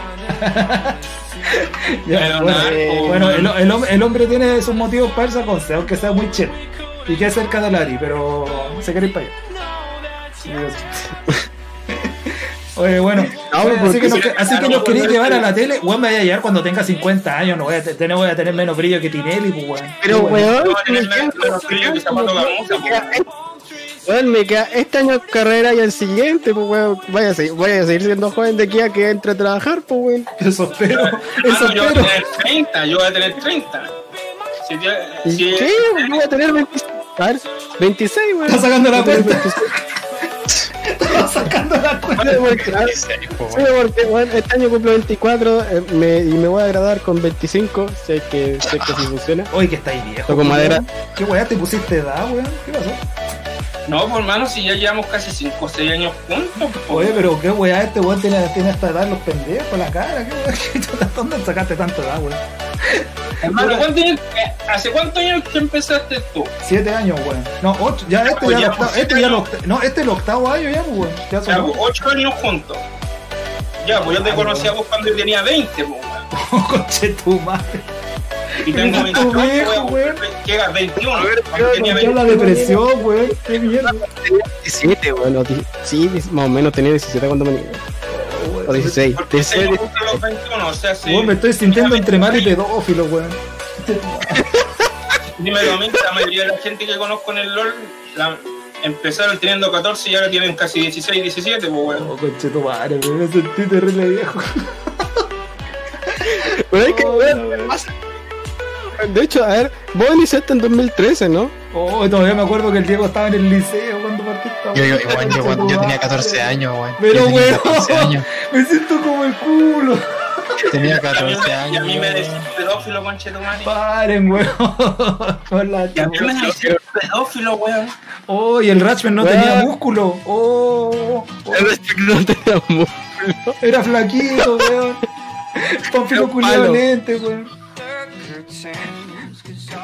Bueno, 2.07 2.51
eh, 2.71 3.05
bueno, 3.09 3.31
el, 3.31 3.47
el 3.47 3.73
el 3.91 4.03
hombre 4.03 4.27
tiene 4.27 4.63
sus 4.63 4.75
motivos 4.75 5.11
para 5.13 5.27
irse 5.27 5.41
a 5.41 5.45
Conce, 5.45 5.75
aunque 5.75 5.97
sea 5.97 6.13
muy 6.13 6.31
chévere. 6.31 6.69
Y 7.09 7.17
que 7.17 7.27
es 7.27 7.35
cerca 7.35 7.61
de 7.61 7.71
Lari, 7.71 7.97
pero 7.99 8.47
se 8.81 8.93
quiere 8.93 9.09
ir 9.09 9.13
para 9.13 9.27
allá. 9.27 9.35
Oye, 12.77 13.01
bueno, 13.01 13.27
No, 13.53 13.63
oye, 13.65 13.77
así 13.81 14.01
que, 14.01 14.09
nos, 14.09 14.19
así 14.39 14.59
que 14.59 14.69
nos 14.69 14.83
queréis 14.83 15.07
llevar 15.09 15.33
a 15.35 15.41
la 15.41 15.55
tele, 15.55 15.79
weón, 15.83 16.01
me 16.01 16.09
voy 16.09 16.17
a 16.17 16.25
llevar 16.25 16.41
cuando 16.41 16.63
tenga 16.63 16.83
50 16.83 17.39
años, 17.39 17.59
no 17.59 17.65
voy 17.65 17.75
a, 17.75 17.83
te- 17.85 18.09
no 18.09 18.17
voy 18.17 18.31
a 18.31 18.35
tener 18.37 18.55
menos 18.55 18.75
brillo 18.77 18.99
que 19.01 19.11
Tinelli, 19.11 19.53
pues, 19.53 19.67
weón. 19.83 19.95
Pero, 20.03 20.21
weón, 20.21 20.65
No, 24.09 24.23
me 24.25 24.45
queda- 24.47 24.69
este 24.75 24.99
año 24.99 25.13
de 25.13 25.21
carrera 25.21 25.73
y 25.75 25.79
el 25.81 25.93
siguiente, 25.93 26.53
pues 26.53 26.67
weón, 26.67 27.01
vaya 27.09 27.31
a 27.31 27.35
seguir, 27.35 27.53
voy 27.53 27.71
a 27.71 27.85
seguir 27.87 28.03
siendo 28.03 28.31
joven 28.31 28.57
de 28.57 28.65
aquí 28.65 28.81
a 28.81 28.89
que 28.93 29.11
entre 29.11 29.33
a 29.33 29.35
trabajar, 29.37 29.83
pues 29.83 30.01
weón. 30.03 30.27
Eso 30.41 30.65
espero, 30.73 31.01
eso 31.07 31.67
Hermano, 31.67 31.75
yo 31.75 31.83
voy 31.85 31.89
a 31.89 32.01
espero. 32.01 32.07
tener 32.07 32.25
30, 32.43 32.87
yo 32.87 32.97
voy 32.99 33.07
a 33.07 33.13
tener 33.13 33.35
30. 33.41 33.83
Si 34.69 34.77
te- 34.77 35.29
¿Y 35.29 35.33
si- 35.33 35.57
qué? 35.57 35.69
Yo 36.09 36.15
voy 36.15 36.21
a 36.25 36.29
tener 36.29 36.53
26, 36.53 36.85
a 37.19 37.27
ver, 37.27 37.41
26, 37.79 38.35
weón. 38.35 38.47
Está 38.47 38.61
sacando 38.61 38.91
la 38.91 39.03
cuenta. 39.05 39.29
26. 39.31 39.55
Está 41.01 41.29
sacando 41.29 41.77
la 41.77 42.01
cuenta. 42.01 42.25
Sí, 42.25 42.37
porque, 42.41 42.65
sí, 42.97 43.65
porque 43.77 44.05
weón, 44.07 44.29
este 44.35 44.55
año 44.57 44.69
cumplo 44.69 44.91
24 44.93 45.61
eh, 45.71 45.83
me- 45.93 46.19
y 46.19 46.33
me 46.35 46.49
voy 46.49 46.63
a 46.63 46.67
graduar 46.67 47.01
con 47.03 47.23
25, 47.23 47.87
si 48.05 48.15
es 48.15 48.23
que, 48.25 48.59
si 48.61 48.77
es 48.77 48.83
que 48.83 48.93
sí 48.95 49.03
funciona. 49.09 49.45
Oye, 49.53 49.69
que 49.69 49.77
estáis 49.77 50.05
viejo. 50.05 50.27
Toco 50.27 50.39
weón. 50.39 50.49
madera. 50.49 50.83
¿Qué 51.17 51.25
weá 51.25 51.45
te 51.47 51.57
pusiste 51.57 51.97
edad, 51.99 52.29
weón? 52.33 52.49
¿Qué 52.67 52.73
pasó? 52.73 52.91
No, 53.89 54.03
pues 54.07 54.15
hermano, 54.21 54.47
si 54.47 54.63
ya 54.63 54.75
llevamos 54.75 55.07
casi 55.07 55.31
5 55.33 55.57
o 55.61 55.69
6 55.69 55.91
años 55.93 56.13
juntos. 56.29 56.83
po. 56.87 56.95
Oye, 56.95 57.13
pero 57.15 57.41
qué 57.41 57.51
weá 57.51 57.83
este 57.83 58.01
weón 58.01 58.21
tiene, 58.21 58.39
tiene 58.55 58.71
esta 58.71 58.91
edad 58.91 59.09
los 59.09 59.19
pendejos, 59.21 59.79
la 59.79 59.91
cara, 59.91 60.25
qué 60.27 60.35
weá. 60.35 61.09
¿dónde 61.17 61.45
sacaste 61.45 61.75
tanta 61.77 62.01
edad, 62.03 62.19
weón? 62.21 62.35
Hermano, 63.43 63.77
¿cuántos 63.79 64.03
años- 64.05 64.21
eh, 64.37 64.53
¿hace 64.73 64.91
cuántos 64.91 65.19
años 65.19 65.43
que 65.49 65.59
empezaste 65.59 66.21
tú? 66.33 66.45
Siete 66.65 66.95
años, 66.95 67.19
weón. 67.27 67.45
No, 67.61 67.77
ocho, 67.81 68.07
ya 68.09 68.23
este 68.23 68.37
pues 68.37 68.57
ya, 68.57 68.61
ya, 68.61 68.71
octavo, 68.71 68.89
pues, 68.91 69.03
este 69.03 69.21
ya 69.21 69.29
lo 69.29 69.45
no, 69.67 69.77
este 69.83 70.01
es 70.01 70.07
el 70.07 70.09
octavo 70.13 70.49
año 70.51 70.71
ya, 70.71 70.83
pues, 70.83 70.99
weón. 70.99 71.13
Ya 71.31 71.43
son 71.43 71.73
8 71.79 72.09
años 72.11 72.35
juntos. 72.41 72.77
Ya, 73.87 74.01
pues 74.01 74.17
yo 74.19 74.23
te 74.25 74.33
conocí 74.35 74.69
a 74.69 74.73
vos 74.73 74.87
cuando 74.89 75.09
yo 75.09 75.17
tenía 75.17 75.43
20, 75.43 75.85
pues, 75.85 75.89
weón. 76.51 76.65
coche 76.71 77.09
tu 77.25 77.39
madre. 77.41 77.81
Y 78.67 78.73
tengo 78.73 79.03
Mira 79.03 79.21
tu 79.21 79.33
28, 79.33 79.53
viejo, 79.53 79.85
weón. 79.87 80.17
Llega 80.45 80.69
21. 80.71 81.15
A 81.17 81.25
ver, 81.25 81.43
tenía 81.75 81.95
Tenía 81.95 82.11
la 82.15 82.25
20. 82.25 82.45
depresión, 82.47 82.89
weón. 83.05 83.29
Qué 83.47 83.59
mierda. 83.59 83.91
17, 84.63 85.13
weón, 85.13 85.47
sí, 85.85 86.11
más 86.31 86.47
o 86.47 86.49
menos 86.49 86.73
tenía 86.73 86.91
17 86.91 87.27
cuando 87.27 87.45
me 87.47 87.65
O 88.69 88.73
16. 88.73 89.15
Porque 89.17 89.39
este 89.39 89.57
16. 89.59 89.69
año 89.69 89.77
cumplo 89.77 90.05
los 90.13 90.21
21, 90.21 90.69
o 90.69 90.75
sea, 90.75 90.95
sí. 90.95 91.11
Weón, 91.11 91.27
me 91.27 91.33
estoy 91.35 91.53
sintiendo 91.53 91.95
entre 91.97 92.19
mal 92.19 92.37
y 92.37 92.43
pedófilo, 92.45 93.05
weón. 93.07 93.29
Dímelo 95.39 95.73
a 95.73 95.77
mí, 95.79 95.91
la 96.05 96.13
mayoría 96.13 96.43
de 96.43 96.49
la 96.53 96.59
gente 96.59 96.87
que 96.87 96.97
conozco 96.97 97.33
en 97.33 97.39
el 97.39 97.55
LOL 97.55 97.75
la- 98.17 98.37
empezaron 98.85 99.39
teniendo 99.39 99.71
14 99.73 100.11
y 100.11 100.15
ahora 100.17 100.31
tienen 100.31 100.55
casi 100.55 100.81
16, 100.81 101.23
17, 101.23 101.67
pues, 101.69 101.73
weón. 101.73 102.09
Oh, 102.11 102.17
coche 102.17 102.49
tu 102.49 102.61
madre. 102.61 102.97
Me 103.09 103.27
sentí 103.29 103.63
terrible 103.69 104.09
viejo. 104.09 104.41
Pero 106.71 106.87
es 106.87 106.95
que, 106.95 107.05
weón, 107.05 107.69
pasa- 107.69 107.93
De 109.09 109.23
hecho, 109.23 109.45
a 109.45 109.49
ver, 109.49 109.73
vos 109.95 110.09
iniciaste 110.15 110.53
en 110.53 110.59
2013, 110.61 111.29
¿no? 111.29 111.51
Oh, 111.75 112.09
todavía 112.09 112.35
me 112.35 112.43
acuerdo 112.43 112.71
que 112.71 112.79
el 112.79 112.87
Diego 112.87 113.07
estaba 113.07 113.29
en 113.29 113.35
el 113.35 113.51
liceo 113.51 114.01
cuando 114.01 114.25
partí 114.25 114.49
esta 114.49 114.75
Yo, 114.75 114.85
yo, 114.85 114.97
igual, 115.01 115.29
yo, 115.31 115.67
yo 115.69 115.81
tenía 115.81 115.99
14 115.99 116.43
años, 116.43 116.75
weón. 116.75 116.95
Pero, 117.01 117.25
tenía 117.25 117.35
weón. 117.41 117.59
14 117.63 117.97
años. 117.97 118.25
Me 118.53 118.65
siento 118.65 119.01
como 119.01 119.25
el 119.25 119.35
culo. 119.37 119.99
Tenía 120.71 120.91
Y 120.91 120.93
a 120.93 120.95
mí, 120.97 121.09
14 121.35 121.49
y 121.49 121.51
a 121.51 121.63
años. 121.65 121.87
mí 121.87 121.99
me 121.99 122.11
decís 122.11 122.31
pedófilo, 122.57 123.03
conchetumare. 123.03 123.65
Paren, 123.65 124.31
weón. 124.31 124.49
Con 125.49 125.73
la 125.73 125.87
Y 125.95 125.99
a 125.99 126.07
mí 126.09 126.19
me 126.21 126.35
decís 126.35 126.77
pedófilo, 127.01 127.55
weón. 127.57 127.87
Oh, 128.27 128.61
y 128.63 128.71
el 128.71 128.81
Ratchman 128.81 129.15
no 129.17 129.25
Weón. 129.25 129.41
tenía 129.41 129.57
músculo. 129.65 130.17
Oh, 130.27 131.25
oh, 131.45 131.55
El 131.55 131.79
que 131.81 131.95
no 132.03 132.25
teníamos. 132.25 132.89
era 133.61 133.83
flaquito, 133.83 134.57
weón. 134.59 134.97
Era 136.11 136.23
culiado 136.27 136.73
lente, 136.73 137.17
weón. 137.17 137.62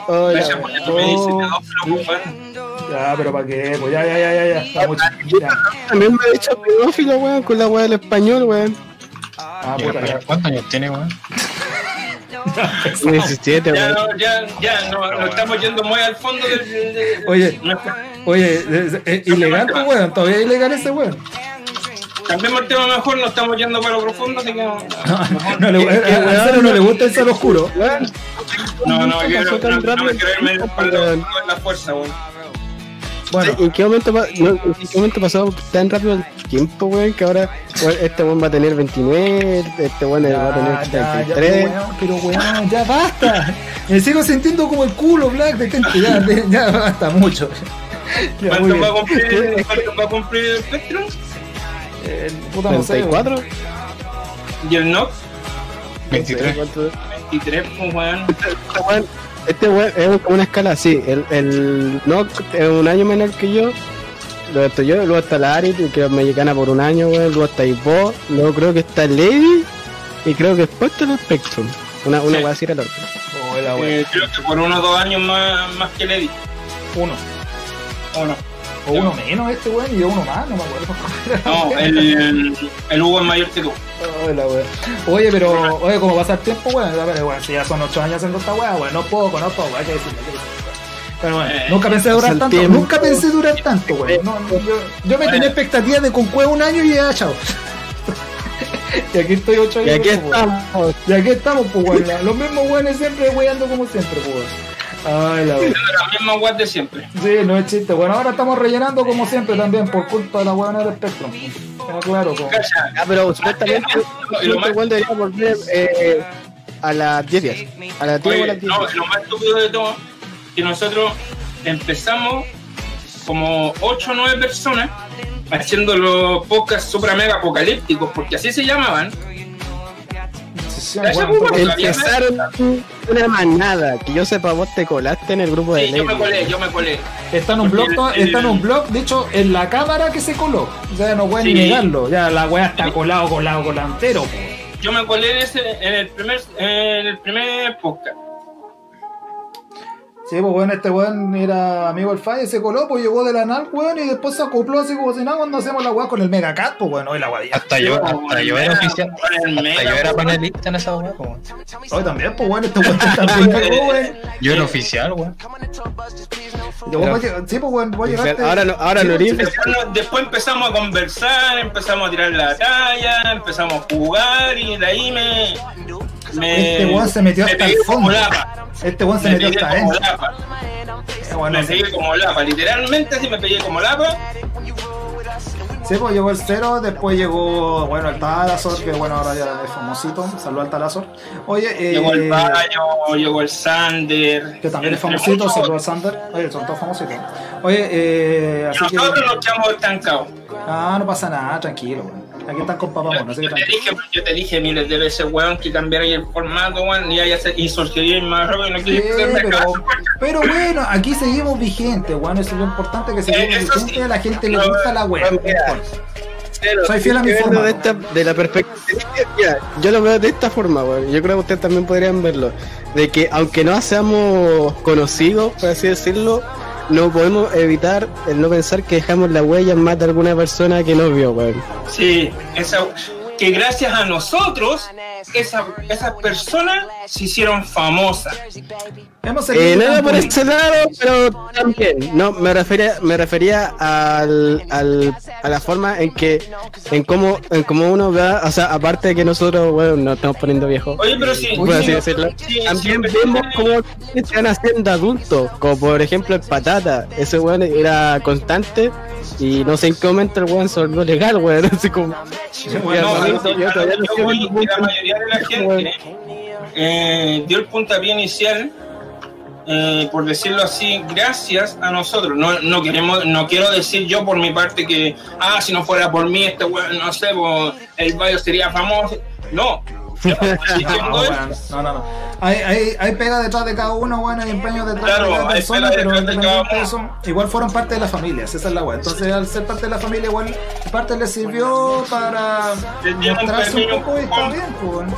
Pues, 0.06 0.48
weón. 0.88 2.54
Ya, 2.90 3.14
pero 3.16 3.32
para 3.32 3.46
qué, 3.46 3.76
pues 3.80 3.92
ya, 3.92 4.04
ya, 4.06 4.18
ya, 4.18 4.34
ya, 4.34 4.46
ya. 4.46 4.62
Estamos 4.64 4.98
ya. 5.40 5.48
También 5.88 6.12
me 6.14 6.18
he 6.28 6.32
dicho 6.32 6.50
pedófilo, 6.62 7.16
weón, 7.18 7.42
con 7.42 7.58
la 7.58 7.66
weá 7.66 7.82
del 7.84 7.92
español, 7.94 8.44
weón. 8.44 8.76
Ah, 9.36 9.76
puta, 9.78 9.92
pero 9.92 10.06
ya. 10.06 10.18
¿Cuántos 10.26 10.50
años 10.50 10.68
tiene, 10.68 10.90
weón? 10.90 11.08
17, 13.04 13.72
Ya, 13.74 13.92
weón. 13.92 13.94
no, 13.94 14.16
ya, 14.16 14.46
ya, 14.60 14.90
no, 14.90 15.10
no 15.12 15.26
estamos 15.26 15.60
yendo 15.60 15.82
muy 15.84 16.00
al 16.00 16.16
fondo 16.16 16.46
del. 16.46 16.58
del- 16.70 16.94
del- 16.94 17.24
Oye. 17.28 17.60
nuestro- 17.62 17.94
Oye, 18.26 18.54
es, 18.54 18.98
es 19.04 19.26
ilegal, 19.26 19.66
pues, 19.70 19.86
weón. 19.86 20.12
Todavía 20.14 20.36
es 20.38 20.42
ilegal 20.46 20.72
ese 20.72 20.90
weón. 20.90 21.16
Cambiemos 22.28 22.60
el 22.60 22.68
tema 22.68 22.86
mejor, 22.86 23.18
no 23.18 23.26
estamos 23.26 23.56
yendo 23.56 23.80
para 23.80 23.94
lo 23.96 24.02
profundo, 24.02 24.40
así 24.40 24.52
que. 24.52 24.62
No, 24.62 24.78
No, 25.60 25.70
le, 25.72 25.88
a- 25.90 26.44
Cero 26.46 26.60
no 26.62 26.72
le 26.72 26.78
gusta 26.78 27.04
el 27.04 27.14
ser 27.14 27.28
oscuro. 27.28 27.70
No, 28.86 29.06
no, 29.06 29.18
quiero, 29.26 29.58
no, 29.58 29.68
no 29.68 29.80
me 29.80 29.86
rápido 29.86 30.10
quiero 30.18 30.32
irme 30.34 30.58
weón. 30.90 31.26
la 31.46 31.56
fuerza, 31.56 31.94
weón. 31.94 32.12
Bueno, 33.30 33.52
¿En 33.58 33.70
qué 33.72 33.84
momento, 33.84 34.10
no, 34.12 34.24
¿En 34.24 34.58
qué 34.58 34.96
momento 34.96 35.20
pasó 35.20 35.54
tan 35.70 35.90
rápido 35.90 36.14
el 36.14 36.24
tiempo, 36.48 36.86
weón? 36.86 37.12
Que 37.12 37.24
ahora 37.24 37.50
weón, 37.82 37.96
este 38.00 38.22
weón 38.22 38.42
va 38.42 38.46
a 38.46 38.50
tener 38.50 38.74
29, 38.74 39.64
este 39.78 40.06
weón 40.06 40.24
va 40.24 40.48
a 40.48 40.54
tener 40.54 40.90
ya, 40.92 41.22
ya, 41.22 41.26
ya, 41.28 41.34
33. 41.34 41.70
pero 42.00 42.14
weón, 42.16 42.70
ya 42.70 42.84
basta. 42.84 43.54
Me 43.88 44.00
sigo 44.00 44.22
sintiendo 44.22 44.68
como 44.68 44.84
el 44.84 44.92
culo, 44.92 45.30
Black, 45.30 45.56
de 45.56 45.70
gente. 45.70 45.88
Ya, 46.00 46.22
ya 46.50 46.70
basta 46.70 47.10
mucho. 47.10 47.48
Ya, 48.40 48.58
muy 48.58 48.70
¿Cuánto 48.70 48.80
va 48.80 48.88
a 48.88 48.92
cumplir, 48.92 49.66
cuánto 49.66 49.94
va 49.94 50.04
a 50.04 50.08
cumplir 50.08 50.44
el 50.46 50.62
Spectrum? 50.62 51.04
Eh, 52.10 52.32
puta, 52.54 52.70
no 52.70 52.82
sé, 52.82 53.02
weón. 53.02 53.24
34. 53.24 53.42
¿Y 54.70 54.76
el 54.76 54.90
NOC? 54.90 55.10
23. 56.10 56.56
23, 57.30 57.66
pues, 57.78 57.94
weón. 57.94 58.26
Este 59.46 59.68
weón, 59.68 59.88
este 59.88 60.14
es 60.14 60.20
una 60.26 60.42
escala 60.44 60.70
así. 60.72 61.02
El, 61.06 61.24
el 61.30 62.00
Nock 62.06 62.28
es 62.54 62.68
un 62.68 62.88
año 62.88 63.04
menor 63.04 63.30
que 63.32 63.52
yo. 63.52 63.70
Luego 64.54 64.68
estoy 64.68 64.86
yo, 64.86 64.96
luego 64.96 65.18
está 65.18 65.38
la 65.38 65.56
Ari, 65.56 65.72
que 65.74 66.04
es 66.06 66.10
mexicana 66.10 66.54
por 66.54 66.70
un 66.70 66.80
año, 66.80 67.08
weón. 67.08 67.32
Luego 67.32 67.44
está 67.44 67.64
vos, 67.84 68.14
luego 68.30 68.54
creo 68.54 68.72
que 68.72 68.80
está 68.80 69.06
Lady. 69.06 69.64
Y 70.24 70.34
creo 70.34 70.54
que 70.56 70.62
después 70.62 70.92
está 70.92 71.04
el 71.04 71.18
Spectrum. 71.18 71.66
Una, 72.06 72.20
una 72.22 72.38
Sí. 72.38 72.44
weá 72.44 72.52
así 72.52 72.64
era 72.64 72.74
la 72.74 72.82
otra. 72.82 72.94
Weón. 73.54 73.84
Eh, 73.84 74.06
creo 74.10 74.26
que 74.34 74.42
por 74.42 74.58
uno 74.58 74.78
o 74.78 74.82
dos 74.82 74.98
años 74.98 75.20
más, 75.20 75.74
más 75.76 75.90
que 75.98 76.06
Lady. 76.06 76.30
Uno. 76.96 77.12
¿O 78.16 78.24
no? 78.24 78.34
O 78.88 78.92
uno 78.92 79.12
menos 79.14 79.50
este 79.50 79.68
weón 79.68 79.94
y 79.94 79.98
yo 79.98 80.08
uno 80.08 80.24
más, 80.24 80.48
no 80.48 80.56
me 80.56 80.62
acuerdo. 80.62 80.94
No, 81.44 81.78
el, 81.78 82.56
el 82.90 83.02
Hugo 83.02 83.20
es 83.20 83.26
mayor 83.26 83.50
que 83.50 83.60
tú. 83.62 83.72
Hola, 84.26 84.46
weón. 84.46 84.62
Oye, 85.06 85.28
pero, 85.30 85.76
oye, 85.76 86.00
como 86.00 86.16
pasa 86.16 86.32
el 86.34 86.38
tiempo, 86.40 86.70
weón, 86.70 86.98
a 86.98 87.04
ver, 87.04 87.22
weón, 87.22 87.42
si 87.42 87.52
ya 87.52 87.64
son 87.64 87.82
ocho 87.82 88.00
años 88.02 88.16
haciendo 88.16 88.38
esta 88.38 88.54
weá, 88.54 88.74
weón, 88.76 88.92
no 88.94 89.02
poco, 89.02 89.38
no 89.38 89.48
poco, 89.50 89.76
hay 89.76 89.84
que 89.84 89.92
decirlo, 89.92 90.18
hay 90.18 90.24
que 90.24 90.32
decirlo. 90.32 90.48
Pero 91.20 91.34
bueno, 91.36 91.50
Eh, 91.50 91.66
nunca 91.68 91.90
pensé 91.90 92.10
durar 92.10 92.30
tanto, 92.38 92.48
tiempo. 92.56 92.78
nunca 92.78 93.00
pensé 93.00 93.28
durar 93.30 93.56
tanto, 93.62 93.94
weón. 93.94 94.24
No, 94.24 94.38
no, 94.40 94.48
yo, 94.50 94.58
yo 94.58 94.78
me 95.04 95.16
Bueno. 95.16 95.32
tenía 95.32 95.48
expectativas 95.48 96.02
de 96.02 96.12
con 96.12 96.26
cueva 96.26 96.52
un 96.52 96.62
año 96.62 96.82
y 96.84 96.94
ya, 96.94 97.12
chao. 97.12 97.34
y 99.14 99.18
aquí 99.18 99.32
estoy 99.34 99.56
ocho 99.58 99.80
Y 99.82 99.90
años. 99.90 99.98
aquí 100.00 100.08
pues, 100.08 100.22
weón. 100.22 100.54
estamos. 100.58 100.94
Y 101.06 101.12
aquí 101.12 101.28
estamos, 101.30 101.66
pues, 101.72 101.84
weón. 101.86 102.24
Los 102.24 102.36
mismos 102.36 102.66
weones 102.70 102.96
siempre 102.96 103.28
weando 103.30 103.66
como 103.66 103.86
siempre, 103.86 104.20
pues, 104.24 104.34
weón. 104.36 104.77
Ay, 105.06 105.46
la 105.46 105.56
weón. 105.56 105.72
La 105.72 106.18
misma 106.18 106.34
web 106.36 106.56
de 106.56 106.66
siempre. 106.66 107.08
Sí, 107.22 107.36
no 107.44 107.56
es 107.56 107.66
chiste. 107.66 107.92
Bueno, 107.92 108.14
ahora 108.14 108.30
estamos 108.30 108.58
rellenando 108.58 109.04
como 109.04 109.26
siempre 109.26 109.56
también 109.56 109.88
por 109.88 110.06
culpa 110.08 110.40
de 110.40 110.44
la 110.46 110.54
weona 110.54 110.80
del 110.80 110.94
Spectrum. 110.96 111.30
Ah, 111.80 112.00
claro, 112.02 112.34
como... 112.34 112.48
Calla. 112.48 112.92
Ah, 112.96 113.04
pero 113.06 113.34
supuestamente 113.34 113.86
Y 114.42 114.46
lo 114.46 114.58
más- 114.60 114.70
weón 114.74 114.88
debería 114.88 115.14
volver 115.14 115.56
eh, 115.72 116.22
a 116.82 116.92
las 116.92 117.26
10 117.26 117.42
días. 117.42 117.56
A 118.00 118.06
las 118.06 118.22
10 118.22 118.40
o 118.40 118.44
a 118.44 118.46
las 118.48 118.60
10. 118.60 118.62
no, 118.72 118.86
lo 118.86 119.06
más 119.06 119.22
estúpido 119.22 119.56
de 119.56 119.68
todo 119.70 119.96
que 120.54 120.62
nosotros 120.62 121.12
empezamos 121.64 122.44
como 123.26 123.72
8 123.80 124.10
o 124.10 124.14
9 124.14 124.38
personas 124.40 124.90
haciendo 125.50 125.96
los 125.96 126.46
podcasts 126.46 126.90
super 126.90 127.16
mega 127.16 127.36
apocalípticos, 127.36 128.10
porque 128.14 128.36
así 128.36 128.52
se 128.52 128.64
llamaban. 128.64 129.10
Calla, 130.94 131.26
bueno, 131.26 131.46
Empezaron 131.56 132.38
una 133.10 133.28
manada. 133.28 133.98
Que 133.98 134.12
yo 134.14 134.24
sepa, 134.24 134.52
vos 134.52 134.68
te 134.74 134.86
colaste 134.86 135.32
en 135.32 135.40
el 135.42 135.50
grupo 135.50 135.74
de 135.74 135.86
Sí, 135.88 135.94
yo 135.94 136.04
me 136.04 136.16
colé, 136.16 136.46
yo 136.46 136.58
me 136.58 136.68
colé. 136.68 136.98
Está 137.32 137.54
en 137.54 137.60
un 137.60 137.70
blog, 137.70 137.88
El- 138.14 138.22
está 138.28 138.40
en 138.40 138.46
un 138.46 138.60
blog, 138.60 138.86
de 138.88 139.00
hecho, 139.00 139.26
en 139.32 139.52
la 139.52 139.68
cámara 139.68 140.10
que 140.10 140.20
se 140.20 140.32
coló. 140.34 140.68
O 140.92 140.96
sea, 140.96 141.14
no 141.14 141.26
pueden 141.28 141.46
Sí. 141.46 141.54
ni 141.54 141.60
negarlo. 141.60 142.08
Ya 142.08 142.30
la 142.30 142.46
weá 142.48 142.66
está 142.66 142.90
colado, 142.92 143.28
colado, 143.28 143.64
colado 143.64 143.88
entero. 143.94 144.22
po. 144.22 144.28
Yo 144.80 144.92
me 144.92 145.04
colé 145.06 145.32
en, 145.32 145.38
ese, 145.38 145.60
en, 145.80 145.94
el 145.94 146.08
primer, 146.08 146.40
en 146.56 147.06
el 147.08 147.18
primer 147.18 147.78
podcast. 147.78 148.16
Sí, 150.30 150.36
pues 150.42 150.52
bueno, 150.52 150.74
este 150.74 150.90
weón 150.90 151.34
era 151.34 151.88
amigo 151.88 152.10
del 152.10 152.18
Falle, 152.18 152.46
se 152.46 152.60
coló, 152.60 152.86
pues 152.86 153.02
llegó 153.02 153.24
de 153.24 153.32
la 153.32 153.46
NAL, 153.46 153.68
weón, 153.72 153.98
y 153.98 154.06
después 154.08 154.36
se 154.36 154.42
acopló 154.42 154.80
así 154.80 154.94
como 154.94 155.14
si 155.14 155.24
nada 155.24 155.38
cuando 155.38 155.56
hacemos 155.56 155.82
la 155.82 155.90
weá 155.90 156.06
con 156.06 156.20
el 156.20 156.28
Megacat, 156.28 156.76
pues 156.76 156.90
bueno, 156.90 157.12
hoy 157.12 157.18
la 157.18 157.30
weá. 157.30 157.48
Hasta 157.50 157.78
yo, 157.78 157.94
hasta 158.04 158.42
yo 158.42 158.58
era 158.58 158.74
oficial. 158.74 159.10
Hasta 159.10 159.82
yo 159.82 159.90
era 159.94 160.12
pues, 160.12 160.24
panelista 160.26 160.68
en 160.68 160.74
esa 160.74 160.96
weá, 160.96 161.12
weón. 161.18 161.40
Hoy 161.90 162.02
también, 162.04 162.36
pues 162.36 162.48
bueno, 162.48 162.66
este 162.66 162.78
weón 162.80 162.98
también 162.98 163.50
cagó, 163.52 163.86
weón. 163.90 164.18
Yo 164.42 164.52
era 164.52 164.64
oficial, 164.64 165.12
weón. 165.14 165.34
Sí, 167.46 167.58
pues 167.58 167.72
weón, 167.72 167.90
voy 167.92 168.14
a 168.14 168.22
llegar. 168.24 168.40
Ahora 168.42 168.76
ahora 168.78 169.04
Después, 169.04 169.54
no- 169.66 169.92
después 169.92 170.24
empezamos 170.24 170.68
a 170.68 170.72
conversar, 170.72 171.58
empezamos 171.58 172.06
a 172.08 172.10
tirar 172.10 172.30
la 172.32 172.56
talla, 172.56 173.32
empezamos 173.32 173.74
a 173.74 173.94
jugar 173.94 174.58
y 174.58 174.76
de 174.76 174.86
ahí 174.86 175.10
me. 175.10 175.54
Me 176.34 176.72
Este 176.72 176.86
weón 176.94 177.08
se 177.08 177.22
metió 177.22 177.44
me 177.44 177.52
hasta 177.52 177.66
el 177.66 177.76
fondo. 177.86 178.10
lapa. 178.10 178.66
Este 178.82 179.04
weón 179.04 179.20
se 179.20 179.28
Me 179.30 179.38
metió 179.38 179.48
hasta 179.48 179.84
lapa. 180.00 180.34
Eh, 181.30 181.34
bueno, 181.34 181.58
Me 181.60 181.64
pegué 181.66 181.90
como 181.92 182.16
lapa, 182.16 182.42
literalmente 182.42 183.16
así 183.16 183.28
me 183.28 183.38
pegué 183.38 183.58
como 183.58 183.80
lapa. 183.80 184.16
Sí, 185.84 185.94
pues 185.98 186.12
llegó 186.12 186.30
el 186.30 186.36
cero, 186.36 186.82
después 186.82 187.16
llegó, 187.16 187.86
bueno, 187.86 188.10
el 188.10 188.18
Talazor, 188.18 188.78
que 188.84 188.92
bueno, 188.92 189.14
ahora 189.14 189.34
ya 189.34 189.62
es 189.64 189.70
famosito, 189.70 190.28
saludó 190.38 190.60
al 190.60 190.68
Talazor. 190.68 191.06
Oye, 191.46 191.66
eh, 191.78 191.92
Llegó 191.94 192.12
el 192.12 192.28
Bayo, 192.28 193.14
llegó 193.16 193.40
el 193.40 193.48
Sander. 193.48 194.60
que 194.60 194.68
también 194.68 194.92
es 194.92 195.00
famosito, 195.00 195.48
saludó 195.48 195.72
al 195.74 195.80
Sander. 195.80 196.20
Oye, 196.34 196.52
son 196.52 196.66
todos 196.66 196.78
famositos. 196.78 197.14
Oye, 197.62 197.88
eh, 197.90 198.62
Y 198.66 198.76
así 198.76 198.86
que... 198.90 198.96
nosotros 198.96 199.24
nos 199.34 199.46
quedamos 199.46 199.68
estancados. 199.70 200.28
Ah, 200.66 200.96
no 200.98 201.06
pasa 201.06 201.30
nada, 201.30 201.58
tranquilo. 201.58 202.02
Aquí 202.46 202.60
están 202.60 202.76
con 202.78 202.94
papá, 202.94 203.10
así 203.28 203.40
que 203.42 203.48
Yo 203.48 203.54
te, 203.54 203.64
dije, 203.66 203.90
yo 204.12 204.24
te 204.24 204.34
dije 204.34 204.60
miles 204.60 204.88
de 204.88 204.98
veces, 204.98 205.26
weón, 205.30 205.58
que 205.58 205.70
cambiara 205.72 206.04
el 206.04 206.24
formato, 206.26 206.82
weón, 206.82 207.10
y, 207.10 207.20
haya, 207.20 207.38
y 207.56 207.68
surgiría 207.68 208.22
más 208.22 208.48
rápido. 208.48 208.70
No 208.70 208.78
Sí, 208.78 209.02
pero, 209.34 209.58
pero 210.20 210.40
bueno, 210.40 210.82
aquí 210.88 211.14
seguimos 211.14 211.58
vigentes, 211.58 212.16
weón. 212.16 212.38
Eso 212.38 212.50
es 212.50 212.56
lo 212.56 212.64
importante 212.64 213.14
que 213.14 213.22
seguimos 213.22 213.46
Eh, 213.54 213.58
vigentes. 213.58 213.82
sí. 213.94 214.00
A 214.00 214.08
la 214.08 214.18
gente 214.18 214.48
le 214.48 214.56
gusta 214.58 214.92
la. 214.92 215.06
Pero, 216.60 216.84
Soy 216.86 216.98
fiel 217.00 217.16
a 217.16 217.22
mi 217.22 217.32
forma, 217.34 217.62
De, 217.62 217.70
¿no? 217.72 217.76
esta, 217.78 217.92
de 217.94 218.24
la 218.24 218.34
perspectiva. 218.34 218.98
Mira, 219.36 219.58
yo 219.80 219.90
lo 219.92 220.02
veo 220.02 220.18
de 220.18 220.28
esta 220.28 220.50
forma, 220.50 220.82
weón. 220.82 221.10
Yo 221.12 221.22
creo 221.22 221.36
que 221.36 221.40
ustedes 221.40 221.60
también 221.60 221.86
podrían 221.86 222.20
verlo. 222.22 222.50
De 222.96 223.08
que 223.10 223.28
aunque 223.30 223.62
no 223.62 223.80
seamos 223.80 224.72
conocidos, 224.82 225.52
por 225.60 225.68
así 225.68 225.86
decirlo, 225.86 226.42
no 226.90 227.10
podemos 227.10 227.54
evitar 227.54 228.08
el 228.26 228.40
no 228.40 228.48
pensar 228.48 228.82
que 228.82 228.96
dejamos 228.96 229.30
la 229.30 229.42
huella 229.42 229.72
en 229.72 229.82
más 229.82 229.98
de 229.98 230.06
alguna 230.06 230.34
persona 230.34 230.82
que 230.82 230.94
nos 230.94 231.14
vio, 231.14 231.32
weón. 231.32 231.54
Sí, 231.88 232.30
esa, 232.56 232.86
que 233.38 233.50
gracias 233.50 233.92
a 233.92 234.04
nosotros, 234.04 234.82
esa, 235.32 235.66
esas 235.88 236.12
personas 236.14 236.86
se 237.06 237.24
hicieron 237.24 237.64
famosas. 237.64 238.36
Eh, 239.54 239.76
nada 239.76 240.02
por 240.02 240.14
ese 240.14 240.44
lado, 240.44 240.90
pero 240.98 241.30
también. 241.52 242.10
No, 242.14 242.32
me 242.32 242.52
refería, 242.54 242.98
me 243.02 243.16
refería 243.16 243.74
al, 243.78 244.64
al, 244.70 245.14
a 245.42 245.48
la 245.48 245.60
forma 245.60 246.00
en 246.00 246.12
que, 246.12 246.42
en 246.90 247.04
cómo, 247.04 247.38
en 247.50 247.62
cómo 247.62 247.92
uno 247.92 248.10
ve, 248.10 248.22
o 248.22 248.50
sea, 248.50 248.66
aparte 248.66 249.08
de 249.08 249.14
que 249.14 249.24
nosotros, 249.24 249.72
bueno, 249.72 249.96
nos 249.96 250.16
estamos 250.16 250.36
poniendo 250.38 250.66
viejos. 250.66 250.98
Oye, 250.98 251.16
pero 251.18 251.34
sí, 251.34 251.48
por 251.56 251.72
así 251.72 251.86
sí, 251.86 251.92
decirlo. 251.92 252.28
sí, 252.36 252.60
También 252.64 253.02
sí, 253.06 253.16
vemos 253.22 253.42
cómo 253.54 253.82
se 254.14 254.34
van 254.34 254.46
haciendo 254.46 254.90
adultos, 254.90 255.50
como 255.58 255.78
por 255.78 256.02
ejemplo 256.02 256.34
el 256.34 256.40
patata. 256.40 257.06
Ese 257.16 257.38
weón 257.38 257.62
era 257.62 258.20
constante 258.22 258.90
y 259.38 259.64
no 259.64 259.76
sé 259.76 259.88
en 259.88 259.94
qué 259.94 260.06
momento 260.06 260.40
el 260.40 260.46
weón 260.46 260.68
se 260.68 260.80
volvió 260.80 261.04
legal, 261.04 261.36
weón. 261.36 261.64
Así 261.72 261.90
como. 261.90 262.14
Bueno, 262.82 263.14
la 263.14 263.40
mayoría 263.40 263.68
de 265.18 265.26
la 265.28 265.46
gente 265.48 265.94
eh, 266.74 267.44
dio 267.46 267.58
el 267.58 267.64
puntapié 267.66 268.12
inicial, 268.12 268.70
eh, 269.66 270.08
por 270.12 270.24
decirlo 270.24 270.62
así, 270.62 271.02
gracias 271.14 271.76
a 271.80 271.90
nosotros. 271.90 272.36
No, 272.36 272.58
no 272.60 272.82
queremos, 272.82 273.24
no 273.26 273.46
quiero 273.46 273.70
decir 273.70 274.06
yo 274.06 274.24
por 274.24 274.38
mi 274.38 274.52
parte 274.52 274.86
que, 274.86 275.16
ah, 275.40 275.60
si 275.60 275.72
no 275.72 275.84
fuera 275.84 276.10
por 276.10 276.28
mí, 276.28 276.44
este 276.44 276.64
weón, 276.64 276.98
no 276.98 277.12
sé, 277.12 277.28
el 277.96 278.14
Bayo 278.14 278.38
sería 278.38 278.70
famoso. 278.70 279.18
No. 279.52 279.82
Yo 280.24 280.30
estoy 280.40 280.84
No, 281.70 281.82
no, 281.82 281.92
no. 281.92 282.04
Hay, 282.40 282.56
hay, 282.56 282.96
hay 282.98 283.14
pega 283.16 283.40
detrás 283.40 283.64
de 283.64 283.74
cada 283.74 283.92
uno, 283.92 284.20
bueno, 284.20 284.42
hay 284.42 284.50
empeño 284.50 284.84
detrás 284.84 285.04
Claro, 285.04 285.24
de 285.30 285.36
cada 285.36 285.48
persona, 285.48 285.90
pero 285.94 286.10
de 286.12 286.80
eso, 286.82 287.10
igual 287.24 287.48
fueron 287.48 287.70
parte 287.70 287.94
de 287.94 288.00
la 288.00 288.08
familia, 288.08 288.44
esa 288.44 288.56
es 288.56 288.64
la 288.74 288.82
weá. 288.84 288.98
Entonces, 288.98 289.32
al 289.32 289.46
ser 289.46 289.66
parte 289.66 289.82
de 289.82 289.90
la 289.90 289.98
familia, 289.98 290.28
igual 290.28 290.56
parte 290.92 291.16
les 291.16 291.32
sirvió 291.32 292.04
para 292.08 292.74
mostrarse 293.16 293.86
un 293.86 294.00
poco 294.04 294.18
y 294.18 294.22
está 294.22 294.48
bien, 294.48 294.76
pues. 294.80 295.08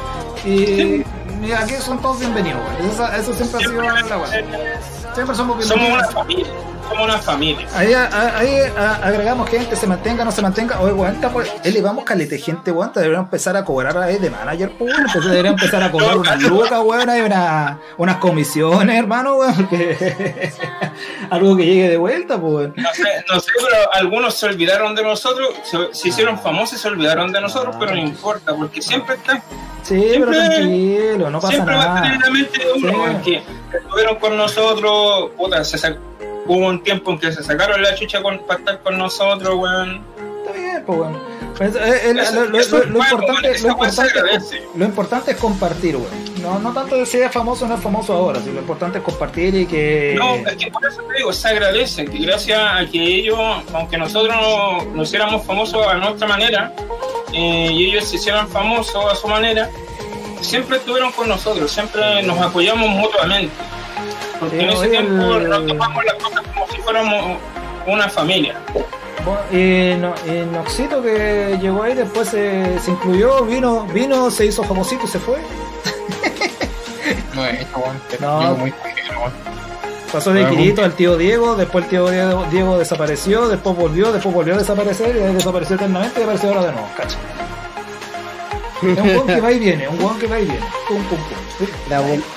Y, 0.47 1.53
aquí 1.53 1.75
son 1.75 2.01
todos 2.01 2.21
bienvenidos, 2.21 2.61
weón. 2.79 2.91
Eso, 2.91 3.07
eso 3.09 3.33
siempre 3.35 3.59
ha 3.59 3.69
sido 3.69 3.83
la 3.83 4.19
weá. 4.19 4.31
Siempre 5.15 5.35
somos 5.37 5.37
Somos 5.37 5.69
bienvenidos. 5.69 5.99
una 5.99 6.09
familia. 6.09 6.47
Somos 6.91 7.05
una 7.05 7.19
familia. 7.19 7.67
Ahí, 7.75 7.93
a- 7.95 8.37
ahí 8.39 8.57
a- 8.77 8.97
agregamos 8.97 9.49
gente, 9.49 9.77
se 9.77 9.87
mantenga, 9.87 10.25
no 10.25 10.33
se 10.33 10.43
mantenga. 10.43 10.81
Oye, 10.81 10.93
weón, 10.93 11.15
estamos- 11.15 11.47
elevamos 11.65 12.05
calete 12.05 12.37
gente, 12.39 12.73
weón. 12.73 12.91
Deberíamos 12.95 13.27
empezar 13.27 13.57
a 13.57 13.65
cobrar 13.65 13.97
ahí 13.97 14.19
de 14.19 14.29
manager, 14.29 14.73
pues. 14.77 14.93
Entonces 14.99 15.31
deberíamos 15.31 15.61
empezar 15.63 15.83
a 15.85 15.91
cobrar 15.93 16.19
unas 16.19 16.43
lucas, 16.43 16.81
weón. 16.85 17.09
Hay 17.09 17.21
una, 17.23 17.79
unas 17.97 18.17
comisiones, 18.17 18.99
hermano, 18.99 19.37
weón. 19.37 19.55
Porque 19.55 20.53
algo 21.31 21.57
que 21.57 21.65
llegue 21.65 21.89
de 21.91 21.97
vuelta, 21.97 22.41
pues. 22.41 22.71
No 22.77 22.89
sé, 22.93 23.25
no 23.33 23.41
sé, 23.41 23.51
pero 23.57 23.93
algunos 23.95 24.35
se 24.35 24.47
olvidaron 24.47 24.95
de 24.95 25.03
nosotros, 25.05 25.49
se, 25.63 25.79
se 25.93 26.09
hicieron 26.09 26.39
famosos 26.41 26.79
y 26.79 26.83
se 26.83 26.89
olvidaron 26.89 27.31
de 27.33 27.41
nosotros, 27.41 27.77
pero 27.79 27.93
no 27.93 27.99
importa, 28.01 28.55
porque 28.55 28.83
siempre 28.83 29.15
están, 29.15 29.41
Sí, 29.83 29.95
pero 30.13 30.31
Siempre- 30.33 30.39
tranquilo, 30.49 31.31
no 31.31 31.41
pasa 31.41 31.53
siempre 31.55 31.75
va 31.75 31.81
a 31.83 31.87
estar 31.87 32.05
en 32.05 32.11
nada. 32.19 32.25
la 32.27 32.31
mente 32.31 32.59
de 32.59 32.73
uno, 32.73 32.91
Sí. 32.93 32.97
porque 33.13 33.43
estuvieron 33.79 34.17
con 34.17 34.37
nosotros, 34.37 35.31
puta, 35.39 35.65
se 35.65 35.79
sac- 35.79 35.99
hubo 36.47 36.67
un 36.67 36.83
tiempo 36.83 37.13
en 37.13 37.19
que 37.19 37.33
se 37.33 37.43
sacaron 37.43 37.83
la 37.83 37.95
chucha 37.95 38.23
con, 38.23 38.39
para 38.47 38.61
estar 38.61 38.81
con 38.81 38.99
nosotros, 38.99 39.55
weón. 39.57 40.03
Está 40.45 40.53
bien, 40.53 40.83
pues, 40.87 40.99
weón. 40.99 41.31
Pues, 41.57 41.77
eh, 41.77 42.15
Eso- 42.19 42.45
lo, 42.87 42.99
bueno, 42.99 43.15
importante, 43.17 43.59
lo, 43.61 43.69
importante, 43.69 44.13
lo 44.75 44.85
importante 44.85 45.31
es 45.33 45.37
compartir, 45.37 45.97
weón. 45.97 46.31
No, 46.41 46.59
no 46.59 46.73
tanto 46.73 46.97
de 46.97 47.05
si 47.05 47.19
es 47.19 47.31
famoso 47.31 47.67
o 47.67 47.69
no 47.69 47.75
es 47.75 47.83
famoso 47.83 48.15
ahora, 48.15 48.41
sino 48.41 48.55
lo 48.55 48.61
importante 48.61 48.99
es 48.99 49.05
compartir 49.05 49.55
y 49.55 49.67
que. 49.67 50.15
No, 50.19 50.37
es 50.37 50.57
que 50.57 50.71
por 50.71 50.87
eso 50.87 51.03
te 51.03 51.19
digo, 51.19 51.33
se 51.35 51.49
agradece, 51.49 52.07
que 52.07 52.19
gracias 52.19 52.59
a 52.59 52.87
que 52.91 52.99
ellos, 53.03 53.39
aunque 53.75 53.99
nosotros 53.99 54.35
no, 54.35 54.85
nos 54.95 55.09
hiciéramos 55.09 55.45
famosos 55.45 55.87
a 55.87 55.95
nuestra 55.95 56.27
manera, 56.27 56.73
eh, 57.35 57.69
y 57.71 57.91
ellos 57.91 58.07
se 58.07 58.17
hicieran 58.17 58.49
famosos 58.49 59.05
a 59.13 59.15
su 59.15 59.29
manera, 59.29 59.69
siempre 60.41 60.79
estuvieron 60.79 61.13
con 61.13 61.29
nosotros, 61.29 61.71
siempre 61.71 62.23
nos 62.23 62.39
apoyamos 62.41 62.89
mutuamente. 62.89 63.53
Porque 64.41 64.57
Sí, 64.59 64.65
en 64.65 64.71
ese 64.71 64.89
tiempo 64.89 65.37
el- 65.37 65.49
nos 65.49 65.67
tomamos 65.67 66.05
las 66.05 66.15
cosas 66.15 66.41
como 66.55 66.67
si 66.69 66.77
fuéramos 66.81 67.39
una 67.87 68.09
familia. 68.09 68.57
Bueno, 69.25 69.41
y, 69.53 69.97
no, 70.01 70.15
y 70.27 70.47
Noxito 70.47 71.03
que 71.03 71.59
llegó 71.61 71.83
ahí, 71.83 71.95
después 71.95 72.29
se, 72.29 72.79
se 72.81 72.91
incluyó, 72.91 73.45
vino, 73.45 73.85
vino, 73.93 74.31
se 74.31 74.47
hizo 74.47 74.63
famosito 74.65 75.05
y 75.05 75.09
se 75.09 75.19
fue. 75.19 75.37
No 77.35 77.45
es 77.47 77.61
hecho, 77.61 77.79
weón. 77.79 78.01
Te 78.09 78.19
No. 78.19 78.55
muy. 78.57 78.73
Pasó 80.13 80.33
de 80.33 80.45
Kirito 80.49 80.83
al 80.85 80.95
tío 80.95 81.17
Diego, 81.17 81.55
después 81.55 81.85
el 81.85 81.91
tío 81.91 82.09
Diego, 82.11 82.45
Diego 82.51 82.77
desapareció, 82.79 83.47
después 83.49 83.77
volvió, 83.77 84.11
después 84.13 84.35
volvió 84.35 84.55
a 84.55 84.59
desaparecer 84.59 85.15
y 85.17 85.21
ahí 85.21 85.35
desapareció 85.35 85.77
eternamente 85.77 86.19
y 86.21 86.23
apareció 86.25 86.49
ahora 86.49 86.63
de 86.67 86.73
nuevo, 86.73 86.89
cacha. 86.97 87.17
Es 88.83 88.99
un 88.99 89.09
weón 89.09 89.27
que 89.29 89.41
va 89.41 89.53
y 89.53 89.59
viene, 89.61 89.87
un 89.89 89.99
weón 90.03 90.19
que 90.19 90.27
va 90.27 90.41
y 90.41 90.45
viene. 90.47 90.67
Pum, 90.89 91.03
pum, 91.05 91.19
pum. 91.19 91.69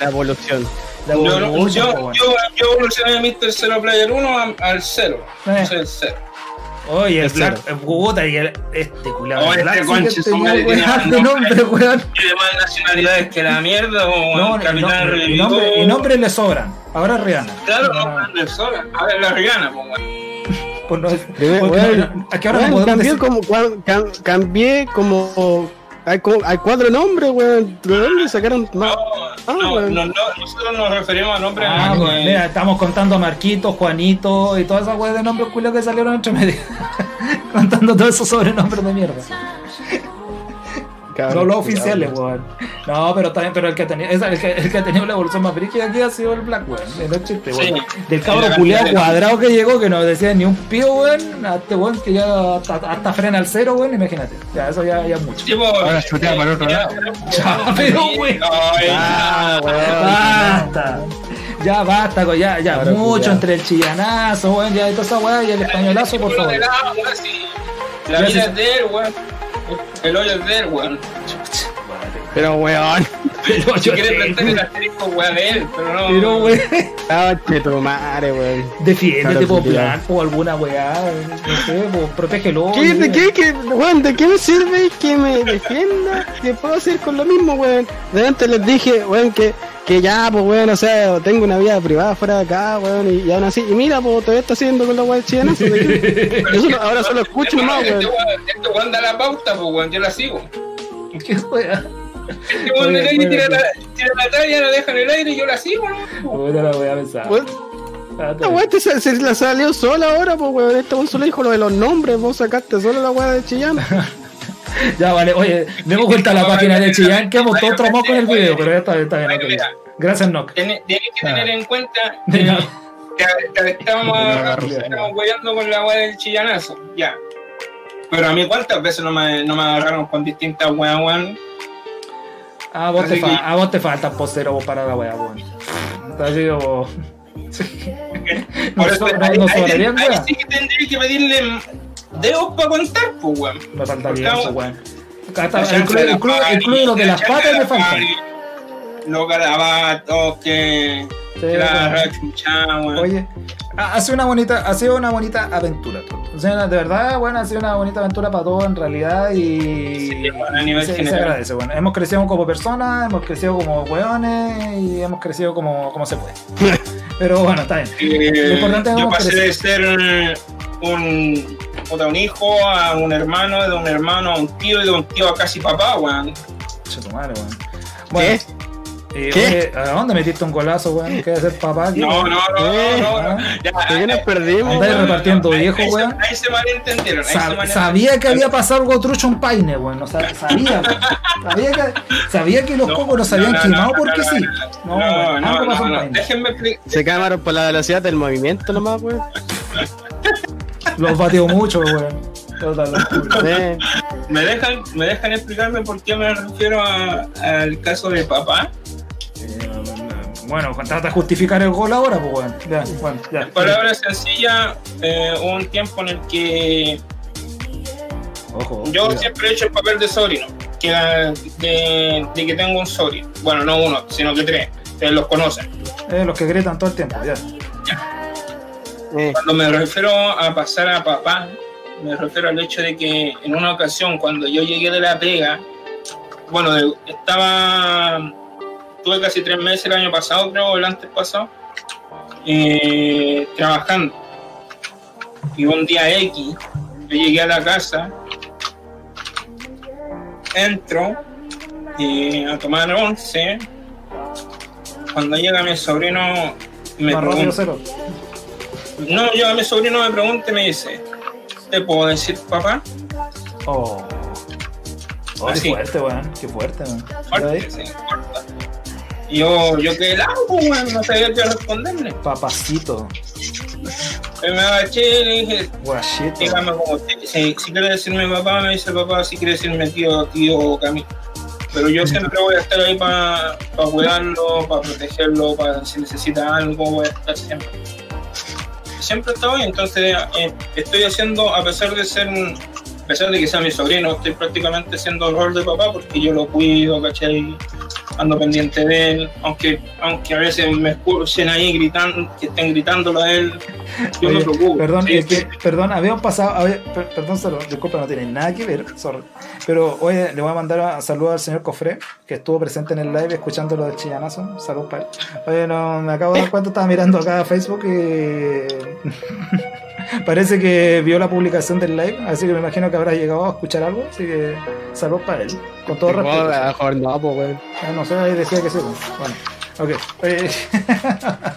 La 0.00 0.06
evolución. 0.08 0.64
Yo, 1.06 1.68
yo, 1.68 2.12
yo, 2.12 2.12
yo 2.56 2.72
evolucioné 2.72 3.12
de 3.12 3.20
Mr. 3.20 3.52
Zero 3.52 3.80
Player 3.82 4.10
1 4.10 4.38
a- 4.38 4.54
al 4.60 4.80
0. 4.82 5.24
Eh. 5.46 5.66
Soy 5.66 5.78
el 5.78 5.86
0. 5.86 6.14
Oye, 6.90 7.18
el 7.20 7.24
El 7.26 7.32
Black, 7.32 7.60
el 7.66 7.76
puta 7.76 8.26
y 8.26 8.36
el, 8.36 8.52
este 8.72 9.10
culado. 9.10 9.46
Oh, 9.48 9.54
el 9.54 9.66
este 9.68 9.84
conche 9.86 10.22
su 10.22 10.36
madre 10.36 10.64
tiene 10.64 10.86
más 10.86 11.10
de 11.10 11.22
nombre, 11.22 11.62
weón. 11.64 12.02
Tiene 12.12 12.34
más 12.34 12.54
nacionalidades 12.60 13.28
que 13.34 13.42
la 13.42 13.60
mierda, 13.62 14.06
o 14.06 14.36
No, 14.36 14.58
Capitán 14.60 14.80
no- 14.82 14.88
y 15.16 15.18
Revivido. 15.20 15.48
nombre, 15.48 15.86
nombres 15.86 16.20
le 16.20 16.28
sobran. 16.30 16.74
Ahora 16.92 17.16
Rihanna. 17.18 17.52
Claro, 17.64 17.92
No, 17.92 18.04
no, 18.20 18.28
no, 18.28 18.46
sola. 18.46 18.84
A 18.98 19.06
ver, 19.06 19.20
la 19.20 19.30
Rihanna, 19.30 19.72
pues, 19.72 19.86
weón. 19.86 20.24
pues 20.88 21.00
no 21.00 21.08
weón, 21.68 21.98
no- 22.00 22.28
es 22.30 22.40
que 22.40 22.48
ahora 22.48 22.58
no 22.60 22.76
weón, 22.76 22.84
podemos 22.84 22.84
cambié 22.84 23.12
decir- 23.12 23.18
como, 23.18 23.40
cambié 24.22 24.86
como 24.94 25.70
hay, 26.06 26.20
co- 26.20 26.40
hay 26.44 26.58
cuatro 26.58 26.90
nombres, 26.90 27.30
weón. 27.30 27.78
¿De 27.82 27.98
dónde 27.98 28.28
sacaron 28.28 28.68
más? 28.74 28.94
No, 28.94 28.96
Ah, 29.46 29.54
no, 29.60 29.74
weón. 29.74 29.94
no, 29.94 30.06
no, 30.06 30.12
nosotros 30.38 30.76
nos 30.78 30.90
referimos 30.90 31.36
a 31.36 31.38
nombres 31.38 31.68
Ah, 31.70 31.94
pues, 31.96 32.24
mira, 32.24 32.46
estamos 32.46 32.78
contando 32.78 33.16
a 33.16 33.18
Marquito, 33.18 33.72
Juanito 33.72 34.58
y 34.58 34.64
todas 34.64 34.82
esas 34.84 34.98
weas 34.98 35.14
de 35.14 35.22
nombres 35.22 35.48
culiados 35.50 35.78
que 35.78 35.82
salieron 35.84 36.14
entre 36.14 36.32
medio. 36.32 36.54
contando 37.52 37.94
todos 37.96 38.14
esos 38.14 38.28
sobrenombres 38.28 38.84
de 38.84 38.92
mierda. 38.94 39.22
Cabrón, 41.16 41.36
No 41.36 41.44
los 41.44 41.56
oficiales, 41.56 42.10
weón. 42.12 42.24
weón. 42.26 42.44
No, 42.86 43.14
pero 43.14 43.32
también, 43.32 43.52
pero 43.52 43.68
el 43.68 43.74
que 43.74 43.86
tenía, 43.86 44.10
esa- 44.10 44.28
el 44.28 44.38
que, 44.40 44.52
el 44.52 44.70
que 44.70 44.78
ha 44.78 44.84
tenido 44.84 45.06
la 45.06 45.12
evolución 45.12 45.42
más 45.42 45.54
brígida 45.54 45.84
aquí 45.86 46.00
ha 46.02 46.10
sido 46.10 46.32
el 46.34 46.40
Black, 46.40 46.68
weón. 46.68 46.82
El 47.00 47.08
no 47.10 47.16
es 47.16 47.24
chiste, 47.24 47.52
Sí. 47.52 47.58
weón. 47.72 47.86
Del 48.08 48.20
cabro 48.22 48.40
La 48.48 48.82
de- 48.84 48.92
cuadrado 48.92 49.38
que 49.38 49.48
llegó, 49.48 49.78
que 49.78 49.88
no 49.88 50.02
decía 50.02 50.34
ni 50.34 50.44
un 50.44 50.56
pío, 50.56 50.92
weón. 50.92 51.46
A 51.46 51.56
este 51.56 51.76
weón 51.76 52.00
que 52.00 52.12
ya 52.12 52.56
hasta, 52.56 52.74
hasta 52.76 53.12
frena 53.12 53.38
al 53.38 53.46
cero, 53.46 53.74
weón, 53.78 53.94
imagínate. 53.94 54.36
Ya, 54.54 54.68
eso 54.68 54.82
ya, 54.84 55.06
ya 55.06 55.16
es 55.16 55.22
mucho. 55.22 55.44
Tipo, 55.44 55.64
Ahora 55.66 56.02
chutea 56.02 56.30
para 56.36 56.42
el 56.42 56.56
otro 56.56 56.68
ya- 56.68 56.78
lado. 56.78 56.94
Ya, 57.30 57.58
pero, 57.76 58.06
weón. 58.18 58.40
Ay, 58.42 58.86
Ah, 58.90 59.60
weón. 59.62 59.76
Basta. 60.02 60.98
Ya 61.64 61.82
basta, 61.82 62.24
co- 62.26 62.34
ya, 62.34 62.58
ya, 62.60 62.76
mucho 62.78 62.94
culiao. 62.94 63.32
entre 63.32 63.54
el 63.54 63.64
chillanazo, 63.64 64.52
weón, 64.52 64.74
ya 64.74 64.90
y 64.90 64.92
toda 64.92 65.04
esa 65.06 65.18
weá 65.18 65.42
y 65.44 65.52
el 65.52 65.62
españolazo, 65.62 66.18
por 66.18 66.32
favor. 66.36 66.50
de 66.52 66.58
lado, 66.58 66.92
weón, 66.94 67.16
sí. 67.16 67.46
La 68.10 68.28
Ya 68.28 68.52
de. 69.68 70.08
El 70.08 70.16
hoyo 70.16 70.32
es 70.32 70.46
de 70.46 70.58
él, 70.58 70.66
weón. 70.66 70.98
Pero, 72.34 72.54
weón. 72.56 73.06
Pero 73.46 73.78
Si 73.78 73.90
yo 73.90 73.94
quieres 73.94 74.12
plantar 74.16 74.46
el 74.48 74.58
asterisco, 74.58 75.04
weón, 75.06 75.34
de 75.34 75.48
él, 75.50 75.66
pero 75.76 75.92
no. 75.92 76.06
pero 76.08 76.38
weón, 76.38 76.60
Ah, 77.10 77.34
che, 77.48 77.60
tu 77.60 77.70
madre, 77.80 78.32
weón. 78.32 78.64
defiéndete 78.80 79.46
por 79.46 79.62
blanco 79.62 80.14
o 80.14 80.20
alguna 80.22 80.56
weá, 80.56 80.94
no 81.46 81.56
sé, 81.66 81.84
pues, 81.92 82.10
protégelo. 82.16 82.72
¿Qué, 82.74 82.94
de 82.94 83.12
qué, 83.12 83.32
qué, 83.32 83.52
weón, 83.52 84.02
¿de 84.02 84.14
qué 84.16 84.26
me 84.26 84.38
sirve 84.38 84.90
que 85.00 85.16
me 85.16 85.44
defienda? 85.44 86.26
¿Qué 86.42 86.54
puedo 86.54 86.74
hacer 86.74 86.98
con 86.98 87.16
lo 87.16 87.24
mismo, 87.24 87.54
weón? 87.54 87.86
Delante 88.12 88.48
les 88.48 88.64
dije, 88.66 89.04
weón, 89.04 89.30
que, 89.32 89.52
que 89.86 90.00
ya, 90.00 90.28
pues, 90.32 90.42
weón, 90.44 90.70
o 90.70 90.76
sea, 90.76 91.20
tengo 91.20 91.44
una 91.44 91.58
vida 91.58 91.78
privada 91.80 92.14
fuera 92.14 92.38
de 92.38 92.44
acá, 92.44 92.78
weón, 92.78 93.06
y, 93.12 93.22
y 93.28 93.32
aún 93.32 93.44
así, 93.44 93.60
y 93.68 93.72
mira, 93.74 94.00
pues, 94.00 94.20
todavía 94.20 94.40
está 94.40 94.54
haciendo 94.54 94.86
con 94.86 94.96
la 94.96 95.02
weá 95.02 95.22
chilena. 95.22 95.54
Yo 95.58 96.60
solo- 96.62 96.80
ahora 96.80 97.02
solo 97.02 97.20
escucho 97.22 97.56
Este 97.58 97.66
weón. 97.66 97.88
weón, 97.98 98.04
este 98.46 98.68
weón 98.68 98.92
da 98.92 99.00
la 99.02 99.18
pauta, 99.18 99.54
pues, 99.54 99.72
weón, 99.74 99.90
yo 99.90 100.00
la 100.00 100.10
sigo. 100.10 100.40
¿Qué 101.24 101.36
weá? 101.50 101.84
Este 102.28 102.72
weón 102.72 102.88
Oye, 102.88 102.98
de 102.98 103.04
ley 103.04 103.16
bueno, 103.16 103.30
tira 103.30 103.48
la, 103.48 103.60
tira 103.94 104.08
la 104.16 104.30
talla, 104.30 104.60
la 104.62 104.70
deja 104.70 104.90
en 104.92 104.98
el 104.98 105.10
aire 105.10 105.30
y 105.32 105.36
yo 105.36 105.44
la 105.46 105.58
sigo, 105.58 105.86
¿no? 105.88 105.98
Puta 106.22 106.62
la. 106.62 106.70
Weón, 106.76 107.46
Ah, 108.16 108.30
está 108.30 108.30
Esta 108.30 108.48
weá 108.48 108.68
te 108.68 108.78
sa- 108.80 109.00
se 109.00 109.12
la 109.20 109.34
salió 109.34 109.72
sola 109.74 110.14
ahora, 110.16 110.36
pues, 110.36 110.50
weón. 110.52 110.76
Este 110.76 110.94
weón 110.94 111.08
solo 111.08 111.24
dijo 111.26 111.42
lo 111.42 111.50
de 111.50 111.58
los 111.58 111.72
nombres, 111.72 112.16
vos 112.18 112.36
sacaste 112.38 112.80
solo 112.80 113.02
la 113.02 113.10
weá 113.10 113.32
de 113.32 113.44
Chillán. 113.44 113.76
Ya 114.98 115.12
vale, 115.12 115.32
oye, 115.34 115.66
demos 115.84 116.06
vuelta 116.06 116.30
a 116.30 116.34
la 116.34 116.46
página 116.46 116.78
de 116.80 116.92
Chillán, 116.92 117.30
que 117.30 117.38
hemos 117.38 117.58
todos 117.60 117.76
tramados 117.76 118.06
con 118.06 118.16
el 118.16 118.26
video, 118.26 118.56
pero 118.56 118.70
ya 118.72 118.78
está, 118.78 118.96
está 118.98 119.18
bien. 119.26 119.40
Mira. 119.48 119.70
Gracias, 119.98 120.28
Nock. 120.30 120.52
Tienes 120.54 120.82
que 120.86 120.98
tener 121.22 121.48
en 121.48 121.64
cuenta 121.64 122.00
que, 122.32 122.38
Rusia. 124.56 124.78
estábamos 124.80 125.12
weyando 125.14 125.54
con 125.54 125.70
la 125.70 125.84
weá 125.84 125.98
del 125.98 126.16
chillanazo, 126.16 126.76
ya. 126.96 127.14
Pero 128.10 128.26
a 128.28 128.32
mí 128.32 128.46
cuántas 128.46 128.82
veces 128.82 129.04
no 129.04 129.10
me, 129.12 129.44
no 129.44 129.54
me 129.56 129.62
agarraron 129.62 130.06
con 130.06 130.24
distintas 130.24 130.70
weas, 130.72 130.96
weón. 130.98 131.38
A 132.72 132.90
vos, 132.90 133.08
te 133.08 133.20
que- 133.20 133.26
a 133.26 133.54
vos 133.54 133.70
te 133.70 133.78
faltan 133.78 134.16
posteros 134.16 134.54
vos 134.54 134.64
para 134.64 134.84
la 134.86 134.96
weá, 134.96 135.14
weón. 135.14 135.38
Está 136.10 136.26
así 136.26 136.48
como. 136.48 136.88
Por 138.76 138.88
eso, 138.92 139.06
ahí, 139.06 139.38
no, 139.38 139.46
no 139.46 139.52
ahí 139.52 139.62
ahí 140.08 140.18
sí 140.26 140.34
que 140.34 140.44
tendría 140.46 140.88
que 140.88 140.98
pedirle 140.98 141.42
dedos 142.20 142.54
para 142.54 142.68
contar, 142.68 143.12
pues, 143.20 143.38
weón. 143.40 143.58
Me 143.74 143.84
Porque 143.86 144.22
eso, 144.22 144.30
vamos- 144.30 144.54
weón. 144.54 144.78
Incluye 146.52 146.86
los 146.86 146.96
de 146.96 147.06
la 147.06 147.12
las 147.12 147.22
patas 147.22 147.58
me 147.58 147.64
pari, 147.64 148.06
Los 149.06 149.28
garabatos, 149.28 150.36
que. 150.38 151.06
La 151.40 151.48
weón. 151.50 151.92
rachucha, 151.92 152.66
weón. 152.82 152.98
Oye, 152.98 153.26
ha 153.76 154.00
sido 154.00 154.14
una 154.14 154.24
bonita, 154.26 154.58
ha 154.66 154.74
sido 154.74 154.96
una 154.96 155.10
bonita 155.10 155.48
aventura. 155.52 156.00
O 156.34 156.38
sea, 156.38 156.66
de 156.66 156.76
verdad, 156.76 157.18
bueno, 157.18 157.38
ha 157.40 157.44
sido 157.44 157.60
una 157.60 157.74
bonita 157.74 158.00
aventura 158.00 158.30
para 158.30 158.44
todos 158.44 158.64
en 158.64 158.76
realidad 158.76 159.30
y, 159.32 160.08
Sí, 160.10 160.30
bueno, 160.30 160.56
a 160.58 160.62
nivel 160.62 160.84
se, 160.86 160.94
se 161.06 161.14
agradece. 161.14 161.54
Bueno, 161.54 161.72
hemos 161.74 161.92
crecido 161.92 162.26
como 162.26 162.46
personas, 162.46 163.08
hemos 163.10 163.24
crecido 163.24 163.56
como 163.58 163.82
weones 163.84 164.78
y 164.80 165.00
hemos 165.02 165.20
crecido 165.20 165.54
como, 165.54 165.92
como 165.92 166.06
se 166.06 166.16
puede. 166.16 166.34
Pero 167.18 167.40
bueno, 167.44 167.62
está 167.62 167.76
bien. 167.76 167.88
Eh, 168.00 168.32
Lo 168.48 168.54
importante 168.54 168.90
es 168.90 168.96
yo 168.96 169.08
pasé 169.08 169.30
crecido. 169.30 169.46
de 169.46 169.52
ser 169.52 170.38
un, 170.82 171.58
puta, 171.84 172.06
un 172.06 172.16
hijo 172.16 172.66
a 172.68 172.94
un 172.96 173.12
hermano, 173.12 173.62
de 173.68 173.74
un 173.76 173.86
hermano 173.86 174.32
a 174.32 174.38
un 174.38 174.48
tío 174.58 174.80
y 174.82 174.84
de 174.84 174.90
un 174.90 175.04
tío 175.04 175.28
a 175.28 175.34
casi 175.34 175.60
papá, 175.60 175.98
weón. 175.98 176.32
Tu 176.34 177.10
madre, 177.10 177.34
weón. 177.36 177.58
Bueno, 178.10 178.40
eh, 179.16 179.30
¿Qué? 179.32 179.46
oye, 179.46 179.72
¿a 179.78 179.92
dónde 179.92 180.12
metiste 180.14 180.42
un 180.44 180.50
golazo, 180.50 180.92
weón? 180.92 181.22
¿Qué 181.22 181.36
ser 181.36 181.56
papá? 181.58 181.88
aquí, 181.88 182.00
No, 182.00 182.24
no, 182.24 182.30
no, 182.30 182.36
¿Qué? 182.72 183.00
no, 183.00 183.22
no. 183.22 183.28
Ah. 183.30 183.38
Ya, 183.62 183.70
¿De 183.94 184.00
qué 184.00 184.06
nos 184.08 184.18
perdimos? 184.20 184.74
Andáis 184.74 184.96
repartiendo 184.96 185.52
ahí- 185.52 185.60
viejo, 185.60 185.82
weón. 185.94 186.16
Ahí 186.20 186.34
se 186.34 186.50
malentendieron. 186.50 187.24
Sab- 187.24 187.66
sabía 187.68 188.18
que 188.18 188.28
había 188.28 188.48
pasado 188.50 188.80
algo 188.82 188.98
trucho 189.00 189.28
en 189.28 189.38
Paine, 189.40 189.76
weón. 189.76 190.00
No 190.00 190.06
sab- 190.06 190.34
sabía. 190.34 190.82
Sabía 191.48 191.70
que, 191.72 191.82
sabía 192.30 192.64
que 192.66 192.76
los 192.76 192.90
cocos 192.92 193.18
nos 193.18 193.32
habían 193.32 193.52
no, 193.52 193.58
no, 193.58 193.62
quemado 193.62 193.86
no, 193.86 193.92
porque 193.98 194.18
no, 194.18 194.24
sí. 194.24 194.40
No, 194.84 194.98
No, 194.98 195.40
no, 195.40 195.64
no, 195.64 195.74
no, 195.74 195.88
no. 195.88 196.08
Déjenme 196.10 196.48
explicar. 196.50 196.82
Se 196.88 197.04
camaron 197.04 197.40
por 197.40 197.52
la 197.54 197.66
velocidad 197.66 198.02
del 198.02 198.16
movimiento 198.16 198.72
nomás, 198.72 199.00
weón. 199.02 199.22
Los 200.98 201.18
batió 201.18 201.46
mucho, 201.48 201.80
weón. 201.80 202.34
Total. 202.60 202.92
¿Me 204.28 204.40
dejan, 204.40 204.82
¿Me 204.94 205.06
dejan 205.06 205.32
explicarme 205.32 205.82
por 205.82 206.00
qué 206.02 206.14
me 206.16 206.32
refiero 206.34 206.80
a- 206.82 207.26
al 207.42 207.80
caso 207.80 208.08
de 208.10 208.24
papá? 208.24 208.70
Bueno, 210.46 210.70
trata 210.86 211.08
de 211.08 211.10
justificar 211.10 211.62
el 211.62 211.70
gol 211.70 211.92
ahora, 211.92 212.18
pues 212.18 212.30
bueno. 212.32 212.54
Ya, 212.70 212.84
bueno, 213.00 213.18
ya. 213.32 213.40
En 213.42 213.50
palabras 213.50 213.98
sencillas, 213.98 214.76
eh, 215.02 215.34
hubo 215.40 215.56
un 215.56 215.66
tiempo 215.66 216.00
en 216.02 216.08
el 216.08 216.20
que 216.22 217.00
Ojo, 218.54 218.84
yo 218.92 219.10
siempre 219.12 219.48
he 219.48 219.52
hecho 219.52 219.64
el 219.64 219.72
papel 219.72 219.98
de 219.98 220.06
sobrino, 220.06 220.46
que 220.78 220.88
era 220.88 221.32
de, 221.32 222.24
de 222.36 222.46
que 222.46 222.54
tengo 222.54 222.78
un 222.78 222.86
sobrino. 222.86 223.28
Bueno, 223.42 223.64
no 223.64 223.78
uno, 223.82 224.04
sino 224.08 224.32
que 224.34 224.44
tres. 224.44 224.68
Ustedes 224.92 225.12
los 225.12 225.26
conocen. 225.26 225.68
Eh, 226.10 226.24
los 226.24 226.38
que 226.38 226.46
gritan 226.46 226.78
todo 226.78 226.90
el 226.90 226.96
tiempo, 226.96 227.16
ya. 227.24 227.34
Eh, 229.16 229.32
Cuando 229.32 229.54
me 229.54 229.68
refiero 229.68 230.10
a 230.10 230.54
pasar 230.54 230.88
a 230.88 231.04
papá, 231.04 231.48
me 232.02 232.16
refiero 232.16 232.48
al 232.48 232.58
hecho 232.58 232.82
de 232.82 232.96
que 232.96 233.32
en 233.42 233.54
una 233.54 233.72
ocasión, 233.72 234.18
cuando 234.18 234.48
yo 234.48 234.62
llegué 234.62 234.90
de 234.90 235.00
la 235.00 235.18
pega, 235.18 235.60
bueno, 236.50 236.94
estaba, 237.06 238.32
tuve 239.04 239.20
casi 239.20 239.42
tres 239.42 239.58
meses 239.58 239.86
el 239.86 239.92
año 239.92 240.10
pasado, 240.10 240.50
creo, 240.50 240.76
el 240.76 240.84
antes 240.84 241.08
pasado, 241.10 241.48
eh, 242.44 243.46
trabajando. 243.56 244.14
Y 245.56 245.66
un 245.66 245.86
día 245.86 246.10
X, 246.18 246.56
yo 247.08 247.16
llegué 247.16 247.40
a 247.40 247.46
la 247.46 247.62
casa, 247.62 248.10
entro 250.54 251.14
eh, 251.98 252.46
a 252.50 252.58
tomar 252.58 252.92
once. 252.92 253.58
Cuando 255.12 255.36
llega 255.36 255.62
mi 255.62 255.76
sobrino, 255.76 256.54
me 256.98 257.16
pregunta, 257.16 257.52
cero. 257.52 257.78
No, 258.98 259.32
yo 259.34 259.48
a 259.48 259.54
mi 259.54 259.64
sobrino 259.64 260.02
me 260.02 260.10
pregunta 260.10 260.50
y 260.50 260.54
me 260.54 260.66
dice, 260.66 261.00
¿te 261.70 261.80
puedo 261.80 262.06
decir 262.06 262.38
papá? 262.48 262.82
Oh. 263.66 264.06
Oh, 265.40 265.52
qué 265.52 265.70
fuerte, 265.70 265.98
weón. 265.98 266.32
Qué 266.40 266.48
fuerte, 266.48 266.84
weón. 266.84 267.04
Fuerte, 267.28 267.70
sí, 267.70 267.82
fuerte. 268.08 268.54
Y 269.28 269.38
yo, 269.38 269.78
yo 269.78 269.92
quedé 269.96 270.12
helado, 270.12 270.46
pues, 270.48 270.70
weón, 270.70 270.92
no 270.92 271.02
sabía 271.02 271.32
qué 271.32 271.42
responderle. 271.42 272.12
Papacito. 272.22 273.08
Y 274.46 274.50
me 274.50 274.60
agaché 274.60 275.20
y 275.20 275.24
le 275.24 275.32
dije, 275.32 275.70
Guachito. 275.82 276.38
dígame 276.38 276.72
como 276.72 276.94
usted, 276.94 277.18
si, 277.24 277.56
si 277.58 277.72
quiere 277.72 277.88
decirme 277.90 278.28
papá, 278.28 278.60
me 278.60 278.70
dice 278.70 278.92
papá, 278.92 279.24
si 279.24 279.36
quiere 279.36 279.52
decirme 279.52 279.88
tío, 279.88 280.26
tío 280.26 280.58
o 280.58 280.78
Camilo. 280.78 281.06
Pero 281.72 281.88
yo 281.88 282.06
siempre 282.06 282.40
voy 282.40 282.54
a 282.54 282.60
estar 282.60 282.78
ahí 282.80 282.96
para 282.96 283.58
cuidarlo, 283.90 284.68
para 284.68 284.80
protegerlo, 284.82 285.56
para 285.56 285.84
si 285.84 286.00
necesita 286.00 286.56
algo, 286.56 286.90
voy 286.90 287.06
a 287.06 287.08
estar 287.08 287.36
siempre. 287.36 287.68
Siempre 289.04 289.34
estoy, 289.34 289.62
entonces 289.64 290.16
eh, 290.38 290.50
estoy 290.76 291.02
haciendo, 291.02 291.54
a 291.54 291.62
pesar 291.62 291.94
de 291.94 292.06
ser, 292.06 292.26
a 292.26 293.06
pesar 293.06 293.30
de 293.30 293.38
que 293.38 293.46
sea 293.46 293.60
mi 293.60 293.70
sobrino, 293.70 294.12
estoy 294.12 294.32
prácticamente 294.32 294.96
haciendo 294.96 295.28
el 295.28 295.36
rol 295.36 295.52
de 295.52 295.62
papá 295.62 295.92
porque 295.92 296.18
yo 296.18 296.32
lo 296.32 296.46
cuido, 296.46 297.02
¿cachai? 297.02 297.54
Ando 298.18 298.38
pendiente 298.38 298.84
de 298.86 299.10
él, 299.10 299.30
aunque, 299.42 299.80
aunque 300.00 300.34
a 300.34 300.38
veces 300.38 300.70
me 300.76 300.90
escuchen 300.90 301.48
ahí 301.48 301.72
gritando, 301.76 302.30
que 302.38 302.46
estén 302.46 302.70
gritándolo 302.70 303.20
a 303.20 303.32
él, 303.32 303.52
yo 304.20 304.28
Oye, 304.28 304.38
me 304.38 304.44
preocupo. 304.44 304.76
Perdón, 304.78 305.06
Sí, 305.06 305.18
es 305.18 305.26
que- 305.26 305.48
perdón, 305.62 305.92
habíamos 305.92 306.20
pasado, 306.22 306.50
había- 306.50 306.82
per- 306.94 307.08
perdón, 307.08 307.36
solo, 307.38 307.58
disculpa, 307.68 307.98
no 307.98 308.06
tiene 308.06 308.26
nada 308.26 308.54
que 308.54 308.64
ver, 308.66 308.84
sorry. 308.96 309.18
Pero 309.66 309.98
oye, 310.00 310.32
le 310.32 310.40
voy 310.42 310.50
a 310.50 310.54
mandar 310.54 310.78
a 310.80 311.00
saludos 311.00 311.32
al 311.32 311.38
señor 311.40 311.62
Cofré, 311.62 311.98
que 312.26 312.34
estuvo 312.34 312.60
presente 312.60 312.92
en 312.92 313.00
el 313.00 313.08
live 313.12 313.34
escuchando 313.34 313.76
lo 313.76 313.84
del 313.86 313.96
chillanazo. 313.96 314.60
Salud 314.60 314.84
para 314.88 315.02
él. 315.04 315.08
Oye, 315.46 315.66
no, 315.66 316.00
me 316.00 316.12
acabo 316.12 316.34
de 316.34 316.40
dar 316.42 316.50
cuenta, 316.50 316.68
estaba 316.70 316.86
mirando 316.86 317.18
acá 317.18 317.44
Facebook 317.44 317.80
y 317.84 319.08
parece 320.24 320.58
que 320.58 321.02
vio 321.04 321.18
la 321.18 321.28
publicación 321.28 321.78
del 321.80 321.96
live, 321.96 322.18
así 322.26 322.46
que 322.46 322.52
me 322.52 322.58
imagino 322.60 322.90
que 322.90 322.96
habrá 322.96 323.12
llegado 323.12 323.44
a 323.46 323.50
escuchar 323.50 323.82
algo, 323.84 324.04
así 324.10 324.24
que 324.24 324.54
salud 324.92 325.20
para 325.26 325.42
él, 325.42 325.58
con 325.86 325.98
todo 325.98 326.12
respeto. 326.12 326.40
a 326.50 326.60
lo 326.60 326.66
mejor 326.66 326.96
no, 326.96 327.20
pues, 327.20 327.36
weón. 327.36 327.60
Ah, 327.82 327.92
No 327.94 328.04
sé, 328.04 328.14
ahí 328.18 328.34
decía 328.34 328.60
que 328.62 328.70
sí. 328.70 328.78
pues. 328.80 329.18
Bueno, 329.18 329.34
ok. 329.78 330.00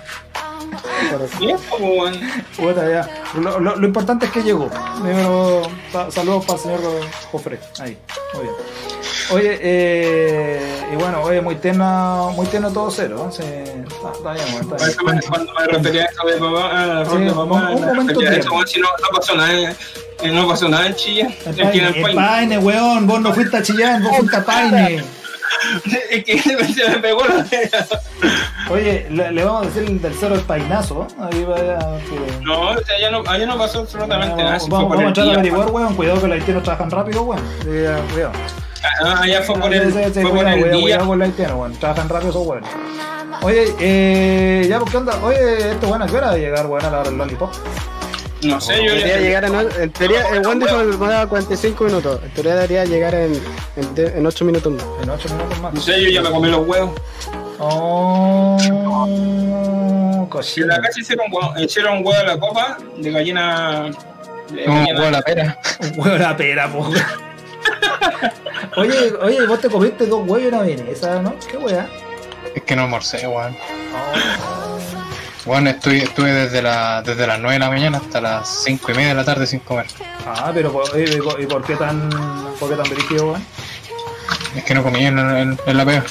Pues. 1.07 2.18
Puta, 2.57 2.90
ya. 2.90 3.07
Lo, 3.40 3.60
lo- 3.60 3.76
lo 3.76 3.88
importante 3.88 4.26
es 4.26 4.32
que 4.32 4.41
llegó. 4.44 4.69
Primero, 5.02 5.61
sa- 5.91 6.11
saludos 6.11 6.45
para 6.45 6.57
el 6.57 6.64
señor 6.64 6.82
Jofre. 7.32 7.60
Ahí, 7.80 7.98
muy 8.34 8.44
bien. 8.44 8.56
Oye, 9.30 9.60
eh, 9.62 10.86
y 10.94 10.95
bueno, 10.95 11.22
oye, 11.22 11.41
muy 11.41 11.56
tierno, 11.56 12.32
muy 12.36 12.45
tierno 12.48 12.72
todo 12.72 12.90
cero. 12.91 13.24
¿no? 13.26 13.32
Sí, 13.32 13.44
está, 13.44 14.12
está 14.14 14.34
bien, 14.34 14.45
está 14.48 14.76
bien. 14.86 14.98
Cuando 15.04 15.28
cuando 15.28 15.54
me 15.54 15.66
refería 15.68 16.02
a 16.04 16.06
eso 16.06 16.24
de 16.26 16.38
papá, 16.38 16.82
a 17.02 17.06
Sí, 17.06 17.12
rol 17.12 17.26
de 17.26 17.32
papá, 17.32 17.44
un- 17.44 17.74
un 17.76 17.82
me 17.82 17.94
momento 17.94 18.20
a 18.22 18.24
eso, 18.34 18.49
si 18.68 18.80
no, 18.80 18.88
no 19.02 19.18
pasó 19.18 19.36
nada, 19.36 19.54
eh, 20.22 20.32
no 20.32 20.48
pasó 20.48 20.70
nada 20.70 20.88
en 20.88 20.95
Chile, 20.95 21.38
El 21.45 21.56
Paine, 21.56 21.88
el. 22.10 22.16
Paine, 22.16 22.58
weón, 22.60 23.06
vos 23.08 23.22
no 23.22 23.34
fuiste 23.34 23.58
a 23.58 23.62
Chillán, 23.62 24.04
vos 24.04 24.16
fuiste 24.18 24.38
a 24.38 24.45
Paine. 24.45 25.04
Es 26.12 26.24
que 26.24 26.40
se 26.40 26.90
me 26.90 26.98
pegó 26.99 27.24
la 27.26 27.45
Oye, 28.70 29.08
le, 29.10 29.32
le 29.32 29.44
vamos 29.44 29.64
a 29.64 29.66
decir 29.70 29.84
el 29.84 30.02
del 30.02 30.14
cero 30.20 30.36
el 30.36 30.41
painazo. 30.41 31.08
¿no? 31.18 31.26
Ahí 31.26 31.44
vaya. 31.45 31.80
que- 32.10 32.44
No, 32.44 32.70
allá 32.72 33.12
no, 33.12 33.24
allá 33.28 33.45
no 33.45 33.58
pasó 33.58 33.80
absolutamente 33.80 34.36
nada, 34.36 34.45
Vamos, 34.52 34.64
si 34.64 34.70
vamos, 34.70 34.90
vamos 34.90 35.04
a 35.04 35.14
tratar 35.14 35.26
de 35.26 35.32
averiguar, 35.40 35.72
weón. 35.72 35.95
Cuidado 35.95 36.22
que 36.22 36.28
los 36.28 36.36
haitianos 36.38 36.64
trabajan 36.64 36.91
rápido, 36.91 37.24
weón. 37.24 37.41
Sí, 37.62 37.70
cuidado. 38.14 38.32
Ah, 38.84 39.22
allá 39.24 39.41
fue 39.41 39.60
por 39.60 39.74
el, 39.74 39.91
fue 39.91 40.02
por 40.12 40.26
el 40.26 40.34
cuidado, 40.34 40.56
día. 40.58 40.82
cuidado 40.82 41.08
con 41.08 41.20
los 41.20 41.28
haitianos, 41.28 41.58
weón. 41.60 41.74
Trabajan 41.80 42.10
rápido 42.10 42.30
esos 42.32 42.48
weones. 42.48 42.70
Oye, 43.41 43.76
eh, 43.80 44.66
ya, 44.70 44.80
¿por 44.80 44.90
qué 44.90 44.98
onda? 44.98 45.20
Oye, 45.24 45.72
esto, 45.72 45.88
bueno, 45.88 46.06
¿a 46.06 46.08
qué 46.08 46.16
hora 46.16 46.30
a 46.32 46.38
llegar, 46.38 46.66
weón, 46.68 46.86
a 46.86 46.90
la 46.90 46.99
hora 46.99 47.10
del 47.10 47.18
lollipop? 47.18 47.52
No 48.44 48.62
sé, 48.62 48.76
yo 48.84 48.91
Debería 48.91 49.16
ya... 49.16 49.22
llegar 49.22 49.45
en, 49.45 49.56
en 49.82 49.91
teoría, 49.91 50.22
el 50.30 50.45
One 50.45 50.64
dijo 50.66 50.78
que 50.78 50.84
me 50.98 51.28
45 51.28 51.84
minutos. 51.86 52.20
En 52.24 52.30
teoría 52.32 52.54
debería 52.56 52.86
llegar 52.86 53.16
en, 53.16 53.41
en, 53.76 53.95
de- 53.95 54.18
en 54.18 54.26
8 54.26 54.45
minutos 54.45 54.72
más. 54.74 54.86
En 55.02 55.10
8 55.10 55.30
minutos 55.30 55.60
más. 55.62 55.74
No 55.74 55.82
sé, 55.82 55.99
yo 56.04 56.10
ya 56.10 56.22
me 56.22 56.30
comí 56.30 56.48
los 56.49 56.68
huevos. 56.68 56.91
Oh, 57.60 58.58
En 60.56 60.68
la 60.68 60.80
casa 60.82 60.99
hicieron, 60.99 61.32
huevo- 61.32 61.60
hicieron 61.60 62.06
huevo 62.06 62.14
a 62.14 62.24
la 62.24 62.38
copa 62.40 62.78
de 62.98 63.12
gallina... 63.12 63.90
De 64.52 64.64
gallina- 64.66 64.94
huevo 64.94 65.08
a 65.08 65.12
la 65.12 65.22
pera. 65.24 65.58
Un 65.82 65.91
huevo 65.99 66.14
de 66.14 66.20
la 66.20 66.38
pera, 66.38 66.72
po. 66.72 66.90
Oye, 68.77 69.14
oye, 69.22 69.45
vos 69.48 69.60
te 69.60 69.69
comiste 69.69 70.06
dos 70.06 70.19
huevos 70.22 70.41
y 70.41 70.48
una 70.48 70.61
vienesa, 70.61 71.22
¿no? 71.22 71.35
¿Qué 71.49 71.57
weá? 71.57 71.89
Es 72.56 72.64
que 72.64 72.76
no 72.76 72.84
almorcé, 72.84 73.26
weón. 73.27 73.56
Bueno, 75.45 75.69
estuve, 75.69 76.03
estuve 76.03 76.31
desde, 76.34 76.61
la, 76.61 77.02
desde 77.02 77.26
las 77.26 77.39
9 77.39 77.53
de 77.53 77.60
la 77.60 77.69
mañana 77.69 77.98
hasta 77.99 78.19
las 78.22 78.48
5 78.64 78.91
y 78.91 78.95
media 78.95 79.10
de 79.10 79.15
la 79.15 79.23
tarde 79.26 79.48
sin 79.48 79.60
comer. 79.61 79.88
Ah, 80.26 80.52
pero 80.53 80.76
oye, 80.94 81.06
¿y 81.18 81.22
por- 81.22 81.39
¿y 81.41 81.45
por 81.48 81.64
qué 81.64 81.76
tan, 81.76 82.10
por 82.60 82.69
qué 82.69 82.76
tan 82.76 82.89
brígido, 82.89 83.27
weón? 83.31 83.45
Es 84.56 84.64
que 84.64 84.73
no 84.73 84.84
comí 84.84 85.06
en, 85.06 85.18
en- 85.19 85.60
en 85.65 85.77
la 85.77 85.85
pega. 85.85 86.03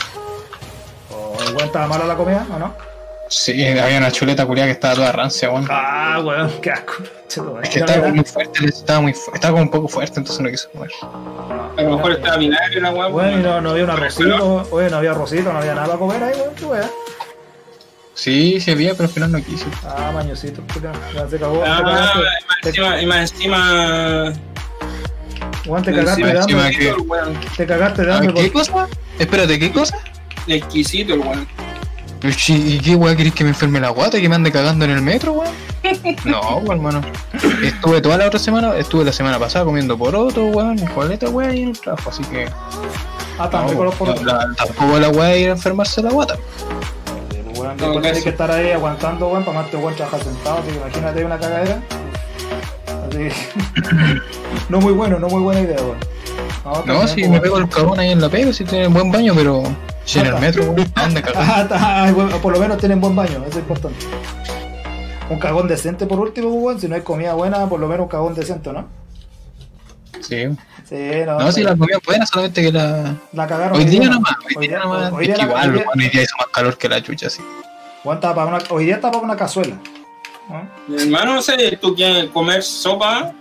¿O 1.11 1.37
weón 1.49 1.61
estaba 1.67 1.87
mala 1.87 2.05
la 2.07 2.15
comida 2.17 2.47
o 2.53 2.59
no? 2.59 2.75
Sí, 3.29 3.67
había 3.67 3.99
una 3.99 4.13
chuleta 4.13 4.47
culiada 4.47 4.69
que 4.69 4.73
estaba 4.75 4.95
toda 4.95 5.13
rancia, 5.13 5.51
weón. 5.51 5.67
Ah, 5.69 6.21
weón, 6.25 6.51
qué 6.63 6.71
asco. 6.71 6.95
Cheto, 7.27 7.61
Es 7.61 7.71
que 7.71 7.79
estaba 7.81 7.99
verás. 7.99 8.15
muy 8.15 8.25
fuerte, 8.25 8.67
estaba 8.67 9.01
muy 9.01 9.13
fu- 9.15 9.33
estaba 9.35 9.53
como 9.53 9.63
un 9.65 9.71
poco 9.71 9.89
fuerte, 9.89 10.21
entonces 10.21 10.41
no 10.43 10.49
quise 10.49 10.69
comer. 10.71 10.91
A 11.77 11.83
lo 11.83 11.97
mejor 11.97 12.13
estaba 12.13 12.37
vinagre 12.37 12.81
la 12.81 12.91
huevo. 12.91 13.11
Bueno, 13.11 13.39
no, 13.39 13.61
no 13.61 13.71
había 13.71 13.85
un 13.85 13.91
arrocito, 13.91 14.69
oye, 14.71 14.89
no 14.91 14.99
había 14.99 15.11
arrocito, 15.11 15.53
no 15.53 15.59
había 15.59 15.75
nada 15.75 15.87
para 15.87 15.99
comer 15.99 16.23
ahí, 16.23 16.35
weón, 16.41 16.55
qué 16.55 16.65
weá. 16.67 16.91
Sí, 18.15 18.61
sí 18.61 18.71
había, 18.71 18.93
pero 18.93 19.05
al 19.05 19.11
final 19.11 19.33
no 19.33 19.43
quise. 19.43 19.67
Ah, 19.85 20.11
mañosito, 20.15 20.63
puta, 20.63 20.93
ya 21.15 21.29
se 21.29 21.39
cagó. 21.39 21.63
Ah, 21.67 22.13
te 22.63 22.71
y 22.71 22.81
más 22.81 22.93
encima, 22.93 23.03
y 23.03 23.07
más 23.07 23.33
encima... 23.33 24.33
weón, 25.67 25.83
te 25.83 25.93
cagaste 25.93 26.25
de 26.25 26.39
hambre, 26.39 26.71
que- 26.79 26.93
weón. 26.93 27.41
te 27.57 27.67
cagaste 27.67 28.03
de 28.03 28.13
Ah, 28.13 28.17
hambre. 28.19 28.35
¿Qué 28.35 28.51
por- 28.51 28.53
cosa? 28.67 28.89
Espérate, 29.19 29.59
¿qué 29.59 29.73
cosa? 29.73 29.99
Exquisito 30.47 31.15
el 31.15 31.21
weón. 31.21 31.47
¿Y 32.23 32.79
qué 32.81 32.97
weá 32.97 33.15
querés 33.15 33.35
que 33.35 33.45
me 33.45 33.51
enferme 33.51 33.79
la 33.81 33.91
guata 33.91 34.19
y 34.19 34.23
que 34.23 34.29
me 34.29 34.35
ande 34.35 34.51
cagando 34.51 34.85
en 34.85 34.91
el 34.93 35.03
metro, 35.03 35.33
weón? 35.35 35.53
No, 36.25 36.41
weón, 36.59 36.79
hermano. 36.79 37.01
Estuve 37.63 38.01
toda 38.01 38.17
la 38.17 38.27
otra 38.27 38.39
semana, 38.39 38.77
estuve 38.77 39.05
la 39.05 39.13
semana 39.13 39.39
pasada 39.39 39.65
comiendo 39.65 39.97
poroto, 39.97 40.47
weón, 40.47 40.79
coleta, 40.95 41.29
weón, 41.29 41.57
y 41.57 41.63
en 41.63 41.69
el 41.71 41.81
trabajo, 41.81 42.11
así 42.11 42.23
que. 42.25 42.47
Ah, 43.39 43.49
tan 43.51 43.67
no, 43.67 43.85
los 43.85 43.95
porotos. 43.95 44.25
la- 44.25 44.47
tampoco 44.57 44.99
la 44.99 45.09
weá 45.11 45.37
ir 45.37 45.49
a 45.51 45.53
enfermarse 45.53 46.03
la 46.03 46.11
guata. 46.11 46.37
Weón, 47.55 47.77
No, 47.77 48.01
tienes 48.01 48.23
que 48.25 48.31
estar 48.31 48.51
ahí 48.51 48.71
aguantando, 48.71 49.29
weón, 49.29 49.45
para 49.45 49.61
más 49.61 49.71
te 49.71 49.77
weón 49.77 49.95
trabajar 49.95 50.23
sentado, 50.25 50.59
así 50.59 50.69
que 50.71 50.77
imagínate 50.77 51.25
una 51.25 51.39
cagadera. 51.39 51.81
Así 53.09 53.19
que, 53.19 53.33
no 54.69 54.81
muy 54.81 54.93
bueno, 54.95 55.19
no 55.19 55.29
muy 55.29 55.43
buena 55.43 55.61
idea, 55.61 55.77
weón. 55.81 55.99
No, 56.67 56.83
No, 56.85 57.07
si 57.07 57.21
pues, 57.21 57.31
me 57.31 57.41
pego 57.41 57.59
el 57.59 57.69
cagón 57.69 58.01
ahí 58.01 58.11
en 58.11 58.21
la 58.21 58.29
pega, 58.29 58.53
si 58.53 58.65
tiene 58.65 58.89
buen 58.89 59.11
baño, 59.13 59.33
pero. 59.37 59.63
Si 60.05 60.19
en 60.19 60.27
el 60.27 60.35
metro, 60.35 60.65
weón, 60.65 60.93
¿a 60.97 61.03
dónde 61.05 61.23
cagar? 61.23 61.69
Ah, 61.73 62.13
por 62.43 62.53
lo 62.53 62.59
menos 62.59 62.79
tienen 62.79 63.01
buen 63.01 63.15
baño, 63.15 63.39
eso 63.47 63.51
es 63.51 63.57
importante. 63.57 64.05
Un 65.31 65.39
cagón 65.39 65.69
decente 65.69 66.07
por 66.07 66.19
último, 66.19 66.49
weón. 66.51 66.81
Si 66.81 66.89
no 66.89 66.97
hay 66.97 67.03
comida 67.03 67.35
buena, 67.35 67.69
por 67.69 67.79
lo 67.81 67.87
menos 67.87 68.05
un 68.05 68.09
cagón 68.09 68.35
decente, 68.35 68.73
¿no? 68.73 68.87
Sí. 70.21 70.47
Sí, 70.89 70.97
no. 71.25 71.39
No, 71.39 71.53
si 71.53 71.63
la 71.63 71.77
comida 71.77 71.99
es 71.99 72.07
buena, 72.07 72.27
solamente 72.27 72.63
que 72.63 72.73
la. 72.73 73.15
la 73.33 73.47
cagaron. 73.47 73.77
Hoy 73.79 73.85
día 73.85 74.05
no. 74.07 74.15
nomás, 74.15 74.35
hoy 74.57 74.67
día 74.69 74.79
nomás. 74.81 75.13
hoy 75.13 75.27
Es 75.29 75.35
día 75.37 75.45
igual, 75.47 75.69
hoy 75.71 75.75
día- 75.77 75.85
weón, 75.87 76.01
hoy 76.01 76.09
día 76.09 76.23
hizo 76.23 76.37
más 76.39 76.47
calor 76.53 76.79
que 76.79 76.89
la 76.89 77.03
chucha, 77.03 77.31
sí. 77.31 77.43
weón, 78.05 78.17
estaba 78.19 78.35
para 78.35 78.57
una- 78.57 78.65
hoy 78.71 78.85
día 78.87 78.97
está 78.97 79.11
para 79.11 79.23
una 79.25 79.37
cazuela. 79.37 79.77
¿no? 80.49 80.69
Mi 80.89 81.03
hermano, 81.03 81.35
no 81.35 81.43
sé, 81.43 81.77
tú 81.81 81.95
quieres 81.95 82.31
comer 82.31 82.63
sopa 82.63 83.33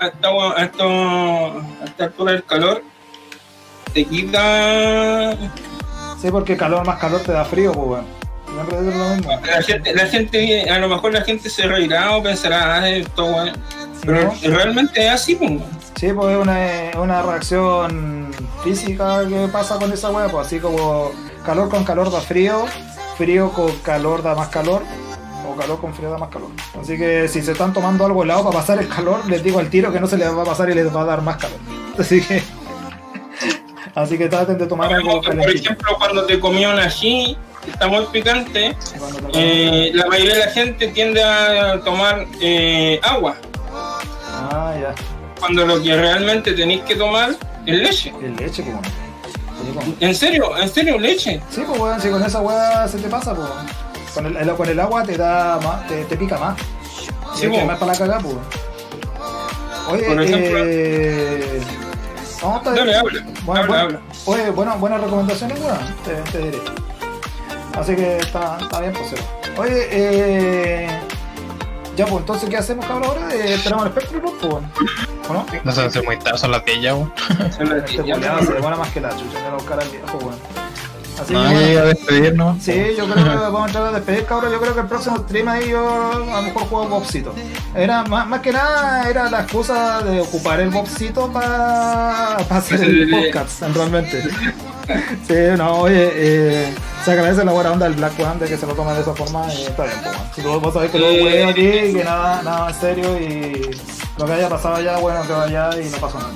a 0.00 0.06
esta, 0.06 0.28
a 0.28 0.64
esta, 0.64 0.84
a 0.84 1.84
esta 1.84 2.04
altura 2.04 2.32
del 2.32 2.44
calor, 2.44 2.82
te 3.92 4.04
quita. 4.04 5.32
Sí, 6.20 6.30
porque 6.30 6.56
calor 6.56 6.86
más 6.86 6.98
calor 6.98 7.20
te 7.22 7.32
da 7.32 7.44
frío, 7.44 7.72
pues. 7.72 8.02
La 9.44 9.62
gente, 9.62 9.94
la 9.94 10.06
gente, 10.06 10.70
a 10.70 10.78
lo 10.78 10.88
mejor 10.88 11.12
la 11.12 11.20
gente 11.22 11.50
se 11.50 11.66
reirá 11.66 12.16
o 12.16 12.22
pensará, 12.22 12.76
ah, 12.76 12.88
esto, 12.88 13.26
weón. 13.26 13.52
Pero 14.04 14.32
No. 14.42 14.56
realmente 14.56 15.04
es 15.06 15.12
así, 15.12 15.34
pues. 15.34 15.52
Sí, 15.98 16.12
pues 16.12 16.36
es 16.36 16.42
una, 16.42 16.58
una 17.00 17.22
reacción 17.22 18.30
física 18.62 19.26
que 19.28 19.48
pasa 19.48 19.76
con 19.78 19.92
esa 19.92 20.10
weá, 20.10 20.28
pues 20.28 20.46
así 20.46 20.58
como 20.58 21.10
calor 21.44 21.68
con 21.68 21.84
calor 21.84 22.10
da 22.10 22.20
frío, 22.20 22.66
frío 23.16 23.50
con 23.50 23.72
calor 23.78 24.22
da 24.22 24.34
más 24.34 24.48
calor, 24.48 24.82
o 25.56 25.60
calor 25.60 25.80
con 25.80 25.94
frío 25.94 26.10
da 26.10 26.18
más 26.18 26.28
calor. 26.28 26.50
Así 26.80 26.96
que 26.98 27.26
si 27.28 27.42
se 27.42 27.52
están 27.52 27.72
tomando 27.72 28.04
algo 28.06 28.22
helado 28.22 28.44
para 28.44 28.58
pasar 28.58 28.78
el 28.78 28.88
calor, 28.88 29.26
les 29.28 29.42
digo 29.42 29.58
al 29.58 29.68
tiro 29.70 29.92
que 29.92 29.98
no 30.00 30.06
se 30.06 30.16
les 30.18 30.28
va 30.34 30.42
a 30.42 30.44
pasar 30.44 30.68
y 30.70 30.74
les 30.74 30.94
va 30.94 31.02
a 31.02 31.04
dar 31.04 31.22
más 31.22 31.36
calor. 31.38 31.58
Así 31.98 32.20
que. 32.20 32.42
Así 33.94 34.18
que 34.18 34.28
traten 34.28 34.58
de 34.58 34.66
tomar 34.66 34.92
algo 34.92 35.22
Por 35.22 35.30
calentito. 35.30 35.58
ejemplo, 35.70 35.96
cuando 35.98 36.26
te 36.26 36.38
comí 36.38 36.66
un 36.66 36.78
ají, 36.78 37.36
que 37.64 37.70
está 37.70 37.88
muy 37.88 38.04
picante, 38.12 38.76
eh, 39.32 39.90
la 39.94 40.06
mayoría 40.06 40.34
de 40.34 40.40
la 40.40 40.50
gente 40.50 40.88
tiende 40.88 41.24
a 41.24 41.80
tomar 41.82 42.26
eh, 42.42 43.00
agua, 43.02 43.36
Ah, 44.50 44.74
ya. 44.78 44.94
cuando 45.40 45.64
lo 45.66 45.82
que 45.82 45.96
realmente 45.96 46.52
tenéis 46.52 46.82
que 46.82 46.94
tomar 46.94 47.30
es 47.64 47.74
leche. 47.78 48.12
¿En 50.00 50.14
serio? 50.14 50.56
¿En 50.58 50.68
serio 50.68 50.98
leche? 50.98 51.40
Sí, 51.50 51.62
pues 51.66 51.80
weón, 51.80 52.00
si 52.00 52.10
con 52.10 52.22
esa 52.22 52.40
weá 52.42 52.86
se 52.86 52.98
te 52.98 53.08
pasa, 53.08 53.34
pues. 53.34 53.48
Con 54.16 54.26
el, 54.26 54.36
el- 54.36 54.54
con 54.56 54.68
el 54.68 54.80
agua 54.80 55.02
te 55.04 55.16
da 55.16 55.60
más, 55.62 55.86
te, 55.86 56.04
te 56.06 56.16
pica 56.16 56.38
más. 56.38 56.56
Sí, 57.36 57.46
pues. 57.48 57.66
más 57.66 57.78
para 57.78 57.92
la 57.92 57.98
cagada, 57.98 58.20
pues. 58.20 58.34
Oye, 59.90 60.02
Por 60.04 60.22
ejemplo- 60.22 60.58
eh. 60.64 61.60
No, 62.42 62.56
está 62.56 62.70
Dale, 62.72 62.96
habla. 62.96 63.20
Bueno, 63.44 63.60
habla, 63.62 63.66
bueno, 63.66 63.74
habla. 63.82 64.00
Oye, 64.24 64.50
bueno, 64.50 64.78
buenas 64.78 65.00
recomendaciones, 65.02 65.60
weón, 65.60 65.78
te, 66.04 66.14
te 66.32 66.38
diré. 66.38 66.58
Así 67.78 67.94
que 67.94 68.16
está, 68.18 68.56
está 68.60 68.80
bien, 68.80 68.92
pues. 68.94 69.14
Oye, 69.58 69.88
eh. 69.90 70.88
Ya, 71.96 72.04
pues 72.06 72.20
entonces, 72.20 72.48
¿qué 72.50 72.56
hacemos, 72.56 72.84
cabrón? 72.86 73.08
Ahora 73.10 73.34
eh, 73.34 73.54
esperamos 73.54 73.86
el 73.86 73.92
espectro, 73.92 74.20
pues, 74.22 74.34
pues, 74.40 74.52
¿o 75.28 75.32
no? 75.32 75.46
No 75.64 75.72
se 75.72 75.80
hace 75.82 76.02
muy 76.02 76.18
tarde, 76.18 76.38
son 76.38 76.50
las 76.52 76.64
10 76.64 76.80
ya, 76.82 76.94
weón. 76.94 77.12
Son 77.56 77.68
las 77.68 77.78
Este 77.90 78.02
diez, 78.02 78.06
ya, 78.06 78.14
culiao 78.14 78.42
se 78.44 78.52
demora 78.54 78.76
más 78.76 78.90
que 78.90 79.00
la 79.00 79.10
chucha, 79.10 79.38
me 79.40 79.42
va 79.46 79.48
a 79.52 79.54
buscar 79.56 79.80
al 79.80 79.88
viejo, 79.88 80.18
weón. 80.18 80.65
Así 81.20 81.32
No, 81.32 81.42
que, 81.42 81.46
ya 81.48 81.52
bueno. 81.54 81.70
iba 81.72 81.80
a 81.80 81.84
despedirnos. 81.86 82.62
Sí, 82.62 82.72
yo 82.96 83.04
creo 83.06 83.24
que 83.24 83.30
vamos 83.36 83.62
a 83.62 83.66
entrar 83.66 83.86
a 83.86 83.92
despedir, 83.92 84.24
cabrón. 84.26 84.52
Yo 84.52 84.60
creo 84.60 84.74
que 84.74 84.80
el 84.80 84.86
próximo 84.86 85.16
stream 85.18 85.48
ahí 85.48 85.70
yo 85.70 86.12
a 86.12 86.18
lo 86.18 86.42
mejor 86.42 86.62
juego 86.68 86.88
Bobcito. 86.88 87.34
Era 87.74 88.02
más, 88.04 88.26
más 88.26 88.40
que 88.40 88.52
nada, 88.52 89.08
era 89.08 89.30
la 89.30 89.40
excusa 89.42 90.02
de 90.02 90.20
ocupar 90.20 90.60
el 90.60 90.70
Bobcito 90.70 91.32
para 91.32 92.36
hacer 92.36 92.80
el 92.82 93.10
podcast, 93.10 93.62
realmente. 93.74 94.22
Sí, 95.26 95.34
no, 95.56 95.80
oye, 95.80 96.10
eh, 96.14 96.74
se 97.04 97.10
agradece 97.12 97.44
la 97.44 97.50
buena 97.52 97.72
onda 97.72 97.86
del 97.86 97.96
Black 97.96 98.12
One 98.20 98.38
de 98.38 98.46
que 98.46 98.56
se 98.56 98.66
lo 98.66 98.74
tome 98.74 98.92
de 98.92 99.00
esa 99.00 99.14
forma 99.14 99.44
y 99.52 99.62
está 99.64 99.82
bien, 99.84 99.96
pues. 100.04 100.16
Si 100.34 100.42
tú 100.42 100.60
vos 100.60 100.72
sabés 100.72 100.90
que 100.92 100.98
lo 100.98 101.06
huevo 101.08 101.50
aquí 101.50 101.68
y 101.68 101.94
que 101.94 102.04
nada, 102.04 102.40
nada 102.42 102.68
en 102.68 102.74
serio 102.80 103.20
y 103.20 103.70
lo 104.16 104.26
que 104.26 104.32
haya 104.32 104.48
pasado 104.48 104.76
allá, 104.76 104.96
bueno, 104.98 105.22
que 105.26 105.32
vaya 105.32 105.70
y 105.80 105.86
no 105.88 105.96
pasó 105.98 106.18
nada. 106.18 106.30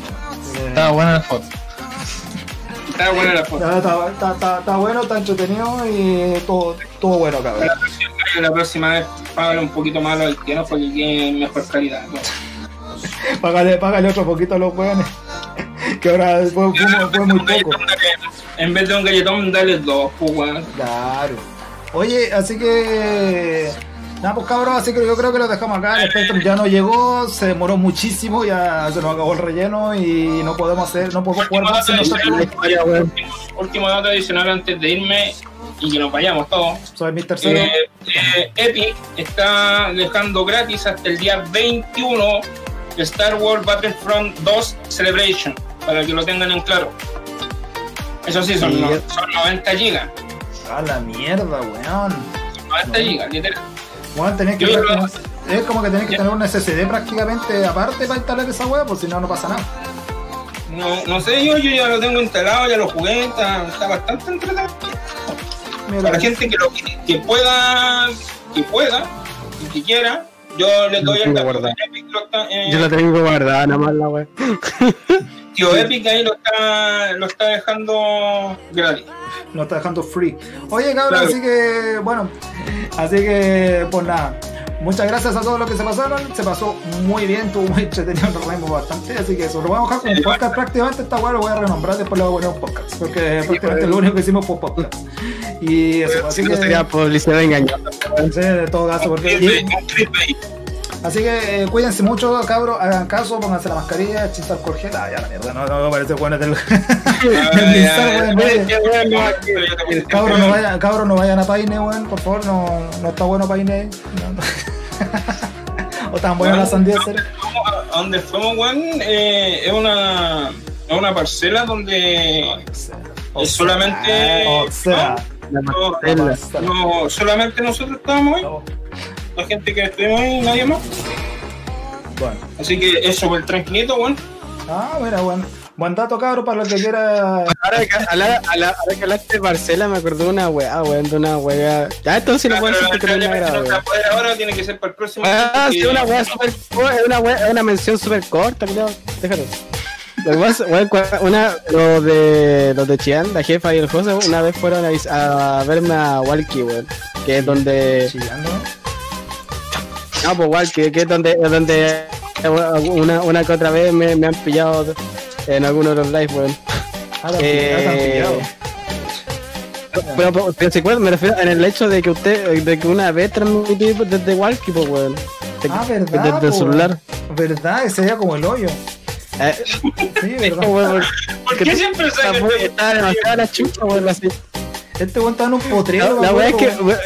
Estaba 0.69 0.91
buena 0.91 1.13
la 1.13 1.21
foto. 1.21 1.45
Está 3.01 3.13
buena 3.13 3.35
la 3.35 3.45
foto. 3.45 3.65
Está, 3.77 4.09
está, 4.11 4.33
está, 4.33 4.59
está 4.61 4.77
bueno, 4.77 5.03
está 5.03 5.19
entretenido 5.19 5.87
y 5.89 6.39
todo, 6.47 6.77
todo 7.01 7.19
bueno, 7.19 7.39
cabrón. 7.43 7.69
La 8.41 8.53
próxima 8.53 8.91
vez 8.91 9.07
págale 9.35 9.61
un 9.61 9.69
poquito 9.71 10.01
más 10.01 10.21
a 10.21 10.25
los 10.25 10.39
haitianos 10.39 10.69
para 10.69 10.81
que 10.81 10.95
quede 10.95 11.33
mejor 11.33 11.67
calidad. 11.67 12.07
¿no? 12.09 12.19
Págale, 13.41 13.77
págale 13.79 14.09
otro 14.11 14.25
poquito 14.25 14.55
a 14.55 14.59
los 14.59 14.75
weones. 14.77 15.07
Que 16.01 16.11
ahora 16.11 16.41
fue, 16.53 16.71
fue- 16.73 17.11
fue 17.13 17.27
muy 17.27 17.39
poco. 17.41 17.71
En 18.59 18.75
vez 18.75 18.89
de 18.89 18.95
un 18.95 19.05
galletón, 19.05 19.51
dale 19.53 19.79
dos, 19.79 20.11
pues, 20.19 20.31
weón. 20.33 20.65
Claro. 20.77 21.35
Oye, 21.93 22.33
así 22.33 22.59
que. 22.59 23.71
Nada, 24.23 24.35
pues 24.35 24.47
cabrón, 24.47 24.77
así 24.77 24.93
que 24.93 25.07
yo 25.07 25.17
creo 25.17 25.33
que 25.33 25.39
lo 25.39 25.49
dejamos 25.49 25.79
acá. 25.79 26.03
El 26.03 26.11
Spectrum 26.11 26.41
ya 26.41 26.55
no 26.55 26.67
llegó, 26.67 27.27
se 27.29 27.47
demoró 27.47 27.79
muchísimo, 27.79 28.45
ya 28.45 28.91
se 28.93 29.01
nos 29.01 29.15
acabó 29.15 29.33
el 29.33 29.39
relleno 29.39 29.95
y 29.95 30.43
no 30.45 30.57
podemos 30.57 30.89
hacer, 30.89 31.13
no 31.15 31.25
podemos 31.25 31.49
jugar 31.49 31.65
más 31.65 31.89
último 33.57 33.89
dato 33.89 34.09
adicional 34.09 34.51
antes 34.51 34.79
de 34.81 34.89
irme 34.91 35.35
y 35.81 35.91
que 35.91 35.99
nos 35.99 36.13
vayamos 36.13 36.49
todos. 36.51 36.79
Soy 36.95 37.13
Mr. 37.13 37.39
Zero. 37.39 37.61
Eh, 37.61 37.73
eh, 38.37 38.53
Epic 38.57 38.95
está 39.17 39.91
dejando 39.95 40.45
gratis 40.45 40.87
hasta 40.87 41.09
el 41.09 41.17
día 41.17 41.43
21 41.51 42.41
Star 42.99 43.37
Wars 43.37 43.65
Battlefront 43.65 44.37
2 44.41 44.77
Celebration, 44.89 45.55
para 45.87 46.05
que 46.05 46.13
lo 46.13 46.23
tengan 46.25 46.53
en 46.53 46.61
claro. 46.61 46.91
Eso 48.27 48.43
sí, 48.43 48.59
son, 48.59 48.79
no- 48.81 48.89
son 48.91 49.31
90 49.33 49.71
gigas. 49.77 50.09
A 50.71 50.83
la 50.83 51.01
mierda, 51.01 51.61
weón. 51.63 52.15
90 52.69 52.99
gigas, 52.99 53.33
literal. 53.33 53.63
Weón, 54.17 54.37
tenés 54.37 54.57
que. 54.59 54.67
Yo 54.67 54.81
creo- 54.83 55.07
Es 55.49 55.63
como 55.63 55.83
que 55.83 55.91
tenés 55.91 56.09
que 56.09 56.17
tener 56.17 56.31
un 56.33 56.43
SSD 56.43 56.87
prácticamente 56.87 57.65
aparte 57.67 58.07
para 58.07 58.19
instalar 58.19 58.49
esa 58.49 58.67
weá, 58.67 58.85
pues 58.85 59.01
si 59.01 59.07
no, 59.09 59.21
no 59.21 59.29
pasa 59.29 59.49
nada. 59.49 59.63
No, 60.71 61.05
no 61.07 61.21
sé, 61.21 61.45
yo, 61.45 61.59
yo 61.59 61.71
ya 61.71 61.89
lo 61.89 61.99
tengo 61.99 62.21
instalado, 62.21 62.69
ya 62.69 62.77
lo 62.77 62.89
jugué, 62.89 63.25
está, 63.25 63.67
está 63.67 63.89
bastante 63.89 64.31
entretenido. 64.31 64.69
Mira, 65.89 66.03
Para 66.03 66.15
la 66.15 66.21
gente 66.21 66.49
que, 66.49 66.57
lo, 66.57 66.71
que 67.07 67.17
pueda, 67.19 68.09
que 68.55 68.63
pueda 68.63 69.03
y 69.61 69.65
que 69.73 69.83
quiera, 69.83 70.27
yo 70.57 70.89
le 70.89 71.01
doy 71.03 71.19
el 71.23 71.35
lo 71.35 71.51
está, 71.51 72.49
eh, 72.51 72.69
Yo 72.71 72.79
la 72.79 72.89
tengo 72.89 73.21
guardada 73.21 73.67
nada 73.67 73.79
más 73.79 73.95
la 73.95 74.09
wea. 74.09 74.27
Tío 75.55 75.75
Epic 75.77 76.07
ahí 76.07 76.23
lo 76.25 76.35
está, 76.35 77.13
lo 77.13 77.27
está 77.27 77.45
dejando 77.47 78.57
gratis. 78.73 79.05
nos 79.55 79.63
está 79.65 79.77
dejando 79.77 80.03
free. 80.03 80.37
Oye, 80.71 80.95
cabrón, 80.95 81.09
Claro. 81.21 81.27
así 81.29 81.41
que, 81.41 81.99
bueno, 82.03 82.31
así 82.97 83.17
que, 83.17 83.87
pues 83.91 84.07
nada. 84.07 84.39
Muchas 84.83 85.07
gracias 85.09 85.37
a 85.37 85.43
todos 85.43 85.59
los 85.59 85.71
que 85.71 85.77
se 85.77 85.83
pasaron. 85.85 86.23
Se 86.35 86.43
pasó 86.43 86.75
muy 87.05 87.27
bien, 87.27 87.49
estuvo 87.49 87.65
muy 87.65 87.83
entretenido, 87.83 88.31
nos 88.31 88.47
reímos 88.47 88.71
bastante. 88.71 89.13
Así 89.13 89.37
que 89.37 89.45
eso 89.45 89.61
lo 89.61 89.69
voy 89.69 89.77
a 89.79 89.83
dejar 89.83 89.99
como 90.01 90.23
podcast 90.23 90.55
prácticamente. 90.55 91.03
Esta 91.03 91.17
weá 91.19 91.33
lo 91.35 91.41
voy 91.41 91.53
a 91.53 91.57
renombrar, 91.57 91.99
después 91.99 92.19
lo 92.19 92.31
voy 92.31 92.43
a 92.43 92.49
poner 92.49 92.55
un 92.57 92.61
podcast. 92.73 92.95
Porque 92.99 93.21
prácticamente 93.47 93.87
lo 93.87 93.97
único 93.99 94.15
que 94.15 94.21
hicimos 94.23 94.47
fue 94.47 94.59
podcast. 94.59 94.95
Y 95.61 96.01
eso, 96.01 96.27
así 96.27 96.43
Si 96.43 96.49
que. 96.49 96.57
sería 96.57 96.89
publicidad 96.89 97.43
engañosa. 97.43 97.77
De 98.17 98.69
todo 98.69 98.89
caso, 98.89 99.11
porque. 99.11 99.67
Así 101.03 101.21
que 101.21 101.63
eh, 101.63 101.67
cuídense 101.67 102.03
mucho, 102.03 102.39
cabros, 102.47 102.79
hagan 102.79 103.07
caso, 103.07 103.41
pónganse 103.41 103.71
la 103.71 103.77
mascarilla, 103.77 104.27
echense 104.27 104.53
alcohol 104.53 104.77
gel. 104.77 104.91
Ah, 104.95 105.09
ya 105.11 105.21
la 105.23 105.29
mierda, 105.29 105.55
no, 105.55 105.67
no, 105.67 105.91
parece 105.91 106.13
bueno 106.15 106.37
del. 106.37 106.51
Del 106.51 107.33
ya, 107.33 107.65
Lizar, 107.73 108.37
weón, 108.37 108.39
ya, 108.39 108.45
oye. 108.45 108.67
ya, 108.69 108.79
ya, 108.83 109.05
ya, 109.09 109.35
pero 109.43 109.61
yo 109.67 109.77
te 109.77 109.85
puse- 109.85 110.05
Cabros 110.05 110.39
no, 110.39 110.49
vayan, 110.51 110.79
cabros, 110.79 111.07
no 111.07 111.15
vayan 111.17 111.39
a 111.39 111.45
Paine, 111.47 111.81
weón, 111.81 112.07
por 112.07 112.21
favor, 112.21 112.45
no, 112.45 112.81
no 113.01 113.09
está 113.09 113.25
bueno 113.25 113.49
Paine. 113.49 113.89
No, 114.21 114.33
no. 116.11 116.17
o 116.17 116.19
tan 116.19 116.37
buena 116.37 116.57
la 116.57 116.67
sandía, 116.67 116.97
a 117.93 117.97
donde 117.99 118.21
fuimos, 118.21 118.57
weón, 118.59 118.79
eh, 119.01 119.63
es 119.67 119.73
una, 119.73 120.51
es 120.87 120.99
una 120.99 121.15
parcela 121.15 121.65
donde 121.65 122.45
O 123.33 123.43
es 123.43 123.51
solamente. 123.51 124.47
O 124.47 124.71
sea, 124.71 125.17
La 125.51 125.61
no, 125.63 127.09
solamente 127.09 127.63
nosotros 127.63 127.97
estábamos 127.97 128.37
ahí, 128.37 128.43
no. 128.43 128.63
La 129.37 129.47
gente 129.47 129.75
que 129.75 129.83
estuvimos 129.85 130.21
ahí, 130.21 130.41
nadie 130.41 130.65
más. 130.67 130.79
Bueno. 132.19 132.37
Así 132.59 132.79
que 132.79 132.99
es 133.03 133.17
súper 133.17 133.47
tranquilito, 133.47 133.97
weón. 133.97 134.17
Ah, 134.69 134.99
mira, 135.03 135.21
buen, 135.23 135.43
buen 135.77 135.95
dato, 135.95 136.19
cabros, 136.19 136.45
para 136.45 136.59
los 136.59 136.69
que 136.69 136.75
quiera. 136.77 137.39
Ahora 137.39 137.87
que, 137.87 137.89
a 137.97 138.15
la- 138.17 138.37
a 138.47 138.57
la- 138.57 138.69
ahora 138.69 138.95
que 138.97 139.03
hablaste 139.03 139.35
de 139.35 139.41
Barcela, 139.41 139.89
me 139.89 139.99
acordé 139.99 140.25
de 140.25 140.31
una 140.31 140.49
weá, 140.51 140.83
weón, 140.83 141.09
de 141.09 141.17
una 141.17 141.39
weá. 141.39 141.89
Ya, 142.05 142.19
esto 142.19 142.39
sí 142.39 142.49
lo 142.49 142.59
puedo 142.59 142.75
decir 142.75 142.89
porque 142.91 143.07
no 143.17 143.17
no 143.17 143.31
weón. 143.31 143.73
ahora, 144.13 144.37
tiene 144.37 144.53
que 144.53 144.63
ser 144.65 144.79
para 144.79 144.91
el 144.91 144.97
próximo. 144.97 145.25
Ah, 145.27 145.69
sí, 145.71 145.83
una 145.85 146.05
weá 146.05 146.25
super. 146.25 146.51
Es 146.51 147.07
una 147.07 147.19
weá, 147.21 147.47
es 147.47 147.51
una 147.51 147.63
mención 147.63 147.99
super 147.99 148.23
corta, 148.29 148.67
creo. 148.67 148.91
Déjalo. 149.23 149.43
Lo 150.27 150.33
que 150.33 150.65
weón, 150.65 150.91
una, 151.23 151.57
los 151.71 152.05
de, 152.05 152.75
los 152.77 152.87
de 152.87 152.99
Chian, 152.99 153.33
la 153.33 153.43
jefa 153.43 153.75
y 153.75 153.79
el 153.79 153.89
José, 153.89 154.13
una 154.13 154.43
vez 154.43 154.55
fueron 154.55 154.85
a, 154.85 155.65
verme 155.67 155.95
a 155.95 156.21
Walkie, 156.21 156.63
weón. 156.63 156.87
Que 157.25 157.39
es 157.39 157.47
donde. 157.47 158.09
Chillando. 158.13 158.51
No, 160.25 160.37
pues 160.37 160.49
Walkie, 160.49 160.91
que 160.93 161.01
es 161.01 161.09
donde, 161.09 161.33
es 161.33 161.51
donde 161.51 162.05
una, 162.91 163.23
una 163.23 163.45
que 163.45 163.53
otra 163.53 163.71
vez 163.71 163.93
me, 163.93 164.15
me 164.17 164.27
han 164.29 164.35
pillado 164.37 164.95
en 165.47 165.65
algunos 165.65 165.97
de 165.97 166.03
los 166.03 166.13
lives, 166.13 166.33
weón. 166.33 166.57
Ah, 167.23 167.31
Eh. 167.41 168.25
Pero, 170.17 170.33
pero, 170.33 170.53
pero 170.57 170.71
si 170.71 170.83
cuál, 170.83 171.01
me 171.01 171.11
refiero 171.11 171.39
en 171.41 171.49
el 171.49 171.65
hecho 171.65 171.89
de 171.89 172.01
que 172.01 172.11
usted, 172.11 172.63
de 172.63 172.79
que 172.79 172.87
una 172.87 173.11
vez 173.13 173.33
transmití 173.33 173.93
desde 173.93 174.35
Walkie, 174.35 174.73
pues, 174.73 174.89
weón. 174.89 175.15
De- 175.15 175.69
Ah, 175.71 175.85
verdad. 175.89 176.23
Desde 176.23 176.47
el 176.47 176.53
po, 176.53 176.59
celular. 176.59 176.99
Verdad, 177.37 177.85
ese 177.85 178.03
día 178.03 178.17
como 178.17 178.37
el 178.37 178.45
hoyo. 178.45 178.69
Eh, 179.41 179.55
Sí, 180.21 180.29
verdad. 180.39 180.69
weón, 180.69 181.03
¿Por 181.45 181.57
qué 181.59 181.77
siempre 181.77 182.07
este- 182.09 182.67
está 182.67 182.95
demasiado 182.95 183.37
la 183.37 183.51
chucha, 183.51 183.85
weón, 183.85 184.09
así. 184.09 184.29
Este 184.99 185.19
weón 185.19 185.33
estaba 185.33 185.49
en 185.49 185.55
un 185.55 185.61
potrero. 185.63 186.21
La, 186.21 186.29
la 186.29 186.35
weá 186.35 186.49
es 186.49 186.55
que. 186.55 186.69
weón, 186.69 186.99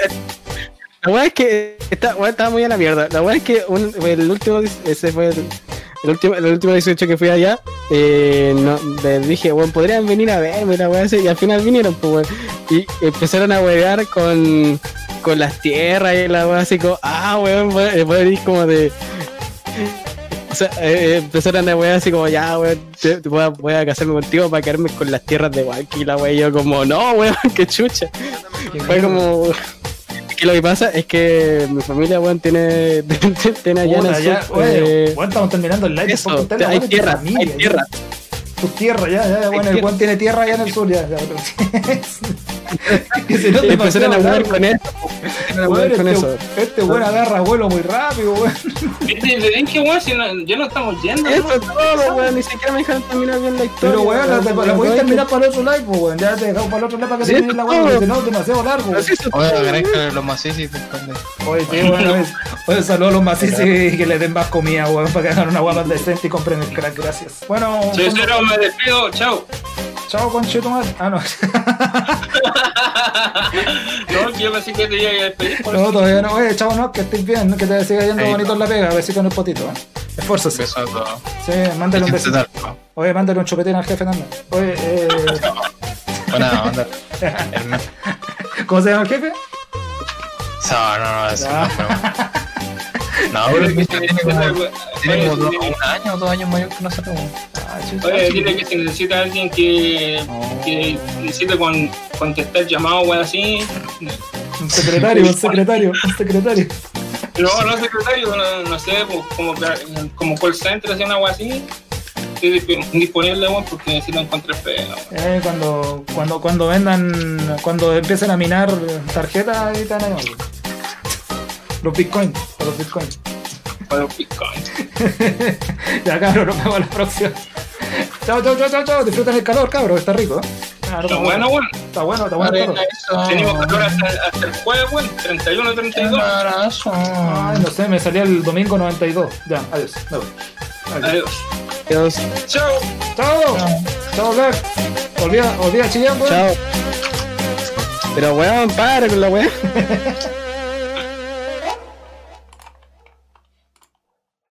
La 1.05 1.12
weá 1.12 1.26
es 1.26 1.35
que. 1.35 1.76
Esta 1.90 2.16
weá 2.16 2.31
estaba 2.31 2.51
muy 2.51 2.64
a 2.64 2.68
la 2.68 2.76
mierda. 2.76 3.09
La 3.10 3.22
weá 3.22 3.36
es 3.36 3.43
que 3.43 3.62
un- 3.68 3.94
el 4.06 4.31
último. 4.31 4.60
Ese 4.86 5.12
fue 5.12 5.28
el, 5.28 6.10
último, 6.10 6.35
el 6.35 6.44
último 6.47 6.72
18 6.72 7.06
que 7.06 7.16
fui 7.18 7.28
allá. 7.28 7.59
Eh, 7.90 8.55
no, 8.56 8.78
le 9.02 9.20
dije, 9.20 9.52
weón, 9.52 9.70
podrían 9.70 10.06
venir 10.06 10.31
a 10.31 10.40
verme, 10.40 10.76
la 10.76 10.89
weá. 10.89 11.06
Y 11.10 11.26
al 11.28 11.36
final 11.36 11.60
vinieron, 11.62 11.94
pues, 11.94 12.12
weón. 12.12 12.26
Y 12.70 12.86
empezaron 13.05 13.52
a 13.52 13.60
huevear 13.60 14.06
con, 14.06 14.81
con 15.22 15.39
las 15.39 15.60
tierras 15.60 16.14
y 16.14 16.28
la 16.28 16.48
weá 16.48 16.60
así 16.60 16.78
como, 16.78 16.98
ah, 17.02 17.39
weón, 17.39 17.76
a 17.78 18.20
ir 18.20 18.39
como 18.40 18.66
de. 18.66 18.90
Sea, 20.55 20.70
eh, 20.81 21.16
empezaron 21.16 21.68
a 21.68 21.74
wear 21.76 21.97
así 21.97 22.12
como, 22.12 22.28
ya, 22.28 22.59
weón, 22.59 22.78
voy, 23.24 23.40
a, 23.43 23.48
voy 23.48 23.74
a 23.74 23.85
casarme 23.85 24.12
contigo 24.14 24.48
para 24.48 24.62
quedarme 24.62 24.89
con 24.90 25.10
las 25.10 25.24
tierras 25.26 25.51
de 25.51 25.64
Walkie, 25.64 26.05
la 26.05 26.16
weá. 26.16 26.32
Y 26.32 26.39
yo 26.39 26.52
como, 26.52 26.85
no, 26.85 27.12
weón, 27.12 27.35
qué 27.55 27.66
chucha. 27.66 28.09
Fue 28.86 29.01
como. 29.01 29.48
Es 30.35 30.40
que 30.40 30.47
lo 30.47 30.52
que 30.52 30.62
pasa 30.62 30.90
es 30.90 31.06
que 31.06 31.66
mi 31.70 31.81
familia, 31.81 32.19
weón, 32.19 32.40
tiene, 32.40 33.02
tiene 33.62 33.82
allá 33.82 33.94
en 33.94 34.01
Puta, 34.01 34.19
el 34.19 34.24
ya, 34.24 34.43
sur. 34.43 34.59
oye, 34.59 35.05
eh, 35.05 35.15
weón, 35.16 35.28
estamos 35.28 35.51
terminando 35.51 35.86
el 35.86 35.94
live. 35.94 36.12
eso, 36.12 36.47
hay 36.66 36.81
tierra, 36.81 37.12
tu 37.12 37.19
familia, 37.19 37.40
hay 37.40 37.47
tierra. 37.56 37.86
Tu 38.64 38.70
tierra, 38.70 39.08
ya, 39.10 39.28
ya, 39.28 39.50
bueno, 39.50 39.68
el. 39.70 39.80
Juan 39.82 39.98
tiene 39.98 40.16
tierra 40.16 40.42
allá 40.42 40.54
en 40.54 40.60
el 40.62 40.72
sur, 40.72 40.88
ya. 40.88 41.06
ya. 41.06 41.16
que 43.28 43.38
se 43.38 43.48
empezaron 43.48 44.12
a 44.12 44.16
jugar 44.16 44.42
con 44.48 44.64
eso. 44.64 44.78
Weón, 45.54 45.66
jugar 45.66 45.92
con 45.96 46.08
eso. 46.08 46.32
este, 46.34 46.62
este 46.62 46.82
weón 46.82 47.02
agarra 47.02 47.40
vuelo 47.42 47.68
muy 47.68 47.82
rápido, 47.82 48.32
weón. 48.32 48.52
¿Viste? 49.00 49.38
Le 49.38 49.50
dije, 49.50 49.80
weón, 49.80 50.00
si 50.00 50.14
no, 50.14 50.24
ya 50.46 50.56
no 50.56 50.64
estamos 50.66 51.00
yendo. 51.02 51.28
Eso 51.28 51.52
es 51.52 51.60
todo, 51.60 52.14
weón. 52.14 52.34
Ni 52.34 52.42
siquiera 52.42 52.72
me 52.72 52.78
dejaron 52.78 53.02
terminar 53.02 53.38
bien 53.40 53.58
la 53.58 53.64
historia. 53.64 53.90
Pero 53.90 54.02
weón, 54.02 54.28
la, 54.28 54.36
la, 54.36 54.42
la 54.42 54.52
weón. 54.52 54.76
podéis 54.76 54.96
terminar 54.96 55.26
para 55.26 55.44
el 55.44 55.50
otro 55.50 55.62
live, 55.62 55.84
pues, 55.86 56.00
weón. 56.00 56.18
Ya 56.18 56.36
te 56.36 56.44
dejamos 56.46 56.66
para 56.66 56.78
el 56.78 56.84
otro 56.84 56.96
live 56.98 57.08
para 57.08 57.18
que 57.18 57.24
Sí, 57.26 57.32
termine 57.32 57.54
la 57.54 57.64
weón, 57.66 57.88
porque 57.90 58.06
no 58.06 58.22
demasiado 58.22 58.62
largo. 58.64 58.90
weón. 58.90 59.04
Oye, 59.32 59.48
agradezco 59.48 59.98
los 60.14 60.42
de. 60.42 60.70
Oye, 61.46 61.66
sí, 61.70 61.76
weón, 61.82 62.06
oye, 62.06 62.24
oye, 62.66 62.82
saludos 62.82 63.10
a 63.10 63.14
los 63.14 63.22
macitos 63.22 63.60
y 63.60 63.96
que 63.96 64.06
les 64.06 64.18
den 64.20 64.32
más 64.32 64.46
comida, 64.48 64.88
weón, 64.88 65.12
para 65.12 65.26
que 65.28 65.32
hagan 65.34 65.48
una 65.50 65.60
weá 65.60 65.74
más 65.74 65.88
decente 65.88 66.26
y 66.26 66.30
compren 66.30 66.62
el 66.62 66.68
crack, 66.72 66.96
gracias. 66.96 67.32
Bueno, 67.46 67.80
cero, 67.94 68.36
me 68.59 68.64
despido, 68.66 69.10
chao. 69.10 69.47
chao, 70.09 70.31
conchetumar. 70.31 70.85
Ah, 70.98 71.10
no. 71.10 71.20
No, 74.12 74.31
yo 74.31 74.52
pensé 74.52 74.72
que 74.72 74.86
te 74.86 74.97
iba 74.97 75.10
a 75.10 75.14
despedir 75.24 75.62
por 75.62 75.74
No, 75.74 75.93
todavía 75.93 76.22
no. 76.22 76.32
Oye, 76.35 76.55
chao, 76.55 76.74
no, 76.74 76.90
que 76.93 77.01
estés 77.02 77.24
bien, 77.24 77.56
que 77.56 77.66
te 77.66 77.85
siga 77.85 78.05
yendo 78.05 78.22
Ahí 78.22 78.31
bonito 78.31 78.48
no. 78.48 78.55
en 78.55 78.59
la 78.60 78.66
pega, 78.66 78.89
besito 78.94 79.20
en 79.20 79.26
el 79.26 79.32
potito, 79.32 79.62
¿eh? 79.62 79.74
A 80.18 80.26
todos. 80.26 80.52
Sí, 80.55 81.52
mándale 81.78 82.05
un 82.05 82.12
besito. 82.12 82.47
Oye, 82.94 83.12
mándale 83.12 83.39
un 83.40 83.44
chupetín 83.44 83.74
al 83.74 83.85
jefe 83.85 84.05
también. 84.05 84.26
Oye, 84.51 84.74
eh, 84.76 85.09
onda. 86.32 86.86
Hermano. 87.20 87.82
¿cómo 88.66 88.81
se 88.82 88.90
llama 88.90 89.02
el 89.02 89.09
jefe? 89.09 89.32
No, 90.70 90.98
no, 90.98 91.05
no, 91.22 91.28
eso 91.31 91.48
no, 91.51 91.68
pero- 91.76 91.89
No, 93.32 93.40
pero 93.52 93.66
el 93.66 93.74
bicho 93.74 93.98
tiene 93.98 94.20
como, 94.22 94.40
dos- 94.46 94.68
un 95.04 95.82
año 95.82 96.14
o 96.14 96.16
dos 96.16 96.30
años 96.30 96.48
mayor 96.50 96.68
que 96.68 96.82
nosotros. 96.82 97.16
Ah. 97.56 97.78
Oye, 98.04 98.30
dile 98.30 98.56
que 98.56 98.64
si 98.64 98.76
necesita 98.76 99.20
alguien 99.20 99.50
que, 99.50 100.24
que 100.64 100.98
necesite 101.20 101.56
con, 101.58 101.90
contestar 102.18 102.66
llamados, 102.66 103.06
weón, 103.06 103.22
así. 103.22 103.64
Un 104.60 104.70
secretario, 104.70 105.24
un 105.26 105.34
secretario, 105.34 105.92
un 106.04 106.16
secretario. 106.16 106.66
No, 107.38 107.62
no 107.62 107.76
secretario, 107.76 108.36
no, 108.36 108.62
no 108.62 108.78
sé, 108.78 108.92
pues, 109.08 109.20
como, 109.36 109.54
como 110.14 110.36
call 110.36 110.54
center, 110.54 110.92
así 110.92 111.02
una 111.02 111.18
weá 111.18 111.32
así. 111.32 111.64
Disponible, 112.92 113.48
porque 113.68 114.02
pega, 114.62 114.94
weón. 114.94 114.98
Eh, 115.12 115.40
cuando, 115.42 116.04
cuando, 116.14 116.40
cuando 116.40 116.68
vendan, 116.68 117.56
cuando 117.62 117.96
empiecen 117.96 118.30
a 118.30 118.36
minar 118.36 118.70
tarjetas, 119.12 119.56
ahí 119.56 119.84
te 119.84 119.94
van 119.94 120.04
a 120.04 120.08
llamar. 120.08 120.24
Los 121.85 121.93
bitcoins, 121.93 122.32
para 122.56 122.70
los 122.70 122.78
bitcoins. 122.78 123.19
Para 123.90 124.02
los 124.05 124.16
bitcoins. 124.16 124.73
ya 126.06 126.19
cabrón, 126.19 126.47
nos 126.47 126.56
vemos 126.56 126.81
la 126.81 126.86
próxima. 126.86 127.31
Chao, 128.24 128.43
chao, 128.43 128.56
chao, 128.56 128.70
chao, 128.70 128.85
chao. 128.85 129.05
Disfruten 129.05 129.35
el 129.35 129.43
calor, 129.44 129.69
cabrón, 129.69 129.98
está 129.98 130.15
rico. 130.15 130.40
¿eh? 130.43 130.48
Ah, 130.90 131.01
Está 131.02 131.16
bueno, 131.16 131.48
weón. 131.48 131.69
Está 131.74 132.02
bueno, 132.05 132.24
está 132.24 132.36
bueno 132.36 132.52
calor. 132.52 133.28
Tenemos 133.28 133.66
calor 133.66 133.82
hasta, 133.82 134.06
hasta 134.06 134.47
el 134.47 134.55
jueves, 134.55 134.93
weón. 134.93 135.11
31, 135.24 135.74
32. 135.74 136.19
abrazo. 136.23 136.93
Ay, 136.94 137.59
no 137.62 137.70
sé, 137.70 137.86
me 137.86 138.01
salía 138.01 138.23
el 138.23 138.43
domingo 138.43 138.78
92. 138.78 139.35
Ya, 139.51 139.61
adiós. 139.70 139.93
Me 140.11 140.16
voy. 140.16 140.27
Adiós. 141.02 141.31
Adiós. 141.86 142.15
Chao. 142.47 142.81
Chao. 143.15 143.56
Chao, 144.16 144.32
Black. 144.32 144.55
Olvida, 145.23 145.55
olvida 145.61 145.90
chillar, 145.90 146.16
weón. 146.16 146.28
Chao. 146.31 146.55
Pero 148.15 148.35
weón, 148.36 148.70
para 148.70 149.06
con 149.06 149.20
la 149.20 149.28
weón. 149.28 149.51